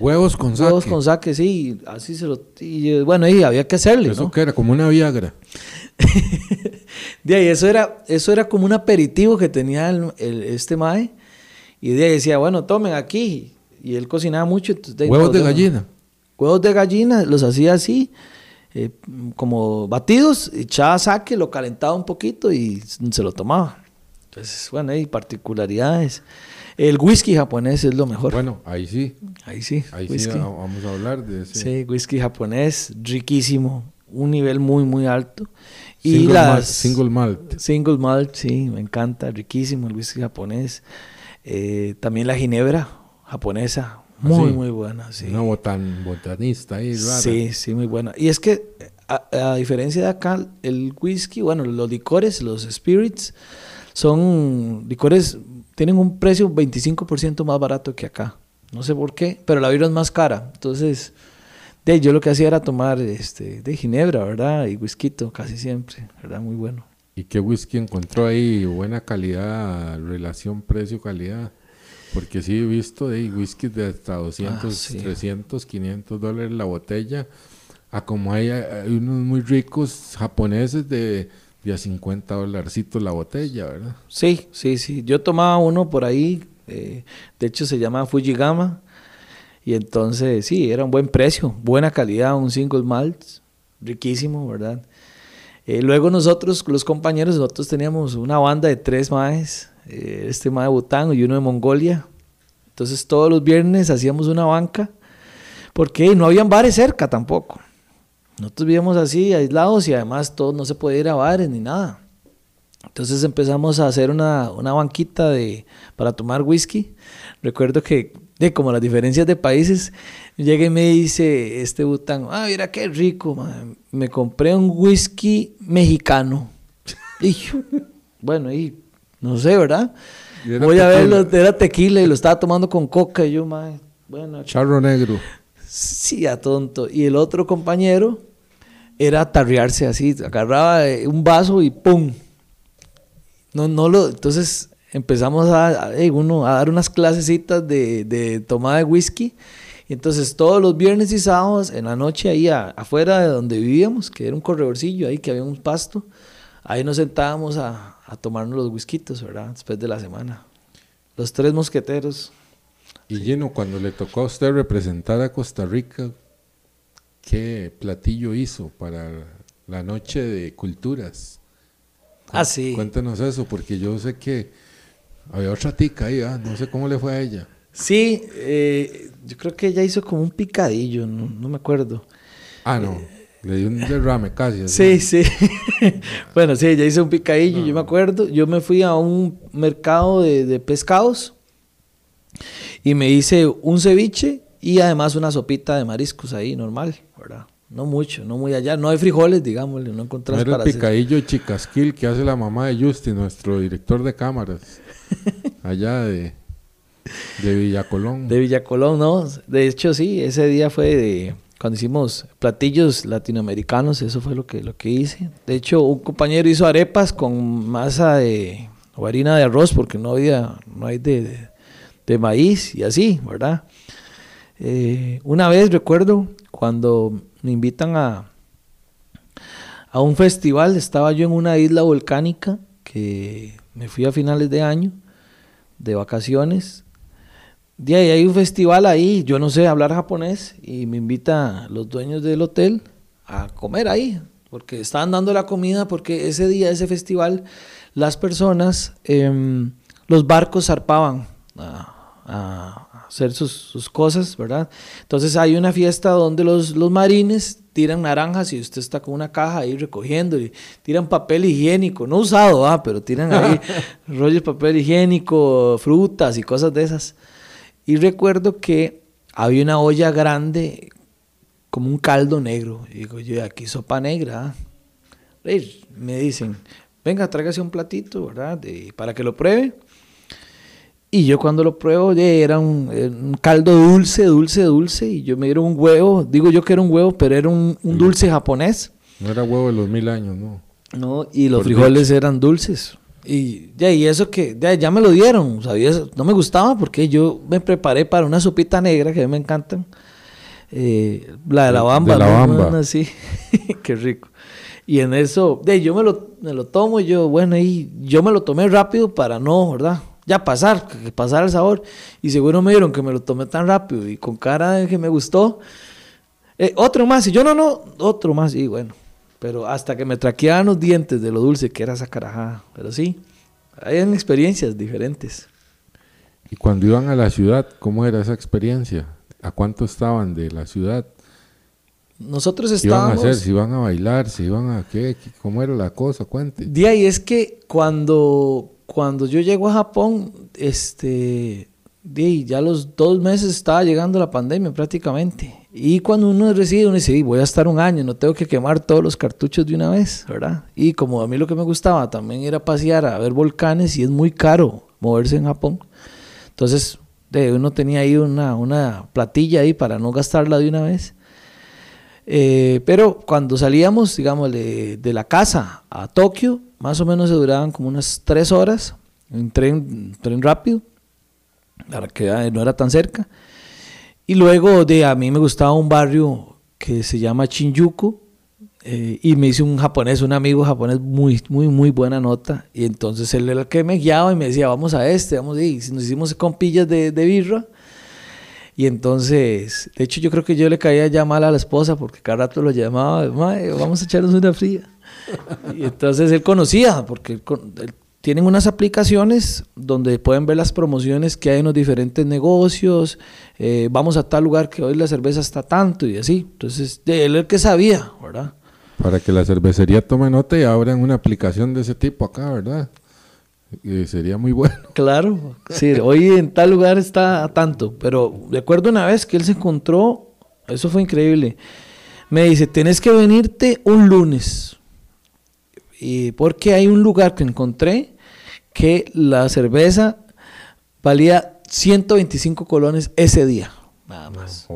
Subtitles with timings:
[0.00, 0.66] Huevos con saque.
[0.66, 1.78] Huevos con saque, sí.
[1.86, 2.40] Así se lo.
[2.60, 4.30] y, eh, bueno, y había que hacerle, ¿Eso ¿no?
[4.30, 4.52] qué era?
[4.52, 5.34] Como una Viagra.
[7.24, 11.10] De ahí, eso era, eso era como un aperitivo que tenía el, el- este mae.
[11.80, 13.54] Y de ahí decía, bueno, tomen aquí.
[13.82, 14.72] Y él cocinaba mucho.
[14.72, 15.84] entonces, de Huevos de gallina.
[16.36, 18.10] Huevos de gallina, los hacía así,
[18.74, 18.90] eh,
[19.36, 22.80] como batidos, echaba saque, lo calentaba un poquito y
[23.10, 23.82] se lo tomaba.
[24.24, 26.22] Entonces, bueno, hay particularidades.
[26.78, 28.32] El whisky japonés es lo mejor.
[28.32, 29.16] Bueno, ahí sí.
[29.44, 30.38] ahí sí, Ahí sí whisky.
[30.38, 31.54] va- vamos a hablar de ese.
[31.58, 35.44] Sí, whisky japonés, riquísimo, un nivel muy, muy alto.
[36.02, 36.48] Y Single, las...
[36.48, 37.58] malt, single malt.
[37.58, 40.82] Single malt, sí, me encanta, riquísimo el whisky japonés.
[41.44, 42.88] Eh, también la ginebra
[43.24, 44.54] japonesa, muy, sí?
[44.54, 45.26] muy buena, sí.
[45.28, 47.18] Una botan, botanista ahí rara.
[47.20, 48.12] Sí, sí, muy buena.
[48.16, 48.76] Y es que,
[49.08, 53.34] a, a diferencia de acá, el whisky, bueno, los licores, los spirits,
[53.92, 55.38] son licores,
[55.78, 58.36] tienen un precio 25% más barato que acá.
[58.72, 60.50] No sé por qué, pero la birra es más cara.
[60.52, 61.12] Entonces,
[61.84, 64.66] de, yo lo que hacía era tomar este, de ginebra, ¿verdad?
[64.66, 66.40] Y whisky casi siempre, ¿verdad?
[66.40, 66.84] Muy bueno.
[67.14, 68.64] ¿Y qué whisky encontró ahí?
[68.64, 71.52] Buena calidad, relación precio-calidad.
[72.12, 74.98] Porque sí he visto de whisky de hasta 200, Ah, sí.
[74.98, 77.28] 300, 500 dólares la botella.
[77.92, 81.28] A como hay, hay unos muy ricos japoneses de,
[81.64, 83.96] de a 50 dolarcitos la botella, ¿verdad?
[84.08, 85.02] Sí, sí, sí.
[85.04, 87.04] Yo tomaba uno por ahí, eh,
[87.38, 88.80] de hecho se llama Fujigama,
[89.64, 93.22] y entonces sí, era un buen precio, buena calidad, un single malt,
[93.80, 94.82] riquísimo, ¿verdad?
[95.66, 100.64] Eh, luego nosotros, los compañeros, nosotros teníamos una banda de tres maes, eh, este mae
[100.64, 102.06] de Bután y uno de Mongolia.
[102.68, 104.88] Entonces todos los viernes hacíamos una banca,
[105.74, 107.60] porque no habían bares cerca tampoco.
[108.40, 112.00] Nosotros vivíamos así, aislados, y además todos no se podía ir a bares ni nada.
[112.84, 115.66] Entonces empezamos a hacer una, una banquita de,
[115.96, 116.94] para tomar whisky.
[117.42, 119.92] Recuerdo que, de como las diferencias de países,
[120.36, 123.76] llega y me dice este bután, ah, mira qué rico, man.
[123.90, 126.50] me compré un whisky mexicano.
[127.20, 127.58] Y yo,
[128.20, 128.76] bueno, y
[129.20, 129.92] no sé, ¿verdad?
[130.44, 130.88] Voy a tequila.
[130.88, 133.26] verlo, era tequila y lo estaba tomando con coca.
[133.26, 135.18] Y yo, man, bueno, Charro negro.
[135.66, 136.88] Sí, a tonto.
[136.88, 138.27] Y el otro compañero
[138.98, 142.12] era tarrearse así, agarraba eh, un vaso y ¡pum!
[143.54, 148.40] No, no lo, entonces empezamos a, a- eh, uno, a dar unas clasecitas de, de
[148.40, 149.34] tomada de whisky.
[149.88, 153.58] Y entonces todos los viernes y sábados en la noche ahí a- afuera de donde
[153.58, 156.04] vivíamos, que era un corredorcillo ahí, que había un pasto,
[156.62, 159.48] ahí nos sentábamos a, a tomarnos los whiskitos, ¿verdad?
[159.50, 160.44] Después de la semana.
[161.16, 162.32] Los tres mosqueteros.
[163.08, 166.10] Y Gino, cuando le tocó a usted representar a Costa Rica,
[167.28, 169.26] ¿qué platillo hizo para
[169.66, 171.40] la noche de culturas?
[172.32, 172.72] Ah, sí.
[172.74, 174.50] Cuéntanos eso, porque yo sé que
[175.30, 177.48] había otra tica ahí, ah, no sé cómo le fue a ella.
[177.70, 182.04] Sí, eh, yo creo que ella hizo como un picadillo, no, me acuerdo.
[182.64, 182.98] Ah, no.
[183.42, 184.62] Le dio un derrame casi.
[184.68, 185.22] Sí, sí.
[186.34, 188.26] bueno, sí, ella hizo un picadillo, yo me acuerdo.
[188.28, 191.34] Yo me fui a un mercado de, de pescados
[192.82, 197.46] y me hice un ceviche y además una sopita de mariscos ahí, normal, ¿verdad?
[197.70, 198.76] No mucho, no muy allá.
[198.76, 202.82] No hay frijoles, digámosle, no encontrás para el picadillo chicasquil que hace la mamá de
[202.82, 204.80] Justin, nuestro director de cámaras.
[205.62, 206.32] allá de,
[207.42, 208.26] de Villacolón.
[208.26, 209.28] De Villacolón, no.
[209.46, 214.62] De hecho, sí, ese día fue de cuando hicimos platillos latinoamericanos, eso fue lo que,
[214.62, 215.28] lo que hice.
[215.46, 220.12] De hecho, un compañero hizo arepas con masa de o harina de arroz porque no
[220.12, 221.50] había, no hay de,
[222.06, 223.64] de maíz y así, ¿verdad?
[224.60, 228.30] Eh, una vez recuerdo cuando me invitan a,
[229.90, 234.62] a un festival, estaba yo en una isla volcánica que me fui a finales de
[234.62, 234.92] año
[235.78, 236.84] de vacaciones.
[237.76, 241.88] De ahí hay un festival ahí, yo no sé hablar japonés y me invita los
[241.88, 242.82] dueños del hotel
[243.24, 244.20] a comer ahí,
[244.50, 247.44] porque estaban dando la comida porque ese día, ese festival,
[247.94, 249.72] las personas, em,
[250.08, 254.68] los barcos zarpaban a, hacer sus, cosas, ¿verdad?
[255.00, 259.32] Entonces hay una fiesta donde los, los marines tiran naranjas y usted está con una
[259.32, 260.52] caja ahí recogiendo y
[260.82, 263.60] tiran papel higiénico, no usado, ah, pero tiran ahí
[264.06, 267.14] rollos de papel higiénico, frutas y cosas de esas.
[267.86, 269.02] Y recuerdo que
[269.32, 270.90] había una olla grande
[271.70, 272.86] como un caldo negro.
[272.90, 274.46] Y digo, yo aquí sopa negra.
[274.46, 274.54] Ah".
[275.96, 276.56] Me dicen,
[277.04, 278.60] venga, tráigase un platito, ¿verdad?
[278.96, 279.72] para que lo pruebe.
[281.10, 285.06] Y yo cuando lo pruebo, era un, caldo dulce, dulce, dulce.
[285.06, 286.24] Y yo me dieron un huevo.
[286.24, 288.92] Digo yo que era un huevo, pero era un, dulce japonés.
[289.20, 290.60] No era huevo de los mil años, no.
[290.96, 292.98] No, y los frijoles eran dulces.
[293.24, 295.60] Y, ya, y eso que ya, me lo dieron.
[296.14, 299.36] No me gustaba porque yo me preparé para una sopita negra que a mí me
[299.38, 299.86] encantan.
[300.70, 302.12] Eh, la de la bamba.
[302.14, 302.82] De la bamba.
[302.84, 303.08] Sí,
[303.82, 304.28] qué rico.
[304.86, 308.30] Y en eso, de, yo me lo, me lo tomo, yo, bueno, y yo me
[308.30, 310.00] lo tomé rápido para no, ¿verdad?
[310.28, 311.82] Ya pasar, que pasar el sabor.
[312.20, 314.98] Y seguro me dieron que me lo tomé tan rápido y con cara de que
[314.98, 315.58] me gustó.
[316.58, 318.94] Eh, otro más, y yo no, no, otro más, y bueno.
[319.38, 322.62] Pero hasta que me traqueaban los dientes de lo dulce que era esa carajada.
[322.74, 323.18] Pero sí,
[323.80, 325.48] hay experiencias diferentes.
[326.50, 329.06] ¿Y cuando iban a la ciudad, cómo era esa experiencia?
[329.40, 331.06] ¿A cuánto estaban de la ciudad?
[332.18, 333.14] Nosotros estábamos...
[333.14, 333.42] iban a hacer?
[333.42, 334.28] ¿Si iban a bailar?
[334.28, 335.16] ¿Si iban a qué?
[335.40, 336.24] ¿Cómo era la cosa?
[336.24, 336.66] Cuente.
[336.66, 341.68] De ahí es que cuando cuando yo llego a Japón, este,
[342.02, 345.68] ya los dos meses estaba llegando la pandemia prácticamente.
[345.70, 348.80] Y cuando uno reside, uno dice, voy a estar un año, no tengo que quemar
[348.80, 350.64] todos los cartuchos de una vez, ¿verdad?
[350.74, 354.04] Y como a mí lo que me gustaba también era pasear a ver volcanes y
[354.04, 355.80] es muy caro moverse en Japón.
[356.48, 356.98] Entonces,
[357.28, 361.14] de, uno tenía ahí una, una platilla ahí para no gastarla de una vez.
[362.24, 367.72] Eh, pero cuando salíamos, digamos, de la casa a Tokio, más o menos se duraban
[367.72, 368.94] como unas tres horas
[369.30, 370.82] en tren, tren rápido,
[371.90, 373.28] para que no era tan cerca.
[374.26, 378.20] Y luego de a mí me gustaba un barrio que se llama Shinjuku,
[378.84, 382.66] eh, y me hizo un japonés, un amigo japonés muy, muy, muy buena nota.
[382.72, 385.58] Y entonces él era el que me guiaba y me decía, vamos a este, vamos
[385.58, 385.92] a ir.
[385.92, 387.66] Nos hicimos compillas de, de birra.
[388.78, 391.96] Y entonces, de hecho, yo creo que yo le caía ya mal a la esposa
[391.96, 394.88] porque cada rato lo llamaba, vamos a echarnos una fría.
[395.76, 397.40] Y entonces él conocía, porque
[398.20, 403.18] tienen unas aplicaciones donde pueden ver las promociones que hay en los diferentes negocios,
[403.58, 406.46] eh, vamos a tal lugar que hoy la cerveza está tanto y así.
[406.48, 408.54] Entonces, de él el que sabía, ¿verdad?
[409.02, 412.88] Para que la cervecería tome nota y abran una aplicación de ese tipo acá, ¿verdad?
[414.06, 414.74] Sería muy bueno.
[414.94, 419.52] Claro, sí, hoy en tal lugar está tanto, pero recuerdo una vez que él se
[419.52, 420.32] encontró,
[420.66, 421.56] eso fue increíble,
[422.30, 424.76] me dice, tienes que venirte un lunes,
[426.00, 428.16] y porque hay un lugar que encontré
[428.72, 430.18] que la cerveza
[431.02, 433.70] valía 125 colones ese día,
[434.08, 434.66] nada más.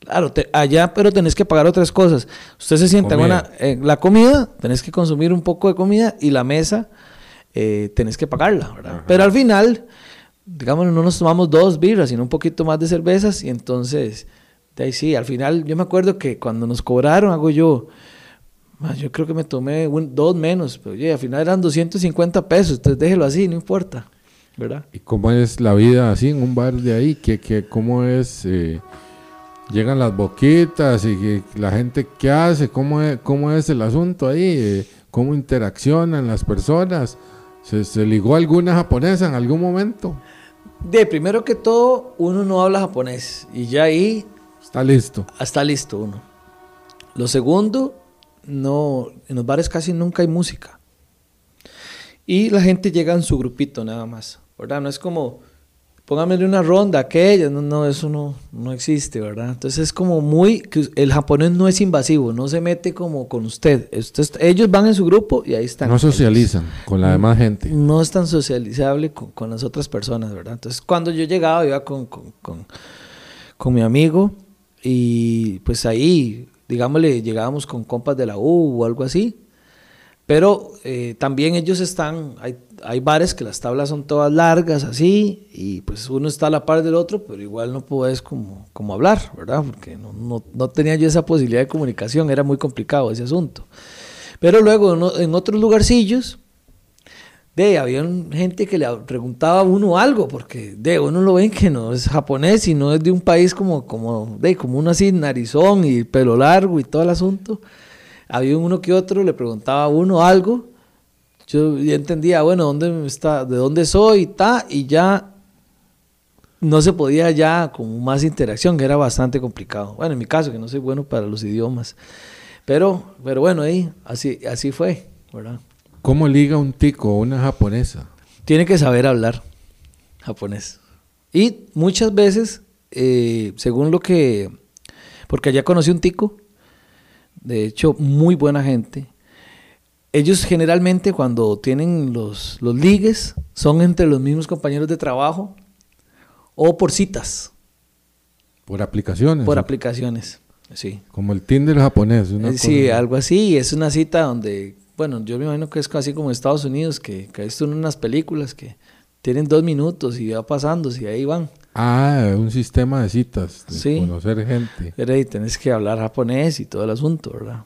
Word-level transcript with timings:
claro, 0.00 0.32
allá, 0.52 0.94
pero 0.94 1.12
tenés 1.12 1.34
que 1.34 1.44
pagar 1.44 1.66
otras 1.66 1.92
cosas. 1.92 2.28
Usted 2.58 2.76
se 2.76 2.88
sienta 2.88 3.14
en 3.58 3.86
la 3.86 3.96
comida, 3.98 4.48
tenés 4.58 4.82
que 4.82 4.90
consumir 4.90 5.32
un 5.32 5.42
poco 5.42 5.68
de 5.68 5.74
comida 5.74 6.16
y 6.20 6.30
la 6.30 6.44
mesa 6.44 6.88
eh, 7.54 7.90
tenés 7.94 8.16
que 8.16 8.26
pagarla, 8.26 8.72
¿verdad? 8.74 9.04
Pero 9.06 9.22
al 9.22 9.32
final, 9.32 9.86
digamos, 10.44 10.86
no 10.86 11.02
nos 11.02 11.18
tomamos 11.18 11.48
dos 11.48 11.78
birras, 11.78 12.08
sino 12.08 12.22
un 12.22 12.28
poquito 12.28 12.64
más 12.64 12.78
de 12.78 12.88
cervezas 12.88 13.42
y 13.42 13.48
entonces, 13.48 14.26
de 14.76 14.84
ahí 14.84 14.92
sí, 14.92 15.14
al 15.14 15.24
final 15.24 15.64
yo 15.64 15.76
me 15.76 15.82
acuerdo 15.82 16.18
que 16.18 16.38
cuando 16.38 16.66
nos 16.66 16.82
cobraron, 16.82 17.30
hago 17.32 17.50
yo 17.50 17.88
yo 18.98 19.10
creo 19.10 19.26
que 19.26 19.34
me 19.34 19.44
tomé 19.44 19.88
dos 19.88 20.36
menos, 20.36 20.78
pero 20.78 20.94
oye, 20.94 21.12
al 21.12 21.18
final 21.18 21.40
eran 21.40 21.60
250 21.60 22.48
pesos, 22.48 22.76
entonces 22.76 22.98
déjelo 22.98 23.24
así, 23.24 23.48
no 23.48 23.54
importa, 23.54 24.06
¿verdad? 24.56 24.84
¿Y 24.92 24.98
cómo 24.98 25.30
es 25.30 25.60
la 25.60 25.74
vida 25.74 26.10
así 26.10 26.30
en 26.30 26.42
un 26.42 26.54
bar 26.54 26.74
de 26.74 26.94
ahí? 26.94 27.14
¿Qué, 27.14 27.38
qué, 27.38 27.64
¿Cómo 27.66 28.04
es? 28.04 28.44
Eh, 28.44 28.80
llegan 29.70 29.98
las 29.98 30.14
boquitas 30.14 31.04
y 31.04 31.42
la 31.56 31.70
gente, 31.70 32.06
¿qué 32.18 32.30
hace? 32.30 32.68
¿Cómo 32.68 33.00
es, 33.00 33.18
cómo 33.22 33.52
es 33.52 33.70
el 33.70 33.80
asunto 33.80 34.28
ahí? 34.28 34.42
Eh, 34.42 34.86
¿Cómo 35.10 35.34
interaccionan 35.34 36.26
las 36.26 36.44
personas? 36.44 37.16
¿Se, 37.64 37.84
¿Se 37.84 38.06
ligó 38.06 38.36
alguna 38.36 38.74
japonesa 38.74 39.26
en 39.26 39.34
algún 39.34 39.60
momento? 39.60 40.16
De 40.88 41.06
primero 41.06 41.44
que 41.44 41.54
todo, 41.54 42.14
uno 42.18 42.44
no 42.44 42.62
habla 42.62 42.80
japonés 42.80 43.48
y 43.52 43.66
ya 43.66 43.84
ahí 43.84 44.24
Está 44.62 44.84
listo. 44.84 45.26
está 45.40 45.64
listo 45.64 45.98
uno. 45.98 46.20
Lo 47.14 47.26
segundo, 47.28 47.94
no, 48.44 49.08
en 49.28 49.36
los 49.36 49.46
bares 49.46 49.68
casi 49.68 49.92
nunca 49.92 50.22
hay 50.22 50.28
música. 50.28 50.78
Y 52.26 52.50
la 52.50 52.60
gente 52.60 52.90
llega 52.90 53.12
en 53.14 53.22
su 53.22 53.38
grupito 53.38 53.84
nada 53.84 54.06
más, 54.06 54.40
¿verdad? 54.58 54.80
No 54.80 54.88
es 54.88 54.98
como, 54.98 55.40
póngame 56.04 56.36
una 56.44 56.62
ronda, 56.62 56.98
aquella, 56.98 57.48
no, 57.48 57.62
no, 57.62 57.86
eso 57.86 58.08
no, 58.08 58.34
no 58.52 58.72
existe, 58.72 59.20
¿verdad? 59.20 59.50
Entonces 59.50 59.78
es 59.84 59.92
como 59.92 60.20
muy, 60.20 60.62
el 60.96 61.12
japonés 61.12 61.52
no 61.52 61.66
es 61.66 61.80
invasivo, 61.80 62.32
no 62.32 62.46
se 62.48 62.60
mete 62.60 62.92
como 62.92 63.26
con 63.28 63.46
usted. 63.46 63.88
Usted- 63.96 64.36
ellos 64.40 64.70
van 64.70 64.86
en 64.86 64.94
su 64.94 65.06
grupo 65.06 65.42
y 65.46 65.54
ahí 65.54 65.64
están. 65.64 65.88
No 65.88 65.98
socializan 65.98 66.64
con 66.84 67.00
la 67.00 67.12
demás 67.12 67.38
gente. 67.38 67.70
No 67.70 68.02
es 68.02 68.10
tan 68.10 68.26
socializable 68.26 69.12
con, 69.12 69.30
con 69.30 69.48
las 69.50 69.64
otras 69.64 69.88
personas, 69.88 70.34
¿verdad? 70.34 70.54
Entonces 70.54 70.80
cuando 70.82 71.10
yo 71.10 71.24
llegaba, 71.24 71.64
iba 71.66 71.82
con, 71.84 72.06
con, 72.06 72.32
con- 72.42 72.66
con 73.56 73.72
mi 73.72 73.80
amigo 73.80 74.32
y 74.82 75.60
pues 75.60 75.86
ahí, 75.86 76.48
digámosle, 76.68 77.22
llegábamos 77.22 77.66
con 77.66 77.82
compas 77.84 78.16
de 78.16 78.26
la 78.26 78.36
U 78.36 78.82
o 78.82 78.84
algo 78.84 79.04
así. 79.04 79.38
Pero 80.26 80.72
eh, 80.84 81.14
también 81.18 81.54
ellos 81.54 81.80
están, 81.80 82.34
hay, 82.40 82.56
hay 82.82 83.00
bares 83.00 83.34
que 83.34 83.44
las 83.44 83.60
tablas 83.60 83.88
son 83.88 84.04
todas 84.04 84.32
largas 84.32 84.84
así 84.84 85.48
y 85.52 85.82
pues 85.82 86.08
uno 86.10 86.28
está 86.28 86.48
a 86.48 86.50
la 86.50 86.66
par 86.66 86.82
del 86.82 86.94
otro, 86.94 87.24
pero 87.24 87.40
igual 87.40 87.72
no 87.72 87.84
puedes 87.84 88.22
como, 88.22 88.66
como 88.72 88.94
hablar, 88.94 89.32
¿verdad? 89.36 89.62
Porque 89.64 89.96
no, 89.96 90.12
no, 90.12 90.42
no 90.52 90.68
tenía 90.70 90.96
yo 90.96 91.06
esa 91.06 91.24
posibilidad 91.24 91.60
de 91.60 91.68
comunicación, 91.68 92.30
era 92.30 92.42
muy 92.42 92.56
complicado 92.56 93.10
ese 93.10 93.22
asunto. 93.22 93.66
Pero 94.40 94.60
luego 94.60 95.16
en 95.18 95.34
otros 95.34 95.60
lugarcillos, 95.60 96.38
de 97.56 97.78
había 97.78 98.04
gente 98.32 98.66
que 98.66 98.78
le 98.78 98.86
preguntaba 99.06 99.60
a 99.60 99.62
uno 99.62 99.96
algo, 99.96 100.26
porque 100.26 100.74
de 100.76 100.98
uno 100.98 101.20
lo 101.22 101.34
ven 101.34 101.50
que 101.50 101.70
no 101.70 101.92
es 101.92 102.08
japonés 102.08 102.66
y 102.66 102.74
no 102.74 102.92
es 102.92 103.00
de 103.00 103.12
un 103.12 103.20
país 103.20 103.54
como, 103.54 103.86
como, 103.86 104.36
de, 104.40 104.56
como 104.56 104.78
uno 104.78 104.90
así, 104.90 105.12
narizón 105.12 105.84
y 105.84 106.02
pelo 106.04 106.36
largo 106.36 106.80
y 106.80 106.84
todo 106.84 107.02
el 107.02 107.10
asunto. 107.10 107.60
Había 108.28 108.58
uno 108.58 108.80
que 108.80 108.92
otro, 108.92 109.22
le 109.22 109.32
preguntaba 109.32 109.84
a 109.84 109.88
uno 109.88 110.24
algo, 110.24 110.66
yo 111.46 111.78
ya 111.78 111.94
entendía, 111.94 112.42
bueno, 112.42 112.64
¿dónde 112.64 113.06
está, 113.06 113.44
de 113.44 113.56
dónde 113.56 113.84
soy, 113.84 114.22
y 114.22 114.26
ta, 114.26 114.66
y 114.68 114.86
ya 114.86 115.34
no 116.64 116.80
se 116.80 116.92
podía 116.92 117.30
ya 117.30 117.70
como 117.72 117.98
más 117.98 118.24
interacción, 118.24 118.76
que 118.76 118.84
era 118.84 118.96
bastante 118.96 119.40
complicado. 119.40 119.94
Bueno, 119.94 120.14
en 120.14 120.18
mi 120.18 120.24
caso, 120.24 120.50
que 120.50 120.58
no 120.58 120.68
soy 120.68 120.80
bueno 120.80 121.04
para 121.04 121.26
los 121.26 121.44
idiomas. 121.44 121.96
Pero, 122.64 123.14
pero 123.22 123.42
bueno, 123.42 123.62
ahí, 123.62 123.90
así, 124.04 124.40
así 124.50 124.72
fue, 124.72 125.06
¿verdad? 125.32 125.60
¿Cómo 126.00 126.26
liga 126.26 126.56
un 126.56 126.72
tico 126.72 127.14
o 127.14 127.18
una 127.18 127.38
japonesa? 127.38 128.08
Tiene 128.44 128.64
que 128.64 128.78
saber 128.78 129.06
hablar 129.06 129.42
japonés. 130.22 130.80
Y 131.32 131.66
muchas 131.74 132.14
veces, 132.14 132.62
eh, 132.90 133.52
según 133.56 133.90
lo 133.90 134.00
que... 134.00 134.50
Porque 135.26 135.50
allá 135.50 135.62
conocí 135.64 135.90
un 135.90 136.00
tico, 136.00 136.36
de 137.40 137.64
hecho, 137.64 137.94
muy 137.98 138.34
buena 138.34 138.62
gente. 138.62 139.06
Ellos 140.14 140.44
generalmente 140.44 141.12
cuando 141.12 141.58
tienen 141.58 142.12
los, 142.12 142.58
los 142.62 142.74
ligues 142.76 143.34
son 143.52 143.82
entre 143.82 144.06
los 144.06 144.20
mismos 144.20 144.46
compañeros 144.46 144.86
de 144.86 144.96
trabajo 144.96 145.56
o 146.54 146.76
por 146.78 146.92
citas, 146.92 147.50
Por 148.64 148.80
aplicaciones. 148.80 149.44
por 149.44 149.58
aplicaciones. 149.58 150.40
Sí. 150.72 151.00
Como 151.10 151.32
el 151.32 151.42
Tinder 151.42 151.76
japonés. 151.78 152.30
una 152.30 152.50
Eh, 152.50 152.58
Sí, 152.58 152.84
cosa- 152.84 152.98
algo 152.98 153.16
así. 153.16 153.56
Es 153.56 153.72
una 153.72 153.90
cita 153.90 154.22
donde, 154.22 154.76
bueno, 154.96 155.20
yo 155.24 155.36
me 155.38 155.46
imagino 155.46 155.68
que 155.68 155.80
es 155.80 155.88
casi 155.88 156.14
como 156.14 156.28
en 156.28 156.32
Estados 156.32 156.64
Unidos, 156.64 157.00
que, 157.00 157.26
que 157.32 157.44
esto 157.44 157.64
en 157.64 157.74
unas 157.74 157.96
películas 157.96 158.54
que 158.54 158.76
tienen 159.20 159.46
dos 159.46 159.62
minutos 159.64 160.20
y 160.20 160.30
va 160.30 160.46
pasando, 160.46 160.90
y 160.96 161.06
ahí 161.06 161.24
van. 161.24 161.50
Ah, 161.74 162.32
un 162.36 162.50
sistema 162.52 163.02
de 163.02 163.08
citas. 163.08 163.64
De 163.68 163.74
Sí. 163.74 163.98
conocer 163.98 164.46
gente. 164.46 164.92
Pero 164.96 165.12
ahí 165.12 165.24
tenés 165.24 165.58
que 165.58 165.72
hablar 165.72 165.98
japonés 165.98 166.60
y 166.60 166.66
todo 166.66 166.84
el 166.84 166.90
asunto, 166.90 167.30
¿verdad? 167.32 167.64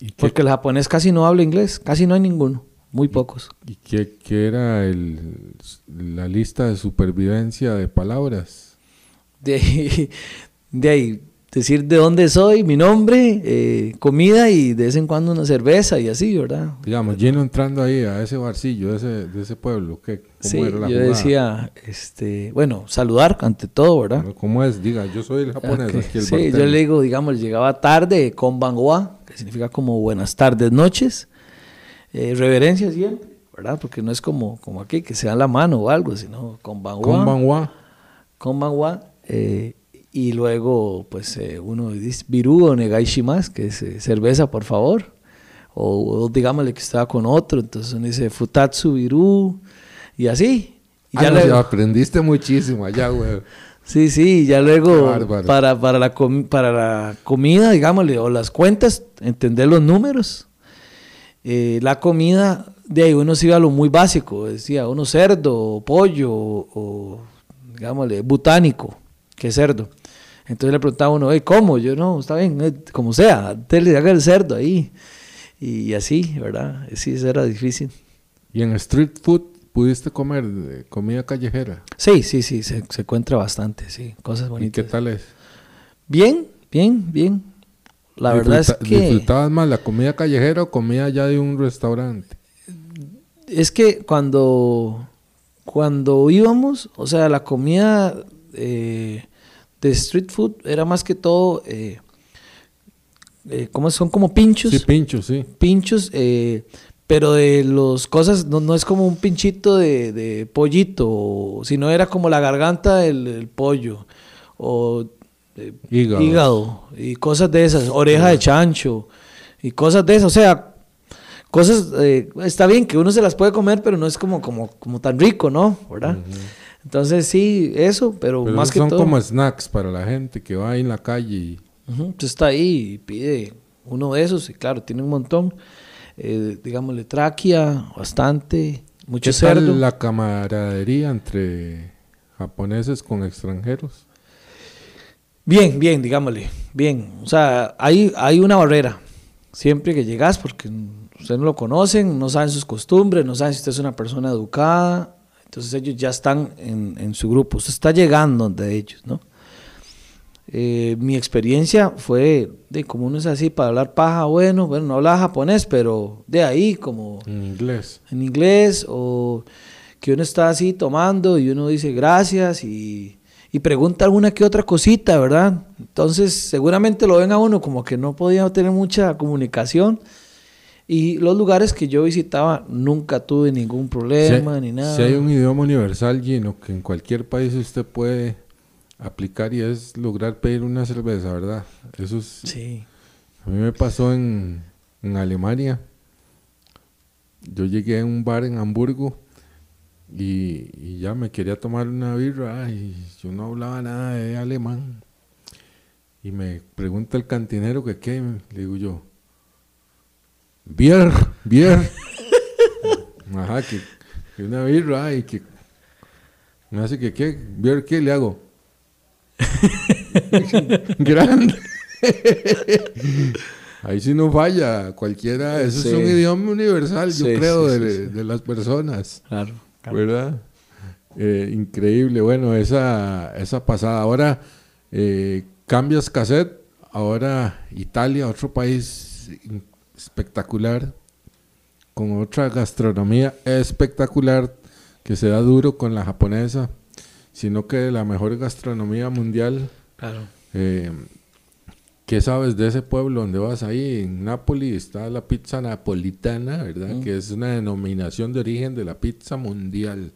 ¿Y 0.00 0.12
Porque 0.12 0.42
el 0.42 0.48
japonés 0.48 0.88
casi 0.88 1.10
no 1.12 1.26
habla 1.26 1.42
inglés, 1.42 1.78
casi 1.78 2.06
no 2.06 2.14
hay 2.14 2.20
ninguno, 2.20 2.64
muy 2.92 3.08
pocos. 3.08 3.50
y 3.66 3.74
qué- 3.76 4.16
qué 4.22 4.46
era 4.46 4.84
el, 4.86 5.54
la 5.88 6.28
lista 6.28 6.66
de 6.68 6.76
supervivencia 6.76 7.74
de 7.74 7.88
palabras? 7.88 8.76
De 9.40 9.54
ahí, 9.54 10.10
de 10.70 10.88
ahí 10.88 11.22
decir 11.50 11.84
de 11.84 11.96
dónde 11.96 12.28
soy, 12.28 12.62
mi 12.62 12.76
nombre, 12.76 13.40
eh, 13.44 13.94
comida 13.98 14.50
y 14.50 14.74
de 14.74 14.84
vez 14.84 14.96
en 14.96 15.06
cuando 15.06 15.32
una 15.32 15.44
cerveza 15.46 15.98
y 15.98 16.08
así, 16.08 16.36
¿verdad? 16.36 16.74
Digamos, 16.84 17.16
Gino 17.16 17.40
entrando 17.42 17.82
ahí 17.82 18.02
a 18.04 18.22
ese 18.22 18.36
barcillo 18.36 18.90
de 18.90 18.96
ese, 18.98 19.06
de 19.28 19.42
ese 19.42 19.56
pueblo. 19.56 20.00
¿qué, 20.04 20.20
¿Cómo 20.20 20.30
Sí, 20.40 20.58
era 20.58 20.78
la 20.78 20.88
yo 20.88 20.96
jugada? 20.96 21.08
decía, 21.08 21.72
este, 21.86 22.52
bueno, 22.52 22.84
saludar 22.86 23.38
ante 23.40 23.66
todo, 23.66 24.00
¿verdad? 24.02 24.24
¿Cómo 24.38 24.62
es? 24.62 24.80
Diga, 24.82 25.06
yo 25.06 25.22
soy 25.22 25.44
el 25.44 25.52
japonés. 25.52 25.88
Ok, 25.94 26.04
Aquí 26.04 26.18
el 26.18 26.24
Sí, 26.24 26.52
yo 26.52 26.66
le 26.66 26.78
digo, 26.78 27.00
digamos, 27.00 27.40
llegaba 27.40 27.80
tarde, 27.80 28.32
konbanwa, 28.32 29.17
que 29.38 29.44
significa 29.44 29.68
como 29.68 30.00
buenas 30.00 30.34
tardes, 30.34 30.72
noches. 30.72 31.28
Eh, 32.12 32.34
reverencia 32.34 32.90
siempre, 32.90 33.28
¿verdad? 33.56 33.78
Porque 33.80 34.02
no 34.02 34.10
es 34.10 34.20
como, 34.20 34.58
como 34.60 34.80
aquí, 34.80 35.00
que 35.00 35.14
se 35.14 35.28
dan 35.28 35.38
la 35.38 35.46
mano 35.46 35.78
o 35.78 35.90
algo, 35.90 36.16
sino 36.16 36.58
konbanwa. 36.60 37.02
Konbanwa. 37.02 37.72
konbanwa, 38.36 39.00
eh, 39.28 39.74
y 40.10 40.32
luego, 40.32 41.06
pues, 41.08 41.36
eh, 41.36 41.60
uno 41.60 41.90
dice 41.90 42.24
biru 42.26 42.66
o 42.66 42.74
negaishimasu, 42.74 43.52
que 43.52 43.66
es 43.66 43.80
eh, 43.82 44.00
cerveza, 44.00 44.50
por 44.50 44.64
favor. 44.64 45.04
O, 45.72 46.24
o 46.24 46.28
digámosle 46.28 46.74
que 46.74 46.80
estaba 46.80 47.06
con 47.06 47.24
otro, 47.24 47.60
entonces 47.60 47.92
uno 47.92 48.06
dice 48.06 48.30
futatsu 48.30 48.94
biru, 48.94 49.60
y 50.16 50.26
así. 50.26 50.80
Y 51.12 51.18
Ah, 51.18 51.22
ya 51.22 51.30
no, 51.30 51.56
aprendiste 51.56 52.20
muchísimo 52.20 52.84
allá, 52.84 53.08
güey. 53.08 53.40
Sí, 53.88 54.10
sí, 54.10 54.44
ya 54.44 54.60
luego 54.60 55.06
para, 55.46 55.80
para, 55.80 55.98
la 55.98 56.14
para 56.14 56.72
la 56.72 57.16
comida, 57.24 57.70
digámosle, 57.70 58.18
o 58.18 58.28
las 58.28 58.50
cuentas, 58.50 59.02
entender 59.22 59.66
los 59.66 59.80
números. 59.80 60.46
Eh, 61.42 61.78
la 61.80 61.98
comida, 61.98 62.66
de 62.84 63.04
ahí 63.04 63.14
uno 63.14 63.34
se 63.34 63.46
iba 63.46 63.56
a 63.56 63.58
lo 63.58 63.70
muy 63.70 63.88
básico, 63.88 64.44
decía 64.44 64.86
uno 64.88 65.06
cerdo, 65.06 65.82
pollo, 65.86 66.30
o, 66.30 67.20
digámosle, 67.74 68.20
botánico, 68.20 68.94
que 69.34 69.48
es 69.48 69.54
cerdo. 69.54 69.88
Entonces 70.46 70.72
le 70.72 70.80
preguntaba 70.80 71.12
a 71.12 71.16
uno, 71.16 71.32
"Ey, 71.32 71.40
¿cómo? 71.40 71.78
Yo 71.78 71.96
no, 71.96 72.20
está 72.20 72.36
bien, 72.36 72.60
eh, 72.60 72.74
como 72.92 73.14
sea, 73.14 73.56
usted 73.58 73.82
le 73.82 73.96
haga 73.96 74.10
el 74.10 74.20
cerdo 74.20 74.54
ahí. 74.56 74.92
Y 75.58 75.94
así, 75.94 76.36
¿verdad? 76.38 76.86
Sí, 76.92 77.12
eso 77.12 77.26
era 77.26 77.42
difícil. 77.44 77.90
¿Y 78.52 78.60
en 78.60 78.72
street 78.74 79.12
food 79.22 79.44
pudiste 79.78 80.10
comer 80.10 80.86
comida 80.88 81.24
callejera? 81.24 81.84
Sí, 81.96 82.24
sí, 82.24 82.42
sí, 82.42 82.64
se, 82.64 82.82
se 82.90 83.02
encuentra 83.02 83.36
bastante, 83.36 83.88
sí, 83.88 84.16
cosas 84.24 84.48
¿Y 84.48 84.50
bonitas. 84.50 84.84
qué 84.84 84.90
tal 84.90 85.06
es? 85.06 85.22
Bien, 86.08 86.48
bien, 86.68 87.12
bien. 87.12 87.44
La 88.16 88.32
verdad 88.32 88.58
es 88.58 88.72
que 88.84 88.98
¿Disfrutabas 88.98 89.48
más 89.52 89.68
la 89.68 89.78
comida 89.78 90.16
callejera 90.16 90.64
o 90.64 90.70
comida 90.72 91.08
ya 91.10 91.26
de 91.26 91.38
un 91.38 91.56
restaurante? 91.56 92.36
es 93.46 93.70
que 93.70 94.00
cuando 94.00 95.08
cuando 95.64 96.28
íbamos, 96.28 96.90
o 96.96 97.06
sea, 97.06 97.28
la 97.28 97.44
comida 97.44 98.26
eh, 98.54 99.26
de 99.80 99.90
street 99.90 100.30
food 100.30 100.54
era 100.64 100.84
más 100.84 101.04
que 101.04 101.14
todo, 101.14 101.62
eh, 101.66 102.00
eh, 103.48 103.68
¿cómo 103.70 103.92
son 103.92 104.08
como 104.10 104.34
pinchos, 104.34 104.72
Sí, 104.72 104.80
pincho, 104.80 105.22
sí. 105.22 105.44
pinchos, 105.60 106.10
eh, 106.12 106.66
pero 107.08 107.32
de 107.32 107.64
los 107.64 108.06
cosas 108.06 108.44
no, 108.46 108.60
no 108.60 108.74
es 108.74 108.84
como 108.84 109.06
un 109.06 109.16
pinchito 109.16 109.78
de, 109.78 110.12
de 110.12 110.44
pollito, 110.44 111.62
sino 111.64 111.90
era 111.90 112.06
como 112.06 112.28
la 112.28 112.38
garganta 112.38 112.96
del, 112.96 113.24
del 113.24 113.48
pollo 113.48 114.06
o 114.58 115.06
eh, 115.56 115.72
Hígado. 115.90 116.22
hígado 116.22 116.82
y 116.96 117.16
cosas 117.16 117.50
de 117.50 117.64
esas, 117.64 117.88
oreja 117.88 118.28
de 118.28 118.38
chancho 118.38 119.08
y 119.62 119.70
cosas 119.70 120.04
de 120.04 120.16
esas, 120.16 120.26
o 120.26 120.30
sea, 120.30 120.74
cosas, 121.50 121.92
eh, 121.98 122.28
está 122.44 122.66
bien 122.66 122.84
que 122.84 122.98
uno 122.98 123.10
se 123.10 123.22
las 123.22 123.34
puede 123.34 123.52
comer, 123.52 123.82
pero 123.82 123.96
no 123.96 124.06
es 124.06 124.18
como, 124.18 124.42
como, 124.42 124.68
como 124.78 125.00
tan 125.00 125.18
rico, 125.18 125.48
¿no? 125.48 125.78
¿Verdad? 125.90 126.18
Entonces 126.84 127.26
sí, 127.26 127.72
eso, 127.74 128.14
pero, 128.20 128.44
Pero 128.44 128.54
más 128.54 128.70
que 128.70 128.80
son 128.80 128.90
todo, 128.90 128.98
como 128.98 129.18
snacks 129.18 129.66
para 129.70 129.90
la 129.90 130.04
gente 130.04 130.42
que 130.42 130.56
va 130.56 130.72
ahí 130.72 130.80
en 130.82 130.88
la 130.88 130.98
calle 130.98 131.34
y 131.34 131.60
usted 131.88 132.26
está 132.26 132.46
ahí 132.46 132.92
y 132.92 132.98
pide 132.98 133.54
uno 133.86 134.12
de 134.12 134.22
esos 134.22 134.50
y 134.50 134.52
claro, 134.52 134.82
tiene 134.82 135.02
un 135.02 135.08
montón, 135.08 135.54
eh, 136.18 136.58
digámosle 136.62 137.04
tráquea, 137.04 137.92
bastante, 137.96 138.82
mucho 139.06 139.30
¿Qué 139.30 139.38
tal 139.38 139.58
cerdo. 139.58 139.74
la 139.76 139.96
camaradería 139.96 141.10
entre 141.10 141.92
japoneses 142.36 143.02
con 143.02 143.22
extranjeros? 143.24 144.06
Bien, 145.44 145.78
bien, 145.78 146.02
digámosle, 146.02 146.50
bien. 146.74 147.20
O 147.22 147.26
sea, 147.26 147.74
hay, 147.78 148.12
hay 148.16 148.40
una 148.40 148.56
barrera 148.56 149.00
siempre 149.52 149.94
que 149.94 150.04
llegas 150.04 150.38
porque 150.38 150.68
ustedes 151.18 151.38
no 151.38 151.46
lo 151.46 151.56
conocen, 151.56 152.18
no 152.18 152.28
saben 152.28 152.50
sus 152.50 152.64
costumbres, 152.64 153.24
no 153.24 153.34
saben 153.34 153.54
si 153.54 153.60
usted 153.60 153.72
es 153.72 153.78
una 153.78 153.96
persona 153.96 154.28
educada. 154.28 155.16
Entonces 155.44 155.72
ellos 155.72 155.96
ya 155.96 156.10
están 156.10 156.50
en, 156.58 156.96
en 156.98 157.14
su 157.14 157.30
grupo, 157.30 157.56
usted 157.56 157.70
está 157.70 157.90
llegando 157.90 158.50
de 158.50 158.74
ellos, 158.74 159.02
¿no? 159.06 159.20
Eh, 160.50 160.96
mi 160.98 161.14
experiencia 161.14 161.90
fue 161.96 162.50
de 162.70 162.84
como 162.84 163.06
uno 163.06 163.18
es 163.18 163.26
así 163.26 163.50
para 163.50 163.68
hablar 163.68 163.92
paja, 163.94 164.24
bueno, 164.24 164.66
bueno, 164.66 164.86
no 164.86 164.94
hablaba 164.94 165.18
japonés, 165.18 165.66
pero 165.66 166.24
de 166.26 166.42
ahí 166.42 166.74
como 166.74 167.18
En 167.26 167.42
inglés. 167.44 168.00
en 168.10 168.22
inglés 168.22 168.86
o 168.88 169.44
que 170.00 170.12
uno 170.14 170.22
está 170.22 170.48
así 170.48 170.72
tomando 170.72 171.38
y 171.38 171.50
uno 171.50 171.68
dice 171.68 171.92
gracias 171.92 172.64
y, 172.64 173.18
y 173.52 173.58
pregunta 173.58 174.06
alguna 174.06 174.30
que 174.30 174.42
otra 174.44 174.62
cosita, 174.62 175.18
¿verdad? 175.18 175.66
Entonces 175.78 176.32
seguramente 176.34 177.06
lo 177.06 177.18
ven 177.18 177.32
a 177.32 177.36
uno 177.38 177.60
como 177.60 177.84
que 177.84 177.98
no 177.98 178.16
podía 178.16 178.48
tener 178.50 178.70
mucha 178.72 179.18
comunicación. 179.18 180.00
Y 180.90 181.18
los 181.18 181.36
lugares 181.36 181.74
que 181.74 181.86
yo 181.86 182.04
visitaba 182.04 182.64
nunca 182.66 183.20
tuve 183.20 183.52
ningún 183.52 183.90
problema 183.90 184.58
ni 184.58 184.72
nada. 184.72 184.96
Si 184.96 185.02
hay 185.02 185.12
un 185.12 185.28
idioma 185.28 185.62
universal, 185.64 186.22
Gino, 186.22 186.56
que 186.58 186.72
en 186.72 186.80
cualquier 186.80 187.28
país 187.28 187.52
usted 187.52 187.84
puede 187.84 188.36
aplicar 188.98 189.54
y 189.54 189.60
es 189.60 189.96
lograr 189.96 190.40
pedir 190.40 190.62
una 190.62 190.84
cerveza, 190.84 191.32
¿verdad? 191.32 191.64
Eso 191.96 192.18
es... 192.18 192.26
Sí. 192.44 192.84
A 193.44 193.50
mí 193.50 193.58
me 193.58 193.72
pasó 193.72 194.12
en, 194.12 194.62
en 195.02 195.16
Alemania. 195.16 195.80
Yo 197.42 197.64
llegué 197.64 198.00
a 198.00 198.04
un 198.04 198.24
bar 198.24 198.44
en 198.44 198.58
Hamburgo 198.58 199.18
y, 200.14 200.70
y 200.74 200.98
ya 200.98 201.14
me 201.14 201.30
quería 201.30 201.58
tomar 201.58 201.88
una 201.88 202.14
birra 202.16 202.70
y 202.70 202.94
yo 203.22 203.32
no 203.32 203.46
hablaba 203.46 203.80
nada 203.80 204.14
de 204.14 204.36
alemán. 204.36 205.02
Y 206.22 206.32
me 206.32 206.60
pregunta 206.74 207.16
el 207.16 207.26
cantinero 207.26 207.84
que 207.84 207.98
qué, 207.98 208.20
le 208.20 208.60
digo 208.60 208.76
yo, 208.76 209.02
Bier, 210.64 211.10
bier. 211.44 211.78
Ajá, 213.34 213.62
que, 213.62 213.80
que 214.36 214.42
una 214.42 214.64
birra 214.64 215.14
y 215.14 215.22
que 215.22 215.42
me 216.70 216.82
hace 216.82 216.98
que 216.98 217.14
qué, 217.14 217.38
bier, 217.56 217.84
¿qué 217.84 218.00
le 218.02 218.12
hago? 218.12 218.47
Grande. 220.98 221.54
Ahí 223.82 224.00
sí 224.00 224.12
no 224.14 224.30
falla, 224.32 224.92
cualquiera, 224.92 225.60
Sí. 225.70 225.88
es 225.88 225.94
un 225.94 226.02
idioma 226.02 226.50
universal, 226.50 227.12
yo 227.12 227.26
creo, 227.26 227.70
sí, 227.70 227.78
de, 227.78 228.24
las 228.24 228.40
personas, 228.42 229.22
Claro. 229.28 229.54
¿verdad? 229.92 230.40
Eh, 231.16 231.50
increíble, 231.52 232.20
bueno, 232.20 232.54
esa, 232.54 233.32
esa 233.36 233.64
pasada. 233.64 234.00
Ahora 234.00 234.40
eh, 234.90 235.44
cambias 235.66 236.10
cassette, 236.10 236.60
ahora 236.92 237.66
Italia, 237.70 238.28
otro 238.28 238.52
país 238.52 239.30
espectacular, 239.96 240.92
con 241.94 242.20
otra 242.20 242.48
gastronomía 242.48 243.34
espectacular, 243.44 244.54
que 245.02 245.16
se 245.16 245.28
da 245.28 245.40
duro 245.40 245.76
con 245.78 245.94
la 245.94 246.04
japonesa, 246.04 246.70
sino 247.38 247.68
que 247.68 247.92
la 247.92 248.04
mejor 248.04 248.36
gastronomía 248.36 249.10
mundial. 249.10 249.70
Claro. 249.94 250.22
Eh, 250.54 250.90
¿Qué 252.04 252.20
sabes 252.20 252.56
de 252.56 252.66
ese 252.66 252.82
pueblo 252.82 253.20
donde 253.20 253.38
vas 253.38 253.62
ahí? 253.62 254.00
En 254.02 254.24
Nápoli 254.24 254.74
está 254.74 255.08
la 255.08 255.28
pizza 255.28 255.60
napolitana, 255.60 256.64
¿verdad? 256.64 256.96
Mm. 256.96 257.00
Que 257.00 257.16
es 257.16 257.30
una 257.30 257.54
denominación 257.54 258.32
de 258.32 258.40
origen 258.40 258.74
de 258.74 258.84
la 258.84 258.98
pizza 258.98 259.36
mundial. 259.36 260.10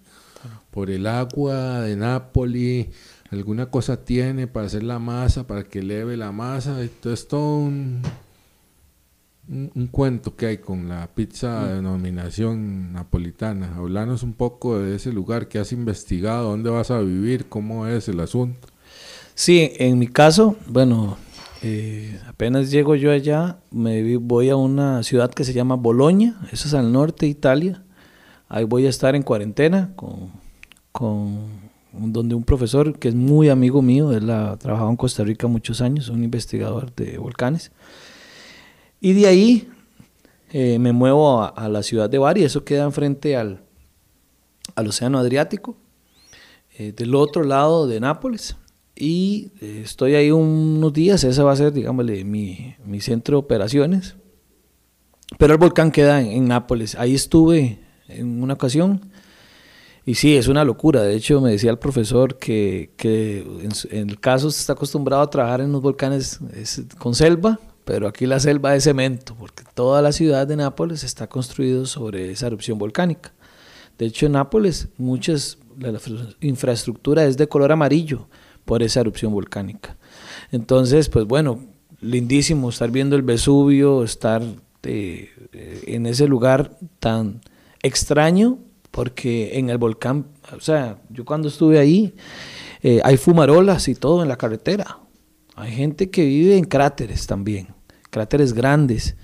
Por 0.72 0.90
el 0.90 1.06
agua 1.06 1.82
de 1.82 1.94
Nápoli, 1.94 2.90
alguna 3.30 3.66
cosa 3.66 4.04
tiene 4.04 4.48
para 4.48 4.66
hacer 4.66 4.82
la 4.82 4.98
masa, 4.98 5.46
para 5.46 5.62
que 5.62 5.78
eleve 5.78 6.16
la 6.16 6.32
masa. 6.32 6.82
Entonces, 6.82 7.28
todo 7.28 7.58
un, 7.58 8.02
un, 9.52 9.70
un 9.74 9.86
cuento 9.86 10.34
que 10.34 10.46
hay 10.46 10.58
con 10.58 10.88
la 10.88 11.06
pizza 11.14 11.66
de 11.66 11.74
denominación 11.76 12.92
napolitana. 12.94 13.76
Hablanos 13.76 14.22
un 14.22 14.32
poco 14.32 14.78
de 14.78 14.96
ese 14.96 15.12
lugar 15.12 15.46
que 15.48 15.58
has 15.58 15.72
investigado, 15.72 16.50
dónde 16.50 16.70
vas 16.70 16.90
a 16.90 17.00
vivir, 17.00 17.46
cómo 17.48 17.86
es 17.86 18.08
el 18.08 18.20
asunto. 18.20 18.68
Sí, 19.34 19.70
en 19.78 19.98
mi 19.98 20.08
caso, 20.08 20.56
bueno, 20.68 21.16
eh, 21.62 22.18
apenas 22.26 22.70
llego 22.70 22.94
yo 22.94 23.10
allá, 23.10 23.58
me 23.70 24.16
voy 24.16 24.50
a 24.50 24.56
una 24.56 25.02
ciudad 25.02 25.30
que 25.30 25.44
se 25.44 25.52
llama 25.52 25.76
Boloña, 25.76 26.40
eso 26.50 26.66
es 26.68 26.74
al 26.74 26.90
norte 26.92 27.26
de 27.26 27.30
Italia. 27.30 27.82
Ahí 28.48 28.64
voy 28.64 28.86
a 28.86 28.90
estar 28.90 29.14
en 29.14 29.22
cuarentena 29.22 29.92
con, 29.96 30.30
con 30.92 31.08
un- 31.94 32.12
donde 32.12 32.34
un 32.34 32.44
profesor 32.44 32.98
que 32.98 33.08
es 33.08 33.14
muy 33.14 33.48
amigo 33.48 33.80
mío, 33.82 34.12
él 34.12 34.28
ha 34.30 34.56
trabajado 34.56 34.90
en 34.90 34.96
Costa 34.96 35.24
Rica 35.24 35.46
muchos 35.46 35.80
años, 35.80 36.08
un 36.08 36.24
investigador 36.24 36.94
de 36.94 37.18
volcanes. 37.18 37.70
Y 39.04 39.14
de 39.14 39.26
ahí 39.26 39.68
eh, 40.52 40.78
me 40.78 40.92
muevo 40.92 41.42
a, 41.42 41.48
a 41.48 41.68
la 41.68 41.82
ciudad 41.82 42.08
de 42.08 42.18
Bari, 42.18 42.44
eso 42.44 42.64
queda 42.64 42.84
enfrente 42.84 43.36
al, 43.36 43.64
al 44.76 44.86
Océano 44.86 45.18
Adriático, 45.18 45.76
eh, 46.78 46.92
del 46.92 47.16
otro 47.16 47.42
lado 47.42 47.88
de 47.88 47.98
Nápoles. 47.98 48.56
Y 48.94 49.50
eh, 49.60 49.82
estoy 49.84 50.14
ahí 50.14 50.30
unos 50.30 50.92
días, 50.92 51.24
ese 51.24 51.42
va 51.42 51.50
a 51.50 51.56
ser, 51.56 51.72
digámosle, 51.72 52.24
mi, 52.24 52.76
mi 52.86 53.00
centro 53.00 53.38
de 53.38 53.40
operaciones. 53.40 54.14
Pero 55.36 55.54
el 55.54 55.58
volcán 55.58 55.90
queda 55.90 56.20
en, 56.20 56.28
en 56.28 56.46
Nápoles. 56.46 56.94
Ahí 56.94 57.16
estuve 57.16 57.80
en 58.06 58.40
una 58.40 58.54
ocasión. 58.54 59.00
Y 60.06 60.14
sí, 60.14 60.36
es 60.36 60.46
una 60.46 60.64
locura. 60.64 61.02
De 61.02 61.16
hecho, 61.16 61.40
me 61.40 61.50
decía 61.50 61.72
el 61.72 61.78
profesor 61.80 62.38
que, 62.38 62.92
que 62.96 63.40
en, 63.40 63.72
en 63.90 64.10
el 64.10 64.20
caso 64.20 64.48
se 64.52 64.60
está 64.60 64.74
acostumbrado 64.74 65.22
a 65.22 65.30
trabajar 65.30 65.60
en 65.60 65.72
los 65.72 65.82
volcanes 65.82 66.38
es 66.54 66.84
con 66.98 67.16
selva, 67.16 67.58
pero 67.84 68.06
aquí 68.06 68.26
la 68.26 68.40
selva 68.40 68.74
es 68.76 68.84
cemento, 68.84 69.34
porque 69.38 69.64
toda 69.74 70.02
la 70.02 70.12
ciudad 70.12 70.46
de 70.46 70.56
Nápoles 70.56 71.04
está 71.04 71.26
construida 71.26 71.86
sobre 71.86 72.30
esa 72.30 72.46
erupción 72.46 72.78
volcánica. 72.78 73.32
De 73.98 74.06
hecho, 74.06 74.26
en 74.26 74.32
Nápoles, 74.32 74.88
muchas 74.98 75.58
la 75.78 75.90
infra- 75.90 76.34
infraestructura 76.40 77.24
es 77.24 77.36
de 77.36 77.48
color 77.48 77.72
amarillo 77.72 78.28
por 78.64 78.82
esa 78.82 79.00
erupción 79.00 79.32
volcánica. 79.32 79.96
Entonces, 80.50 81.08
pues 81.08 81.24
bueno, 81.26 81.60
lindísimo 82.00 82.68
estar 82.68 82.90
viendo 82.90 83.16
el 83.16 83.22
Vesubio, 83.22 84.04
estar 84.04 84.42
eh, 84.82 85.30
en 85.86 86.06
ese 86.06 86.26
lugar 86.26 86.76
tan 86.98 87.40
extraño, 87.82 88.58
porque 88.90 89.58
en 89.58 89.70
el 89.70 89.78
volcán, 89.78 90.26
o 90.54 90.60
sea, 90.60 90.98
yo 91.08 91.24
cuando 91.24 91.48
estuve 91.48 91.78
ahí, 91.78 92.14
eh, 92.82 93.00
hay 93.04 93.16
fumarolas 93.16 93.88
y 93.88 93.94
todo 93.94 94.22
en 94.22 94.28
la 94.28 94.36
carretera. 94.36 94.98
Hay 95.56 95.72
gente 95.72 96.10
que 96.10 96.24
vive 96.24 96.56
en 96.56 96.64
cráteres 96.64 97.26
también, 97.26 97.68
cráteres 98.10 98.52
grandes. 98.52 99.16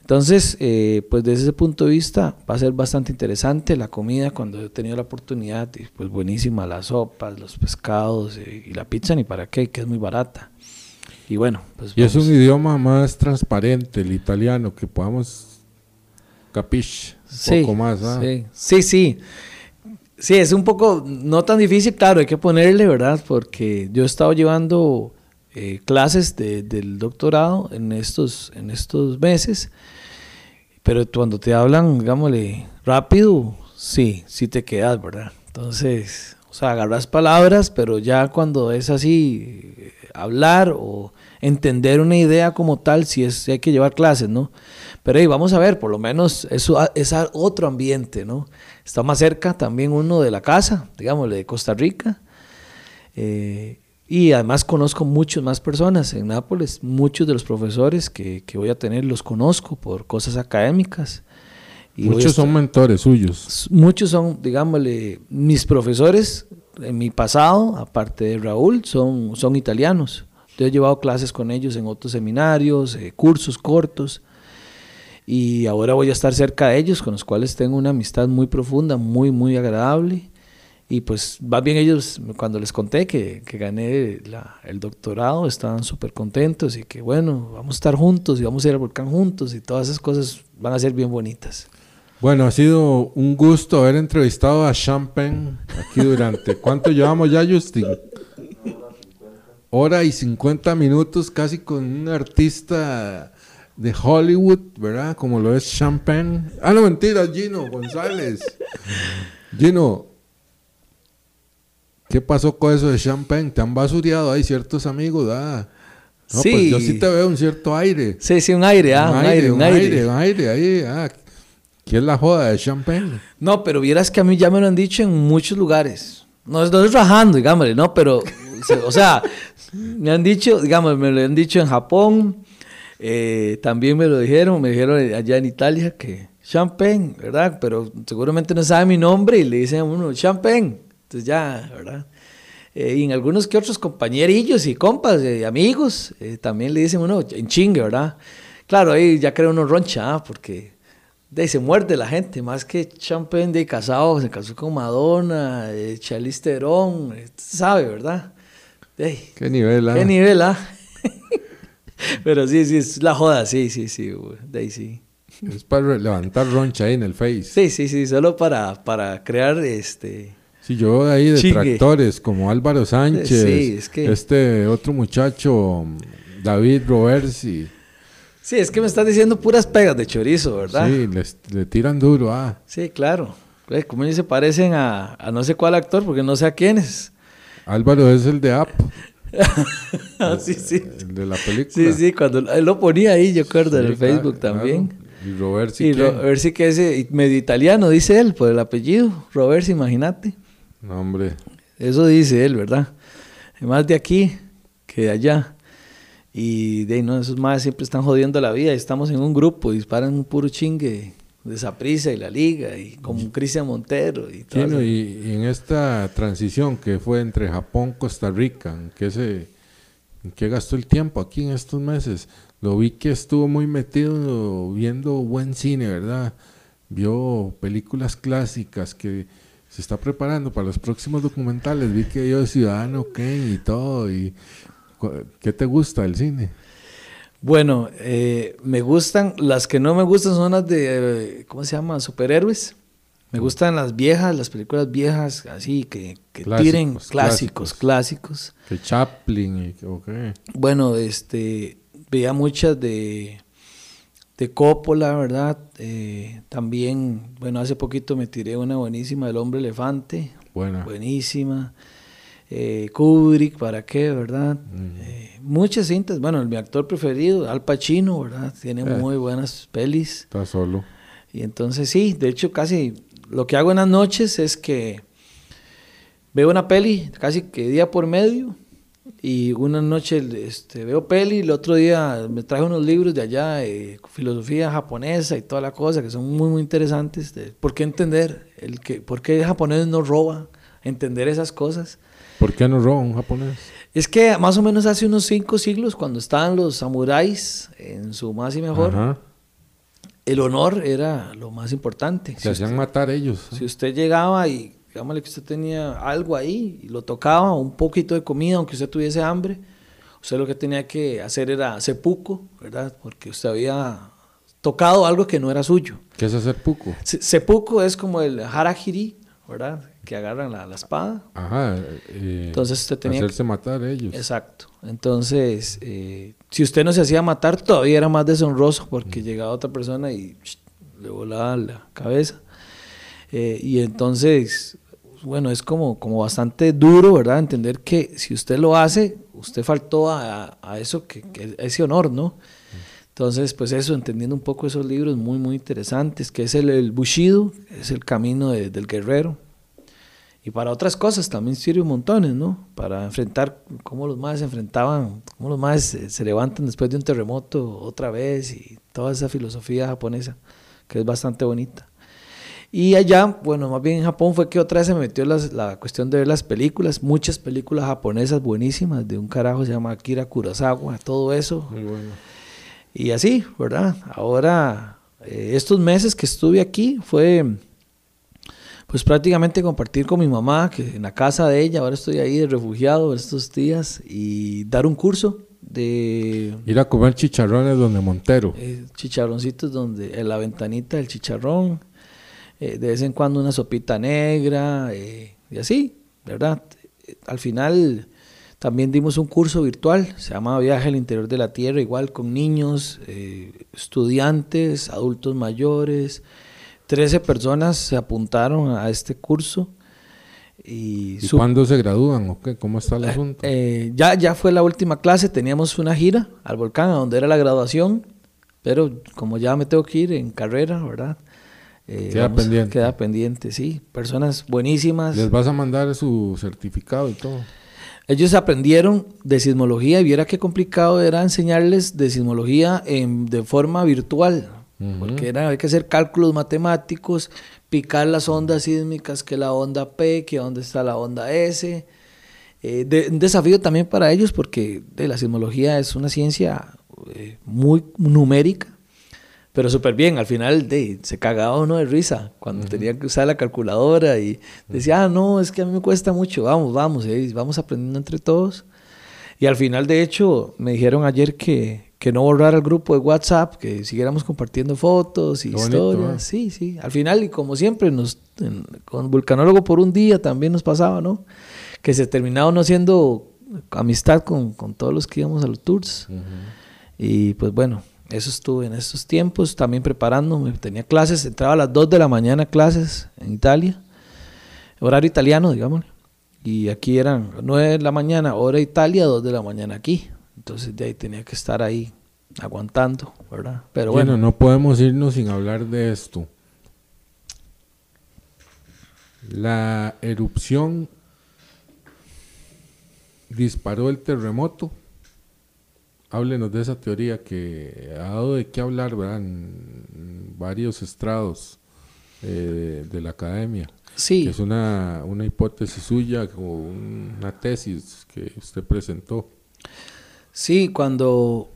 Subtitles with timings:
[0.00, 4.30] Entonces, eh, pues desde ese punto de vista va a ser bastante interesante la comida
[4.32, 8.84] cuando he tenido la oportunidad, y pues buenísima las sopas, los pescados eh, y la
[8.84, 10.50] pizza ni para qué, que es muy barata.
[11.26, 15.60] Y bueno, pues Y es un idioma más transparente, el italiano, que podamos
[16.52, 18.02] capish un sí, poco más.
[18.02, 18.20] ¿ah?
[18.20, 19.18] sí, sí, sí.
[20.18, 23.22] Sí, es un poco, no tan difícil, claro, hay que ponerle, ¿verdad?
[23.26, 25.14] Porque yo he estado llevando
[25.54, 29.70] eh, clases de- del doctorado en estos, en estos meses,
[30.82, 35.32] pero cuando te hablan, digámosle, rápido, sí, sí te quedas, ¿verdad?
[35.46, 42.16] Entonces, o sea, agarras palabras, pero ya cuando es así, eh, hablar o entender una
[42.16, 44.52] idea como tal, sí, es, sí hay que llevar clases, ¿no?
[45.02, 48.46] Pero ahí vamos a ver, por lo menos eso es otro ambiente, ¿no?
[48.84, 52.20] Está más cerca también uno de la casa, digámosle, de Costa Rica.
[53.16, 58.58] Eh, y además conozco muchas más personas en Nápoles, muchos de los profesores que, que
[58.58, 61.22] voy a tener los conozco por cosas académicas.
[61.96, 63.68] Y Muchos estar- son mentores suyos.
[63.70, 66.46] muchos son, digámosle, mis profesores
[66.82, 70.24] en mi pasado, aparte de Raúl, son, son italianos.
[70.58, 74.22] Yo he llevado clases con ellos en otros seminarios, eh, cursos cortos,
[75.26, 78.46] y ahora voy a estar cerca de ellos, con los cuales tengo una amistad muy
[78.48, 80.30] profunda, muy, muy agradable.
[80.88, 85.82] Y pues más bien ellos, cuando les conté que, que gané la- el doctorado, estaban
[85.82, 89.06] súper contentos y que bueno, vamos a estar juntos y vamos a ir al volcán
[89.10, 91.68] juntos y todas esas cosas van a ser bien bonitas.
[92.20, 96.54] Bueno, ha sido un gusto haber entrevistado a Champagne aquí durante...
[96.60, 97.86] ¿Cuánto llevamos ya, Justin?
[99.70, 103.32] Hora y 50 minutos casi con un artista
[103.76, 105.16] de Hollywood, ¿verdad?
[105.16, 106.44] Como lo es Champagne.
[106.62, 108.40] Ah, no, mentira, Gino González.
[109.58, 110.06] Gino,
[112.14, 113.50] ¿qué pasó con eso de champagne?
[113.50, 115.28] ¿Te han basureado ahí ciertos amigos?
[115.32, 115.66] Ah?
[116.32, 116.50] No, Sí.
[116.52, 118.18] pues yo sí te veo un cierto aire.
[118.20, 120.06] Sí, sí, un aire, ah, un, aire, un aire.
[120.06, 120.84] un aire ahí.
[120.86, 121.08] Ah.
[121.84, 123.18] ¿Qué es la joda de champagne?
[123.40, 126.24] No, pero vieras que a mí ya me lo han dicho en muchos lugares.
[126.46, 128.22] No no es rajando, digámosle, no, pero,
[128.86, 129.20] o sea,
[129.72, 132.36] me han dicho, digamos, me lo han dicho en Japón,
[133.00, 137.58] eh, también me lo dijeron, me dijeron allá en Italia que champagne, ¿verdad?
[137.60, 140.83] Pero seguramente no sabe mi nombre y le dicen a uno champagne.
[141.14, 142.06] Entonces ya, ¿verdad?
[142.74, 147.00] Eh, y en algunos que otros compañerillos y compas, eh, amigos, eh, también le dicen
[147.00, 148.16] uno en chingue, ¿verdad?
[148.66, 150.72] Claro, ahí ya creo uno roncha, ah, porque
[151.30, 155.70] de ahí se muerde la gente, más que champagne de casado, se casó con Madonna,
[155.70, 158.32] eh, Charlize Theron, sabe, ¿verdad?
[158.96, 159.88] De ¿Qué nivel?
[159.88, 159.94] ah?
[159.94, 160.58] ¿Qué nivel, ah?
[162.24, 164.12] Pero sí, sí, es la joda, sí, sí, sí,
[164.48, 165.00] de ahí sí.
[165.48, 167.44] Es para levantar roncha ahí en el Face.
[167.44, 170.34] Sí, sí, sí, solo para, para crear este...
[170.66, 175.84] Sí, yo veo ahí detractores como Álvaro Sánchez, Sí, es que- este otro muchacho,
[176.42, 177.68] David Roversi.
[178.40, 180.86] Sí, es que me estás diciendo puras pegas de chorizo, ¿verdad?
[180.88, 182.32] Sí, les- le tiran duro.
[182.32, 183.34] Ah, Sí, claro.
[183.70, 186.78] Eh, Como se parecen a, a no sé cuál actor, porque no sé a quién
[186.78, 187.12] es.
[187.66, 188.68] Álvaro es el de App,
[190.18, 190.82] Ah, sí, sí.
[191.00, 191.70] el de la película.
[191.74, 194.88] Sí, sí, cuando él lo ponía ahí, yo acuerdo, en el Facebook también.
[194.88, 195.04] claro.
[195.26, 199.10] Y Roversi, y que ese, y medio italiano, dice él, por el apellido.
[199.32, 200.34] Roberts, imagínate.
[200.84, 201.34] No, hombre.
[201.78, 202.88] Eso dice él, ¿verdad?
[203.60, 204.36] Más de aquí
[204.86, 205.56] que de allá.
[206.32, 208.72] Y de ahí, no, esos más siempre están jodiendo la vida.
[208.72, 213.30] Estamos en un grupo disparan un puro chingue de Saprissa y la liga y como
[213.30, 214.64] Cristian Montero y todo.
[214.64, 219.48] Chino, y, y en esta transición que fue entre Japón Costa Rica, ¿en qué, se,
[220.22, 222.28] ¿en qué gastó el tiempo aquí en estos meses?
[222.60, 226.34] Lo vi que estuvo muy metido viendo buen cine, ¿verdad?
[226.88, 229.26] Vio películas clásicas que
[229.74, 231.92] se está preparando para los próximos documentales.
[231.92, 234.08] Vi que vio Ciudadano Kane y todo.
[234.08, 234.32] Y,
[235.40, 236.52] ¿Qué te gusta del cine?
[237.40, 241.98] Bueno, eh, me gustan, las que no me gustan son las de, ¿cómo se llama?
[241.98, 242.76] Superhéroes.
[243.32, 247.10] Me gustan las viejas, las películas viejas, así, que, que Clásicos, tiren clásicos.
[247.10, 248.54] clásicos, clásicos.
[248.68, 250.34] Que Chaplin y o qué?
[250.54, 251.78] Bueno, este,
[252.12, 253.42] veía muchas de,
[254.38, 255.58] de Coppola, ¿verdad?
[255.78, 260.84] Eh, también, bueno, hace poquito me tiré una buenísima del Hombre Elefante, Buena.
[260.84, 261.72] buenísima.
[262.50, 264.56] Eh, Kubrick, ¿para qué, verdad?
[264.56, 265.00] Mm.
[265.00, 268.54] Eh, muchas cintas, bueno, mi actor preferido, Al Pacino, ¿verdad?
[268.60, 268.84] Tiene Eh.
[268.84, 270.22] muy buenas pelis.
[270.22, 270.84] Está solo.
[271.32, 272.94] Y entonces sí, de hecho casi
[273.28, 275.00] lo que hago en las noches es que
[276.32, 278.54] veo una peli casi que día por medio
[279.20, 283.22] y una noche este, veo peli y el otro día me traje unos libros de
[283.22, 287.34] allá de filosofía japonesa y toda la cosa que son muy muy interesantes.
[287.34, 288.52] De, ¿Por qué entender?
[288.56, 290.48] El que, ¿Por qué el japonés no roba?
[290.82, 291.98] Entender esas cosas.
[292.38, 293.58] ¿Por qué no roba un japonés?
[293.92, 298.32] Es que más o menos hace unos cinco siglos, cuando estaban los samuráis en su
[298.32, 299.18] más y mejor, Ajá.
[300.26, 302.34] el honor era lo más importante.
[302.38, 303.48] Se hacían matar ellos.
[303.52, 308.14] Si usted llegaba y, digámosle que usted tenía algo ahí y lo tocaba, un poquito
[308.14, 309.58] de comida, aunque usted tuviese hambre,
[310.22, 312.96] usted lo que tenía que hacer era sepuco, ¿verdad?
[313.02, 314.10] Porque usted había
[314.60, 315.98] tocado algo que no era suyo.
[316.16, 316.94] ¿Qué es hacer puco?
[317.02, 319.18] Se- Sepuco es como el harakiri,
[319.48, 319.90] ¿verdad?
[320.04, 321.24] Que agarran la, la espada.
[321.34, 321.76] Ajá.
[322.08, 324.14] eh, Entonces usted tenía que- Hacerse matar ellos.
[324.14, 324.66] Exacto.
[324.82, 329.70] Entonces, eh, si usted no se hacía matar, todavía era más deshonroso porque llegaba otra
[329.72, 330.58] persona y ch,
[331.00, 332.40] le volaba la cabeza.
[333.32, 334.78] Eh, y entonces,
[335.24, 337.38] bueno, es como, como bastante duro, ¿verdad?
[337.38, 341.24] Entender que si usted lo hace, usted faltó a, a eso, que,
[341.58, 342.34] ese honor, ¿no?
[343.08, 346.90] Entonces, pues eso, entendiendo un poco esos libros muy, muy interesantes, que es el, el
[346.92, 349.36] Bushido, es el camino de- del guerrero.
[350.42, 352.68] Y para otras cosas también sirve un montones, ¿no?
[352.74, 356.96] Para enfrentar cómo los más se enfrentaban, cómo los más se, se levantan después de
[356.96, 360.36] un terremoto otra vez y toda esa filosofía japonesa,
[360.86, 361.88] que es bastante bonita.
[362.76, 365.52] Y allá, bueno, más bien en Japón fue que otra vez se me metió las-
[365.52, 369.92] la cuestión de ver las películas, muchas películas japonesas buenísimas, de un carajo se llama
[369.92, 371.68] Akira Kurosawa, todo eso.
[371.70, 372.10] Muy bueno.
[372.92, 373.94] Y así, ¿verdad?
[374.12, 377.44] Ahora, eh, estos meses que estuve aquí fue,
[378.88, 382.38] pues prácticamente compartir con mi mamá, que en la casa de ella, ahora estoy ahí
[382.38, 388.52] de refugiado estos días, y dar un curso de Ir a comer chicharrones donde Montero.
[388.56, 391.78] eh, chicharroncitos donde en la ventanita del chicharrón,
[392.64, 396.62] eh, de vez en cuando una sopita negra, eh, y así, ¿verdad?
[397.26, 398.08] Al final
[398.58, 402.32] también dimos un curso virtual, se llama Viaje al Interior de la Tierra, igual con
[402.32, 406.22] niños, eh, estudiantes, adultos mayores,
[406.86, 409.68] 13 personas se apuntaron a este curso.
[410.64, 412.56] ¿Y, cuándo se gradúan o qué?
[412.56, 413.40] ¿Cómo está el asunto?
[413.42, 417.26] Eh, ya, ya fue la última clase, teníamos una gira al volcán, a donde era
[417.26, 418.06] la graduación,
[418.62, 421.18] pero como ya me tengo que ir en carrera, ¿verdad?
[421.86, 422.70] Eh, queda pendiente.
[422.70, 423.80] Queda pendiente, sí.
[423.92, 425.16] Personas buenísimas.
[425.16, 427.40] ¿Les vas a mandar su certificado y todo?
[428.06, 433.82] Ellos aprendieron de sismología y viera qué complicado era enseñarles de sismología en, de forma
[433.84, 434.50] virtual,
[434.98, 437.30] porque era, hay que hacer cálculos matemáticos,
[437.70, 441.86] picar las ondas sísmicas, que la onda P, que dónde está la onda S.
[442.62, 446.76] Eh, un desafío también para ellos porque de, la sismología es una ciencia
[447.14, 448.73] eh, muy numérica
[449.54, 453.28] pero súper bien, al final de, se cagaba uno de risa cuando tenía que usar
[453.28, 457.06] la calculadora y decía, ah, no, es que a mí me cuesta mucho, vamos, vamos,
[457.06, 458.64] eh, vamos aprendiendo entre todos.
[459.38, 462.98] Y al final, de hecho, me dijeron ayer que, que no borrara el grupo de
[462.98, 466.24] WhatsApp, que siguiéramos compartiendo fotos y historias.
[466.24, 468.18] Sí, sí, al final, y como siempre, nos,
[468.84, 471.24] con Vulcanólogo por un día también nos pasaba, ¿no?
[471.80, 473.30] Que se terminaba no haciendo
[473.70, 476.08] amistad con, con todos los que íbamos a los tours.
[476.98, 481.72] Y pues bueno, eso estuve en estos tiempos, también preparándome, tenía clases, entraba a las
[481.72, 483.80] 2 de la mañana clases en Italia,
[484.80, 485.84] horario italiano, digamos,
[486.42, 490.76] y aquí eran 9 de la mañana, hora Italia, 2 de la mañana aquí, entonces
[490.76, 491.92] de ahí tenía que estar ahí
[492.40, 493.62] aguantando, ¿verdad?
[493.72, 496.26] Pero bueno, no podemos irnos sin hablar de esto.
[499.30, 500.88] La erupción
[503.30, 504.70] disparó el terremoto
[506.14, 509.16] háblenos de esa teoría que ha dado de qué hablar ¿verdad?
[509.16, 511.58] en varios estrados
[512.22, 513.68] eh, de la academia.
[513.96, 514.26] Sí.
[514.28, 519.28] es una, una hipótesis suya o una tesis que usted presentó.
[520.32, 521.50] Sí, cuando,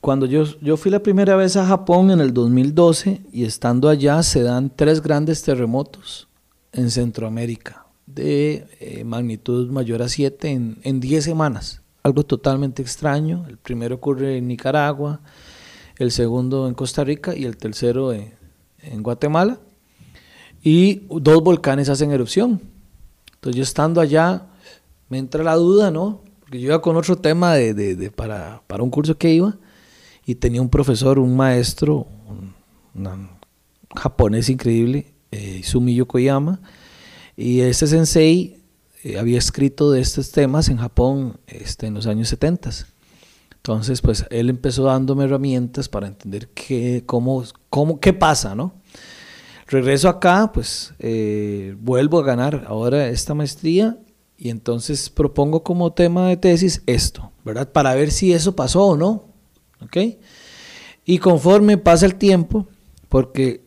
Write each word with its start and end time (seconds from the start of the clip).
cuando 0.00 0.26
yo, 0.26 0.44
yo 0.60 0.76
fui 0.76 0.90
la 0.90 1.02
primera 1.02 1.34
vez 1.36 1.56
a 1.56 1.66
Japón 1.66 2.10
en 2.10 2.20
el 2.20 2.34
2012 2.34 3.22
y 3.32 3.44
estando 3.44 3.88
allá 3.88 4.22
se 4.22 4.42
dan 4.42 4.70
tres 4.74 5.02
grandes 5.02 5.42
terremotos 5.42 6.28
en 6.72 6.90
Centroamérica 6.90 7.86
de 8.06 8.66
eh, 8.80 9.04
magnitud 9.04 9.70
mayor 9.70 10.02
a 10.02 10.08
7 10.08 10.78
en 10.82 11.00
10 11.00 11.24
semanas 11.24 11.81
algo 12.02 12.24
totalmente 12.24 12.82
extraño. 12.82 13.46
El 13.48 13.58
primero 13.58 13.96
ocurre 13.96 14.38
en 14.38 14.48
Nicaragua, 14.48 15.20
el 15.96 16.10
segundo 16.10 16.68
en 16.68 16.74
Costa 16.74 17.04
Rica 17.04 17.34
y 17.36 17.44
el 17.44 17.56
tercero 17.56 18.12
en, 18.12 18.32
Guatemala. 19.02 19.60
Y 20.62 21.06
dos 21.08 21.42
volcanes 21.42 21.88
hacen 21.88 22.10
erupción. 22.10 22.60
Entonces 23.34 23.56
yo 23.56 23.62
estando 23.62 24.00
allá, 24.00 24.46
me 25.08 25.18
entra 25.18 25.44
la 25.44 25.54
duda, 25.54 25.90
¿no? 25.90 26.22
Porque 26.40 26.60
yo 26.60 26.66
iba 26.66 26.82
con 26.82 26.96
otro 26.96 27.16
tema 27.16 27.54
de, 27.54 28.10
para, 28.10 28.62
un 28.80 28.90
curso 28.90 29.16
que 29.16 29.32
iba 29.32 29.56
y 30.24 30.36
tenía 30.36 30.62
un 30.62 30.68
profesor, 30.68 31.18
un 31.18 31.36
maestro, 31.36 32.06
un, 32.94 33.28
japonés 33.94 34.48
increíble, 34.48 35.12
eh, 35.30 35.58
Izumi 35.60 35.94
Yokoyama, 35.94 36.60
y 37.36 37.60
ese 37.60 37.86
sensei 37.86 38.61
eh, 39.02 39.18
había 39.18 39.38
escrito 39.38 39.90
de 39.90 40.00
estos 40.00 40.30
temas 40.30 40.68
en 40.68 40.78
Japón 40.78 41.38
este, 41.46 41.86
en 41.86 41.94
los 41.94 42.06
años 42.06 42.28
70. 42.28 42.70
Entonces, 43.56 44.00
pues 44.00 44.26
él 44.30 44.50
empezó 44.50 44.84
dándome 44.84 45.24
herramientas 45.24 45.88
para 45.88 46.08
entender 46.08 46.48
qué, 46.48 47.04
cómo, 47.06 47.44
cómo, 47.70 48.00
qué 48.00 48.12
pasa, 48.12 48.54
¿no? 48.54 48.74
Regreso 49.66 50.08
acá, 50.08 50.50
pues 50.52 50.92
eh, 50.98 51.76
vuelvo 51.80 52.18
a 52.18 52.24
ganar 52.24 52.64
ahora 52.66 53.08
esta 53.08 53.34
maestría 53.34 53.98
y 54.36 54.50
entonces 54.50 55.08
propongo 55.08 55.62
como 55.62 55.92
tema 55.92 56.28
de 56.28 56.36
tesis 56.36 56.82
esto, 56.86 57.32
¿verdad? 57.44 57.70
Para 57.70 57.94
ver 57.94 58.10
si 58.10 58.32
eso 58.32 58.54
pasó 58.54 58.84
o 58.84 58.96
no, 58.96 59.24
¿ok? 59.80 59.96
Y 61.04 61.18
conforme 61.18 61.78
pasa 61.78 62.06
el 62.06 62.16
tiempo, 62.16 62.66
porque 63.08 63.61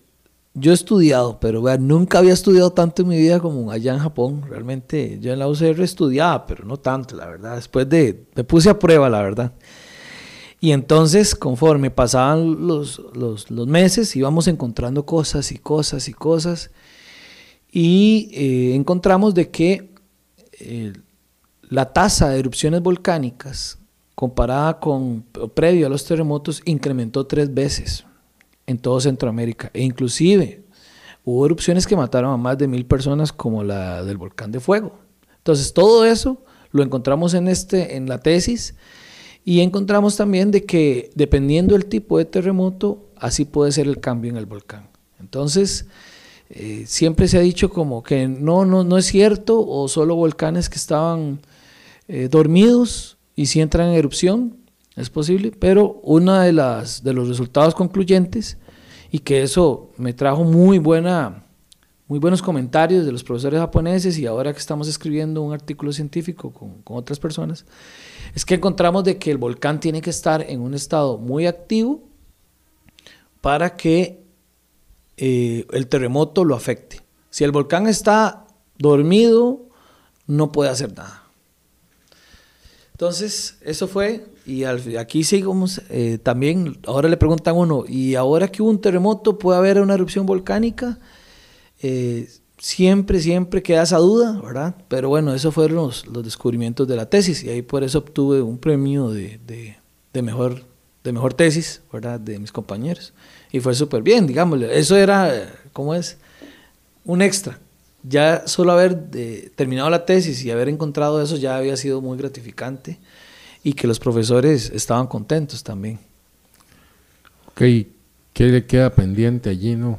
yo 0.58 0.72
he 0.72 0.74
estudiado, 0.74 1.38
pero 1.40 1.62
nunca 1.78 2.20
había 2.20 2.32
estudiado 2.32 2.72
tanto 2.72 3.02
en 3.02 3.10
mi 3.10 3.18
vida 3.18 3.42
como 3.42 3.72
allá 3.72 3.94
en 3.94 4.00
Japón. 4.00 4.42
Realmente 4.50 5.20
yo 5.20 5.34
en 5.34 5.40
la 5.40 5.50
UCR 5.50 5.82
estudiaba, 5.82 6.46
pero 6.48 6.64
no 6.64 6.78
tanto, 6.78 7.18
la 7.18 7.28
verdad. 7.28 7.56
Después 7.56 7.88
de, 7.90 8.26
me 8.36 8.46
puse 8.46 8.70
a 8.70 8.80
prueba, 8.80 9.10
la 9.10 9.22
verdad. 9.22 9.52
Y 10.62 10.72
entonces, 10.72 11.36
conforme 11.36 11.92
pasaban 11.92 12.68
los, 12.68 13.02
los, 13.14 13.68
meses, 13.68 14.16
íbamos 14.16 14.48
encontrando 14.48 15.06
cosas 15.06 15.52
y 15.52 15.58
cosas 15.58 16.08
y 16.08 16.14
cosas. 16.14 16.72
Y 17.70 18.30
eh, 18.34 18.76
encontramos 18.76 19.34
de 19.34 19.52
que 19.52 19.94
eh, 20.62 20.94
la 21.64 21.92
tasa 21.92 22.30
de 22.30 22.40
erupciones 22.40 22.82
volcánicas 22.82 23.78
comparada 24.16 24.80
con 24.80 25.26
previo 25.54 25.88
a 25.88 25.90
los 25.90 26.06
terremotos 26.06 26.62
incrementó 26.64 27.28
tres 27.28 27.54
veces 27.54 28.06
en 28.68 28.78
todo 28.78 29.00
Centroamérica. 29.00 29.72
E 29.74 29.84
inclusive 29.84 30.64
hubo 31.24 31.46
erupciones 31.46 31.88
que 31.88 31.96
mataron 31.96 32.32
a 32.32 32.38
más 32.38 32.58
de 32.58 32.68
mil 32.68 32.86
personas 32.86 33.32
como 33.32 33.64
la 33.64 34.04
del 34.04 34.18
volcán 34.18 34.52
de 34.52 34.60
fuego. 34.60 35.00
Entonces 35.38 35.74
todo 35.74 36.06
eso 36.06 36.44
lo 36.72 36.84
encontramos 36.84 37.34
en, 37.34 37.48
este, 37.48 37.96
en 37.96 38.08
la 38.08 38.20
tesis 38.20 38.76
y 39.44 39.62
encontramos 39.62 40.18
también 40.18 40.52
de 40.52 40.66
que 40.66 41.12
dependiendo 41.16 41.74
del 41.74 41.86
tipo 41.86 42.18
de 42.18 42.26
terremoto, 42.26 43.12
así 43.16 43.46
puede 43.46 43.72
ser 43.72 43.88
el 43.88 44.00
cambio 44.00 44.32
en 44.32 44.38
el 44.38 44.48
volcán. 44.48 44.90
Entonces, 45.20 45.86
eh, 46.50 46.84
siempre 46.88 47.28
se 47.28 47.38
ha 47.38 47.42
dicho 47.42 47.70
como 47.70 48.04
que 48.04 48.28
no, 48.28 48.66
no, 48.66 48.84
no 48.84 48.98
es 48.98 49.06
cierto 49.06 49.66
o 49.66 49.88
solo 49.88 50.16
volcanes 50.16 50.70
que 50.70 50.78
estaban 50.78 51.40
eh, 52.08 52.28
dormidos 52.30 53.18
y 53.36 53.48
si 53.48 53.62
entran 53.62 53.90
en 53.90 53.96
erupción, 53.96 54.58
es 54.96 55.10
posible, 55.10 55.52
pero 55.52 56.00
uno 56.04 56.40
de, 56.40 56.54
las, 56.54 57.04
de 57.04 57.14
los 57.14 57.28
resultados 57.28 57.76
concluyentes, 57.76 58.58
y 59.12 59.20
que 59.20 59.44
eso 59.44 59.92
me 59.98 60.14
trajo 60.14 60.44
muy, 60.44 60.78
buena, 60.78 61.46
muy 62.08 62.20
buenos 62.20 62.42
comentarios 62.42 63.06
de 63.06 63.12
los 63.12 63.24
profesores 63.24 63.60
japoneses 63.60 64.18
y 64.18 64.26
ahora 64.26 64.52
que 64.52 64.60
estamos 64.60 64.88
escribiendo 64.88 65.42
un 65.42 65.54
artículo 65.54 65.94
científico 65.94 66.52
con, 66.52 66.82
con 66.82 66.98
otras 66.98 67.20
personas, 67.20 67.66
es 68.34 68.46
que 68.46 68.56
encontramos 68.56 69.04
de 69.04 69.18
que 69.18 69.32
el 69.32 69.38
volcán 69.38 69.80
tiene 69.80 70.02
que 70.02 70.10
estar 70.10 70.42
en 70.42 70.62
un 70.62 70.74
estado 70.74 71.18
muy 71.18 71.46
activo 71.46 72.04
para 73.42 73.76
que 73.76 74.26
eh, 75.18 75.66
el 75.72 75.88
terremoto 75.88 76.44
lo 76.44 76.56
afecte. 76.56 77.02
Si 77.30 77.44
el 77.44 77.52
volcán 77.52 77.88
está 77.88 78.48
dormido, 78.78 79.70
no 80.28 80.52
puede 80.52 80.72
hacer 80.72 80.96
nada. 80.96 81.25
Entonces, 82.96 83.58
eso 83.60 83.90
fue, 83.90 84.26
y 84.46 84.64
aquí 84.64 85.26
seguimos 85.26 85.82
eh, 85.90 86.18
también, 86.24 86.78
ahora 86.88 87.10
le 87.10 87.18
preguntan 87.18 87.54
uno, 87.58 87.84
¿y 87.86 88.16
ahora 88.16 88.48
que 88.48 88.62
hubo 88.62 88.70
un 88.70 88.80
terremoto 88.80 89.38
puede 89.38 89.58
haber 89.58 89.82
una 89.82 89.96
erupción 89.96 90.26
volcánica? 90.26 90.98
Eh, 91.82 92.30
siempre, 92.58 93.20
siempre 93.20 93.62
queda 93.62 93.84
esa 93.84 93.98
duda, 93.98 94.40
¿verdad? 94.42 94.76
Pero 94.88 95.10
bueno, 95.10 95.34
esos 95.34 95.54
fueron 95.54 95.76
los, 95.76 96.06
descubrimientos 96.24 96.88
de 96.88 96.96
la 96.96 97.10
tesis, 97.10 97.44
y 97.44 97.50
ahí 97.50 97.62
por 97.62 97.84
eso 97.84 97.98
obtuve 97.98 98.42
un 98.42 98.58
premio 98.58 99.10
de, 99.10 99.42
de, 100.14 100.22
mejor, 100.22 100.64
de 101.04 101.12
mejor 101.12 101.34
tesis, 101.34 101.82
¿verdad? 101.92 102.18
De 102.18 102.40
mis 102.40 102.54
compañeros. 102.54 103.12
Y 103.52 103.60
fue 103.60 103.76
súper 103.76 104.04
bien, 104.04 104.26
digámosle. 104.26 104.80
Eso 104.80 104.96
era, 104.96 105.54
¿cómo 105.74 105.96
es? 105.96 106.18
Un 107.04 107.22
extra 107.22 107.60
ya 108.08 108.48
solo 108.48 108.72
haber 108.72 109.10
eh, 109.14 109.52
terminado 109.56 109.90
la 109.90 110.06
tesis 110.06 110.44
y 110.44 110.52
haber 110.52 110.70
encontrado 110.70 111.22
eso 111.22 111.38
ya 111.38 111.58
había 111.58 111.78
sido 111.78 112.02
muy 112.02 112.18
gratificante 112.18 113.00
y 113.64 113.74
que 113.74 113.88
los 113.88 114.00
profesores 114.00 114.72
estaban 114.74 115.08
contentos 115.08 115.64
también. 115.64 116.00
Ok, 117.48 117.62
¿qué 118.34 118.46
le 118.46 118.66
queda 118.66 118.94
pendiente 118.94 119.50
allí, 119.50 119.76
no? 119.76 119.98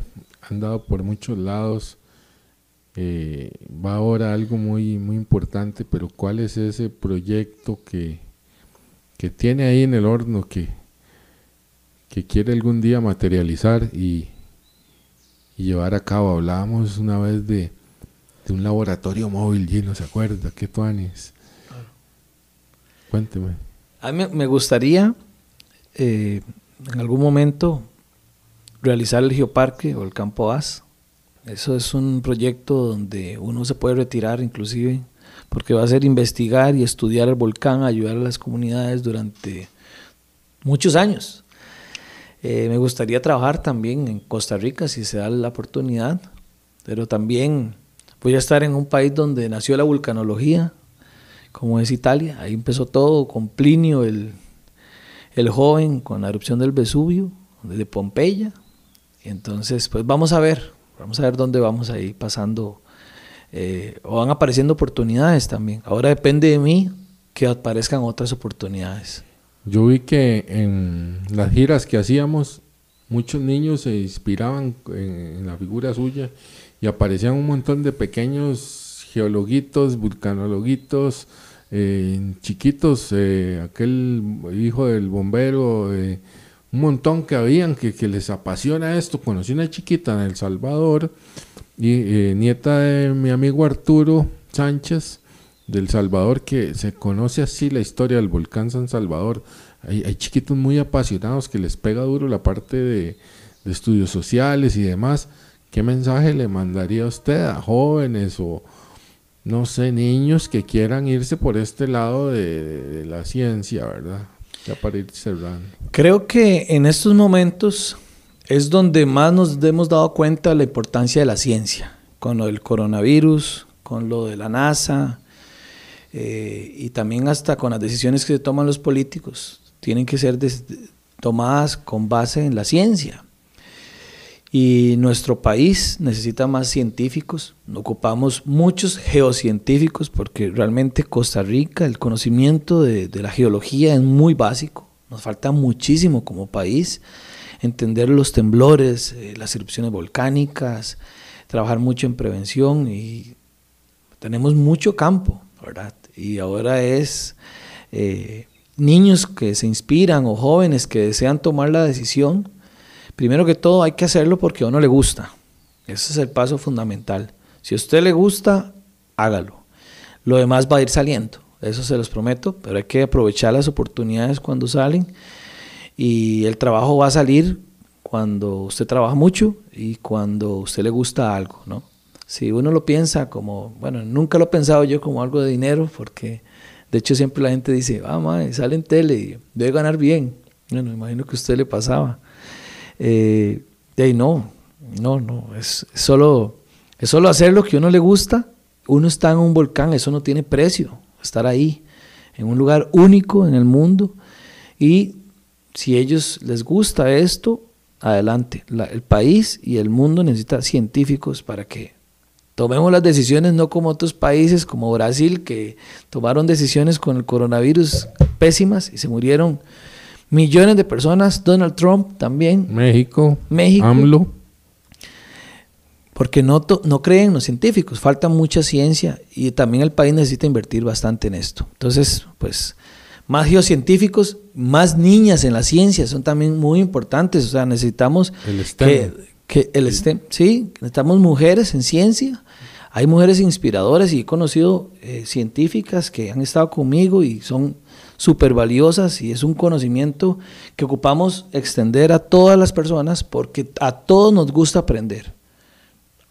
han 0.48 0.60
dado 0.60 0.84
por 0.84 1.02
muchos 1.02 1.38
lados. 1.38 1.98
Eh, 2.94 3.50
va 3.84 3.96
ahora 3.96 4.32
algo 4.32 4.56
muy, 4.56 4.98
muy 4.98 5.16
importante, 5.16 5.84
pero 5.84 6.08
¿cuál 6.08 6.38
es 6.38 6.56
ese 6.56 6.88
proyecto 6.88 7.78
que, 7.84 8.20
que 9.18 9.30
tiene 9.30 9.64
ahí 9.64 9.82
en 9.82 9.94
el 9.94 10.06
horno 10.06 10.48
que, 10.48 10.68
que 12.08 12.26
quiere 12.26 12.52
algún 12.52 12.80
día 12.80 13.00
materializar 13.00 13.90
y, 13.92 14.28
y 15.56 15.64
llevar 15.64 15.94
a 15.94 16.00
cabo? 16.00 16.30
Hablábamos 16.30 16.98
una 16.98 17.18
vez 17.18 17.46
de, 17.46 17.72
de 18.46 18.52
un 18.54 18.62
laboratorio 18.62 19.28
móvil, 19.28 19.68
Gino, 19.68 19.94
¿se 19.94 20.04
acuerda? 20.04 20.50
¿Qué 20.54 20.68
tuanes? 20.68 21.34
Cuénteme. 23.10 23.56
A 24.00 24.12
mí 24.12 24.24
me 24.30 24.46
gustaría 24.46 25.14
eh, 25.94 26.42
en 26.92 27.00
algún 27.00 27.20
momento 27.20 27.82
realizar 28.82 29.24
el 29.24 29.32
geoparque 29.32 29.96
o 29.96 30.04
el 30.04 30.12
campo 30.12 30.52
AS. 30.52 30.84
Eso 31.44 31.76
es 31.76 31.92
un 31.92 32.22
proyecto 32.22 32.86
donde 32.86 33.38
uno 33.38 33.64
se 33.64 33.74
puede 33.74 33.96
retirar 33.96 34.40
inclusive, 34.40 35.00
porque 35.48 35.74
va 35.74 35.82
a 35.82 35.88
ser 35.88 36.04
investigar 36.04 36.76
y 36.76 36.82
estudiar 36.82 37.28
el 37.28 37.34
volcán, 37.34 37.82
ayudar 37.82 38.16
a 38.16 38.20
las 38.20 38.38
comunidades 38.38 39.02
durante 39.02 39.68
muchos 40.62 40.94
años. 40.94 41.44
Eh, 42.42 42.68
me 42.68 42.78
gustaría 42.78 43.20
trabajar 43.20 43.60
también 43.60 44.06
en 44.06 44.20
Costa 44.20 44.56
Rica 44.56 44.86
si 44.86 45.04
se 45.04 45.18
da 45.18 45.30
la 45.30 45.48
oportunidad, 45.48 46.20
pero 46.84 47.08
también 47.08 47.74
voy 48.22 48.34
a 48.34 48.38
estar 48.38 48.62
en 48.62 48.74
un 48.74 48.86
país 48.86 49.14
donde 49.14 49.48
nació 49.48 49.76
la 49.76 49.84
vulcanología, 49.84 50.72
como 51.52 51.80
es 51.80 51.90
Italia. 51.90 52.38
Ahí 52.40 52.54
empezó 52.54 52.86
todo 52.86 53.28
con 53.28 53.48
Plinio, 53.48 54.04
el, 54.04 54.32
el 55.34 55.48
joven, 55.48 56.00
con 56.00 56.22
la 56.22 56.28
erupción 56.28 56.58
del 56.58 56.72
Vesubio, 56.72 57.30
de 57.62 57.86
Pompeya. 57.86 58.52
Entonces, 59.22 59.88
pues 59.88 60.06
vamos 60.06 60.32
a 60.32 60.40
ver, 60.40 60.72
vamos 60.98 61.18
a 61.18 61.22
ver 61.22 61.36
dónde 61.36 61.60
vamos 61.60 61.90
a 61.90 61.98
ir 61.98 62.14
pasando. 62.14 62.82
Eh, 63.52 63.98
o 64.02 64.16
van 64.16 64.30
apareciendo 64.30 64.74
oportunidades 64.74 65.48
también. 65.48 65.82
Ahora 65.84 66.08
depende 66.08 66.50
de 66.50 66.58
mí 66.58 66.90
que 67.32 67.46
aparezcan 67.46 68.02
otras 68.02 68.32
oportunidades. 68.32 69.24
Yo 69.64 69.86
vi 69.86 70.00
que 70.00 70.44
en 70.48 71.20
las 71.30 71.52
giras 71.52 71.86
que 71.86 71.96
hacíamos, 71.96 72.62
muchos 73.08 73.40
niños 73.40 73.82
se 73.82 73.96
inspiraban 73.96 74.74
en 74.88 75.46
la 75.46 75.56
figura 75.56 75.92
suya 75.94 76.30
y 76.80 76.86
aparecían 76.86 77.34
un 77.34 77.46
montón 77.46 77.82
de 77.82 77.92
pequeños 77.92 79.06
geologuitos, 79.12 79.96
vulcanologuitos, 79.96 81.26
eh, 81.70 82.34
chiquitos, 82.42 83.08
eh, 83.12 83.60
aquel 83.64 84.22
hijo 84.52 84.86
del 84.86 85.08
bombero, 85.08 85.94
eh, 85.94 86.20
un 86.72 86.80
montón 86.80 87.24
que 87.24 87.34
habían 87.34 87.74
que, 87.74 87.94
que, 87.94 88.08
les 88.08 88.30
apasiona 88.30 88.96
esto. 88.96 89.20
Conocí 89.20 89.52
una 89.52 89.70
chiquita 89.70 90.14
en 90.14 90.30
El 90.30 90.36
Salvador, 90.36 91.12
y, 91.78 92.34
nieta 92.34 92.78
de 92.78 93.14
mi 93.14 93.30
amigo 93.30 93.64
Arturo 93.64 94.28
Sánchez 94.52 95.20
del 95.66 95.88
Salvador, 95.88 96.42
que 96.42 96.74
se 96.74 96.92
conoce 96.92 97.42
así 97.42 97.70
la 97.70 97.80
historia 97.80 98.18
del 98.18 98.28
volcán 98.28 98.70
San 98.70 98.88
Salvador. 98.88 99.42
Hay, 99.82 100.04
hay 100.04 100.14
chiquitos 100.14 100.56
muy 100.56 100.78
apasionados 100.78 101.48
que 101.48 101.58
les 101.58 101.76
pega 101.76 102.02
duro 102.02 102.28
la 102.28 102.42
parte 102.42 102.76
de, 102.76 103.16
de 103.64 103.72
estudios 103.72 104.10
sociales 104.10 104.76
y 104.76 104.82
demás. 104.82 105.28
¿Qué 105.70 105.82
mensaje 105.82 106.32
le 106.32 106.48
mandaría 106.48 107.06
usted 107.06 107.44
a 107.44 107.60
jóvenes 107.60 108.40
o, 108.40 108.62
no 109.44 109.66
sé, 109.66 109.92
niños 109.92 110.48
que 110.48 110.64
quieran 110.64 111.06
irse 111.06 111.36
por 111.36 111.56
este 111.56 111.86
lado 111.86 112.30
de, 112.30 113.04
la 113.06 113.24
ciencia, 113.24 113.84
¿verdad? 113.86 114.28
Ya 114.66 114.74
para 114.74 114.98
ir 114.98 115.10
cerrando. 115.12 115.68
Creo 115.90 116.26
que 116.26 116.66
en 116.70 116.86
estos 116.86 117.14
momentos 117.14 117.96
es 118.48 118.70
donde 118.70 119.06
más 119.06 119.32
nos 119.32 119.62
hemos 119.62 119.88
dado 119.88 120.14
cuenta 120.14 120.50
de 120.50 120.56
la 120.56 120.62
importancia 120.64 121.20
de 121.20 121.26
la 121.26 121.36
ciencia, 121.36 121.96
con 122.18 122.38
lo 122.38 122.46
del 122.46 122.60
coronavirus, 122.60 123.66
con 123.82 124.08
lo 124.08 124.26
de 124.26 124.36
la 124.36 124.48
NASA 124.48 125.20
eh, 126.12 126.72
y 126.74 126.90
también 126.90 127.28
hasta 127.28 127.56
con 127.56 127.70
las 127.70 127.80
decisiones 127.80 128.24
que 128.24 128.32
se 128.32 128.38
toman 128.38 128.64
los 128.66 128.78
políticos. 128.78 129.60
Tienen 129.80 130.06
que 130.06 130.16
ser 130.16 130.38
tomadas 131.20 131.76
con 131.76 132.08
base 132.08 132.46
en 132.46 132.54
la 132.54 132.64
ciencia. 132.64 133.25
Y 134.52 134.94
nuestro 134.98 135.42
país 135.42 135.96
necesita 136.00 136.46
más 136.46 136.68
científicos. 136.68 137.56
Ocupamos 137.74 138.46
muchos 138.46 138.96
geocientíficos 138.96 140.08
porque 140.08 140.50
realmente 140.50 141.02
Costa 141.02 141.42
Rica, 141.42 141.84
el 141.84 141.98
conocimiento 141.98 142.82
de, 142.82 143.08
de, 143.08 143.22
la 143.22 143.30
geología 143.30 143.94
es 143.94 144.00
muy 144.00 144.34
básico. 144.34 144.88
Nos 145.10 145.22
falta 145.22 145.50
muchísimo 145.50 146.24
como 146.24 146.46
país 146.46 147.00
entender 147.60 148.08
los 148.08 148.32
temblores, 148.32 149.12
eh, 149.12 149.34
las 149.36 149.54
erupciones 149.54 149.92
volcánicas, 149.92 150.98
trabajar 151.46 151.78
mucho 151.78 152.06
en 152.06 152.14
prevención 152.14 152.88
y 152.88 153.34
tenemos 154.18 154.54
mucho 154.54 154.96
campo, 154.96 155.42
¿verdad? 155.62 155.94
Y 156.14 156.38
ahora 156.38 156.82
es 156.82 157.36
eh, 157.92 158.46
niños 158.76 159.26
que 159.26 159.54
se 159.54 159.66
inspiran 159.66 160.26
o 160.26 160.34
jóvenes 160.34 160.86
que 160.86 161.00
desean 161.00 161.40
tomar 161.40 161.70
la 161.70 161.84
decisión 161.84 162.50
Primero 163.16 163.46
que 163.46 163.54
todo 163.54 163.82
hay 163.82 163.92
que 163.92 164.04
hacerlo 164.04 164.38
porque 164.38 164.64
a 164.64 164.66
uno 164.66 164.78
le 164.78 164.86
gusta. 164.86 165.30
Ese 165.86 166.12
es 166.12 166.18
el 166.18 166.28
paso 166.28 166.58
fundamental. 166.58 167.32
Si 167.62 167.74
a 167.74 167.76
usted 167.76 168.02
le 168.02 168.12
gusta, 168.12 168.74
hágalo. 169.16 169.64
Lo 170.24 170.36
demás 170.36 170.68
va 170.70 170.78
a 170.78 170.82
ir 170.82 170.88
saliendo, 170.88 171.38
eso 171.60 171.82
se 171.82 171.96
los 171.96 172.08
prometo, 172.08 172.56
pero 172.56 172.76
hay 172.76 172.84
que 172.84 173.02
aprovechar 173.02 173.52
las 173.52 173.68
oportunidades 173.68 174.40
cuando 174.40 174.66
salen 174.66 175.06
y 175.96 176.44
el 176.44 176.58
trabajo 176.58 176.96
va 176.96 177.06
a 177.06 177.10
salir 177.10 177.60
cuando 178.02 178.62
usted 178.62 178.86
trabaja 178.86 179.14
mucho 179.14 179.56
y 179.72 179.96
cuando 179.96 180.48
a 180.48 180.58
usted 180.58 180.82
le 180.82 180.90
gusta 180.90 181.34
algo, 181.34 181.62
¿no? 181.66 181.82
Si 182.26 182.50
uno 182.50 182.72
lo 182.72 182.84
piensa 182.84 183.30
como, 183.30 183.70
bueno, 183.80 184.02
nunca 184.02 184.36
lo 184.36 184.44
he 184.44 184.48
pensado 184.48 184.82
yo 184.82 185.00
como 185.00 185.22
algo 185.22 185.40
de 185.40 185.50
dinero, 185.50 185.88
porque 185.96 186.42
de 186.90 186.98
hecho 186.98 187.14
siempre 187.14 187.42
la 187.42 187.50
gente 187.50 187.70
dice, 187.70 188.02
ah, 188.04 188.18
madre, 188.18 188.52
sale 188.52 188.74
en 188.74 188.82
tele 188.82 189.38
debe 189.54 189.70
ganar 189.70 189.96
bien. 189.96 190.34
Bueno, 190.70 190.92
imagino 190.92 191.24
que 191.24 191.32
a 191.32 191.34
usted 191.34 191.56
le 191.56 191.64
pasaba. 191.64 192.18
Eh, 192.98 193.62
no, 194.14 194.50
no, 195.00 195.20
no, 195.20 195.48
es, 195.58 195.86
solo, 195.94 196.56
es 196.98 197.10
solo 197.10 197.28
hacer 197.28 197.52
lo 197.52 197.62
que 197.62 197.76
uno 197.76 197.90
le 197.90 197.98
gusta. 197.98 198.48
Uno 198.88 199.08
está 199.08 199.32
en 199.32 199.38
un 199.38 199.54
volcán, 199.54 199.92
eso 199.92 200.10
no 200.10 200.22
tiene 200.22 200.42
precio, 200.42 200.98
estar 201.22 201.46
ahí, 201.46 201.82
en 202.36 202.46
un 202.46 202.56
lugar 202.56 202.88
único 202.92 203.46
en 203.46 203.54
el 203.54 203.64
mundo. 203.64 204.14
Y 204.78 205.16
si 205.74 205.96
ellos 205.96 206.38
les 206.42 206.62
gusta 206.62 207.10
esto, 207.12 207.62
adelante. 208.00 208.64
La, 208.68 208.84
el 208.84 209.02
país 209.02 209.58
y 209.62 209.78
el 209.78 209.90
mundo 209.90 210.22
necesita 210.22 210.62
científicos 210.62 211.42
para 211.42 211.64
que 211.64 211.94
tomemos 212.54 212.92
las 212.92 213.02
decisiones, 213.02 213.54
no 213.54 213.68
como 213.68 213.88
otros 213.88 214.14
países 214.14 214.66
como 214.66 214.92
Brasil, 214.92 215.44
que 215.44 215.76
tomaron 216.10 216.46
decisiones 216.46 216.98
con 216.98 217.16
el 217.16 217.24
coronavirus 217.24 218.08
pésimas 218.38 218.92
y 218.92 218.98
se 218.98 219.08
murieron 219.08 219.60
millones 220.30 220.76
de 220.76 220.84
personas, 220.84 221.44
Donald 221.44 221.74
Trump 221.74 222.18
también. 222.18 222.66
México, 222.74 223.38
México. 223.48 223.86
AMLO. 223.86 224.26
Porque 226.12 226.42
no, 226.42 226.64
no 226.84 227.02
creen 227.02 227.34
los 227.34 227.44
científicos, 227.44 228.00
falta 228.00 228.28
mucha 228.28 228.62
ciencia 228.62 229.20
y 229.34 229.50
también 229.50 229.82
el 229.82 229.92
país 229.92 230.14
necesita 230.14 230.46
invertir 230.46 230.82
bastante 230.82 231.28
en 231.28 231.34
esto. 231.34 231.68
Entonces, 231.72 232.26
pues, 232.38 232.74
más 233.26 233.46
geocientíficos, 233.46 234.38
más 234.54 234.96
niñas 234.96 235.44
en 235.44 235.52
la 235.52 235.62
ciencia 235.62 236.06
son 236.06 236.22
también 236.22 236.56
muy 236.56 236.80
importantes. 236.80 237.44
O 237.44 237.48
sea, 237.48 237.66
necesitamos 237.66 238.32
el 238.46 238.64
STEM. 238.64 238.88
que, 238.88 239.12
que 239.46 239.70
el 239.74 239.92
STEM, 239.92 240.20
sí, 240.30 240.72
necesitamos 240.80 241.18
mujeres 241.18 241.74
en 241.74 241.82
ciencia. 241.82 242.42
Hay 242.92 243.06
mujeres 243.06 243.40
inspiradoras 243.40 244.10
y 244.14 244.20
he 244.20 244.24
conocido 244.24 244.90
eh, 245.02 245.24
científicas 245.26 246.10
que 246.10 246.30
han 246.30 246.40
estado 246.40 246.70
conmigo 246.70 247.22
y 247.22 247.42
son 247.42 247.76
súper 248.16 248.54
valiosas 248.54 249.20
y 249.22 249.32
es 249.32 249.42
un 249.42 249.54
conocimiento 249.54 250.38
que 250.76 250.84
ocupamos 250.84 251.46
extender 251.52 252.12
a 252.12 252.18
todas 252.18 252.58
las 252.58 252.72
personas 252.72 253.24
porque 253.24 253.70
a 253.80 253.92
todos 253.92 254.32
nos 254.32 254.52
gusta 254.52 254.80
aprender. 254.80 255.34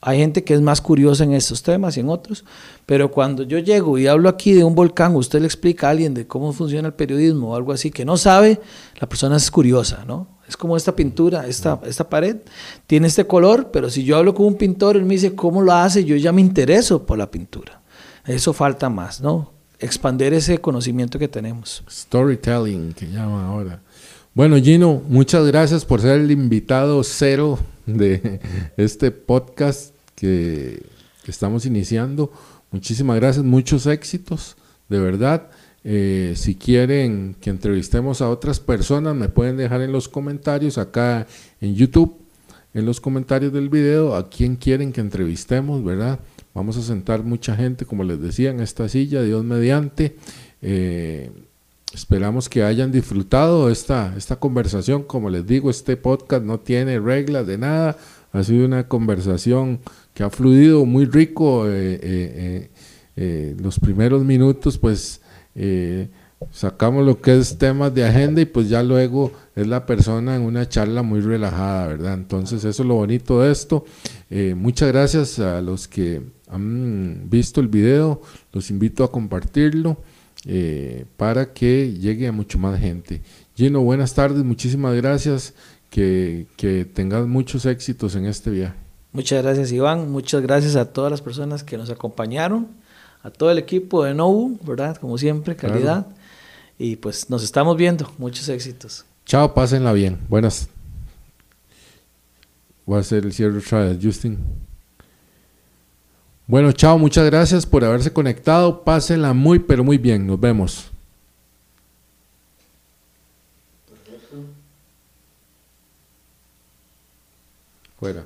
Hay 0.02 0.20
gente 0.20 0.44
que 0.44 0.54
es 0.54 0.62
más 0.62 0.82
curiosa 0.82 1.24
en 1.24 1.34
estos 1.34 1.64
temas 1.64 1.98
y 1.98 2.02
en 2.02 2.10
otros, 2.10 2.46
pero 2.86 3.10
cuando 3.10 3.42
yo 3.42 3.58
llego 3.58 3.98
y 3.98 4.06
hablo 4.06 4.30
aquí 4.30 4.54
de 4.54 4.64
un 4.64 4.76
volcán, 4.76 5.16
usted 5.16 5.40
le 5.40 5.48
explica 5.48 5.88
a 5.88 5.90
alguien 5.90 6.14
de 6.14 6.28
cómo 6.28 6.54
funciona 6.54 6.90
el 6.90 6.94
periodismo 6.94 7.52
o 7.52 7.56
algo 7.56 7.72
así 7.72 7.90
que 7.90 8.06
no 8.06 8.16
sabe, 8.16 8.62
la 9.00 9.10
persona 9.10 9.38
es 9.38 9.50
curiosa, 9.50 10.06
¿no? 10.06 10.28
Es 10.48 10.56
como 10.56 10.78
esta 10.78 10.96
pintura, 10.96 11.48
esta, 11.48 11.80
esta 11.88 12.08
pared 12.08 12.38
tiene 12.86 13.08
este 13.08 13.26
color, 13.26 13.72
pero 13.72 13.90
si 13.90 14.04
yo 14.04 14.18
hablo 14.18 14.36
con 14.36 14.46
un 14.46 14.56
pintor, 14.58 14.96
él 14.96 15.06
me 15.06 15.16
dice 15.16 15.34
cómo 15.34 15.64
lo 15.64 15.74
hace, 15.74 16.06
yo 16.06 16.16
ya 16.18 16.32
me 16.32 16.42
intereso 16.42 17.04
por 17.04 17.18
la 17.18 17.32
pintura. 17.32 17.82
Eso 18.28 18.54
falta 18.54 18.90
más, 18.90 19.22
¿no? 19.22 19.55
Expander 19.80 20.34
ese 20.34 20.60
conocimiento 20.60 21.20
que 21.20 21.28
tenemos. 21.28 21.84
Storytelling, 21.90 22.94
que 22.94 23.08
llama 23.08 23.48
ahora. 23.48 23.82
Bueno, 24.34 24.58
Gino, 24.58 25.02
muchas 25.08 25.46
gracias 25.48 25.86
por 25.86 26.02
ser 26.02 26.20
el 26.20 26.32
invitado 26.32 27.04
cero 27.04 27.60
de 27.86 28.40
este 28.78 29.12
podcast 29.12 29.96
que, 30.16 30.84
que 31.24 31.32
estamos 31.32 31.66
iniciando. 31.66 32.32
Muchísimas 32.72 33.16
gracias, 33.18 33.46
muchos 33.46 33.86
éxitos, 33.86 34.58
de 34.90 35.00
verdad. 35.00 35.50
Eh, 35.88 36.34
si 36.36 36.56
quieren 36.56 37.36
que 37.40 37.52
entrevistemos 37.52 38.22
a 38.22 38.30
otras 38.30 38.60
personas, 38.60 39.16
me 39.16 39.30
pueden 39.30 39.56
dejar 39.56 39.82
en 39.82 39.92
los 39.92 40.10
comentarios 40.10 40.78
acá 40.78 41.28
en 41.62 41.76
YouTube. 41.76 42.18
en 42.74 42.86
los 42.86 43.00
comentarios 43.00 43.54
del 43.54 43.70
video 43.70 44.16
a 44.16 44.30
quién 44.30 44.58
quieren 44.58 44.92
que 44.92 45.00
entrevistemos, 45.00 45.82
¿verdad? 45.84 46.20
Vamos 46.56 46.78
a 46.78 46.82
sentar 46.82 47.22
mucha 47.22 47.54
gente, 47.54 47.86
como 47.86 48.06
les 48.06 48.22
decía, 48.22 48.50
en 48.50 48.62
esta 48.62 48.88
silla, 48.88 49.22
Dios 49.22 49.44
mediante. 49.44 50.16
Eh, 50.62 51.30
esperamos 51.94 52.48
que 52.48 52.64
hayan 52.64 52.94
disfrutado 52.94 53.70
esta, 53.70 54.14
esta 54.16 54.38
conversación. 54.38 55.04
Como 55.04 55.30
les 55.30 55.46
digo, 55.46 55.70
este 55.70 55.98
podcast 55.98 56.46
no 56.46 56.62
tiene 56.62 56.98
reglas 56.98 57.46
de 57.46 57.58
nada. 57.58 57.98
Ha 58.32 58.42
sido 58.46 58.66
una 58.66 58.88
conversación 58.88 59.82
que 60.14 60.24
ha 60.24 60.30
fluido 60.30 60.86
muy 60.86 61.04
rico. 61.04 61.66
Eh, 61.68 62.70
eh, 63.18 63.56
los 63.60 63.78
primeros 63.78 64.24
minutos, 64.24 64.78
pues 64.78 65.20
sacamos 66.52 67.06
lo 67.06 67.20
que 67.20 67.38
es 67.38 67.58
temas 67.58 67.94
de 67.94 68.06
agenda 68.06 68.40
y 68.40 68.46
pues 68.46 68.70
ya 68.70 68.82
luego 68.82 69.34
es 69.58 69.68
la 69.68 69.86
persona 69.86 70.38
en 70.38 70.44
una 70.44 70.70
charla 70.70 71.02
muy 71.02 71.20
relajada, 71.20 71.88
¿verdad? 71.88 72.14
Entonces 72.14 72.64
eso 72.64 72.84
es 72.84 72.88
lo 72.88 72.96
bonito 72.96 73.42
de 73.42 73.52
esto. 73.52 73.84
muchas 74.56 74.88
gracias 74.94 75.40
a 75.40 75.62
los 75.62 75.90
que 75.90 76.35
han 76.50 77.30
visto 77.30 77.62
el 77.62 77.68
video, 77.68 78.22
los 78.52 78.70
invito 78.70 79.04
a 79.04 79.12
compartirlo 79.12 79.98
eh, 80.46 81.06
para 81.18 81.54
que 81.54 81.94
llegue 81.94 82.28
a 82.28 82.32
mucho 82.32 82.60
más 82.60 82.80
gente. 82.80 83.22
Gino, 83.56 83.82
buenas 83.82 84.14
tardes, 84.14 84.44
muchísimas 84.44 84.96
gracias, 84.96 85.54
que, 85.90 86.48
que 86.58 86.86
tengas 86.86 87.26
muchos 87.26 87.66
éxitos 87.66 88.16
en 88.16 88.26
este 88.26 88.50
viaje. 88.52 88.76
Muchas 89.12 89.42
gracias 89.42 89.72
Iván, 89.72 90.12
muchas 90.12 90.42
gracias 90.42 90.76
a 90.76 90.92
todas 90.92 91.10
las 91.10 91.22
personas 91.22 91.64
que 91.64 91.78
nos 91.78 91.90
acompañaron, 91.90 92.68
a 93.24 93.32
todo 93.32 93.50
el 93.50 93.58
equipo 93.58 94.04
de 94.04 94.14
Nobu, 94.14 94.60
¿verdad? 94.64 94.98
Como 94.98 95.18
siempre, 95.18 95.56
calidad. 95.56 96.06
Y 96.78 96.98
pues 96.98 97.30
nos 97.30 97.44
estamos 97.44 97.78
viendo, 97.78 98.12
muchos 98.18 98.50
éxitos. 98.50 99.06
Chao, 99.26 99.54
pásenla 99.54 99.94
bien. 99.94 100.20
Buenas. 100.28 100.68
Voy 102.86 102.98
a 102.98 103.00
hacer 103.00 103.26
el 103.26 103.34
cierre 103.34 103.58
otra 103.58 103.86
vez, 103.86 103.98
Justin. 104.02 104.38
Bueno, 106.48 106.72
chao, 106.72 107.00
muchas 107.00 107.26
gracias 107.26 107.66
por 107.66 107.84
haberse 107.84 108.14
conectado. 108.14 108.84
Pásenla 108.84 109.34
muy, 109.34 109.60
pero 109.60 109.84
muy 109.84 109.98
bien. 109.98 110.28
Nos 110.28 110.40
vemos. 110.40 110.92
Fuera. 118.00 118.26